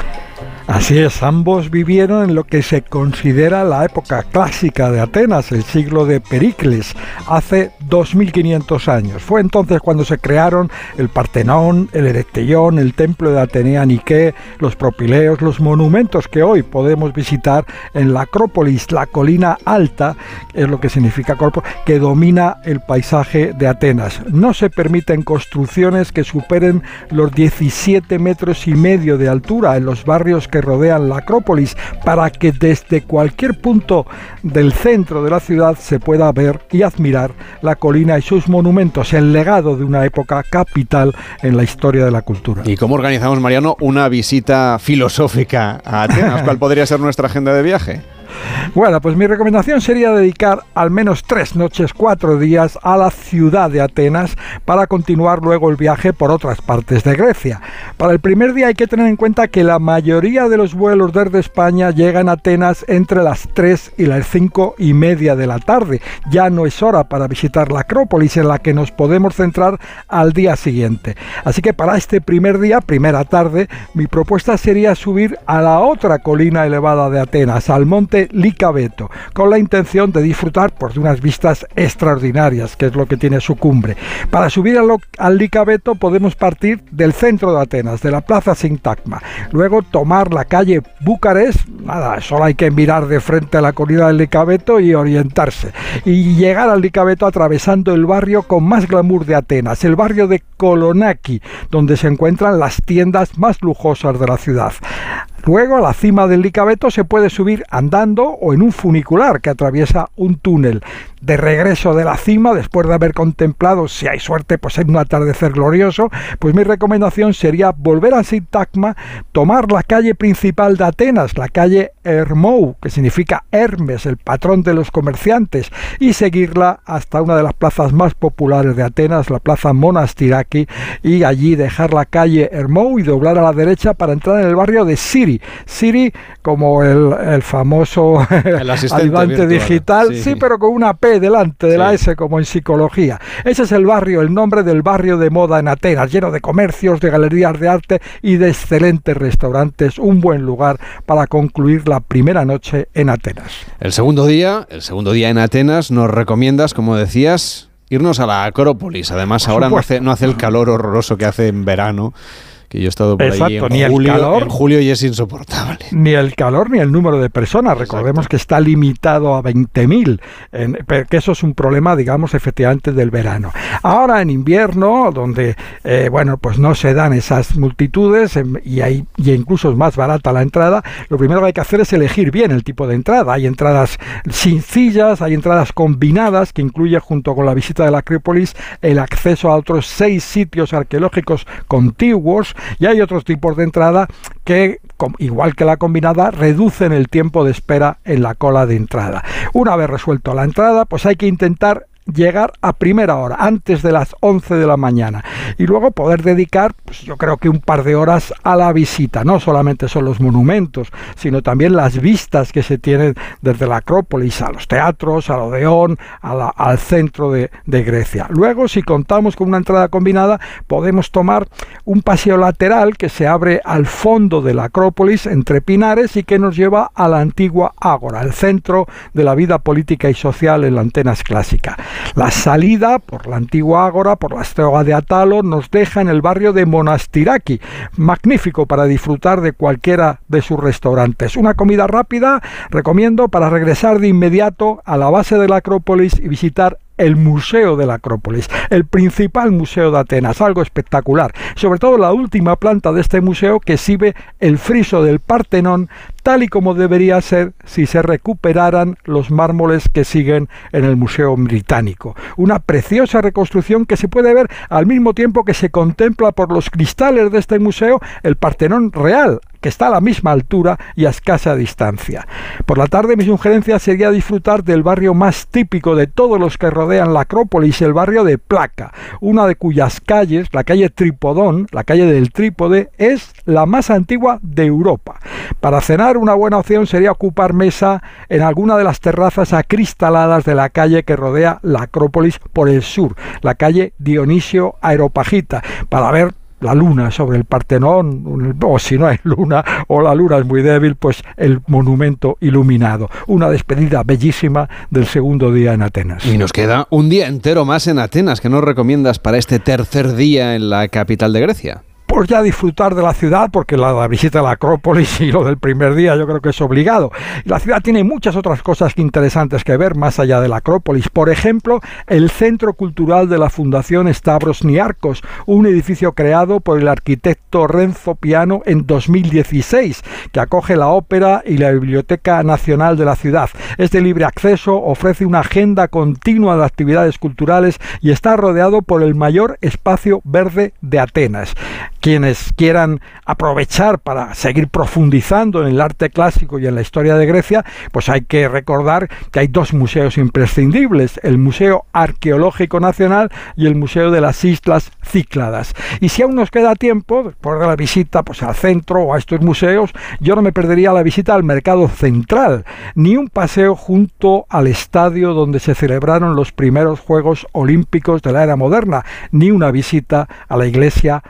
Así 0.67 0.99
es, 0.99 1.23
ambos 1.23 1.71
vivieron 1.71 2.29
en 2.29 2.35
lo 2.35 2.43
que 2.43 2.61
se 2.61 2.81
considera 2.81 3.63
la 3.63 3.85
época 3.85 4.23
clásica 4.23 4.91
de 4.91 4.99
Atenas, 4.99 5.53
el 5.53 5.63
siglo 5.63 6.05
de 6.05 6.19
Pericles, 6.19 6.93
hace 7.25 7.71
2500 7.85 8.89
años. 8.89 9.21
Fue 9.23 9.39
entonces 9.39 9.79
cuando 9.79 10.03
se 10.03 10.17
crearon 10.17 10.69
el 10.97 11.07
Partenón, 11.07 11.89
el 11.93 12.07
Erecteión, 12.07 12.79
el 12.79 12.95
templo 12.95 13.31
de 13.31 13.39
Atenea 13.39 13.85
Nike, 13.85 14.35
los 14.59 14.75
propileos, 14.75 15.41
los 15.41 15.61
monumentos 15.61 16.27
que 16.27 16.43
hoy 16.43 16.63
podemos 16.63 17.13
visitar 17.13 17.65
en 17.93 18.13
la 18.13 18.23
Acrópolis, 18.23 18.91
la 18.91 19.05
colina 19.05 19.57
alta, 19.63 20.17
es 20.53 20.67
lo 20.67 20.81
que 20.81 20.89
significa 20.89 21.35
corpo, 21.35 21.63
que 21.85 21.97
domina 21.97 22.57
el 22.65 22.81
paisaje 22.81 23.53
de 23.53 23.67
Atenas. 23.69 24.21
No 24.33 24.53
se 24.53 24.69
permiten 24.69 25.21
construcciones 25.21 26.11
que 26.11 26.25
superen 26.25 26.83
los 27.09 27.31
17 27.31 28.19
metros 28.19 28.67
y 28.67 28.75
medio 28.75 29.17
de 29.17 29.29
altura 29.29 29.77
en 29.77 29.85
los 29.85 30.03
barrios 30.03 30.49
que 30.49 30.56
rodean 30.61 31.09
la 31.09 31.17
Acrópolis 31.17 31.75
para 32.03 32.29
que 32.29 32.51
desde 32.51 33.03
cualquier 33.03 33.59
punto 33.59 34.05
del 34.43 34.73
centro 34.73 35.23
de 35.23 35.29
la 35.29 35.39
ciudad 35.39 35.77
se 35.77 35.99
pueda 35.99 36.31
ver 36.31 36.61
y 36.71 36.83
admirar 36.83 37.31
la 37.61 37.75
colina 37.75 38.17
y 38.17 38.21
sus 38.21 38.47
monumentos, 38.47 39.13
el 39.13 39.33
legado 39.33 39.75
de 39.75 39.83
una 39.83 40.05
época 40.05 40.43
capital 40.43 41.15
en 41.41 41.57
la 41.57 41.63
historia 41.63 42.05
de 42.05 42.11
la 42.11 42.21
cultura. 42.21 42.63
¿Y 42.65 42.77
cómo 42.77 42.95
organizamos, 42.95 43.39
Mariano, 43.39 43.75
una 43.79 44.09
visita 44.09 44.77
filosófica 44.79 45.81
a 45.83 46.03
Atenas? 46.03 46.43
¿Cuál 46.43 46.57
podría 46.57 46.85
ser 46.85 46.99
nuestra 46.99 47.27
agenda 47.27 47.53
de 47.53 47.63
viaje? 47.63 48.16
Bueno, 48.73 49.01
pues 49.01 49.15
mi 49.15 49.27
recomendación 49.27 49.81
sería 49.81 50.11
dedicar 50.11 50.63
al 50.75 50.91
menos 50.91 51.23
tres 51.23 51.55
noches, 51.55 51.93
cuatro 51.93 52.37
días 52.37 52.77
a 52.83 52.97
la 52.97 53.09
ciudad 53.11 53.69
de 53.69 53.81
Atenas 53.81 54.35
para 54.65 54.87
continuar 54.87 55.41
luego 55.41 55.69
el 55.69 55.75
viaje 55.75 56.13
por 56.13 56.31
otras 56.31 56.61
partes 56.61 57.03
de 57.03 57.15
Grecia. 57.15 57.61
Para 57.97 58.13
el 58.13 58.19
primer 58.19 58.53
día 58.53 58.67
hay 58.67 58.73
que 58.73 58.87
tener 58.87 59.07
en 59.07 59.15
cuenta 59.15 59.47
que 59.47 59.63
la 59.63 59.79
mayoría 59.79 60.49
de 60.49 60.57
los 60.57 60.73
vuelos 60.73 61.13
desde 61.13 61.39
España 61.39 61.91
llegan 61.91 62.29
a 62.29 62.33
Atenas 62.33 62.85
entre 62.87 63.23
las 63.23 63.49
3 63.53 63.93
y 63.97 64.05
las 64.05 64.27
5 64.27 64.75
y 64.77 64.93
media 64.93 65.35
de 65.35 65.47
la 65.47 65.59
tarde. 65.59 66.01
Ya 66.29 66.49
no 66.49 66.65
es 66.65 66.81
hora 66.83 67.05
para 67.05 67.27
visitar 67.27 67.71
la 67.71 67.81
Acrópolis 67.81 68.37
en 68.37 68.47
la 68.47 68.59
que 68.59 68.73
nos 68.73 68.91
podemos 68.91 69.35
centrar 69.35 69.79
al 70.07 70.33
día 70.33 70.55
siguiente. 70.55 71.15
Así 71.43 71.61
que 71.61 71.73
para 71.73 71.97
este 71.97 72.21
primer 72.21 72.59
día, 72.59 72.81
primera 72.81 73.23
tarde, 73.23 73.67
mi 73.93 74.07
propuesta 74.07 74.57
sería 74.57 74.95
subir 74.95 75.37
a 75.45 75.61
la 75.61 75.79
otra 75.79 76.19
colina 76.19 76.65
elevada 76.65 77.09
de 77.09 77.19
Atenas, 77.19 77.69
al 77.69 77.85
monte 77.85 78.26
Licabeto, 78.31 79.09
con 79.33 79.49
la 79.49 79.59
intención 79.59 80.11
de 80.11 80.21
disfrutar 80.21 80.73
por 80.73 80.93
de 80.93 80.99
unas 80.99 81.21
vistas 81.21 81.65
extraordinarias, 81.75 82.75
que 82.75 82.87
es 82.87 82.95
lo 82.95 83.05
que 83.05 83.17
tiene 83.17 83.41
su 83.41 83.55
cumbre. 83.55 83.97
Para 84.29 84.49
subir 84.49 84.77
al, 84.77 84.89
al 85.17 85.37
Licabeto 85.37 85.95
podemos 85.95 86.35
partir 86.35 86.83
del 86.91 87.13
centro 87.13 87.53
de 87.53 87.61
Atenas, 87.61 88.01
de 88.01 88.11
la 88.11 88.21
plaza 88.21 88.55
Sintagma, 88.55 89.21
luego 89.51 89.81
tomar 89.81 90.33
la 90.33 90.45
calle 90.45 90.81
Bucarest, 91.01 91.67
nada, 91.67 92.21
solo 92.21 92.45
hay 92.45 92.55
que 92.55 92.71
mirar 92.71 93.07
de 93.07 93.19
frente 93.19 93.57
a 93.57 93.61
la 93.61 93.73
colina 93.73 94.07
del 94.07 94.17
Licabeto 94.17 94.79
y 94.79 94.93
orientarse, 94.93 95.71
y 96.05 96.35
llegar 96.35 96.69
al 96.69 96.81
Licabeto 96.81 97.25
atravesando 97.25 97.93
el 97.93 98.05
barrio 98.05 98.43
con 98.43 98.63
más 98.63 98.87
glamour 98.87 99.25
de 99.25 99.35
Atenas, 99.35 99.83
el 99.83 99.95
barrio 99.95 100.27
de 100.27 100.43
Kolonaki, 100.57 101.41
donde 101.69 101.97
se 101.97 102.07
encuentran 102.07 102.59
las 102.59 102.81
tiendas 102.83 103.37
más 103.37 103.61
lujosas 103.61 104.19
de 104.19 104.27
la 104.27 104.37
ciudad. 104.37 104.73
Luego 105.47 105.77
a 105.77 105.81
la 105.81 105.93
cima 105.93 106.27
del 106.27 106.41
Licabeto 106.41 106.91
se 106.91 107.05
puede 107.05 107.29
subir 107.29 107.63
andando 107.69 108.25
o 108.25 108.53
en 108.53 108.61
un 108.61 108.73
funicular 108.73 109.39
que 109.39 109.49
atraviesa 109.49 110.09
un 110.17 110.35
túnel 110.35 110.83
de 111.21 111.37
regreso 111.37 111.93
de 111.93 112.03
la 112.03 112.17
cima, 112.17 112.53
después 112.53 112.87
de 112.87 112.93
haber 112.93 113.13
contemplado, 113.13 113.87
si 113.87 114.07
hay 114.07 114.19
suerte, 114.19 114.57
pues 114.57 114.77
en 114.77 114.89
un 114.89 114.97
atardecer 114.97 115.53
glorioso, 115.53 116.09
pues 116.39 116.53
mi 116.53 116.63
recomendación 116.63 117.33
sería 117.33 117.71
volver 117.71 118.13
a 118.13 118.23
Sintagma, 118.23 118.95
tomar 119.31 119.71
la 119.71 119.83
calle 119.83 120.15
principal 120.15 120.77
de 120.77 120.85
Atenas, 120.85 121.37
la 121.37 121.47
calle 121.47 121.91
Hermou, 122.03 122.75
que 122.81 122.89
significa 122.89 123.43
Hermes, 123.51 124.05
el 124.05 124.17
patrón 124.17 124.63
de 124.63 124.73
los 124.73 124.91
comerciantes, 124.91 125.71
y 125.99 126.13
seguirla 126.13 126.81
hasta 126.85 127.21
una 127.21 127.35
de 127.35 127.43
las 127.43 127.53
plazas 127.53 127.93
más 127.93 128.13
populares 128.13 128.75
de 128.75 128.83
Atenas, 128.83 129.29
la 129.29 129.39
plaza 129.39 129.73
Monastiraki, 129.73 130.67
y 131.03 131.23
allí 131.23 131.55
dejar 131.55 131.93
la 131.93 132.05
calle 132.05 132.49
Hermou 132.51 132.99
y 132.99 133.03
doblar 133.03 133.37
a 133.37 133.41
la 133.41 133.53
derecha 133.53 133.93
para 133.93 134.13
entrar 134.13 134.41
en 134.41 134.47
el 134.47 134.55
barrio 134.55 134.85
de 134.85 134.95
Siri. 134.97 135.41
Siri, 135.65 136.13
como 136.41 136.83
el, 136.83 137.41
famoso 137.41 138.19
ayudante 138.91 139.47
digital, 139.47 140.15
sí. 140.15 140.35
pero 140.39 140.59
con 140.59 140.71
una 140.71 140.93
P 140.93 141.06
delante 141.19 141.67
de 141.67 141.77
la 141.77 141.93
S 141.93 142.15
como 142.15 142.39
en 142.39 142.45
psicología. 142.45 143.19
Ese 143.43 143.63
es 143.63 143.71
el 143.71 143.85
barrio, 143.85 144.21
el 144.21 144.33
nombre 144.33 144.63
del 144.63 144.81
barrio 144.81 145.17
de 145.17 145.29
moda 145.29 145.59
en 145.59 145.67
Atenas, 145.67 146.11
lleno 146.11 146.31
de 146.31 146.41
comercios, 146.41 146.99
de 146.99 147.09
galerías 147.09 147.59
de 147.59 147.67
arte 147.67 148.01
y 148.21 148.35
de 148.35 148.49
excelentes 148.49 149.15
restaurantes. 149.15 149.97
Un 149.97 150.21
buen 150.21 150.41
lugar 150.41 150.79
para 151.05 151.27
concluir 151.27 151.87
la 151.87 151.99
primera 151.99 152.45
noche 152.45 152.89
en 152.93 153.09
Atenas. 153.09 153.51
El 153.79 153.93
segundo 153.93 154.25
día, 154.25 154.67
el 154.69 154.81
segundo 154.81 155.11
día 155.11 155.29
en 155.29 155.37
Atenas, 155.37 155.91
nos 155.91 156.09
recomiendas, 156.09 156.73
como 156.73 156.95
decías, 156.95 157.69
irnos 157.89 158.19
a 158.19 158.25
la 158.25 158.45
Acrópolis. 158.45 159.11
Además, 159.11 159.47
ahora 159.47 159.69
no 159.69 159.77
hace, 159.77 160.01
no 160.01 160.11
hace 160.11 160.25
el 160.25 160.37
calor 160.37 160.69
horroroso 160.69 161.17
que 161.17 161.25
hace 161.25 161.47
en 161.47 161.65
verano 161.65 162.13
que 162.77 162.83
yo 162.83 162.87
he 162.87 162.89
estado 162.89 163.17
por 163.17 163.25
Exacto, 163.27 163.65
ahí 163.65 163.69
ni 163.71 163.81
el 163.81 164.05
calor. 164.05 164.43
en 164.43 164.49
julio 164.49 164.79
y 164.79 164.89
es 164.89 165.01
insoportable. 165.03 165.79
Ni 165.91 166.11
el 166.11 166.35
calor 166.35 166.69
ni 166.69 166.79
el 166.79 166.91
número 166.91 167.19
de 167.19 167.29
personas. 167.29 167.77
Recordemos 167.77 168.27
que 168.27 168.35
está 168.35 168.59
limitado 168.59 169.35
a 169.35 169.41
20.000, 169.41 170.21
en- 170.51 170.77
pero 170.85 171.05
que 171.07 171.17
eso 171.17 171.31
es 171.31 171.41
un 171.43 171.53
problema, 171.55 171.95
digamos, 171.95 172.33
efectivamente 172.35 172.91
del 172.91 173.09
verano. 173.09 173.51
Ahora 173.81 174.21
en 174.21 174.29
invierno, 174.29 175.11
donde, 175.11 175.55
eh, 175.83 176.09
bueno, 176.11 176.37
pues 176.37 176.59
no 176.59 176.75
se 176.75 176.93
dan 176.93 177.13
esas 177.13 177.55
multitudes 177.57 178.35
em, 178.37 178.55
y, 178.63 178.81
hay, 178.81 179.05
y 179.17 179.31
incluso 179.31 179.71
es 179.71 179.75
más 179.77 179.95
barata 179.95 180.31
la 180.31 180.41
entrada, 180.43 180.83
lo 181.09 181.17
primero 181.17 181.39
que 181.41 181.47
hay 181.47 181.53
que 181.53 181.61
hacer 181.61 181.79
es 181.81 181.91
elegir 181.93 182.31
bien 182.31 182.51
el 182.51 182.63
tipo 182.63 182.85
de 182.87 182.95
entrada. 182.95 183.33
Hay 183.33 183.45
entradas 183.47 183.97
sencillas, 184.29 185.21
hay 185.21 185.33
entradas 185.33 185.73
combinadas, 185.73 186.53
que 186.53 186.61
incluye 186.61 186.99
junto 186.99 187.33
con 187.35 187.45
la 187.45 187.53
visita 187.53 187.83
de 187.85 187.91
la 187.91 187.99
Acrópolis 187.99 188.55
el 188.81 188.99
acceso 188.99 189.49
a 189.51 189.55
otros 189.55 189.87
seis 189.87 190.23
sitios 190.23 190.73
arqueológicos 190.73 191.47
contiguos 191.67 192.55
y 192.79 192.85
hay 192.85 193.01
otros 193.01 193.23
tipos 193.23 193.55
de 193.57 193.63
entrada 193.63 194.07
que, 194.43 194.79
igual 195.17 195.55
que 195.55 195.65
la 195.65 195.77
combinada, 195.77 196.31
reducen 196.31 196.91
el 196.91 197.07
tiempo 197.09 197.43
de 197.43 197.51
espera 197.51 197.99
en 198.05 198.23
la 198.23 198.35
cola 198.35 198.65
de 198.65 198.75
entrada. 198.75 199.23
Una 199.53 199.75
vez 199.75 199.89
resuelto 199.89 200.33
la 200.33 200.43
entrada, 200.43 200.85
pues 200.85 201.05
hay 201.05 201.15
que 201.15 201.27
intentar 201.27 201.87
llegar 202.13 202.53
a 202.61 202.73
primera 202.73 203.15
hora, 203.15 203.37
antes 203.39 203.81
de 203.81 203.91
las 203.91 204.15
11 204.19 204.55
de 204.55 204.67
la 204.67 204.77
mañana, 204.77 205.23
y 205.57 205.65
luego 205.65 205.91
poder 205.91 206.23
dedicar, 206.23 206.73
pues 206.85 207.01
yo 207.01 207.17
creo 207.17 207.37
que 207.37 207.49
un 207.49 207.59
par 207.59 207.83
de 207.83 207.95
horas 207.95 208.33
a 208.43 208.55
la 208.55 208.71
visita. 208.73 209.23
No 209.23 209.39
solamente 209.39 209.87
son 209.87 210.05
los 210.05 210.19
monumentos, 210.19 210.89
sino 211.15 211.41
también 211.41 211.75
las 211.75 211.99
vistas 211.99 212.51
que 212.51 212.63
se 212.63 212.77
tienen 212.77 213.15
desde 213.41 213.67
la 213.67 213.77
Acrópolis 213.77 214.41
a 214.41 214.51
los 214.51 214.67
teatros, 214.67 215.29
al 215.29 215.39
Odeón, 215.39 215.97
al 216.21 216.77
centro 216.77 217.31
de, 217.31 217.51
de 217.65 217.83
Grecia. 217.83 218.27
Luego, 218.29 218.67
si 218.67 218.81
contamos 218.81 219.35
con 219.35 219.47
una 219.47 219.57
entrada 219.57 219.87
combinada, 219.89 220.39
podemos 220.67 221.11
tomar 221.11 221.47
un 221.85 222.01
paseo 222.01 222.37
lateral 222.37 222.97
que 222.97 223.09
se 223.09 223.27
abre 223.27 223.61
al 223.63 223.85
fondo 223.85 224.41
de 224.41 224.53
la 224.53 224.65
Acrópolis 224.65 225.25
entre 225.25 225.61
pinares 225.61 226.15
y 226.17 226.23
que 226.23 226.39
nos 226.39 226.55
lleva 226.55 226.91
a 226.93 227.07
la 227.07 227.19
antigua 227.19 227.73
Ágora, 227.79 228.21
el 228.21 228.33
centro 228.33 228.87
de 229.13 229.23
la 229.23 229.35
vida 229.35 229.59
política 229.59 230.09
y 230.09 230.13
social 230.13 230.63
en 230.63 230.75
la 230.75 230.81
Atenas 230.81 231.23
clásica. 231.23 231.77
La 232.15 232.31
salida 232.31 232.99
por 232.99 233.27
la 233.27 233.35
antigua 233.37 233.85
Ágora, 233.85 234.15
por 234.15 234.33
la 234.33 234.41
estrella 234.41 234.83
de 234.83 234.93
Atalo, 234.93 235.43
nos 235.43 235.69
deja 235.69 236.01
en 236.01 236.09
el 236.09 236.21
barrio 236.21 236.53
de 236.53 236.65
Monastiraki, 236.65 237.61
magnífico 237.95 238.65
para 238.65 238.85
disfrutar 238.85 239.41
de 239.41 239.53
cualquiera 239.53 240.21
de 240.27 240.41
sus 240.41 240.59
restaurantes. 240.59 241.37
Una 241.37 241.53
comida 241.53 241.87
rápida, 241.87 242.41
recomiendo 242.69 243.27
para 243.27 243.49
regresar 243.49 243.99
de 243.99 244.07
inmediato 244.07 244.81
a 244.85 244.97
la 244.97 245.09
base 245.09 245.37
de 245.37 245.47
la 245.47 245.57
Acrópolis 245.57 246.19
y 246.19 246.27
visitar 246.27 246.79
el 246.97 247.15
Museo 247.15 247.75
de 247.75 247.85
la 247.85 247.95
Acrópolis, 247.95 248.49
el 248.69 248.85
principal 248.85 249.51
museo 249.51 249.91
de 249.91 249.99
Atenas, 249.99 250.41
algo 250.41 250.61
espectacular. 250.61 251.33
Sobre 251.55 251.79
todo 251.79 251.97
la 251.97 252.13
última 252.13 252.55
planta 252.55 252.91
de 252.91 253.01
este 253.01 253.21
museo 253.21 253.59
que 253.59 253.73
exhibe 253.73 254.15
el 254.39 254.57
friso 254.57 255.03
del 255.03 255.19
Partenón 255.19 255.89
tal 256.27 256.43
y 256.43 256.49
como 256.49 256.73
debería 256.73 257.21
ser 257.21 257.53
si 257.63 257.85
se 257.85 258.01
recuperaran 258.01 258.97
los 259.05 259.31
mármoles 259.31 259.87
que 259.87 260.03
siguen 260.03 260.49
en 260.73 260.83
el 260.83 260.97
Museo 260.97 261.33
Británico. 261.37 262.17
Una 262.35 262.59
preciosa 262.59 263.21
reconstrucción 263.21 263.85
que 263.85 263.95
se 263.95 264.09
puede 264.09 264.33
ver 264.33 264.49
al 264.69 264.85
mismo 264.85 265.13
tiempo 265.13 265.45
que 265.45 265.53
se 265.53 265.69
contempla 265.69 266.33
por 266.33 266.51
los 266.51 266.69
cristales 266.69 267.31
de 267.31 267.39
este 267.39 267.59
museo 267.59 268.01
el 268.23 268.35
Partenón 268.35 268.91
real, 268.91 269.39
que 269.61 269.69
está 269.69 269.87
a 269.87 269.91
la 269.91 270.01
misma 270.01 270.31
altura 270.31 270.77
y 270.95 271.05
a 271.05 271.09
escasa 271.09 271.55
distancia. 271.55 272.27
Por 272.65 272.77
la 272.77 272.87
tarde 272.87 273.15
mi 273.15 273.25
sugerencia 273.25 273.79
sería 273.79 274.11
disfrutar 274.11 274.63
del 274.63 274.83
barrio 274.83 275.13
más 275.13 275.47
típico 275.47 275.95
de 275.95 276.07
todos 276.07 276.39
los 276.39 276.57
que 276.57 276.69
rodean 276.69 277.13
la 277.13 277.21
Acrópolis, 277.21 277.81
el 277.81 277.93
barrio 277.93 278.23
de 278.23 278.37
Placa, 278.37 278.93
una 279.21 279.45
de 279.45 279.55
cuyas 279.55 280.01
calles, 280.01 280.47
la 280.51 280.63
calle 280.63 280.89
Tripodón, 280.89 281.67
la 281.71 281.83
calle 281.83 282.05
del 282.05 282.31
Trípode, 282.31 282.89
es 282.97 283.31
la 283.45 283.65
más 283.65 283.89
antigua 283.89 284.39
de 284.41 284.65
Europa. 284.65 285.19
Para 285.59 285.81
cenar 285.81 286.17
una 286.17 286.33
buena 286.33 286.57
opción 286.57 286.87
sería 286.87 287.11
ocupar 287.11 287.53
mesa 287.53 288.01
en 288.29 288.41
alguna 288.41 288.77
de 288.77 288.83
las 288.83 288.99
terrazas 288.99 289.53
acristaladas 289.53 290.45
de 290.45 290.55
la 290.55 290.69
calle 290.69 291.03
que 291.03 291.15
rodea 291.15 291.59
la 291.61 291.83
Acrópolis 291.83 292.39
por 292.53 292.69
el 292.69 292.81
sur, 292.81 293.15
la 293.41 293.55
calle 293.55 293.93
Dionisio 293.97 294.75
Aeropagita, 294.81 295.63
para 295.89 296.11
ver 296.11 296.33
la 296.59 296.73
luna 296.73 297.11
sobre 297.11 297.37
el 297.37 297.45
Partenón, 297.45 298.57
o 298.63 298.79
si 298.79 298.97
no 298.97 299.07
hay 299.07 299.17
luna, 299.23 299.63
o 299.87 300.01
la 300.01 300.13
luna 300.15 300.37
es 300.37 300.45
muy 300.45 300.61
débil, 300.61 300.95
pues 300.95 301.23
el 301.35 301.61
monumento 301.67 302.37
iluminado. 302.41 303.09
Una 303.27 303.49
despedida 303.49 304.03
bellísima 304.03 304.69
del 304.89 305.05
segundo 305.05 305.51
día 305.51 305.73
en 305.73 305.81
Atenas. 305.81 306.25
Y 306.25 306.37
nos 306.37 306.51
queda 306.51 306.87
un 306.89 307.09
día 307.09 307.27
entero 307.27 307.65
más 307.65 307.87
en 307.87 307.99
Atenas. 307.99 308.41
¿Qué 308.41 308.49
nos 308.49 308.63
recomiendas 308.63 309.19
para 309.19 309.37
este 309.37 309.59
tercer 309.59 310.15
día 310.15 310.55
en 310.55 310.69
la 310.69 310.87
capital 310.87 311.33
de 311.33 311.41
Grecia? 311.41 311.83
Pues 312.17 312.29
ya 312.29 312.41
disfrutar 312.41 312.95
de 312.95 313.03
la 313.03 313.13
ciudad, 313.13 313.51
porque 313.51 313.77
la, 313.77 314.07
visita 314.07 314.39
a 314.39 314.41
la 314.41 314.49
Acrópolis 314.49 315.21
y 315.21 315.31
lo 315.31 315.43
del 315.43 315.59
primer 315.59 315.93
día 315.93 316.15
yo 316.15 316.25
creo 316.25 316.41
que 316.41 316.49
es 316.49 316.59
obligado. 316.61 317.11
La 317.43 317.59
ciudad 317.59 317.79
tiene 317.79 318.03
muchas 318.03 318.35
otras 318.35 318.63
cosas 318.63 318.93
interesantes 318.97 319.63
que 319.63 319.77
ver 319.77 319.93
más 319.93 320.17
allá 320.17 320.41
de 320.41 320.47
la 320.47 320.55
Acrópolis. 320.55 321.09
Por 321.09 321.29
ejemplo, 321.29 321.79
el 322.07 322.31
Centro 322.31 322.73
Cultural 322.73 323.29
de 323.29 323.37
la 323.37 323.51
Fundación 323.51 324.11
Stavros 324.11 324.65
Niarcos, 324.65 325.21
un 325.45 325.67
edificio 325.67 326.13
creado 326.13 326.59
por 326.59 326.79
el 326.79 326.87
arquitecto 326.87 327.67
Renzo 327.67 328.15
Piano 328.15 328.63
en 328.65 328.87
2016, 328.87 330.01
que 330.31 330.39
acoge 330.39 330.75
la 330.75 330.87
ópera 330.87 331.43
y 331.45 331.57
la 331.59 331.69
Biblioteca 331.69 332.41
Nacional 332.41 332.97
de 332.97 333.05
la 333.05 333.15
ciudad. 333.15 333.51
Es 333.77 333.91
de 333.91 334.01
libre 334.01 334.25
acceso, 334.25 334.81
ofrece 334.81 335.23
una 335.23 335.41
agenda 335.41 335.87
continua 335.87 336.57
de 336.57 336.65
actividades 336.65 337.19
culturales 337.19 337.77
y 338.01 338.09
está 338.09 338.35
rodeado 338.35 338.81
por 338.81 339.03
el 339.03 339.13
mayor 339.13 339.59
espacio 339.61 340.21
verde 340.23 340.73
de 340.81 340.99
Atenas 340.99 341.53
quienes 342.07 342.53
quieran 342.55 343.01
aprovechar 343.25 343.99
para 343.99 344.33
seguir 344.33 344.69
profundizando 344.69 345.61
en 345.61 345.73
el 345.73 345.81
arte 345.81 346.09
clásico 346.09 346.57
y 346.57 346.65
en 346.65 346.75
la 346.75 346.79
historia 346.79 347.17
de 347.17 347.25
Grecia, 347.25 347.65
pues 347.91 348.07
hay 348.07 348.21
que 348.21 348.47
recordar 348.47 349.09
que 349.29 349.41
hay 349.41 349.47
dos 349.47 349.73
museos 349.73 350.17
imprescindibles, 350.17 351.19
el 351.21 351.37
Museo 351.37 351.83
Arqueológico 351.91 352.79
Nacional 352.79 353.29
y 353.57 353.65
el 353.65 353.75
Museo 353.75 354.09
de 354.09 354.21
las 354.21 354.45
Islas 354.45 354.93
Cícladas. 355.05 355.73
Y 355.99 356.07
si 356.07 356.21
aún 356.21 356.35
nos 356.35 356.49
queda 356.49 356.75
tiempo, 356.75 357.23
después 357.23 357.59
de 357.59 357.67
la 357.67 357.75
visita 357.75 358.23
pues, 358.23 358.41
al 358.41 358.55
centro 358.55 359.01
o 359.01 359.13
a 359.13 359.17
estos 359.17 359.41
museos, 359.41 359.91
yo 360.21 360.37
no 360.37 360.41
me 360.41 360.53
perdería 360.53 360.93
la 360.93 361.03
visita 361.03 361.35
al 361.35 361.43
Mercado 361.43 361.89
Central, 361.89 362.63
ni 362.95 363.17
un 363.17 363.27
paseo 363.27 363.75
junto 363.75 364.45
al 364.47 364.67
estadio 364.67 365.33
donde 365.33 365.59
se 365.59 365.75
celebraron 365.75 366.37
los 366.37 366.53
primeros 366.53 367.01
Juegos 367.01 367.47
Olímpicos 367.51 368.21
de 368.21 368.31
la 368.31 368.43
era 368.43 368.55
moderna, 368.55 369.03
ni 369.33 369.51
una 369.51 369.71
visita 369.71 370.29
a 370.47 370.55
la 370.55 370.67
iglesia 370.67 371.21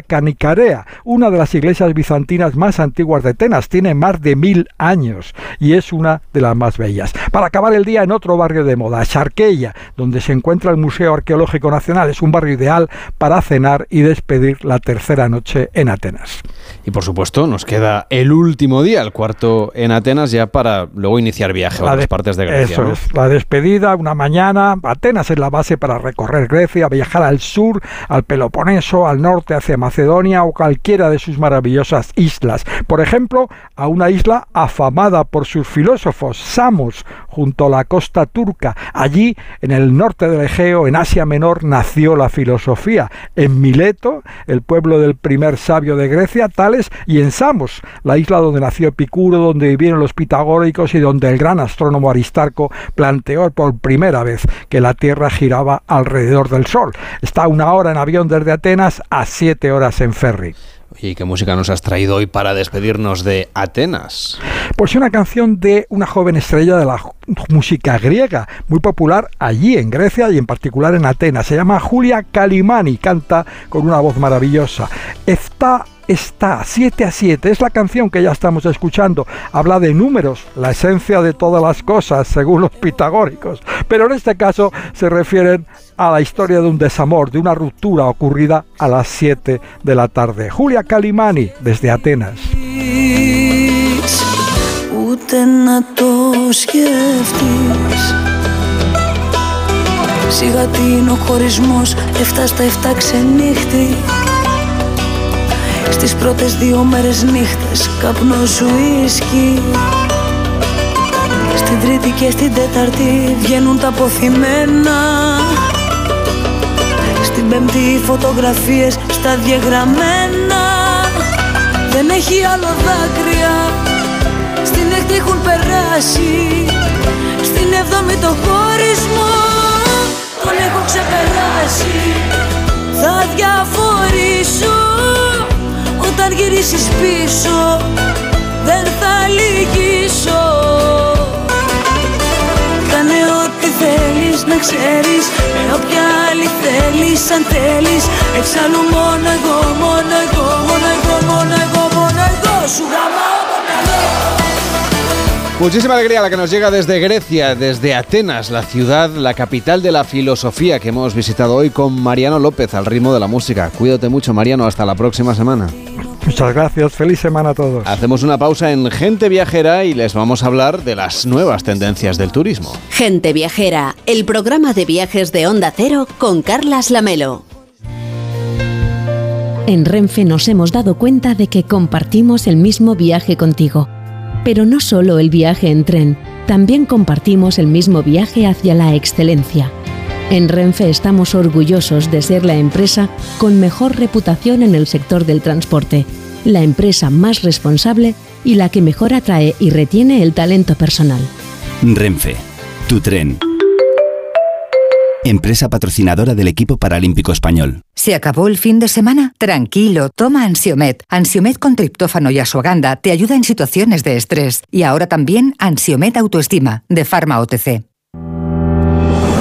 Canicarea, 0.00 0.86
una 1.04 1.30
de 1.30 1.38
las 1.38 1.54
iglesias 1.54 1.92
bizantinas 1.92 2.54
más 2.54 2.80
antiguas 2.80 3.22
de 3.22 3.30
Atenas, 3.30 3.68
tiene 3.68 3.94
más 3.94 4.20
de 4.22 4.36
mil 4.36 4.68
años 4.78 5.34
y 5.58 5.74
es 5.74 5.92
una 5.92 6.22
de 6.32 6.40
las 6.40 6.56
más 6.56 6.78
bellas. 6.78 7.12
Para 7.30 7.46
acabar 7.46 7.74
el 7.74 7.84
día 7.84 8.02
en 8.02 8.12
otro 8.12 8.36
barrio 8.36 8.64
de 8.64 8.76
moda, 8.76 9.04
Charqueia, 9.04 9.74
donde 9.96 10.20
se 10.20 10.32
encuentra 10.32 10.70
el 10.70 10.76
Museo 10.76 11.12
Arqueológico 11.12 11.70
Nacional, 11.70 12.08
es 12.08 12.22
un 12.22 12.32
barrio 12.32 12.54
ideal 12.54 12.88
para 13.18 13.42
cenar 13.42 13.86
y 13.90 14.00
despedir 14.00 14.64
la 14.64 14.78
tercera 14.78 15.28
noche 15.28 15.68
en 15.74 15.88
Atenas. 15.88 16.40
Y 16.84 16.90
por 16.90 17.04
supuesto, 17.04 17.46
nos 17.46 17.64
queda 17.64 18.06
el 18.10 18.32
último 18.32 18.82
día, 18.82 19.02
el 19.02 19.12
cuarto 19.12 19.72
en 19.74 19.92
Atenas, 19.92 20.30
ya 20.30 20.46
para 20.46 20.88
luego 20.94 21.18
iniciar 21.18 21.52
viaje 21.52 21.82
a 21.82 21.92
otras 21.92 22.06
partes 22.06 22.36
de 22.36 22.46
Grecia. 22.46 22.74
Eso 22.74 22.84
¿no? 22.84 22.92
es, 22.92 23.12
la 23.14 23.28
despedida, 23.28 23.94
una 23.94 24.14
mañana. 24.14 24.76
Atenas 24.82 25.30
es 25.30 25.38
la 25.38 25.50
base 25.50 25.76
para 25.76 25.98
recorrer 25.98 26.48
Grecia, 26.48 26.88
viajar 26.88 27.22
al 27.22 27.40
sur, 27.40 27.80
al 28.08 28.24
Peloponeso, 28.24 29.06
al 29.06 29.20
norte, 29.20 29.54
hacia 29.54 29.76
Macedonia 29.82 30.44
o 30.44 30.52
cualquiera 30.52 31.10
de 31.10 31.18
sus 31.18 31.38
maravillosas 31.38 32.12
islas. 32.16 32.64
Por 32.86 33.00
ejemplo, 33.00 33.48
a 33.76 33.88
una 33.88 34.10
isla 34.10 34.48
afamada 34.52 35.24
por 35.24 35.44
sus 35.44 35.66
filósofos, 35.66 36.38
Samos, 36.38 37.04
junto 37.28 37.66
a 37.66 37.70
la 37.70 37.84
costa 37.84 38.26
turca. 38.26 38.76
Allí, 38.94 39.36
en 39.60 39.72
el 39.72 39.96
norte 39.96 40.28
del 40.28 40.42
Egeo, 40.42 40.86
en 40.86 40.96
Asia 40.96 41.26
Menor, 41.26 41.64
nació 41.64 42.14
la 42.14 42.28
filosofía. 42.28 43.10
En 43.36 43.60
Mileto, 43.60 44.22
el 44.46 44.62
pueblo 44.62 45.00
del 45.00 45.16
primer 45.16 45.56
sabio 45.56 45.96
de 45.96 46.08
Grecia, 46.08 46.48
Tales, 46.48 46.90
y 47.06 47.20
en 47.20 47.32
Samos, 47.32 47.82
la 48.04 48.18
isla 48.18 48.38
donde 48.38 48.60
nació 48.60 48.88
Epicuro, 48.88 49.38
donde 49.38 49.68
vivieron 49.68 49.98
los 49.98 50.12
pitagóricos 50.12 50.94
y 50.94 51.00
donde 51.00 51.28
el 51.28 51.38
gran 51.38 51.58
astrónomo 51.58 52.10
Aristarco 52.10 52.70
planteó 52.94 53.50
por 53.50 53.78
primera 53.78 54.22
vez 54.22 54.42
que 54.68 54.80
la 54.80 54.94
Tierra 54.94 55.30
giraba 55.30 55.82
alrededor 55.86 56.48
del 56.48 56.66
Sol. 56.66 56.92
Está 57.20 57.48
una 57.48 57.72
hora 57.72 57.90
en 57.90 57.96
avión 57.96 58.28
desde 58.28 58.52
Atenas 58.52 59.02
a 59.10 59.26
siete 59.26 59.71
horas 59.72 60.00
en 60.00 60.12
ferry. 60.12 60.54
¿y 61.00 61.14
qué 61.14 61.24
música 61.24 61.56
nos 61.56 61.70
has 61.70 61.82
traído 61.82 62.16
hoy 62.16 62.26
para 62.26 62.54
despedirnos 62.54 63.24
de 63.24 63.48
Atenas? 63.54 64.38
Pues 64.76 64.94
una 64.94 65.10
canción 65.10 65.58
de 65.60 65.86
una 65.88 66.06
joven 66.06 66.36
estrella 66.36 66.76
de 66.76 66.84
la 66.84 67.00
música 67.48 67.98
griega, 67.98 68.48
muy 68.68 68.80
popular 68.80 69.28
allí 69.38 69.76
en 69.76 69.90
Grecia 69.90 70.30
y 70.30 70.38
en 70.38 70.46
particular 70.46 70.94
en 70.94 71.06
Atenas. 71.06 71.46
Se 71.46 71.56
llama 71.56 71.80
Julia 71.80 72.24
Kalimani, 72.24 72.96
canta 72.96 73.46
con 73.68 73.86
una 73.86 74.00
voz 74.00 74.16
maravillosa. 74.16 74.88
Está 75.26 75.84
está 76.08 76.62
7 76.64 77.04
a 77.04 77.10
7, 77.10 77.50
es 77.50 77.60
la 77.60 77.70
canción 77.70 78.10
que 78.10 78.22
ya 78.22 78.32
estamos 78.32 78.66
escuchando, 78.66 79.26
habla 79.52 79.78
de 79.78 79.94
números, 79.94 80.44
la 80.56 80.72
esencia 80.72 81.22
de 81.22 81.32
todas 81.32 81.62
las 81.62 81.82
cosas, 81.82 82.26
según 82.26 82.60
los 82.60 82.70
pitagóricos, 82.70 83.62
pero 83.88 84.06
en 84.06 84.12
este 84.12 84.36
caso 84.36 84.72
se 84.92 85.08
refieren 85.08 85.64
a 85.96 86.10
la 86.10 86.20
historia 86.20 86.60
de 86.60 86.68
un 86.68 86.78
desamor, 86.78 87.30
de 87.30 87.38
una 87.38 87.54
ruptura 87.54 88.06
ocurrida 88.06 88.64
a 88.78 88.88
las 88.88 89.08
7 89.08 89.60
de 89.82 89.94
la 89.94 90.08
tarde. 90.08 90.50
Julia 90.50 90.82
Calimani, 90.82 91.50
desde 91.60 91.90
Atenas. 91.90 92.38
Ούτε 95.08 95.44
να 95.44 95.82
το 95.94 96.04
σκεφτείς 96.50 98.14
Σιγά 100.28 100.66
τι 100.66 100.78
είναι 100.78 101.10
ο 101.10 101.14
χωρισμός 101.14 101.94
Εφτά 102.20 102.46
στα 102.46 102.62
εφτά 102.62 102.92
ξενύχτη 102.92 103.96
Στις 105.90 106.14
πρώτες 106.14 106.56
δύο 106.56 106.84
μέρες 106.84 107.22
νύχτες 107.22 107.90
Καπνό 108.00 108.46
σου 108.46 108.66
ίσκι 109.04 109.62
Στην 111.56 111.80
τρίτη 111.80 112.10
και 112.10 112.30
στην 112.30 112.54
τέταρτη 112.54 113.36
Βγαίνουν 113.40 113.78
τα 113.78 113.88
αποθυμένα 113.88 114.98
Στην 115.68 115.81
πέμπτη 117.52 118.00
φωτογραφίες 118.04 118.98
Στα 119.10 119.36
διαγραμμένα. 119.36 120.62
Δεν 121.90 122.08
έχει 122.10 122.44
άλλο 122.52 122.70
δάκρυα. 122.84 123.54
Στην 124.64 124.86
έκτη 124.98 125.14
έχουν 125.14 125.42
περάσει. 125.42 126.66
Στην 127.42 127.72
εβδομή 127.80 128.16
το 128.16 128.32
χωρισμό. 128.42 129.34
Τον 130.42 130.56
έχω 130.66 130.80
ξεπεράσει. 130.88 131.98
Θα 133.00 133.14
διαφορήσω 133.36 134.76
Όταν 136.08 136.32
γυρίσεις 136.32 136.88
πίσω. 137.00 137.80
Δεν 138.64 138.84
θα 139.00 139.14
λυγίσω 139.28 140.61
θέλεις 143.81 144.37
να 144.51 144.57
ξέρεις 144.65 145.23
Με 145.55 145.63
όποια 145.77 146.03
άλλη 146.27 146.47
θέλεις 146.61 147.21
αν 147.35 147.43
θέλεις 147.53 148.03
Εξάλλου 148.39 148.81
μόνο 148.95 149.27
εγώ, 149.37 149.57
μόνο 149.83 150.15
εγώ, 150.25 150.47
μόνο 150.67 150.87
εγώ, 150.95 151.15
μόνο 151.29 151.55
εγώ, 151.65 151.83
μόνο 151.95 152.21
εγώ 152.31 152.55
Σου 152.75 152.85
γαμάω 152.93 153.41
το 153.51 153.57
καλό 153.69 154.01
Muchísima 155.59 155.95
alegría 155.95 156.21
la 156.21 156.29
que 156.29 156.37
nos 156.37 156.51
llega 156.51 156.69
desde 156.69 156.99
Grecia, 156.99 157.55
desde 157.55 157.95
Atenas, 157.95 158.51
la 158.51 158.61
ciudad, 158.61 159.09
la 159.09 159.33
capital 159.33 159.81
de 159.81 159.91
la 159.91 160.03
filosofía 160.03 160.77
que 160.79 160.89
hemos 160.89 161.15
visitado 161.15 161.55
hoy 161.55 161.71
con 161.71 161.99
Mariano 161.99 162.37
López 162.37 162.75
al 162.75 162.85
ritmo 162.85 163.11
de 163.11 163.19
la 163.19 163.25
música. 163.25 163.71
Cuídate 163.75 164.07
mucho, 164.07 164.35
Mariano, 164.35 164.67
hasta 164.67 164.85
la 164.85 164.93
próxima 164.93 165.33
semana. 165.33 165.67
Muchas 166.24 166.54
gracias, 166.54 166.92
feliz 166.92 167.18
semana 167.20 167.50
a 167.50 167.54
todos. 167.54 167.86
Hacemos 167.86 168.22
una 168.22 168.38
pausa 168.38 168.72
en 168.72 168.90
Gente 168.90 169.28
Viajera 169.28 169.84
y 169.84 169.94
les 169.94 170.14
vamos 170.14 170.42
a 170.42 170.46
hablar 170.46 170.84
de 170.84 170.96
las 170.96 171.26
nuevas 171.26 171.64
tendencias 171.64 172.16
del 172.16 172.30
turismo. 172.30 172.72
Gente 172.90 173.32
Viajera, 173.32 173.96
el 174.06 174.24
programa 174.24 174.72
de 174.72 174.84
viajes 174.84 175.32
de 175.32 175.46
Onda 175.46 175.72
Cero 175.76 176.06
con 176.18 176.42
Carlas 176.42 176.90
Lamelo. 176.90 177.44
En 179.66 179.84
Renfe 179.84 180.24
nos 180.24 180.48
hemos 180.48 180.72
dado 180.72 180.96
cuenta 180.96 181.34
de 181.34 181.46
que 181.46 181.62
compartimos 181.62 182.46
el 182.46 182.56
mismo 182.56 182.94
viaje 182.94 183.36
contigo. 183.36 183.88
Pero 184.44 184.66
no 184.66 184.80
solo 184.80 185.18
el 185.18 185.30
viaje 185.30 185.70
en 185.70 185.84
tren, 185.84 186.18
también 186.46 186.84
compartimos 186.84 187.58
el 187.58 187.68
mismo 187.68 188.02
viaje 188.02 188.46
hacia 188.46 188.74
la 188.74 188.94
excelencia. 188.94 189.70
En 190.32 190.48
Renfe 190.48 190.88
estamos 190.88 191.34
orgullosos 191.34 192.10
de 192.10 192.22
ser 192.22 192.46
la 192.46 192.54
empresa 192.54 193.10
con 193.36 193.60
mejor 193.60 193.96
reputación 193.96 194.62
en 194.62 194.74
el 194.74 194.86
sector 194.86 195.26
del 195.26 195.42
transporte, 195.42 196.06
la 196.46 196.62
empresa 196.62 197.10
más 197.10 197.42
responsable 197.42 198.14
y 198.42 198.54
la 198.54 198.70
que 198.70 198.80
mejor 198.80 199.12
atrae 199.12 199.54
y 199.58 199.68
retiene 199.68 200.22
el 200.22 200.32
talento 200.32 200.74
personal. 200.74 201.20
Renfe, 201.82 202.34
tu 202.88 203.00
tren. 203.00 203.38
Empresa 205.22 205.68
patrocinadora 205.68 206.34
del 206.34 206.48
equipo 206.48 206.78
paralímpico 206.78 207.30
español. 207.30 207.82
¿Se 207.94 208.14
acabó 208.14 208.48
el 208.48 208.56
fin 208.56 208.78
de 208.78 208.88
semana? 208.88 209.34
Tranquilo, 209.36 210.08
toma 210.08 210.46
Ansiomet. 210.46 211.04
Ansiomet 211.10 211.58
con 211.58 211.76
triptófano 211.76 212.30
y 212.30 212.38
asuaganda 212.38 212.96
te 212.96 213.10
ayuda 213.10 213.36
en 213.36 213.44
situaciones 213.44 214.02
de 214.02 214.16
estrés. 214.16 214.62
Y 214.70 214.84
ahora 214.84 215.08
también 215.08 215.54
Ansiomet 215.58 216.16
Autoestima, 216.16 216.84
de 216.88 217.04
Pharma 217.04 217.38
OTC. 217.38 217.91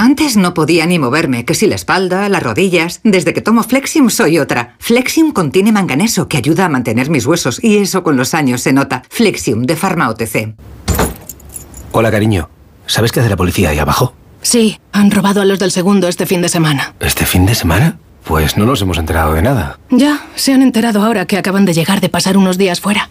Antes 0.00 0.36
no 0.36 0.54
podía 0.54 0.86
ni 0.86 1.00
moverme, 1.00 1.44
que 1.44 1.56
si 1.56 1.66
la 1.66 1.74
espalda, 1.74 2.28
las 2.28 2.40
rodillas. 2.40 3.00
Desde 3.02 3.34
que 3.34 3.40
tomo 3.40 3.64
Flexium 3.64 4.10
soy 4.10 4.38
otra. 4.38 4.76
Flexium 4.78 5.32
contiene 5.32 5.72
manganeso 5.72 6.28
que 6.28 6.36
ayuda 6.36 6.66
a 6.66 6.68
mantener 6.68 7.10
mis 7.10 7.26
huesos 7.26 7.58
y 7.64 7.78
eso 7.78 8.04
con 8.04 8.16
los 8.16 8.32
años 8.32 8.60
se 8.60 8.72
nota. 8.72 9.02
Flexium 9.10 9.64
de 9.64 9.74
Pharma 9.74 10.08
OTC. 10.08 10.54
Hola, 11.90 12.12
cariño. 12.12 12.48
¿Sabes 12.86 13.10
qué 13.10 13.18
hace 13.18 13.28
la 13.28 13.36
policía 13.36 13.70
ahí 13.70 13.80
abajo? 13.80 14.14
Sí, 14.40 14.78
han 14.92 15.10
robado 15.10 15.40
a 15.40 15.44
los 15.44 15.58
del 15.58 15.72
segundo 15.72 16.06
este 16.06 16.26
fin 16.26 16.42
de 16.42 16.48
semana. 16.48 16.94
¿Este 17.00 17.26
fin 17.26 17.44
de 17.44 17.56
semana? 17.56 17.98
Pues 18.22 18.56
no 18.56 18.66
nos 18.66 18.80
hemos 18.80 18.98
enterado 18.98 19.34
de 19.34 19.42
nada. 19.42 19.80
Ya, 19.90 20.24
se 20.36 20.52
han 20.52 20.62
enterado 20.62 21.02
ahora 21.02 21.26
que 21.26 21.38
acaban 21.38 21.64
de 21.64 21.74
llegar 21.74 22.00
de 22.00 22.08
pasar 22.08 22.36
unos 22.36 22.56
días 22.56 22.80
fuera. 22.80 23.10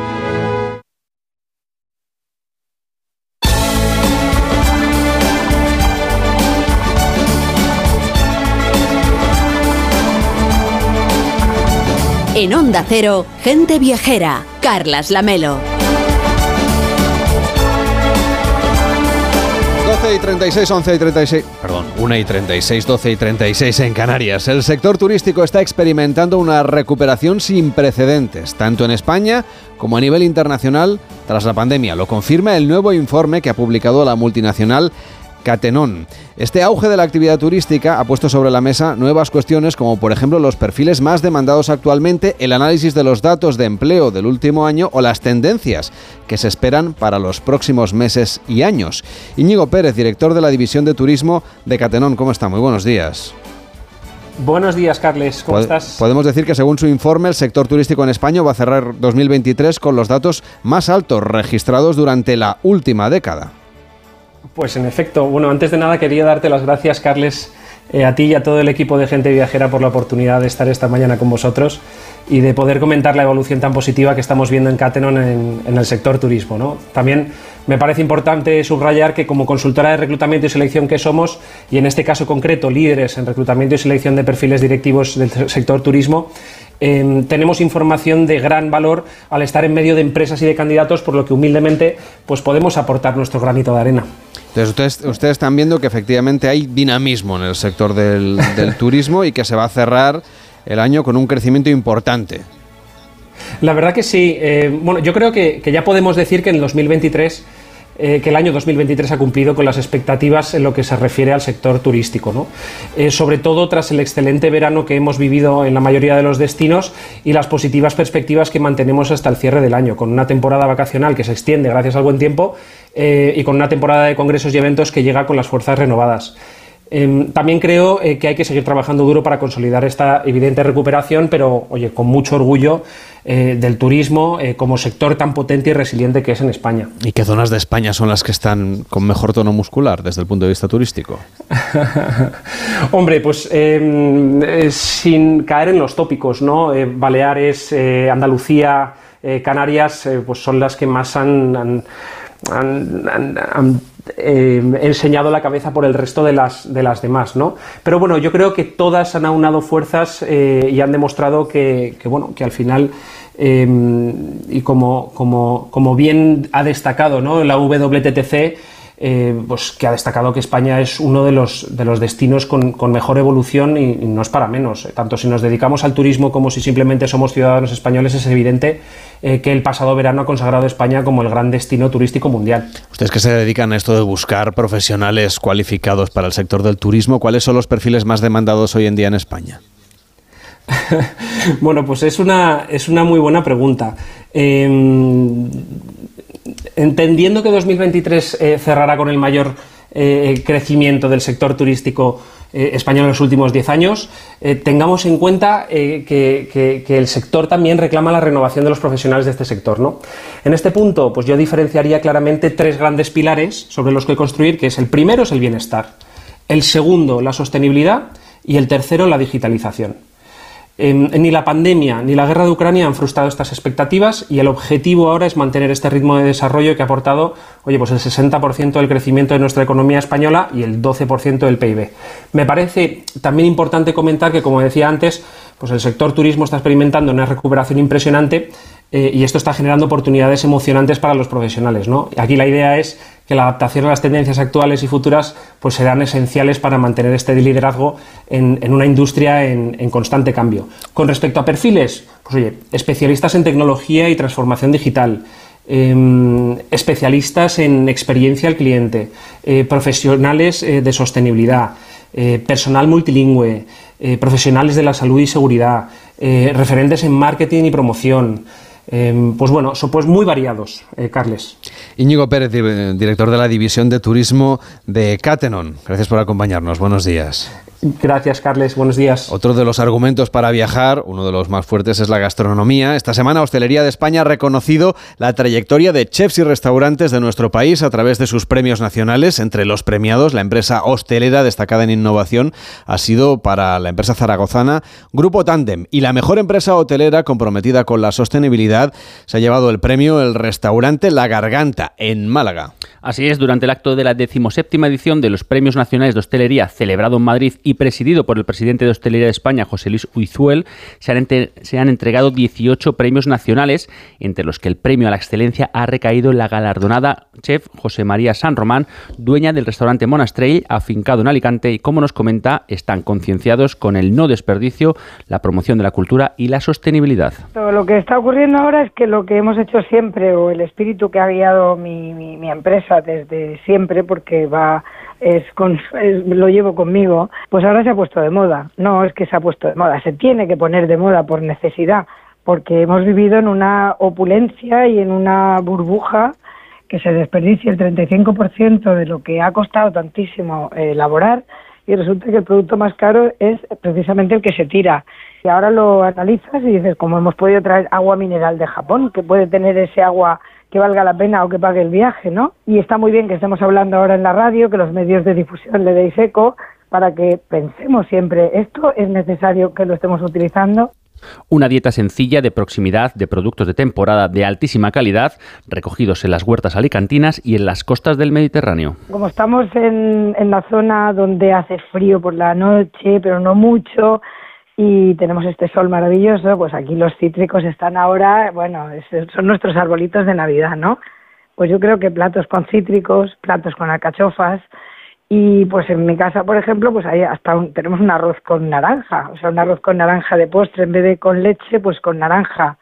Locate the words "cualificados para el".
185.39-186.33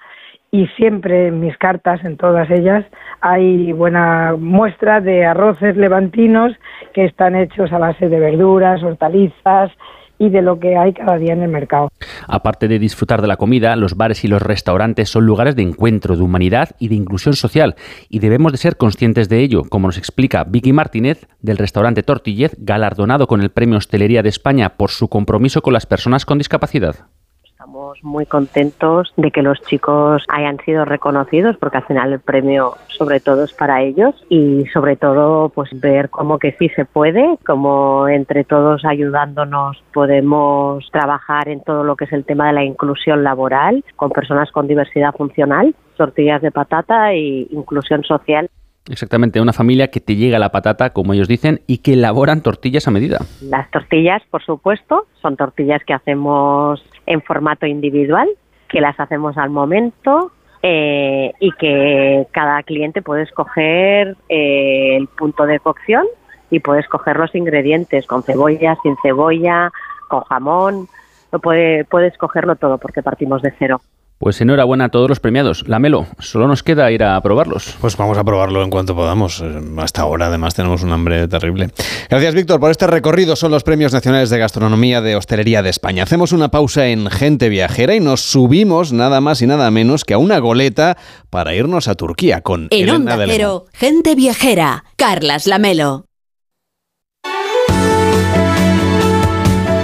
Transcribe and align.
Y 0.51 0.65
siempre 0.77 1.27
en 1.27 1.41
mis 1.41 1.57
cartas, 1.57 2.03
en 2.05 2.15
todas 2.15 2.49
ellas, 2.49 2.85
hay 3.19 3.73
buena 3.73 4.35
muestra 4.39 5.01
de 5.01 5.25
arroces 5.25 5.75
levantinos 5.75 6.53
que 6.93 7.03
están 7.03 7.35
hechos 7.35 7.73
a 7.73 7.77
base 7.79 8.07
de 8.07 8.17
verduras, 8.17 8.81
hortalizas 8.81 9.71
y 10.19 10.29
de 10.29 10.41
lo 10.41 10.59
que 10.59 10.77
hay 10.77 10.93
cada 10.93 11.17
día 11.17 11.33
en 11.33 11.41
el 11.41 11.49
mercado. 11.49 11.89
Aparte 12.27 12.67
de 12.67 12.77
disfrutar 12.77 13.21
de 13.21 13.27
la 13.27 13.37
comida, 13.37 13.75
los 13.75 13.95
bares 13.95 14.23
y 14.23 14.27
los 14.27 14.41
restaurantes 14.41 15.09
son 15.09 15.25
lugares 15.25 15.55
de 15.55 15.63
encuentro, 15.63 16.15
de 16.15 16.21
humanidad 16.21 16.71
y 16.77 16.89
de 16.89 16.95
inclusión 16.95 17.33
social, 17.33 17.75
y 18.09 18.19
debemos 18.19 18.51
de 18.51 18.57
ser 18.57 18.77
conscientes 18.77 19.29
de 19.29 19.39
ello, 19.39 19.63
como 19.63 19.87
nos 19.87 19.97
explica 19.97 20.43
Vicky 20.43 20.73
Martínez 20.73 21.27
del 21.41 21.57
restaurante 21.57 22.03
Tortillez, 22.03 22.55
galardonado 22.59 23.27
con 23.27 23.41
el 23.41 23.49
Premio 23.49 23.77
Hostelería 23.77 24.21
de 24.21 24.29
España 24.29 24.75
por 24.77 24.91
su 24.91 25.07
compromiso 25.07 25.61
con 25.61 25.73
las 25.73 25.85
personas 25.85 26.25
con 26.25 26.37
discapacidad 26.37 27.07
estamos 27.89 28.03
muy 28.03 28.25
contentos 28.25 29.13
de 29.17 29.31
que 29.31 29.41
los 29.41 29.61
chicos 29.61 30.23
hayan 30.27 30.57
sido 30.65 30.85
reconocidos 30.85 31.57
porque 31.57 31.77
al 31.77 31.85
final 31.85 32.13
el 32.13 32.19
premio 32.19 32.75
sobre 32.87 33.19
todo 33.19 33.43
es 33.43 33.53
para 33.53 33.81
ellos 33.81 34.15
y 34.29 34.65
sobre 34.73 34.95
todo 34.95 35.49
pues 35.49 35.69
ver 35.79 36.09
cómo 36.09 36.37
que 36.39 36.51
sí 36.53 36.69
se 36.69 36.85
puede, 36.85 37.37
cómo 37.45 38.07
entre 38.07 38.43
todos 38.43 38.85
ayudándonos 38.85 39.81
podemos 39.93 40.87
trabajar 40.91 41.49
en 41.49 41.61
todo 41.61 41.83
lo 41.83 41.95
que 41.95 42.05
es 42.05 42.13
el 42.13 42.25
tema 42.25 42.47
de 42.47 42.53
la 42.53 42.63
inclusión 42.63 43.23
laboral 43.23 43.83
con 43.95 44.11
personas 44.11 44.51
con 44.51 44.67
diversidad 44.67 45.13
funcional, 45.15 45.73
tortillas 45.97 46.41
de 46.41 46.51
patata 46.51 47.13
e 47.13 47.47
inclusión 47.49 48.03
social. 48.03 48.49
Exactamente, 48.89 49.39
una 49.39 49.53
familia 49.53 49.89
que 49.89 49.99
te 49.99 50.15
llega 50.15 50.39
la 50.39 50.49
patata, 50.49 50.91
como 50.93 51.13
ellos 51.13 51.27
dicen, 51.27 51.61
y 51.67 51.79
que 51.79 51.93
elaboran 51.93 52.41
tortillas 52.41 52.87
a 52.87 52.91
medida. 52.91 53.19
Las 53.41 53.69
tortillas, 53.69 54.23
por 54.31 54.43
supuesto, 54.43 55.05
son 55.21 55.37
tortillas 55.37 55.83
que 55.85 55.93
hacemos 55.93 56.83
en 57.09 57.21
formato 57.23 57.65
individual, 57.65 58.29
que 58.69 58.79
las 58.79 58.97
hacemos 58.99 59.37
al 59.37 59.49
momento 59.49 60.31
eh, 60.61 61.33
y 61.39 61.51
que 61.53 62.27
cada 62.31 62.61
cliente 62.63 63.01
puede 63.01 63.23
escoger 63.23 64.15
eh, 64.29 64.95
el 64.95 65.07
punto 65.07 65.45
de 65.45 65.59
cocción 65.59 66.05
y 66.51 66.59
puede 66.59 66.81
escoger 66.81 67.17
los 67.17 67.33
ingredientes 67.33 68.05
con 68.05 68.21
cebolla, 68.23 68.77
sin 68.83 68.95
cebolla, 69.01 69.71
con 70.07 70.21
jamón, 70.21 70.87
puede, 71.41 71.83
puede 71.83 72.07
escogerlo 72.07 72.55
todo 72.55 72.77
porque 72.77 73.01
partimos 73.01 73.41
de 73.41 73.53
cero. 73.57 73.81
Pues 74.19 74.41
enhorabuena 74.41 74.85
a 74.85 74.89
todos 74.89 75.07
los 75.07 75.21
premiados. 75.21 75.65
Lamelo, 75.65 76.05
solo 76.19 76.45
nos 76.45 76.61
queda 76.61 76.91
ir 76.91 77.05
a 77.05 77.21
probarlos. 77.21 77.77
Pues 77.79 77.95
vamos 77.95 78.17
a 78.17 78.25
probarlo 78.25 78.61
en 78.63 78.69
cuanto 78.69 78.93
podamos. 78.93 79.39
Eh, 79.39 79.61
hasta 79.77 80.01
ahora, 80.01 80.25
además, 80.27 80.55
tenemos 80.55 80.83
un 80.83 80.91
hambre 80.91 81.29
terrible. 81.29 81.69
Gracias, 82.09 82.35
Víctor, 82.35 82.59
por 82.59 82.69
este 82.69 82.85
recorrido. 82.85 83.37
Son 83.37 83.49
los 83.49 83.63
Premios 83.63 83.93
Nacionales 83.93 84.29
de 84.29 84.37
Gastronomía 84.37 84.99
de 84.99 85.15
Hostelería 85.15 85.63
de 85.63 85.69
España. 85.69 86.03
Hacemos 86.03 86.33
una 86.33 86.51
pausa 86.51 86.87
en 86.87 87.09
Gente 87.09 87.47
Viajera 87.47 87.95
y 87.95 88.01
nos 88.01 88.19
subimos 88.19 88.91
nada 88.91 89.21
más 89.21 89.41
y 89.41 89.47
nada 89.47 89.71
menos 89.71 90.03
que 90.03 90.15
a 90.15 90.17
una 90.17 90.39
goleta 90.39 90.97
para 91.29 91.55
irnos 91.55 91.87
a 91.87 91.95
Turquía 91.95 92.41
con 92.41 92.67
en 92.71 92.89
Elena 92.89 92.95
Onda 92.95 93.25
Cero, 93.25 93.65
Gente 93.71 94.15
Viajera, 94.15 94.83
Carlas 94.97 95.47
Lamelo. 95.47 96.07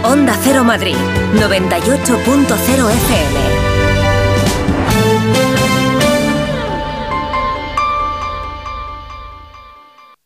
Onda 0.04 0.38
Cero 0.44 0.66
Madrid, 0.66 0.96
98.0 1.36 2.92
FM. 2.92 3.55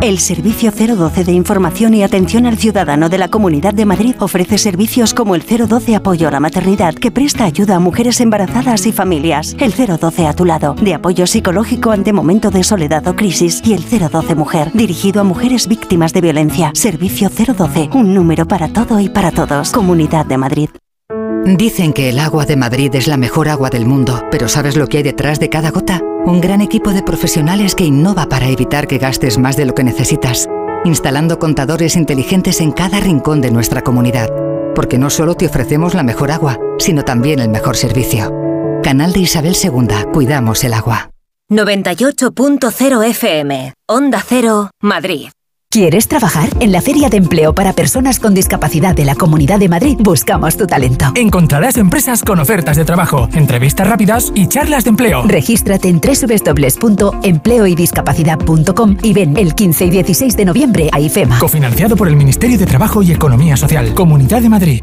El 0.00 0.18
Servicio 0.18 0.72
012 0.72 1.24
de 1.24 1.32
Información 1.32 1.92
y 1.92 2.02
Atención 2.02 2.46
al 2.46 2.56
Ciudadano 2.56 3.10
de 3.10 3.18
la 3.18 3.28
Comunidad 3.28 3.74
de 3.74 3.84
Madrid 3.84 4.14
ofrece 4.20 4.56
servicios 4.56 5.12
como 5.12 5.34
el 5.34 5.42
012 5.42 5.94
Apoyo 5.94 6.28
a 6.28 6.30
la 6.30 6.40
Maternidad, 6.40 6.94
que 6.94 7.10
presta 7.10 7.44
ayuda 7.44 7.76
a 7.76 7.80
mujeres 7.80 8.18
embarazadas 8.22 8.86
y 8.86 8.92
familias. 8.92 9.54
El 9.58 9.74
012 9.74 10.26
a 10.26 10.32
tu 10.32 10.46
lado, 10.46 10.72
de 10.72 10.94
apoyo 10.94 11.26
psicológico 11.26 11.90
ante 11.90 12.14
momento 12.14 12.50
de 12.50 12.64
soledad 12.64 13.06
o 13.08 13.14
crisis. 13.14 13.60
Y 13.62 13.74
el 13.74 13.84
012 13.84 14.34
Mujer, 14.36 14.70
dirigido 14.72 15.20
a 15.20 15.24
mujeres 15.24 15.68
víctimas 15.68 16.14
de 16.14 16.22
violencia. 16.22 16.70
Servicio 16.74 17.28
012, 17.28 17.90
un 17.92 18.14
número 18.14 18.48
para 18.48 18.68
todo 18.68 19.00
y 19.00 19.10
para 19.10 19.32
todos. 19.32 19.70
Comunidad 19.70 20.24
de 20.24 20.38
Madrid. 20.38 20.70
Dicen 21.44 21.92
que 21.92 22.08
el 22.08 22.20
agua 22.20 22.46
de 22.46 22.56
Madrid 22.56 22.94
es 22.94 23.06
la 23.06 23.18
mejor 23.18 23.50
agua 23.50 23.68
del 23.68 23.84
mundo, 23.84 24.22
pero 24.30 24.48
¿sabes 24.48 24.76
lo 24.76 24.86
que 24.86 24.96
hay 24.98 25.02
detrás 25.02 25.38
de 25.40 25.50
cada 25.50 25.70
gota? 25.70 26.00
Un 26.26 26.40
gran 26.40 26.60
equipo 26.60 26.92
de 26.92 27.02
profesionales 27.02 27.74
que 27.74 27.84
innova 27.84 28.26
para 28.26 28.48
evitar 28.48 28.86
que 28.86 28.98
gastes 28.98 29.38
más 29.38 29.56
de 29.56 29.64
lo 29.64 29.74
que 29.74 29.84
necesitas, 29.84 30.48
instalando 30.84 31.38
contadores 31.38 31.96
inteligentes 31.96 32.60
en 32.60 32.72
cada 32.72 33.00
rincón 33.00 33.40
de 33.40 33.50
nuestra 33.50 33.82
comunidad, 33.82 34.28
porque 34.74 34.98
no 34.98 35.08
solo 35.08 35.34
te 35.34 35.46
ofrecemos 35.46 35.94
la 35.94 36.02
mejor 36.02 36.30
agua, 36.30 36.58
sino 36.78 37.04
también 37.04 37.40
el 37.40 37.48
mejor 37.48 37.76
servicio. 37.76 38.32
Canal 38.82 39.12
de 39.12 39.20
Isabel 39.20 39.56
II, 39.62 40.12
cuidamos 40.12 40.62
el 40.62 40.74
agua. 40.74 41.10
98.0 41.50 43.08
FM, 43.08 43.74
Onda 43.88 44.22
Cero, 44.24 44.70
Madrid. 44.80 45.30
¿Quieres 45.72 46.08
trabajar? 46.08 46.48
En 46.58 46.72
la 46.72 46.82
Feria 46.82 47.08
de 47.08 47.16
Empleo 47.16 47.54
para 47.54 47.72
Personas 47.72 48.18
con 48.18 48.34
Discapacidad 48.34 48.92
de 48.92 49.04
la 49.04 49.14
Comunidad 49.14 49.60
de 49.60 49.68
Madrid 49.68 49.96
buscamos 50.00 50.56
tu 50.56 50.66
talento. 50.66 51.12
Encontrarás 51.14 51.76
empresas 51.76 52.24
con 52.24 52.40
ofertas 52.40 52.76
de 52.76 52.84
trabajo, 52.84 53.28
entrevistas 53.34 53.86
rápidas 53.86 54.32
y 54.34 54.48
charlas 54.48 54.82
de 54.82 54.90
empleo. 54.90 55.22
Regístrate 55.22 55.88
en 55.88 56.00
www.empleoydiscapacidad.com 56.00 58.96
y 59.00 59.12
ven 59.12 59.36
el 59.36 59.54
15 59.54 59.84
y 59.84 59.90
16 59.90 60.36
de 60.36 60.44
noviembre 60.44 60.88
a 60.90 60.98
IFEMA. 60.98 61.38
Cofinanciado 61.38 61.94
por 61.94 62.08
el 62.08 62.16
Ministerio 62.16 62.58
de 62.58 62.66
Trabajo 62.66 63.04
y 63.04 63.12
Economía 63.12 63.56
Social, 63.56 63.94
Comunidad 63.94 64.42
de 64.42 64.48
Madrid. 64.48 64.82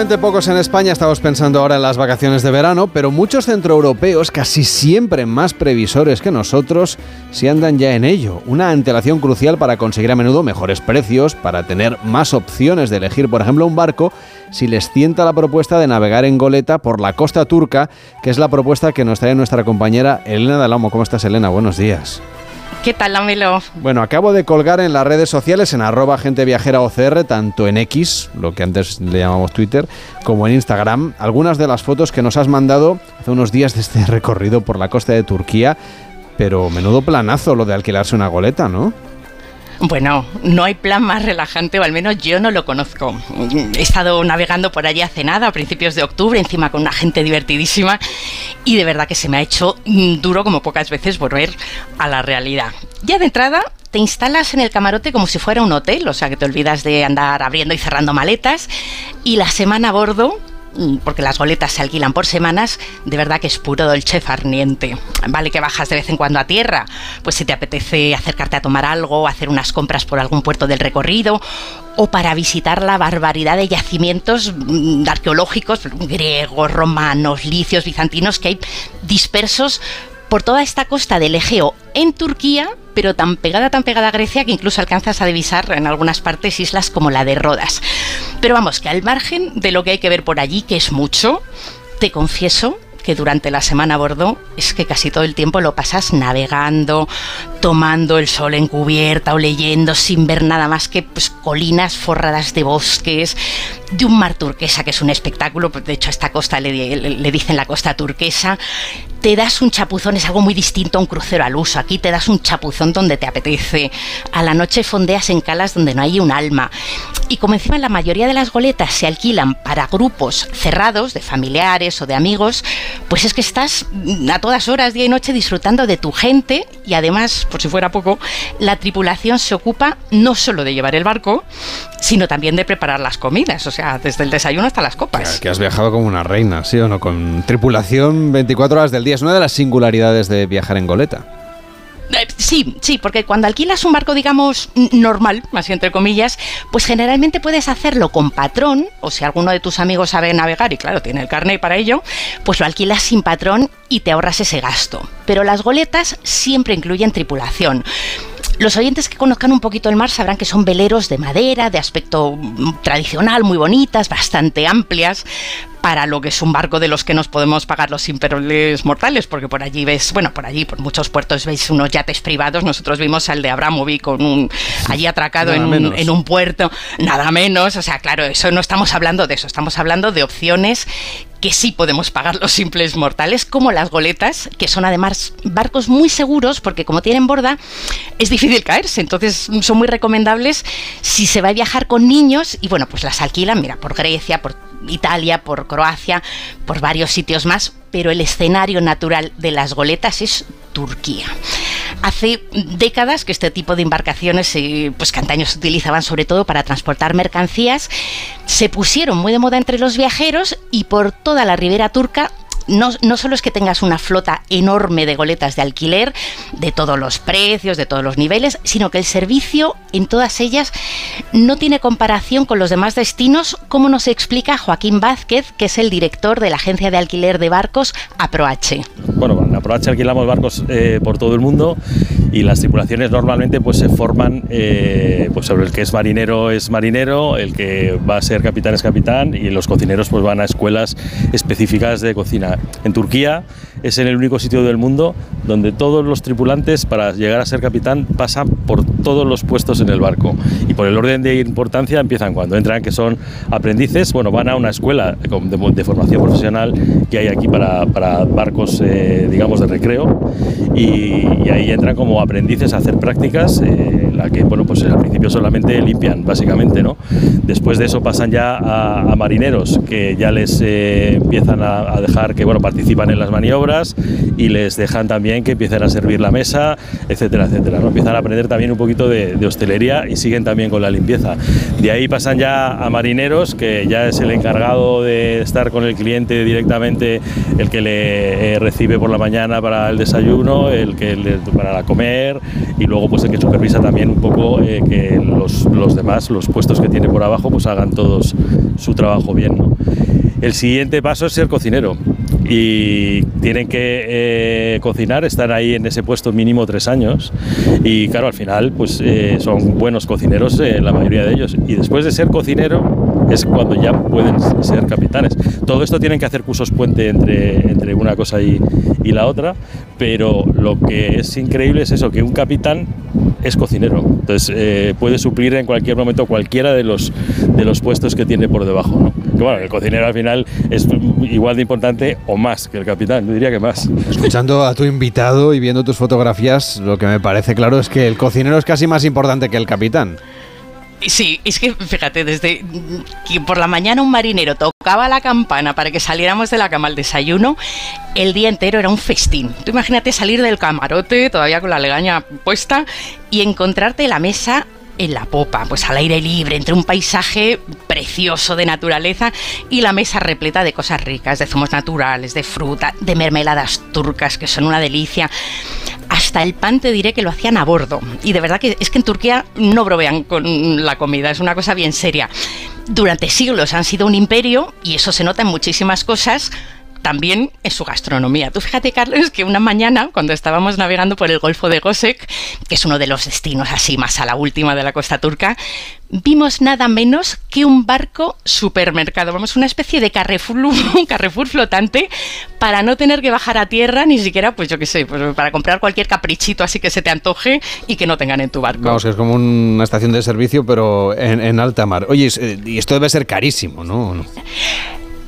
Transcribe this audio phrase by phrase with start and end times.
[0.00, 4.64] Pocos en España estamos pensando ahora en las vacaciones de verano, pero muchos centroeuropeos, casi
[4.64, 6.98] siempre más previsores que nosotros,
[7.30, 8.42] sí andan ya en ello.
[8.46, 13.28] Una antelación crucial para conseguir a menudo mejores precios, para tener más opciones de elegir,
[13.28, 14.10] por ejemplo, un barco,
[14.50, 17.90] si les tienta la propuesta de navegar en goleta por la costa turca,
[18.22, 20.90] que es la propuesta que nos trae nuestra compañera Elena Dalamo.
[20.90, 21.50] ¿Cómo estás, Elena?
[21.50, 22.22] Buenos días.
[22.82, 23.60] ¿Qué tal, Lamelo?
[23.74, 27.76] Bueno, acabo de colgar en las redes sociales, en arroba gente viajera OCR, tanto en
[27.76, 29.86] X, lo que antes le llamamos Twitter,
[30.24, 33.80] como en Instagram, algunas de las fotos que nos has mandado hace unos días de
[33.80, 35.76] este recorrido por la costa de Turquía.
[36.38, 38.94] Pero menudo planazo lo de alquilarse una goleta, ¿no?
[39.82, 43.18] Bueno, no hay plan más relajante, o al menos yo no lo conozco.
[43.74, 47.24] He estado navegando por allí hace nada, a principios de octubre, encima con una gente
[47.24, 47.98] divertidísima,
[48.66, 51.56] y de verdad que se me ha hecho duro como pocas veces volver
[51.98, 52.72] a la realidad.
[53.02, 56.28] Ya de entrada, te instalas en el camarote como si fuera un hotel, o sea
[56.28, 58.68] que te olvidas de andar abriendo y cerrando maletas,
[59.24, 60.38] y la semana a bordo
[61.04, 64.96] porque las goletas se alquilan por semanas, de verdad que es puro dolce farniente.
[65.28, 66.86] Vale que bajas de vez en cuando a tierra,
[67.22, 70.78] pues si te apetece acercarte a tomar algo, hacer unas compras por algún puerto del
[70.78, 71.40] recorrido,
[71.96, 78.58] o para visitar la barbaridad de yacimientos mm, arqueológicos, griegos, romanos, licios, bizantinos, que hay
[79.02, 79.80] dispersos
[80.28, 84.44] por toda esta costa del Egeo en Turquía, pero tan pegada, tan pegada a Grecia
[84.44, 87.82] que incluso alcanzas a divisar en algunas partes islas como la de Rodas.
[88.40, 90.92] Pero vamos, que al margen de lo que hay que ver por allí, que es
[90.92, 91.42] mucho,
[91.98, 96.12] te confieso que durante la semana bordo es que casi todo el tiempo lo pasas
[96.12, 97.08] navegando,
[97.60, 102.54] tomando el sol en cubierta o leyendo sin ver nada más que pues, colinas forradas
[102.54, 103.36] de bosques,
[103.92, 106.96] de un mar turquesa que es un espectáculo, pues, de hecho a esta costa le,
[106.96, 108.58] le dicen la costa turquesa,
[109.20, 111.78] te das un chapuzón, es algo muy distinto a un crucero al uso.
[111.78, 113.90] Aquí te das un chapuzón donde te apetece.
[114.32, 116.70] A la noche fondeas en calas donde no hay un alma.
[117.28, 122.00] Y como encima la mayoría de las goletas se alquilan para grupos cerrados, de familiares
[122.00, 122.64] o de amigos,
[123.08, 123.86] pues es que estás
[124.32, 127.90] a todas horas, día y noche, disfrutando de tu gente y además, por si fuera
[127.90, 128.18] poco,
[128.58, 131.44] la tripulación se ocupa no solo de llevar el barco,
[132.00, 135.40] sino también de preparar las comidas, o sea, desde el desayuno hasta las copas.
[135.40, 137.00] Que has viajado como una reina, ¿sí o no?
[137.00, 139.14] Con tripulación 24 horas del día.
[139.14, 141.24] Es una de las singularidades de viajar en goleta.
[142.12, 146.38] Eh, sí, sí, porque cuando alquilas un barco, digamos, normal, así entre comillas,
[146.72, 150.76] pues generalmente puedes hacerlo con patrón, o si alguno de tus amigos sabe navegar y
[150.76, 152.02] claro, tiene el carnet para ello,
[152.44, 155.08] pues lo alquilas sin patrón y te ahorras ese gasto.
[155.26, 157.84] Pero las goletas siempre incluyen tripulación.
[158.60, 161.78] Los oyentes que conozcan un poquito el mar sabrán que son veleros de madera, de
[161.78, 165.24] aspecto mm, tradicional, muy bonitas, bastante amplias,
[165.80, 169.26] para lo que es un barco de los que nos podemos pagar los imperoles mortales,
[169.26, 172.98] porque por allí ves, bueno, por allí, por muchos puertos veis unos yates privados, nosotros
[172.98, 174.50] vimos al de Abramovic con un,
[174.88, 178.92] allí atracado en un, en un, puerto, nada menos, o sea, claro, eso no estamos
[178.92, 180.86] hablando de eso, estamos hablando de opciones
[181.40, 186.08] que sí podemos pagar los simples mortales, como las goletas, que son además barcos muy
[186.08, 187.58] seguros, porque como tienen borda,
[188.18, 190.64] es difícil caerse, entonces son muy recomendables
[191.00, 194.42] si se va a viajar con niños, y bueno, pues las alquilan, mira, por Grecia,
[194.42, 194.56] por
[194.88, 196.22] Italia, por Croacia,
[196.66, 201.26] por varios sitios más, pero el escenario natural de las goletas es Turquía.
[202.02, 204.56] Hace décadas que este tipo de embarcaciones,
[204.96, 207.90] pues que antaño se utilizaban sobre todo para transportar mercancías,
[208.46, 212.32] se pusieron muy de moda entre los viajeros y por toda la ribera turca
[212.70, 216.14] no, no, solo es que tengas una flota enorme de goletas de alquiler,
[216.52, 220.72] de todos los precios, de todos los niveles, sino que el servicio en todas ellas
[221.32, 225.90] no tiene comparación con los demás destinos, como nos explica Joaquín Vázquez, que es el
[225.90, 228.84] director de la agencia de alquiler de barcos APROH.
[229.16, 231.76] Bueno, en APROH alquilamos barcos eh, por todo el mundo
[232.32, 236.70] y las tripulaciones normalmente pues se forman eh, pues sobre el que es marinero es
[236.70, 240.44] marinero, el que va a ser capitán es capitán y los cocineros pues van a
[240.44, 240.96] escuelas
[241.32, 242.58] específicas de cocina.
[242.84, 243.44] En Turquía
[243.82, 245.14] es en el único sitio del mundo
[245.46, 249.88] donde todos los tripulantes para llegar a ser capitán pasan por todos los puestos en
[249.88, 250.34] el barco
[250.68, 253.16] y por el orden de importancia empiezan cuando entran que son
[253.50, 256.74] aprendices, bueno, van a una escuela de, formación profesional
[257.10, 260.32] que hay aquí para, barcos, eh, digamos, de recreo
[260.74, 263.60] y, ahí entran como aprendices a hacer prácticas.
[263.60, 266.96] Eh, la que, bueno, pues al principio solamente limpian, básicamente, ¿no?
[267.42, 272.44] Después de eso pasan ya a, marineros que ya les eh, empiezan a, dejar que,
[272.44, 273.69] bueno, participan en las maniobras
[274.36, 276.76] y les dejan también que empiecen a servir la mesa,
[277.08, 277.88] etcétera, etcétera, ¿no?
[277.88, 281.36] Empiezan a aprender también un poquito de, de hostelería y siguen también con la limpieza.
[281.80, 285.94] De ahí pasan ya a marineros, que ya es el encargado de estar con el
[285.94, 287.20] cliente directamente,
[287.58, 291.82] el que le eh, recibe por la mañana para el desayuno, el que le, para
[291.84, 292.40] comer
[292.78, 296.46] y luego pues el que supervisa también un poco eh, que los, los, demás, los
[296.48, 298.34] puestos que tiene por abajo, pues hagan todos
[298.78, 299.56] su trabajo bien.
[299.56, 299.76] ¿no?
[300.40, 301.96] El siguiente paso es ser cocinero.
[302.48, 307.32] Y tienen que eh, cocinar, están ahí en ese puesto mínimo tres años.
[307.84, 311.56] Y claro, al final pues eh, son buenos cocineros eh, la mayoría de ellos.
[311.68, 315.36] Y después de ser cocinero es cuando ya pueden ser capitanes.
[315.66, 318.58] Todo esto tienen que hacer cursos puente entre, entre una cosa y,
[319.04, 319.54] y la otra,
[319.98, 322.86] pero lo que es increíble es eso, que un capitán
[323.42, 327.12] es cocinero, entonces puede suplir en cualquier momento cualquiera de los,
[327.46, 328.98] de los puestos que tiene por debajo.
[328.98, 329.12] ¿no?
[329.36, 330.86] Que, bueno, el cocinero al final es
[331.22, 333.88] igual de importante o más que el capitán, yo diría que más.
[334.08, 338.06] Escuchando a tu invitado y viendo tus fotografías, lo que me parece claro es que
[338.06, 340.16] el cocinero es casi más importante que el capitán.
[341.06, 342.62] Sí, es que fíjate, desde
[343.26, 346.88] que por la mañana un marinero tocaba la campana para que saliéramos de la cama
[346.88, 347.58] al desayuno,
[348.14, 349.54] el día entero era un festín.
[349.62, 352.86] Tú imagínate salir del camarote, todavía con la legaña puesta,
[353.28, 354.66] y encontrarte la mesa
[355.00, 359.32] en la popa, pues al aire libre, entre un paisaje precioso de naturaleza
[359.70, 364.36] y la mesa repleta de cosas ricas, de zumos naturales, de fruta, de mermeladas turcas,
[364.36, 365.30] que son una delicia.
[366.10, 368.00] Hasta el pan te diré que lo hacían a bordo.
[368.22, 371.54] Y de verdad que es que en Turquía no brovean con la comida, es una
[371.54, 372.28] cosa bien seria.
[372.86, 376.50] Durante siglos han sido un imperio y eso se nota en muchísimas cosas
[377.02, 378.50] también en su gastronomía.
[378.50, 382.28] Tú fíjate, Carlos, que una mañana, cuando estábamos navegando por el Golfo de Gosek,
[382.68, 385.56] que es uno de los destinos así más a la última de la costa turca,
[386.10, 392.08] vimos nada menos que un barco supermercado, vamos, una especie de Carrefour, un Carrefour flotante
[392.58, 395.50] para no tener que bajar a tierra, ni siquiera, pues yo qué sé, pues para
[395.52, 398.82] comprar cualquier caprichito así que se te antoje y que no tengan en tu barco.
[398.82, 402.06] Vamos, es como una estación de servicio, pero en, en alta mar.
[402.08, 402.28] Oye,
[402.64, 404.24] y esto debe ser carísimo, ¿no?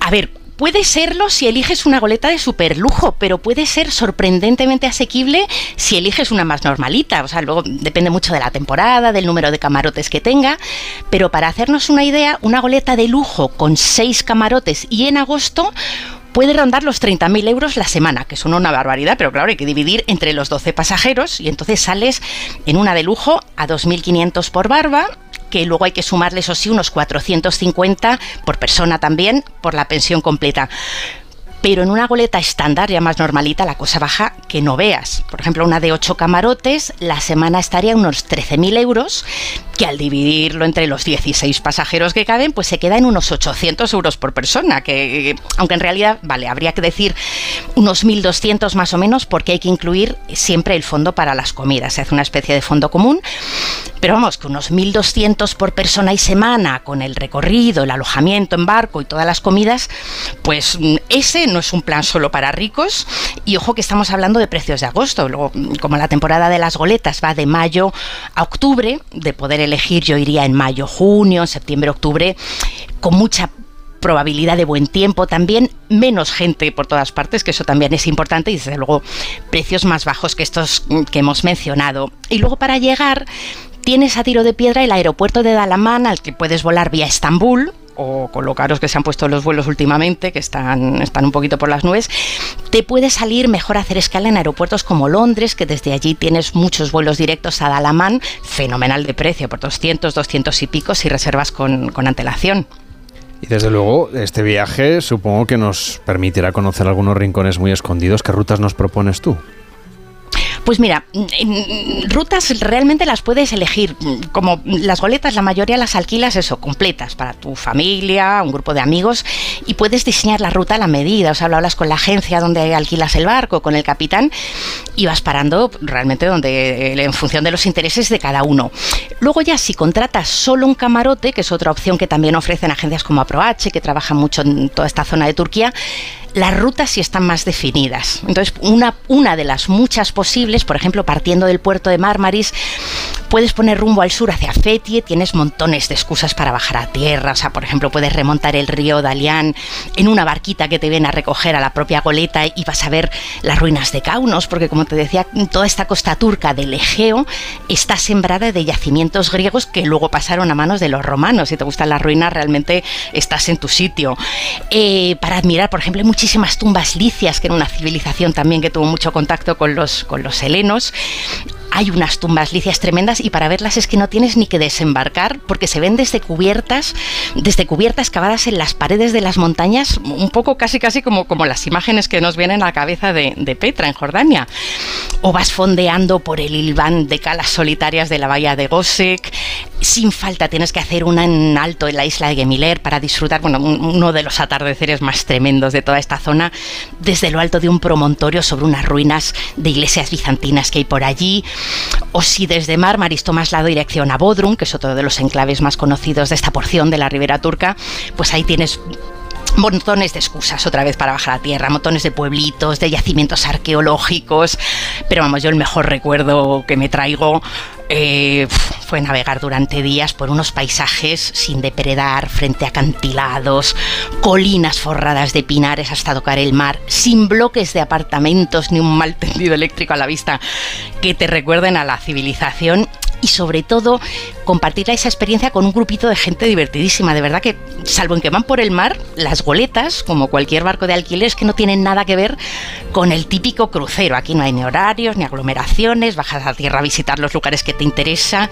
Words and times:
A 0.01 0.11
ver, 0.11 0.42
Puede 0.57 0.85
serlo 0.85 1.31
si 1.31 1.49
eliges 1.49 1.87
una 1.87 1.99
goleta 1.99 2.29
de 2.29 2.39
super 2.39 2.77
lujo, 2.77 3.17
pero 3.19 3.39
puede 3.39 3.67
ser 3.67 3.91
sorprendentemente 3.91 4.87
asequible 4.87 5.47
si 5.77 5.97
eliges 5.97 6.31
una 6.31 6.45
más 6.45 6.63
normalita. 6.65 7.25
O 7.25 7.29
sea, 7.29 7.43
luego 7.43 7.63
depende 7.65 8.11
mucho 8.11 8.33
de 8.33 8.41
la 8.41 8.51
temporada, 8.51 9.13
del 9.13 9.27
número 9.27 9.51
de 9.51 9.59
camarotes 9.59 10.11
que 10.11 10.21
tenga. 10.21 10.59
Pero 11.11 11.31
para 11.31 11.49
hacernos 11.49 11.89
una 11.89 12.05
idea, 12.05 12.39
una 12.43 12.61
goleta 12.61 12.97
de 12.97 13.09
lujo 13.09 13.49
con 13.49 13.77
seis 13.77 14.23
camarotes 14.23 14.87
y 14.91 15.07
en 15.07 15.17
agosto 15.17 15.73
puede 16.33 16.55
rondar 16.55 16.83
los 16.83 17.01
30.000 17.01 17.49
euros 17.49 17.77
la 17.77 17.87
semana, 17.87 18.25
que 18.25 18.37
son 18.37 18.55
una 18.55 18.71
barbaridad, 18.71 19.17
pero 19.19 19.33
claro, 19.33 19.51
hay 19.51 19.57
que 19.57 19.67
dividir 19.67 20.05
entre 20.07 20.33
los 20.33 20.49
12 20.49 20.73
pasajeros 20.73 21.41
y 21.41 21.49
entonces 21.49 21.81
sales 21.81 22.23
en 22.67 22.77
una 22.77 22.95
de 22.95 23.03
lujo 23.03 23.41
a 23.57 23.67
2.500 23.67 24.51
por 24.51 24.69
barba 24.69 25.09
que 25.53 25.67
luego 25.67 25.85
hay 25.85 25.93
que 25.93 26.03
sumarle, 26.03 26.41
eso 26.41 26.55
sí, 26.55 26.71
unos 26.71 26.91
450 26.91 28.19
por 28.47 28.59
persona 28.59 28.99
también, 28.99 29.45
por 29.61 29.75
la 29.75 29.87
pensión 29.87 30.23
completa 30.23 30.71
pero 31.63 31.83
en 31.83 31.91
una 31.91 32.09
goleta 32.09 32.39
estándar, 32.39 32.91
ya 32.91 33.01
más 33.01 33.19
normalita, 33.19 33.65
la 33.65 33.77
cosa 33.77 34.01
baja 34.01 34.35
que 34.49 34.61
no 34.61 34.77
veas. 34.77 35.25
Por 35.31 35.41
ejemplo, 35.41 35.65
una 35.65 35.81
de 35.81 35.93
8 35.93 36.17
camarotes, 36.17 36.93
la 36.99 37.21
semana 37.21 37.61
estaría 37.61 37.95
unos 37.95 38.29
13.000 38.29 38.79
euros, 38.79 39.25
que 39.77 39.87
al 39.87 39.97
dividirlo 39.97 40.65
entre 40.65 40.87
los 40.87 41.05
16 41.05 41.61
pasajeros 41.61 42.15
que 42.15 42.25
caben, 42.25 42.53
pues 42.53 42.67
se 42.67 42.79
queda 42.79 42.99
en 42.99 43.07
unos 43.07 43.31
800 43.31 43.93
euros 43.95 44.17
por 44.17 44.33
persona, 44.33 44.83
que 44.83 45.37
aunque 45.57 45.75
en 45.75 45.81
realidad, 45.81 46.19
vale, 46.23 46.49
habría 46.49 46.73
que 46.73 46.81
decir 46.81 47.15
unos 47.77 48.05
1.200 48.05 48.75
más 48.75 48.93
o 48.93 48.99
menos, 48.99 49.25
porque 49.25 49.53
hay 49.53 49.59
que 49.61 49.69
incluir 49.69 50.17
siempre 50.33 50.75
el 50.75 50.83
fondo 50.83 51.15
para 51.15 51.35
las 51.35 51.53
comidas, 51.53 51.95
se 51.95 52.01
hace 52.03 52.13
una 52.15 52.23
especie 52.23 52.55
de 52.55 52.61
fondo 52.61 52.91
común, 52.91 53.21
pero 54.01 54.15
vamos, 54.15 54.37
que 54.37 54.49
unos 54.49 54.73
1.200 54.73 55.55
por 55.55 55.75
persona 55.75 56.13
y 56.13 56.19
semana, 56.19 56.81
con 56.81 57.03
el 57.03 57.15
recorrido, 57.15 57.85
el 57.85 57.91
alojamiento 57.93 58.57
en 58.57 58.67
barco 58.67 59.01
y 59.01 59.05
todas 59.05 59.25
las 59.25 59.41
comidas, 59.41 59.89
pues 60.43 60.77
mm, 60.81 60.97
ese 61.09 61.47
no 61.53 61.61
es 61.61 61.73
un 61.73 61.83
plan 61.83 62.03
solo 62.03 62.31
para 62.31 62.53
ricos. 62.53 63.07
Y 63.45 63.57
ojo 63.57 63.75
que 63.75 63.81
estamos 63.81 64.11
hablando 64.11 64.41
de 64.41 64.47
precios 64.47 64.81
de 64.81 64.87
agosto. 64.87 65.29
Luego, 65.29 65.53
como 65.81 65.97
la 65.97 66.09
temporada 66.09 66.49
de 66.49 66.59
las 66.59 66.77
goletas 66.77 67.21
va 67.23 67.35
de 67.35 67.47
mayo 67.47 67.93
a 68.35 68.43
octubre, 68.43 69.01
de 69.13 69.33
poder 69.33 69.61
elegir 69.61 70.03
yo 70.03 70.17
iría 70.17 70.45
en 70.45 70.53
mayo, 70.53 70.87
junio, 70.87 71.47
septiembre, 71.47 71.91
octubre, 71.91 72.37
con 73.01 73.15
mucha 73.15 73.51
probabilidad 74.01 74.57
de 74.59 74.67
buen 74.67 74.89
tiempo 74.89 75.27
también, 75.27 75.71
menos 75.89 76.33
gente 76.33 76.73
por 76.73 76.87
todas 76.87 77.13
partes, 77.13 77.45
que 77.45 77.53
eso 77.53 77.65
también 77.65 77.95
es 77.95 78.07
importante, 78.07 78.51
y 78.51 78.57
desde 78.57 78.77
luego 78.77 79.03
precios 79.51 79.85
más 79.87 80.05
bajos 80.05 80.35
que 80.37 80.43
estos 80.43 80.85
que 81.11 81.21
hemos 81.21 81.45
mencionado. 81.45 82.11
Y 82.29 82.39
luego 82.39 82.57
para 82.57 82.77
llegar 82.79 83.27
tienes 83.83 84.17
a 84.17 84.25
tiro 84.25 84.45
de 84.45 84.53
piedra 84.53 84.85
el 84.85 84.93
aeropuerto 84.93 85.43
de 85.43 85.53
Dalaman 85.53 86.07
al 86.07 86.21
que 86.21 86.33
puedes 86.33 86.63
volar 86.63 86.91
vía 86.91 87.07
Estambul, 87.07 87.73
o 87.97 88.29
con 88.29 88.45
lo 88.45 88.55
caros 88.55 88.81
que 88.81 88.89
se 88.89 88.99
han 88.99 89.05
puesto 89.05 89.29
los 89.29 89.45
vuelos 89.45 89.67
últimamente, 89.67 90.33
que 90.33 90.39
están, 90.39 91.03
están 91.03 91.25
un 91.25 91.33
poquito 91.33 91.59
por 91.59 91.69
las 91.69 91.85
nubes, 91.85 92.09
te 92.71 92.83
puede 92.83 93.11
salir 93.11 93.49
mejor 93.49 93.77
hacer 93.77 93.99
escala 93.99 94.29
en 94.29 94.37
aeropuertos 94.37 94.85
como 94.85 95.09
Londres, 95.09 95.55
que 95.55 95.67
desde 95.67 95.93
allí 95.93 96.15
tienes 96.15 96.55
muchos 96.55 96.93
vuelos 96.93 97.19
directos 97.19 97.63
a 97.63 97.69
Dalaman, 97.69 98.21
fenomenal 98.43 99.05
de 99.05 99.15
precio, 99.15 99.49
por 99.49 99.61
200, 99.61 100.15
200 100.15 100.63
y 100.63 100.67
pico 100.67 100.95
si 100.95 101.09
reservas 101.09 101.53
con, 101.53 101.91
con 101.91 102.07
antelación. 102.07 102.67
Y 103.41 103.49
desde 103.49 103.71
luego, 103.71 104.11
este 104.15 104.43
viaje 104.43 105.01
supongo 105.01 105.47
que 105.47 105.59
nos 105.59 106.01
permitirá 106.07 106.53
conocer 106.53 106.87
algunos 106.87 107.17
rincones 107.17 107.59
muy 107.59 107.73
escondidos. 107.73 108.23
¿Qué 108.23 108.31
rutas 108.31 108.61
nos 108.61 108.73
propones 108.75 109.21
tú? 109.21 109.37
Pues 110.65 110.79
mira, 110.79 111.05
rutas 112.09 112.61
realmente 112.61 113.05
las 113.05 113.21
puedes 113.21 113.53
elegir. 113.53 113.97
Como 114.31 114.63
las 114.65 115.01
goletas, 115.01 115.35
la 115.35 115.43
mayoría 115.43 115.77
las 115.77 115.97
alquilas 115.97 116.37
eso, 116.37 116.59
completas, 116.59 117.17
para 117.17 117.33
tu 117.35 117.57
familia, 117.57 118.41
un 118.45 118.53
grupo 118.53 118.73
de 118.73 118.81
amigos, 118.81 119.25
y 119.67 119.75
puedes 119.75 120.05
diseñar 120.05 120.41
la 120.41 120.51
ruta 120.51 120.77
a 120.77 120.79
la 120.79 120.87
medida. 120.87 121.33
O 121.33 121.35
sea, 121.35 121.47
hablas 121.47 121.75
con 121.75 121.89
la 121.89 121.97
agencia 121.97 122.39
donde 122.39 122.75
alquilas 122.77 123.17
el 123.17 123.27
barco, 123.27 123.61
con 123.61 123.75
el 123.75 123.83
capitán, 123.83 124.31
y 124.95 125.07
vas 125.07 125.21
parando 125.21 125.71
realmente 125.81 126.27
donde, 126.27 126.93
en 126.93 127.13
función 127.13 127.43
de 127.43 127.51
los 127.51 127.67
intereses 127.67 128.09
de 128.09 128.21
cada 128.21 128.45
uno. 128.45 128.71
Luego 129.19 129.41
ya 129.41 129.59
si 129.59 129.75
contratas 129.75 130.29
solo 130.29 130.67
un 130.67 130.77
camarote, 130.77 131.33
que 131.33 131.41
es 131.41 131.51
otra 131.51 131.73
opción 131.73 131.99
que 131.99 132.07
también 132.07 132.37
ofrecen 132.37 132.71
agencias 132.71 133.03
como 133.03 133.21
AproH, 133.21 133.71
que 133.73 133.81
trabajan 133.81 134.17
mucho 134.17 134.43
en 134.43 134.69
toda 134.69 134.87
esta 134.87 135.05
zona 135.05 135.27
de 135.27 135.35
Turquía, 135.35 135.75
las 136.35 136.59
rutas 136.59 136.91
sí 136.91 137.01
están 137.01 137.25
más 137.25 137.45
definidas. 137.45 138.23
Entonces, 138.27 138.55
una, 138.61 138.95
una 139.09 139.37
de 139.37 139.45
las 139.45 139.69
muchas 139.69 140.13
posibles, 140.13 140.65
por 140.65 140.77
ejemplo, 140.77 141.05
partiendo 141.05 141.47
del 141.47 141.61
puerto 141.61 141.91
de 141.91 141.99
Marmaris, 141.99 142.53
puedes 143.29 143.53
poner 143.53 143.79
rumbo 143.79 144.03
al 144.03 144.11
sur 144.11 144.31
hacia 144.31 144.53
Fetie, 144.53 145.03
tienes 145.03 145.35
montones 145.35 145.89
de 145.89 145.95
excusas 145.95 146.35
para 146.35 146.53
bajar 146.53 146.77
a 146.77 146.87
tierra, 146.87 147.33
o 147.33 147.37
sea, 147.37 147.51
por 147.51 147.65
ejemplo, 147.65 147.91
puedes 147.91 148.13
remontar 148.13 148.57
el 148.57 148.67
río 148.67 149.01
Dalian 149.01 149.55
en 149.97 150.09
una 150.09 150.25
barquita 150.25 150.69
que 150.69 150.79
te 150.79 150.91
viene 150.91 151.09
a 151.09 151.13
recoger 151.13 151.57
a 151.57 151.61
la 151.61 151.73
propia 151.73 152.03
goleta 152.03 152.47
y 152.47 152.65
vas 152.67 152.85
a 152.85 152.91
ver 152.91 153.11
las 153.43 153.59
ruinas 153.59 153.93
de 153.93 154.03
Kaunos, 154.03 154.47
porque 154.49 154.69
como 154.69 154.85
te 154.85 154.97
decía, 154.97 155.27
toda 155.51 155.67
esta 155.67 155.87
costa 155.87 156.17
turca 156.17 156.53
del 156.55 156.75
Egeo 156.75 157.27
está 157.69 157.97
sembrada 157.97 158.53
de 158.53 158.65
yacimientos 158.65 159.31
griegos 159.31 159.67
que 159.67 159.87
luego 159.87 160.11
pasaron 160.11 160.51
a 160.51 160.55
manos 160.55 160.81
de 160.81 160.89
los 160.89 161.05
romanos. 161.05 161.49
Si 161.49 161.57
te 161.57 161.65
gustan 161.65 161.89
las 161.89 162.03
ruinas, 162.03 162.33
realmente 162.33 162.85
estás 163.13 163.49
en 163.49 163.57
tu 163.57 163.69
sitio. 163.69 164.17
Eh, 164.71 165.17
para 165.21 165.39
admirar, 165.39 165.71
por 165.71 165.81
ejemplo, 165.81 166.01
hay 166.01 166.07
muchísimas 166.23 166.57
tumbas 166.57 166.95
licias, 166.95 167.41
que 167.41 167.49
era 167.49 167.57
una 167.57 167.67
civilización 167.67 168.33
también 168.33 168.63
que 168.63 168.71
tuvo 168.71 168.85
mucho 168.85 169.13
contacto 169.13 169.59
con 169.59 169.75
los, 169.75 170.05
con 170.05 170.23
los 170.23 170.41
helenos 170.45 170.95
hay 171.75 171.91
unas 171.91 172.19
tumbas 172.19 172.53
licias 172.53 172.81
tremendas 172.81 173.21
y 173.21 173.31
para 173.31 173.49
verlas 173.49 173.79
es 173.79 173.87
que 173.87 173.97
no 173.97 174.09
tienes 174.09 174.37
ni 174.37 174.47
que 174.47 174.59
desembarcar 174.59 175.41
porque 175.41 175.67
se 175.67 175.81
ven 175.81 175.97
desde 175.97 176.21
cubiertas, 176.21 176.95
desde 177.35 177.67
cubiertas 177.67 178.11
cavadas 178.11 178.47
en 178.47 178.59
las 178.59 178.75
paredes 178.75 179.15
de 179.15 179.23
las 179.23 179.39
montañas, 179.39 179.99
un 180.05 180.29
poco 180.29 180.59
casi 180.59 180.79
casi 180.79 181.01
como, 181.01 181.27
como 181.27 181.47
las 181.47 181.67
imágenes 181.67 182.09
que 182.09 182.21
nos 182.21 182.37
vienen 182.37 182.63
a 182.63 182.67
la 182.67 182.73
cabeza 182.73 183.15
de, 183.15 183.33
de 183.37 183.57
Petra 183.57 183.89
en 183.89 183.95
Jordania. 183.95 184.47
O 185.23 185.33
vas 185.33 185.53
fondeando 185.53 186.19
por 186.19 186.41
el 186.41 186.55
Ilván 186.55 187.09
de 187.09 187.19
calas 187.19 187.49
solitarias 187.49 188.11
de 188.11 188.19
la 188.19 188.27
bahía 188.27 188.55
de 188.55 188.67
Gosek. 188.67 189.33
Sin 189.81 190.13
falta 190.13 190.49
tienes 190.49 190.73
que 190.73 190.81
hacer 190.81 191.05
una 191.05 191.25
en 191.25 191.57
alto 191.57 191.89
en 191.89 191.97
la 191.97 192.05
isla 192.05 192.29
de 192.29 192.37
Gemiler 192.37 192.83
para 192.83 193.01
disfrutar, 193.01 193.41
bueno, 193.41 193.59
uno 193.59 194.13
de 194.13 194.23
los 194.23 194.41
atardeceres 194.41 195.01
más 195.01 195.25
tremendos 195.25 195.73
de 195.73 195.83
toda 195.83 195.99
esta 195.99 196.19
zona, 196.19 196.53
desde 197.01 197.31
lo 197.31 197.41
alto 197.41 197.61
de 197.61 197.69
un 197.69 197.81
promontorio 197.81 198.43
sobre 198.43 198.67
unas 198.67 198.85
ruinas 198.85 199.35
de 199.57 199.71
iglesias 199.71 200.11
bizantinas 200.11 200.71
que 200.71 200.79
hay 200.79 200.85
por 200.85 201.03
allí 201.03 201.45
o 202.13 202.23
si 202.23 202.47
desde 202.47 202.77
Marmaris 202.77 203.25
tomas 203.25 203.53
la 203.53 203.63
dirección 203.65 204.11
a 204.11 204.19
Bodrum, 204.19 204.57
que 204.57 204.65
es 204.65 204.75
otro 204.75 204.95
de 204.95 205.03
los 205.03 205.19
enclaves 205.21 205.61
más 205.61 205.77
conocidos 205.77 206.29
de 206.29 206.35
esta 206.35 206.51
porción 206.51 206.91
de 206.91 206.99
la 206.99 207.09
ribera 207.09 207.41
turca, 207.41 207.77
pues 208.17 208.35
ahí 208.35 208.45
tienes 208.45 208.81
montones 209.57 210.13
de 210.13 210.19
excusas 210.19 210.67
otra 210.67 210.85
vez 210.85 210.97
para 210.97 211.13
bajar 211.13 211.35
a 211.35 211.43
tierra, 211.43 211.69
montones 211.69 212.03
de 212.03 212.11
pueblitos, 212.11 212.81
de 212.81 212.91
yacimientos 212.91 213.47
arqueológicos, 213.47 214.59
pero 215.09 215.23
vamos, 215.23 215.43
yo 215.43 215.51
el 215.51 215.57
mejor 215.57 215.89
recuerdo 215.89 216.65
que 216.67 216.77
me 216.77 216.89
traigo 216.89 217.43
eh, 217.95 218.49
fue 218.87 219.03
navegar 219.03 219.39
durante 219.39 219.83
días 219.83 220.15
por 220.15 220.31
unos 220.31 220.51
paisajes 220.51 221.21
sin 221.21 221.61
depredar, 221.61 222.31
frente 222.31 222.65
a 222.65 222.69
acantilados, 222.69 223.77
colinas 224.23 224.81
forradas 224.81 225.35
de 225.35 225.43
pinares 225.43 225.93
hasta 225.93 226.15
tocar 226.15 226.39
el 226.39 226.55
mar, 226.55 226.79
sin 226.87 227.29
bloques 227.29 227.75
de 227.75 227.81
apartamentos 227.81 228.73
ni 228.73 228.81
un 228.81 228.97
mal 228.97 229.15
tendido 229.17 229.55
eléctrico 229.55 229.93
a 229.93 229.99
la 229.99 230.07
vista 230.07 230.41
que 231.03 231.13
te 231.13 231.27
recuerden 231.27 231.77
a 231.77 231.85
la 231.85 231.99
civilización 231.99 232.89
y 233.23 233.29
sobre 233.29 233.63
todo 233.63 234.01
compartir 234.45 234.91
esa 234.91 235.09
experiencia 235.09 235.51
con 235.51 235.65
un 235.65 235.73
grupito 235.73 236.09
de 236.09 236.17
gente 236.17 236.47
divertidísima. 236.47 237.15
De 237.15 237.23
verdad 237.23 237.41
que, 237.41 237.57
salvo 237.85 238.15
en 238.15 238.21
que 238.21 238.29
van 238.29 238.43
por 238.43 238.61
el 238.61 238.71
mar, 238.71 238.99
las 239.17 239.43
goletas, 239.43 240.03
como 240.03 240.27
cualquier 240.27 240.65
barco 240.65 240.87
de 240.87 240.93
alquiler, 240.93 241.29
es 241.29 241.37
que 241.37 241.45
no 241.45 241.55
tienen 241.55 241.83
nada 241.83 242.05
que 242.05 242.17
ver 242.17 242.37
con 242.91 243.13
el 243.13 243.27
típico 243.27 243.71
crucero. 243.71 244.17
Aquí 244.17 244.35
no 244.35 244.43
hay 244.43 244.53
ni 244.53 244.65
horarios, 244.65 245.17
ni 245.17 245.25
aglomeraciones, 245.25 246.17
bajas 246.17 246.47
a 246.47 246.53
tierra 246.53 246.81
a 246.81 246.83
visitar 246.83 247.19
los 247.19 247.33
lugares 247.33 247.63
que 247.63 247.73
te 247.73 247.85
interesan 247.85 248.51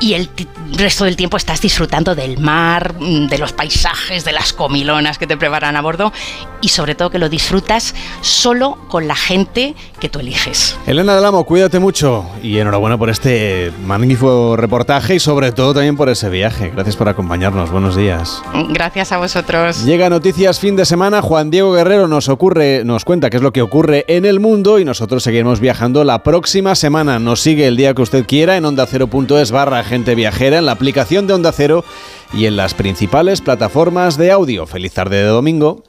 y 0.00 0.14
el 0.14 0.30
resto 0.72 1.04
del 1.04 1.16
tiempo 1.16 1.36
estás 1.36 1.60
disfrutando 1.60 2.14
del 2.14 2.38
mar, 2.38 2.94
mm, 2.98 3.26
de 3.26 3.38
los 3.38 3.52
paisajes, 3.52 4.24
de 4.24 4.32
las 4.32 4.52
comilonas 4.52 5.18
que 5.18 5.26
te 5.26 5.36
preparan 5.36 5.76
a 5.76 5.82
bordo 5.82 6.12
y 6.60 6.68
sobre 6.68 6.94
todo 6.94 7.10
que 7.10 7.18
lo 7.18 7.28
disfrutas 7.28 7.94
solo 8.20 8.78
con 8.88 9.08
la 9.08 9.16
gente 9.16 9.74
que 10.00 10.08
tú 10.08 10.20
eliges. 10.20 10.76
Elena 10.86 11.16
del 11.16 11.24
Amo, 11.24 11.44
cuídate 11.44 11.78
mucho 11.78 12.26
y 12.42 12.58
enhorabuena 12.58 12.96
por 12.96 13.10
este 13.10 13.72
magnífico 13.84 14.03
reportaje 14.56 15.14
y 15.16 15.20
sobre 15.20 15.52
todo 15.52 15.74
también 15.74 15.96
por 15.96 16.08
ese 16.08 16.28
viaje. 16.28 16.70
Gracias 16.70 16.96
por 16.96 17.08
acompañarnos. 17.08 17.70
Buenos 17.70 17.96
días. 17.96 18.42
Gracias 18.70 19.12
a 19.12 19.18
vosotros. 19.18 19.84
Llega 19.84 20.10
Noticias 20.10 20.60
fin 20.60 20.76
de 20.76 20.84
semana. 20.84 21.22
Juan 21.22 21.50
Diego 21.50 21.72
Guerrero 21.72 22.08
nos 22.08 22.28
ocurre, 22.28 22.82
nos 22.84 23.04
cuenta 23.04 23.30
qué 23.30 23.38
es 23.38 23.42
lo 23.42 23.52
que 23.52 23.62
ocurre 23.62 24.04
en 24.08 24.24
el 24.24 24.40
mundo 24.40 24.78
y 24.78 24.84
nosotros 24.84 25.22
seguiremos 25.22 25.60
viajando 25.60 26.04
la 26.04 26.22
próxima 26.22 26.74
semana. 26.74 27.18
Nos 27.18 27.40
sigue 27.40 27.66
el 27.66 27.76
día 27.76 27.94
que 27.94 28.02
usted 28.02 28.26
quiera 28.26 28.56
en 28.56 28.64
onda 28.64 28.84
ondacero.es 28.84 29.50
barra 29.50 29.84
gente 29.84 30.14
viajera, 30.14 30.58
en 30.58 30.66
la 30.66 30.72
aplicación 30.72 31.26
de 31.26 31.34
Onda 31.34 31.52
Cero 31.52 31.84
y 32.32 32.46
en 32.46 32.56
las 32.56 32.74
principales 32.74 33.40
plataformas 33.40 34.16
de 34.16 34.30
audio. 34.30 34.66
Feliz 34.66 34.92
tarde 34.92 35.16
de 35.16 35.24
domingo. 35.24 35.82